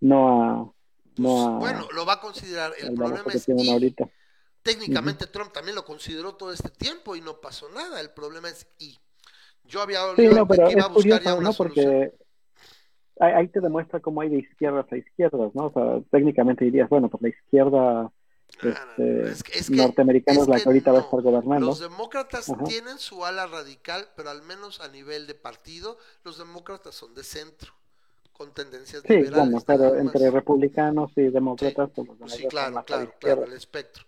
no 0.01 0.43
a, 0.43 0.73
no 1.19 1.47
a, 1.47 1.59
Bueno, 1.59 1.89
lo 1.95 2.05
va 2.05 2.15
a 2.15 2.21
considerar. 2.21 2.73
El 2.81 2.95
problema 2.95 3.31
que 3.31 3.39
es... 3.39 3.49
y- 3.49 3.71
ahorita. 3.71 4.09
Técnicamente 4.63 5.27
Trump 5.27 5.53
también 5.53 5.75
lo 5.75 5.85
consideró 5.85 6.37
todo 6.37 6.53
este 6.53 6.71
tiempo 6.71 7.17
y 7.17 7.21
no 7.21 7.41
pasó 7.41 7.69
nada. 7.71 8.01
El 8.01 8.11
problema 8.11 8.49
es 8.49 8.67
y 8.79 8.97
yo 9.65 9.81
había 9.83 10.05
Sí, 10.15 10.23
oído 10.23 10.37
no, 10.37 10.47
pero 10.47 10.67
que 10.67 10.73
iba 10.73 10.85
a 10.85 10.89
buscar 10.89 11.23
ya 11.23 11.35
una 11.35 11.49
¿no? 11.49 11.55
Porque 11.55 12.13
ahí, 13.21 13.33
ahí 13.33 13.49
te 13.49 13.61
demuestra 13.61 14.01
cómo 14.01 14.21
hay 14.21 14.29
de 14.31 14.39
izquierdas 14.39 14.87
a 14.91 14.97
izquierdas, 14.97 15.55
¿no? 15.55 15.67
O 15.67 15.73
sea, 15.73 16.01
técnicamente 16.11 16.65
dirías, 16.65 16.89
bueno, 16.89 17.09
pues 17.09 17.23
la 17.23 17.29
izquierda 17.31 18.13
Ah, 18.65 18.69
este, 18.69 19.29
es 19.31 19.43
que- 19.43 19.59
es 19.59 19.71
que- 19.71 19.77
norteamericana 19.77 20.37
es 20.37 20.43
es 20.43 20.49
la 20.49 20.57
que 20.61 20.69
ahorita 20.69 20.93
va 20.93 20.99
a 20.99 21.03
estar 21.03 21.23
gobernando. 21.23 21.67
Los 21.67 21.81
demócratas 21.81 22.51
Ajá. 22.51 22.63
tienen 22.65 22.99
su 22.99 23.25
ala 23.25 23.47
radical, 23.47 24.09
pero 24.15 24.29
al 24.31 24.43
menos 24.43 24.81
a 24.81 24.89
nivel 24.89 25.27
de 25.27 25.35
partido, 25.35 25.97
los 26.23 26.37
demócratas 26.39 26.95
son 26.95 27.15
de 27.15 27.25
centro, 27.25 27.73
con 28.33 28.53
tendencias 28.53 29.03
Sí, 29.07 29.15
liberales. 29.15 29.53
bueno, 29.53 29.65
pero 29.67 29.97
entre 29.97 30.31
republicanos 30.31 31.13
y 31.17 31.23
demócratas, 31.31 31.91
pues 31.95 32.09
los 32.09 32.19
Pues 32.19 32.33
sí, 32.33 32.47
claro, 32.49 32.83
claro, 32.85 33.15
claro, 33.19 33.45
el 33.45 33.53
espectro. 33.55 34.05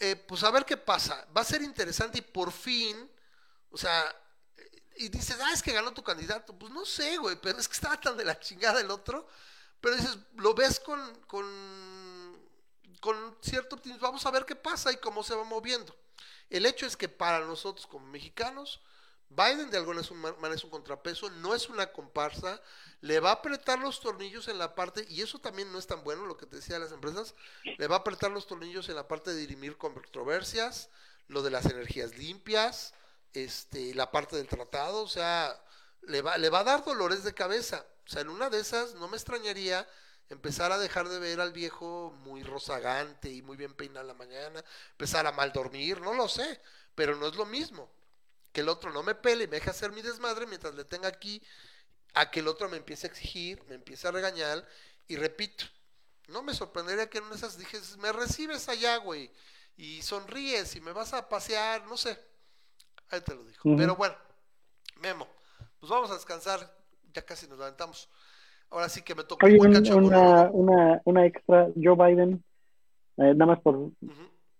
Eh, 0.00 0.16
pues 0.16 0.42
a 0.44 0.50
ver 0.50 0.64
qué 0.64 0.76
pasa. 0.76 1.28
Va 1.36 1.42
a 1.42 1.44
ser 1.44 1.62
interesante 1.62 2.18
y 2.18 2.22
por 2.22 2.50
fin, 2.50 2.96
o 3.70 3.76
sea, 3.76 4.02
y 5.00 5.08
dices, 5.08 5.38
ah, 5.42 5.52
es 5.52 5.62
que 5.62 5.72
ganó 5.72 5.92
tu 5.94 6.02
candidato. 6.02 6.52
Pues 6.52 6.70
no 6.72 6.84
sé, 6.84 7.16
güey, 7.16 7.34
pero 7.40 7.58
es 7.58 7.66
que 7.66 7.74
estaba 7.74 7.98
tan 7.98 8.18
de 8.18 8.24
la 8.24 8.38
chingada 8.38 8.82
el 8.82 8.90
otro. 8.90 9.26
Pero 9.80 9.96
dices, 9.96 10.18
lo 10.36 10.52
ves 10.52 10.78
con, 10.78 11.00
con, 11.26 11.46
con 13.00 13.36
cierto 13.40 13.76
optimismo. 13.76 14.06
Vamos 14.06 14.26
a 14.26 14.30
ver 14.30 14.44
qué 14.44 14.54
pasa 14.54 14.92
y 14.92 14.98
cómo 14.98 15.22
se 15.22 15.34
va 15.34 15.44
moviendo. 15.44 15.96
El 16.50 16.66
hecho 16.66 16.84
es 16.84 16.98
que 16.98 17.08
para 17.08 17.40
nosotros 17.40 17.86
como 17.86 18.06
mexicanos, 18.08 18.82
Biden 19.30 19.70
de 19.70 19.78
alguna 19.78 20.02
manera 20.36 20.54
es 20.54 20.64
un 20.64 20.70
contrapeso, 20.70 21.30
no 21.30 21.54
es 21.54 21.70
una 21.70 21.92
comparsa, 21.92 22.60
le 23.00 23.20
va 23.20 23.30
a 23.30 23.34
apretar 23.34 23.78
los 23.78 24.00
tornillos 24.00 24.48
en 24.48 24.58
la 24.58 24.74
parte, 24.74 25.06
y 25.08 25.22
eso 25.22 25.38
también 25.38 25.72
no 25.72 25.78
es 25.78 25.86
tan 25.86 26.02
bueno 26.02 26.26
lo 26.26 26.36
que 26.36 26.46
te 26.46 26.56
decía 26.56 26.74
de 26.74 26.84
las 26.84 26.92
empresas, 26.92 27.34
le 27.78 27.86
va 27.86 27.96
a 27.96 27.98
apretar 28.00 28.32
los 28.32 28.48
tornillos 28.48 28.88
en 28.88 28.96
la 28.96 29.06
parte 29.06 29.30
de 29.30 29.36
dirimir 29.36 29.78
controversias, 29.78 30.90
lo 31.28 31.42
de 31.42 31.52
las 31.52 31.64
energías 31.66 32.18
limpias, 32.18 32.92
este, 33.34 33.94
la 33.94 34.10
parte 34.10 34.36
del 34.36 34.48
tratado, 34.48 35.02
o 35.02 35.08
sea, 35.08 35.58
le 36.02 36.22
va, 36.22 36.38
le 36.38 36.50
va 36.50 36.60
a 36.60 36.64
dar 36.64 36.84
dolores 36.84 37.24
de 37.24 37.34
cabeza. 37.34 37.84
O 38.06 38.10
sea, 38.10 38.22
en 38.22 38.28
una 38.28 38.50
de 38.50 38.60
esas 38.60 38.94
no 38.94 39.08
me 39.08 39.16
extrañaría 39.16 39.88
empezar 40.28 40.72
a 40.72 40.78
dejar 40.78 41.08
de 41.08 41.18
ver 41.18 41.40
al 41.40 41.52
viejo 41.52 42.12
muy 42.24 42.42
rozagante 42.42 43.30
y 43.30 43.42
muy 43.42 43.56
bien 43.56 43.74
peinado 43.74 44.02
en 44.02 44.08
la 44.08 44.14
mañana, 44.14 44.64
empezar 44.92 45.26
a 45.26 45.32
mal 45.32 45.52
dormir, 45.52 46.00
no 46.00 46.14
lo 46.14 46.28
sé, 46.28 46.60
pero 46.94 47.16
no 47.16 47.26
es 47.26 47.34
lo 47.34 47.46
mismo 47.46 47.90
que 48.52 48.62
el 48.62 48.68
otro 48.68 48.92
no 48.92 49.02
me 49.02 49.14
pele 49.14 49.44
y 49.44 49.46
me 49.46 49.56
deje 49.56 49.70
hacer 49.70 49.92
mi 49.92 50.02
desmadre 50.02 50.46
mientras 50.46 50.74
le 50.74 50.84
tenga 50.84 51.08
aquí 51.08 51.42
a 52.14 52.30
que 52.30 52.40
el 52.40 52.48
otro 52.48 52.68
me 52.68 52.76
empiece 52.76 53.06
a 53.06 53.10
exigir, 53.10 53.62
me 53.68 53.76
empiece 53.76 54.08
a 54.08 54.10
regañar 54.10 54.66
y 55.06 55.16
repito, 55.16 55.64
no 56.28 56.42
me 56.42 56.54
sorprendería 56.54 57.08
que 57.08 57.18
en 57.18 57.24
una 57.24 57.34
de 57.34 57.38
esas 57.38 57.58
dije, 57.58 57.80
me 57.98 58.12
recibes 58.12 58.68
allá, 58.68 58.96
güey, 58.96 59.30
y 59.76 60.02
sonríes 60.02 60.74
y 60.76 60.80
me 60.80 60.92
vas 60.92 61.12
a 61.12 61.28
pasear, 61.28 61.86
no 61.86 61.96
sé, 61.96 62.18
ahí 63.10 63.20
te 63.20 63.34
lo 63.34 63.42
digo, 63.44 63.58
Ujú. 63.64 63.76
pero 63.76 63.96
bueno, 63.96 64.14
Memo, 65.00 65.26
pues 65.78 65.90
vamos 65.90 66.10
a 66.10 66.14
descansar, 66.14 66.60
ya 67.12 67.22
casi 67.22 67.46
nos 67.48 67.58
levantamos. 67.58 68.08
Ahora 68.70 68.88
sí 68.88 69.02
que 69.02 69.14
me 69.14 69.24
muy 69.40 69.58
un- 69.58 70.04
una, 70.04 70.48
una, 70.52 71.00
una 71.04 71.26
extra, 71.26 71.68
Joe 71.82 71.96
Biden, 71.96 72.44
eh, 73.16 73.34
nada 73.34 73.46
más 73.46 73.60
por 73.60 73.90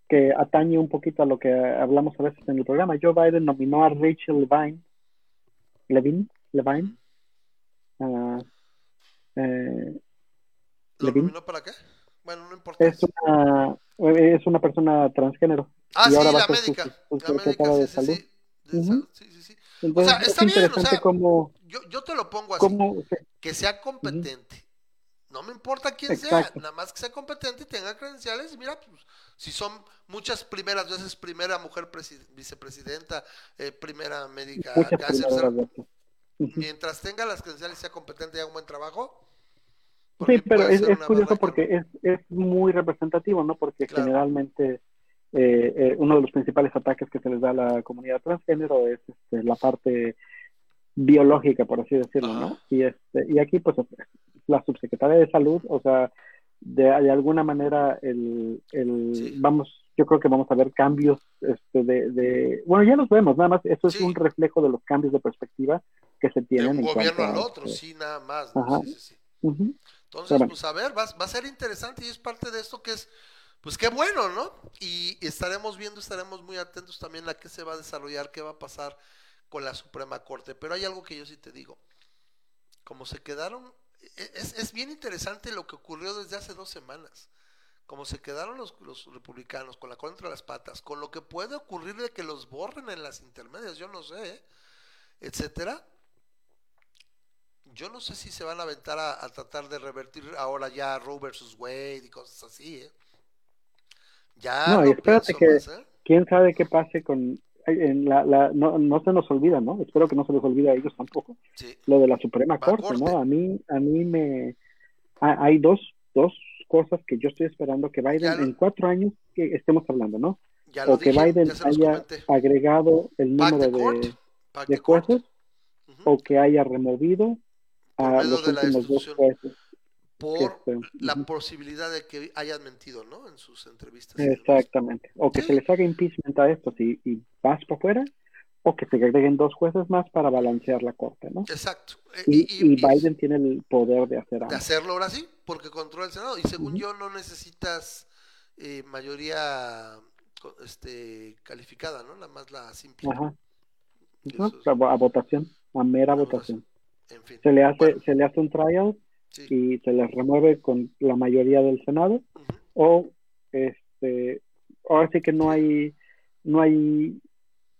que 0.09 0.33
atañe 0.37 0.77
un 0.77 0.89
poquito 0.89 1.23
a 1.23 1.25
lo 1.25 1.39
que 1.39 1.53
hablamos 1.53 2.19
a 2.19 2.23
veces 2.23 2.45
en 2.49 2.57
el 2.57 2.65
programa. 2.65 2.95
Joe 3.01 3.13
Biden 3.13 3.45
nominó 3.45 3.85
a 3.85 3.89
Rachel 3.89 4.45
Levine, 4.49 4.79
Levine, 5.87 6.27
Levine, 6.51 6.97
eh, 9.35 10.01
¿Lo 10.99 11.11
nominó 11.11 11.45
para 11.45 11.63
qué? 11.63 11.71
Bueno, 12.23 12.47
no 12.49 12.53
importa. 12.55 12.85
es 12.85 12.99
una 13.23 13.77
es 13.97 14.45
una 14.47 14.59
persona 14.59 15.11
transgénero 15.13 15.69
Ah, 15.95 16.05
y 16.07 16.11
sí, 16.11 16.17
ahora 16.17 16.31
va 16.31 16.37
la 16.39 16.43
a 16.43 16.47
ser 16.47 16.55
su, 16.57 16.71
médica. 16.71 16.83
su 17.09 17.17
La 17.17 17.27
médica, 17.29 17.43
secretaria 17.43 17.77
de 17.77 17.87
sí, 17.87 17.93
sí, 17.99 18.05
salud. 18.05 18.17
sí. 18.19 18.30
De 18.71 18.79
Ujú. 18.79 18.87
salud, 18.87 19.09
sí, 19.11 19.31
sí, 19.31 19.43
sí. 19.43 19.57
Entonces 19.81 20.13
está 20.27 20.45
es 20.45 20.53
bien, 20.53 20.71
o 20.71 20.79
sea, 20.79 21.01
cómo, 21.01 21.53
Yo, 21.65 21.81
yo 21.89 22.03
te 22.03 22.15
lo 22.15 22.29
pongo 22.29 22.55
así, 22.55 22.77
que 23.39 23.53
sea 23.53 23.81
competente. 23.81 24.65
No 25.29 25.43
me 25.43 25.53
importa 25.53 25.95
quién 25.95 26.11
Exacto. 26.11 26.53
sea, 26.53 26.61
nada 26.61 26.71
más 26.73 26.91
que 26.91 26.99
sea 26.99 27.11
competente 27.11 27.63
y 27.63 27.65
tenga 27.65 27.97
credenciales. 27.97 28.53
Y 28.53 28.57
mira, 28.57 28.77
pues, 28.79 29.01
si 29.37 29.51
son 29.51 29.71
muchas 30.07 30.43
primeras 30.43 30.89
veces, 30.89 31.15
primera 31.15 31.57
mujer 31.57 31.89
presi- 31.89 32.25
vicepresidenta, 32.35 33.23
eh, 33.57 33.71
primera 33.71 34.27
médica, 34.27 34.89
mientras 36.37 36.99
tenga 37.01 37.25
las 37.25 37.41
credenciales 37.41 37.77
y 37.77 37.81
sea 37.81 37.91
competente 37.91 38.37
y 38.37 38.39
haga 38.41 38.47
un 38.47 38.53
buen 38.53 38.65
trabajo. 38.65 39.25
Sí, 40.27 40.39
pero 40.41 40.67
es, 40.67 40.81
curioso 41.07 41.35
porque 41.37 41.63
es, 41.63 41.85
es 42.03 42.19
muy 42.29 42.71
representativo, 42.73 43.43
¿no? 43.43 43.55
Porque 43.55 43.87
Claro. 43.87 44.03
generalmente 44.03 44.81
eh, 45.33 45.73
eh, 45.75 45.95
uno 45.97 46.15
de 46.15 46.21
los 46.21 46.31
principales 46.31 46.75
ataques 46.75 47.09
que 47.09 47.19
se 47.19 47.29
les 47.29 47.39
da 47.41 47.51
a 47.51 47.53
la 47.53 47.81
comunidad 47.83 48.21
transgénero 48.21 48.87
es 48.87 48.99
este, 49.07 49.43
la 49.43 49.55
parte 49.55 50.15
biológica, 50.95 51.65
por 51.65 51.79
así 51.79 51.95
decirlo, 51.95 52.33
¿no? 52.33 52.57
Y, 52.69 52.83
este, 52.83 53.25
y 53.29 53.39
aquí, 53.39 53.59
pues, 53.59 53.77
la 54.47 54.63
subsecretaria 54.65 55.17
de 55.17 55.31
salud, 55.31 55.61
o 55.69 55.79
sea, 55.79 56.11
de, 56.59 56.83
de 56.83 57.11
alguna 57.11 57.43
manera, 57.43 57.97
el, 58.01 58.61
el 58.71 59.11
Sí. 59.15 59.33
vamos, 59.37 59.83
yo 59.97 60.05
creo 60.05 60.19
que 60.19 60.27
vamos 60.27 60.47
a 60.51 60.55
ver 60.55 60.71
cambios 60.73 61.19
este, 61.39 61.83
de, 61.83 62.11
de, 62.11 62.63
bueno, 62.65 62.83
ya 62.83 62.95
los 62.95 63.09
vemos, 63.09 63.37
nada 63.37 63.47
más, 63.49 63.61
eso 63.65 63.87
es 63.87 63.93
Sí. 63.95 64.03
un 64.03 64.13
reflejo 64.13 64.61
de 64.61 64.69
los 64.69 64.83
cambios 64.83 65.13
de 65.13 65.19
perspectiva 65.19 65.81
que 66.19 66.29
se 66.29 66.41
de 66.41 66.47
tienen 66.47 66.71
un 66.71 66.79
en 66.79 66.85
gobierno 66.85 67.23
al 67.23 67.37
otro, 67.37 67.65
este, 67.65 67.77
sí, 67.87 67.93
nada 67.97 68.19
más. 68.19 68.55
¿no? 68.55 68.63
Ajá. 68.63 68.79
Sí, 68.83 68.93
sí. 68.99 69.15
ujú. 69.41 69.73
Entonces, 70.03 70.37
bueno. 70.37 70.49
pues 70.49 70.63
a 70.65 70.73
ver, 70.73 70.91
va, 70.95 71.05
va 71.19 71.25
a 71.25 71.27
ser 71.27 71.45
interesante 71.45 72.03
y 72.05 72.09
es 72.09 72.19
parte 72.19 72.51
de 72.51 72.59
esto 72.59 72.81
que 72.83 72.91
es, 72.91 73.09
pues 73.61 73.77
qué 73.77 73.89
bueno, 73.89 74.29
¿no? 74.29 74.59
Y 74.79 75.23
estaremos 75.25 75.77
viendo, 75.77 75.99
estaremos 75.99 76.41
muy 76.41 76.57
atentos 76.57 76.97
también 76.97 77.29
a 77.29 77.35
qué 77.35 77.47
se 77.47 77.63
va 77.63 77.73
a 77.73 77.77
desarrollar, 77.77 78.31
qué 78.31 78.41
va 78.41 78.51
a 78.51 78.59
pasar 78.59 78.97
con 79.49 79.63
la 79.63 79.75
Suprema 79.75 80.23
Corte. 80.23 80.55
Pero 80.55 80.73
hay 80.73 80.83
algo 80.83 81.03
que 81.03 81.15
yo 81.15 81.25
sí 81.27 81.37
te 81.37 81.51
digo, 81.51 81.77
como 82.83 83.05
se 83.05 83.21
quedaron, 83.21 83.71
e- 84.01 84.31
es, 84.33 84.53
es 84.53 84.73
bien 84.73 84.89
interesante 84.89 85.51
lo 85.51 85.67
que 85.67 85.75
ocurrió 85.75 86.15
desde 86.15 86.37
hace 86.37 86.55
dos 86.55 86.69
semanas. 86.69 87.29
Como 87.85 88.05
se 88.05 88.19
quedaron 88.19 88.57
los, 88.57 88.73
republicanos 89.13 89.77
con 89.77 89.89
la 89.89 89.95
cola 89.95 90.13
entre 90.13 90.29
las 90.29 90.41
patas, 90.41 90.81
con 90.81 90.99
lo 90.99 91.11
que 91.11 91.21
puede 91.21 91.55
ocurrir 91.55 91.95
de 91.97 92.09
que 92.09 92.23
los 92.23 92.49
borren 92.49 92.89
en 92.89 93.03
las 93.03 93.21
intermedias, 93.21 93.77
yo 93.77 93.87
no 93.89 94.01
sé, 94.01 94.27
¿eh? 94.27 94.43
etcétera. 95.19 95.85
Yo 97.65 97.89
no 97.89 98.01
sé 98.01 98.15
si 98.15 98.31
se 98.31 98.43
van 98.43 98.59
a 98.59 98.63
aventar 98.63 98.97
a, 98.97 99.23
a 99.23 99.29
tratar 99.29 99.69
de 99.69 99.77
revertir 99.77 100.23
ahora 100.37 100.67
ya 100.69 100.97
Roe 100.97 101.19
versus 101.19 101.55
Wade 101.59 101.97
y 102.05 102.09
cosas 102.09 102.41
así, 102.43 102.77
¿eh? 102.77 102.91
Ya 104.37 104.67
No, 104.67 104.85
y 104.87 104.91
espérate 104.91 105.33
que- 105.33 105.47
más, 105.47 105.67
¿eh? 105.67 105.85
quién 106.03 106.25
sabe 106.25 106.53
qué 106.53 106.65
pase 106.65 107.03
con 107.03 107.39
en 107.67 108.05
la, 108.05 108.23
la 108.25 108.51
no, 108.53 108.79
no 108.79 109.03
se 109.03 109.13
nos 109.13 109.29
olvida, 109.29 109.61
¿no? 109.61 109.79
Espero 109.83 110.07
que 110.07 110.15
no 110.15 110.25
se 110.25 110.33
les 110.33 110.43
olvide 110.43 110.71
a 110.71 110.73
ellos 110.73 110.93
tampoco 110.97 111.37
Sí, 111.55 111.75
lo 111.85 111.99
de 111.99 112.07
la 112.07 112.17
Suprema 112.17 112.55
a 112.55 112.59
Corte, 112.59 112.87
corte. 112.87 113.03
¿no? 113.03 113.19
A 113.19 113.25
mí 113.25 113.59
a 113.69 113.79
mí 113.79 114.03
me 114.03 114.55
ha- 115.19 115.43
hay 115.43 115.59
dos 115.59 115.79
dos 116.15 116.33
cosas 116.67 116.99
que 117.05 117.17
yo 117.19 117.29
estoy 117.29 117.45
esperando 117.47 117.91
que 117.91 118.01
Biden 118.01 118.37
lo- 118.37 118.43
en 118.43 118.53
cuatro 118.53 118.87
años 118.87 119.13
que 119.35 119.53
estemos 119.53 119.83
hablando, 119.87 120.17
¿no? 120.17 120.39
ya 120.73 120.85
O 120.87 120.97
que 120.97 121.11
dije, 121.11 121.23
Biden 121.23 121.51
haya 121.51 121.91
comenté. 121.91 122.23
agregado 122.27 123.09
el 123.17 123.35
número 123.35 123.57
de, 123.59 124.13
de 124.67 124.77
jueces 124.77 125.21
Ujú. 125.87 126.01
o 126.05 126.17
que 126.17 126.39
haya 126.39 126.63
removido 126.63 127.37
a 127.97 128.23
los 128.23 128.47
últimos 128.47 128.87
dos 128.87 129.07
jueces. 129.15 129.51
Por 130.21 130.61
la 130.93 131.15
posibilidad 131.15 131.91
de 131.91 132.05
que 132.07 132.31
hayan 132.35 132.63
mentido, 132.63 133.03
¿no? 133.03 133.27
En 133.27 133.37
sus 133.37 133.67
entrevistas. 133.67 134.17
Exactamente. 134.19 135.11
O 135.17 135.31
que 135.31 135.41
Sí. 135.41 135.47
se 135.47 135.53
les 135.55 135.69
haga 135.69 135.83
impeachment 135.83 136.37
a 136.39 136.49
estos 136.49 136.79
y, 136.79 137.01
y 137.03 137.21
vas 137.43 137.63
para 137.65 137.77
afuera, 137.77 138.05
o 138.63 138.75
que 138.75 138.85
se 138.85 138.95
agreguen 138.97 139.37
dos 139.37 139.53
jueces 139.55 139.89
más 139.89 140.07
para 140.11 140.29
balancear 140.29 140.83
la 140.83 140.93
corte, 140.93 141.29
¿no? 141.31 141.41
Exacto. 141.41 141.95
Eh, 142.15 142.23
Y, 142.27 142.73
y- 142.73 142.75
Biden 142.75 143.15
tiene 143.17 143.35
el 143.37 143.63
poder 143.67 144.07
de 144.07 144.17
hacer 144.19 144.39
de 144.39 144.45
algo. 144.45 144.55
hacerlo 144.55 144.93
ahora 144.93 145.09
sí, 145.09 145.27
porque 145.45 145.69
controla 145.71 146.05
el 146.05 146.11
Senado. 146.11 146.37
Y 146.37 146.43
según 146.43 146.75
yo, 146.75 146.93
no 146.93 147.09
necesitas 147.09 148.07
eh, 148.57 148.83
mayoría 148.83 149.95
este, 150.63 151.35
calificada, 151.43 152.03
¿no? 152.03 152.13
Nada 152.15 152.27
más 152.27 152.51
la 152.51 152.73
simple. 152.73 153.09
Ajá. 153.11 153.33
Eso 154.23 154.43
A, 154.45 154.73
vo- 154.75 154.91
a 154.91 154.95
votación, 154.95 155.47
a 155.73 155.83
mera 155.83 156.13
A 156.13 156.15
votación. 156.15 156.63
En 157.09 157.23
fin. 157.23 157.39
Se 157.41 157.51
le 157.51 157.63
hace, 157.63 157.77
Bueno, 157.77 157.99
se 158.05 158.13
le 158.15 158.23
hace 158.23 158.39
un 158.39 158.49
trial 158.49 158.95
sí. 159.31 159.47
y 159.49 159.77
se 159.79 159.91
les 159.91 160.09
remueve 160.11 160.59
con 160.61 160.93
la 160.99 161.15
mayoría 161.15 161.61
del 161.61 161.83
Senado, 161.83 162.21
o 162.73 163.09
este, 163.51 164.41
ahora 164.87 165.09
sí 165.11 165.21
que 165.21 165.33
no 165.33 165.49
hay, 165.51 165.93
no 166.43 166.61
hay 166.61 167.19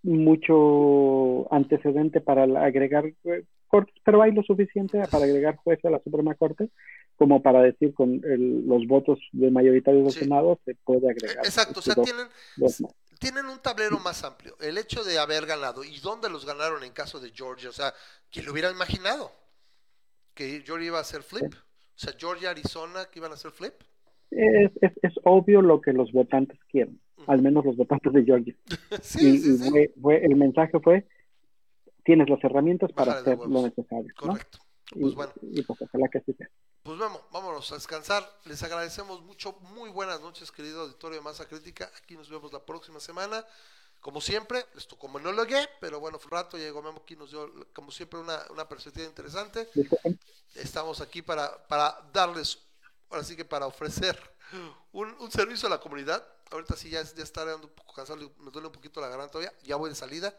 mucho 0.03 1.51
antecedente 1.53 2.21
para 2.21 2.43
agregar 2.65 3.05
eh, 3.23 3.43
cortes, 3.67 3.95
pero 4.03 4.21
hay 4.21 4.31
lo 4.31 4.43
suficiente 4.43 5.01
para 5.11 5.25
agregar 5.25 5.55
jueces 5.57 5.85
a 5.85 5.89
la 5.91 6.01
Suprema 6.03 6.35
Corte 6.35 6.69
como 7.15 7.41
para 7.41 7.61
decir 7.61 7.93
con 7.93 8.21
el- 8.25 8.67
los 8.67 8.85
votos 8.87 9.19
de 9.31 9.51
mayoritarios 9.51 10.03
del 10.03 10.13
Sí. 10.13 10.19
Senado 10.21 10.59
se 10.65 10.75
puede 10.83 11.09
agregar. 11.09 11.45
Exacto, 11.45 11.79
o 11.79 11.81
sea, 11.83 11.93
dos- 11.95 12.05
tienen, 12.05 12.25
dos 12.57 12.83
tienen 13.19 13.45
un 13.45 13.59
tablero 13.59 13.99
más 13.99 14.23
amplio. 14.23 14.55
El 14.59 14.79
hecho 14.79 15.03
de 15.03 15.19
haber 15.19 15.45
ganado 15.45 15.83
y 15.83 15.99
dónde 15.99 16.27
los 16.29 16.45
ganaron 16.45 16.83
en 16.83 16.91
caso 16.91 17.19
de 17.19 17.29
Georgia, 17.29 17.69
o 17.69 17.73
sea, 17.73 17.93
¿quién 18.31 18.45
lo 18.47 18.51
hubiera 18.51 18.71
imaginado? 18.71 19.31
Que 20.41 20.63
Georgia 20.65 20.87
iba 20.87 20.97
a 20.97 21.01
hacer 21.01 21.21
flip. 21.21 21.53
O 21.53 21.57
sea, 21.95 22.13
Georgia, 22.17 22.49
Arizona, 22.49 23.05
que 23.05 23.19
iban 23.19 23.31
a 23.31 23.35
hacer 23.35 23.51
flip. 23.51 23.75
Es, 24.31 24.71
es, 24.81 24.91
es 25.03 25.13
obvio 25.23 25.61
lo 25.61 25.81
que 25.81 25.93
los 25.93 26.11
votantes 26.11 26.57
quieren, 26.67 26.99
Ujú. 27.17 27.31
al 27.31 27.41
menos 27.43 27.63
los 27.63 27.75
votantes 27.77 28.11
de 28.11 28.23
Georgia. 28.23 28.55
sí, 29.03 29.35
y 29.35 29.37
sí, 29.37 29.49
y 29.53 29.57
sí. 29.57 29.69
Fue, 29.69 29.93
fue- 30.01 30.25
el 30.25 30.35
mensaje 30.35 30.79
fue, 30.79 31.05
tienes 32.03 32.27
las 32.27 32.43
herramientas 32.43 32.91
para 32.91 33.13
Bájale 33.15 33.33
hacer 33.33 33.47
lo 33.49 33.61
necesario. 33.61 34.07
¿no? 34.07 34.27
Correcto. 34.29 34.57
Y, 34.95 34.99
Pues 35.01 35.13
bueno. 35.15 35.31
y 35.43 35.61
pues 35.61 35.79
ojalá 35.81 36.07
que 36.09 36.17
así 36.17 36.33
sea. 36.33 36.49
Pues 36.81 36.97
vamos, 36.97 37.21
vámonos 37.31 37.71
a 37.71 37.75
descansar. 37.75 38.23
Les 38.45 38.63
agradecemos 38.63 39.21
mucho. 39.21 39.53
Muy 39.75 39.91
buenas 39.91 40.21
noches, 40.21 40.51
querido 40.51 40.81
auditorio 40.81 41.19
de 41.19 41.23
Masa 41.23 41.47
Crítica. 41.47 41.87
Aquí 42.01 42.15
nos 42.15 42.29
vemos 42.31 42.51
la 42.51 42.65
próxima 42.65 42.99
semana. 42.99 43.45
Como 44.01 44.19
siempre, 44.19 44.65
les 44.73 44.87
tocó 44.87 45.07
monólogo, 45.07 45.55
pero 45.79 45.99
bueno, 45.99 46.17
fue 46.17 46.29
un 46.29 46.31
rato 46.31 46.57
llegó 46.57 46.81
Memo 46.81 47.01
aquí, 47.03 47.15
nos 47.15 47.29
dio, 47.29 47.49
como 47.71 47.91
siempre, 47.91 48.19
una, 48.19 48.43
una 48.49 48.67
perspectiva 48.67 49.05
interesante. 49.05 49.69
Estamos 50.55 51.01
aquí 51.01 51.21
para, 51.21 51.67
para 51.67 52.01
darles, 52.11 52.57
ahora 53.11 53.23
sí 53.23 53.35
que 53.35 53.45
para 53.45 53.67
ofrecer 53.67 54.19
un, 54.91 55.15
un 55.19 55.31
servicio 55.31 55.67
a 55.67 55.69
la 55.69 55.79
comunidad. 55.79 56.27
Ahorita 56.49 56.75
sí 56.75 56.89
ya, 56.89 57.03
ya 57.03 57.23
estaré 57.23 57.53
un 57.53 57.61
poco 57.69 57.93
cansado, 57.93 58.17
me 58.39 58.49
duele 58.49 58.67
un 58.67 58.73
poquito 58.73 58.99
la 58.99 59.07
garganta 59.07 59.33
todavía, 59.33 59.53
ya 59.61 59.75
voy 59.75 59.91
de 59.91 59.95
salida, 59.95 60.35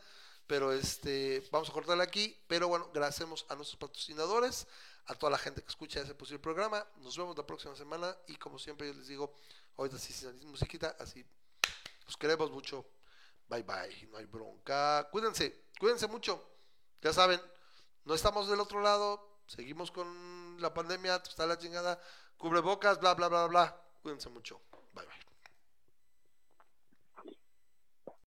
pero 0.48 0.72
este, 0.72 1.48
vamos 1.52 1.70
a 1.70 1.72
cortarle 1.72 2.02
aquí. 2.02 2.36
Pero 2.48 2.66
bueno, 2.66 2.86
agradecemos 2.90 3.46
a 3.48 3.54
nuestros 3.54 3.78
patrocinadores, 3.78 4.66
a 5.06 5.14
toda 5.14 5.30
la 5.30 5.38
gente 5.38 5.62
que 5.62 5.68
escucha 5.68 6.00
ese 6.00 6.16
posible 6.16 6.40
programa. 6.40 6.84
Nos 6.96 7.16
vemos 7.16 7.36
la 7.36 7.46
próxima 7.46 7.76
semana 7.76 8.16
y 8.26 8.34
como 8.34 8.58
siempre 8.58 8.88
yo 8.88 8.94
les 8.94 9.06
digo, 9.06 9.32
ahorita 9.76 9.98
sí 9.98 10.12
sin 10.12 10.48
musiquita, 10.48 10.96
así 10.98 11.24
los 12.06 12.16
queremos 12.16 12.50
mucho. 12.50 12.84
Bye 13.52 13.64
bye, 13.64 14.08
no 14.10 14.16
hay 14.16 14.24
bronca. 14.24 15.06
Cuídense, 15.10 15.66
cuídense 15.78 16.08
mucho. 16.08 16.42
Ya 17.02 17.12
saben, 17.12 17.38
no 18.06 18.14
estamos 18.14 18.48
del 18.48 18.60
otro 18.60 18.80
lado, 18.80 19.42
seguimos 19.46 19.90
con 19.90 20.56
la 20.58 20.72
pandemia, 20.72 21.16
está 21.16 21.46
la 21.46 21.58
chingada, 21.58 22.00
cubrebocas, 22.38 22.98
bla, 22.98 23.12
bla, 23.12 23.28
bla, 23.28 23.46
bla. 23.48 23.76
Cuídense 24.00 24.30
mucho. 24.30 24.58
Bye 24.94 25.04
bye. 25.04 25.31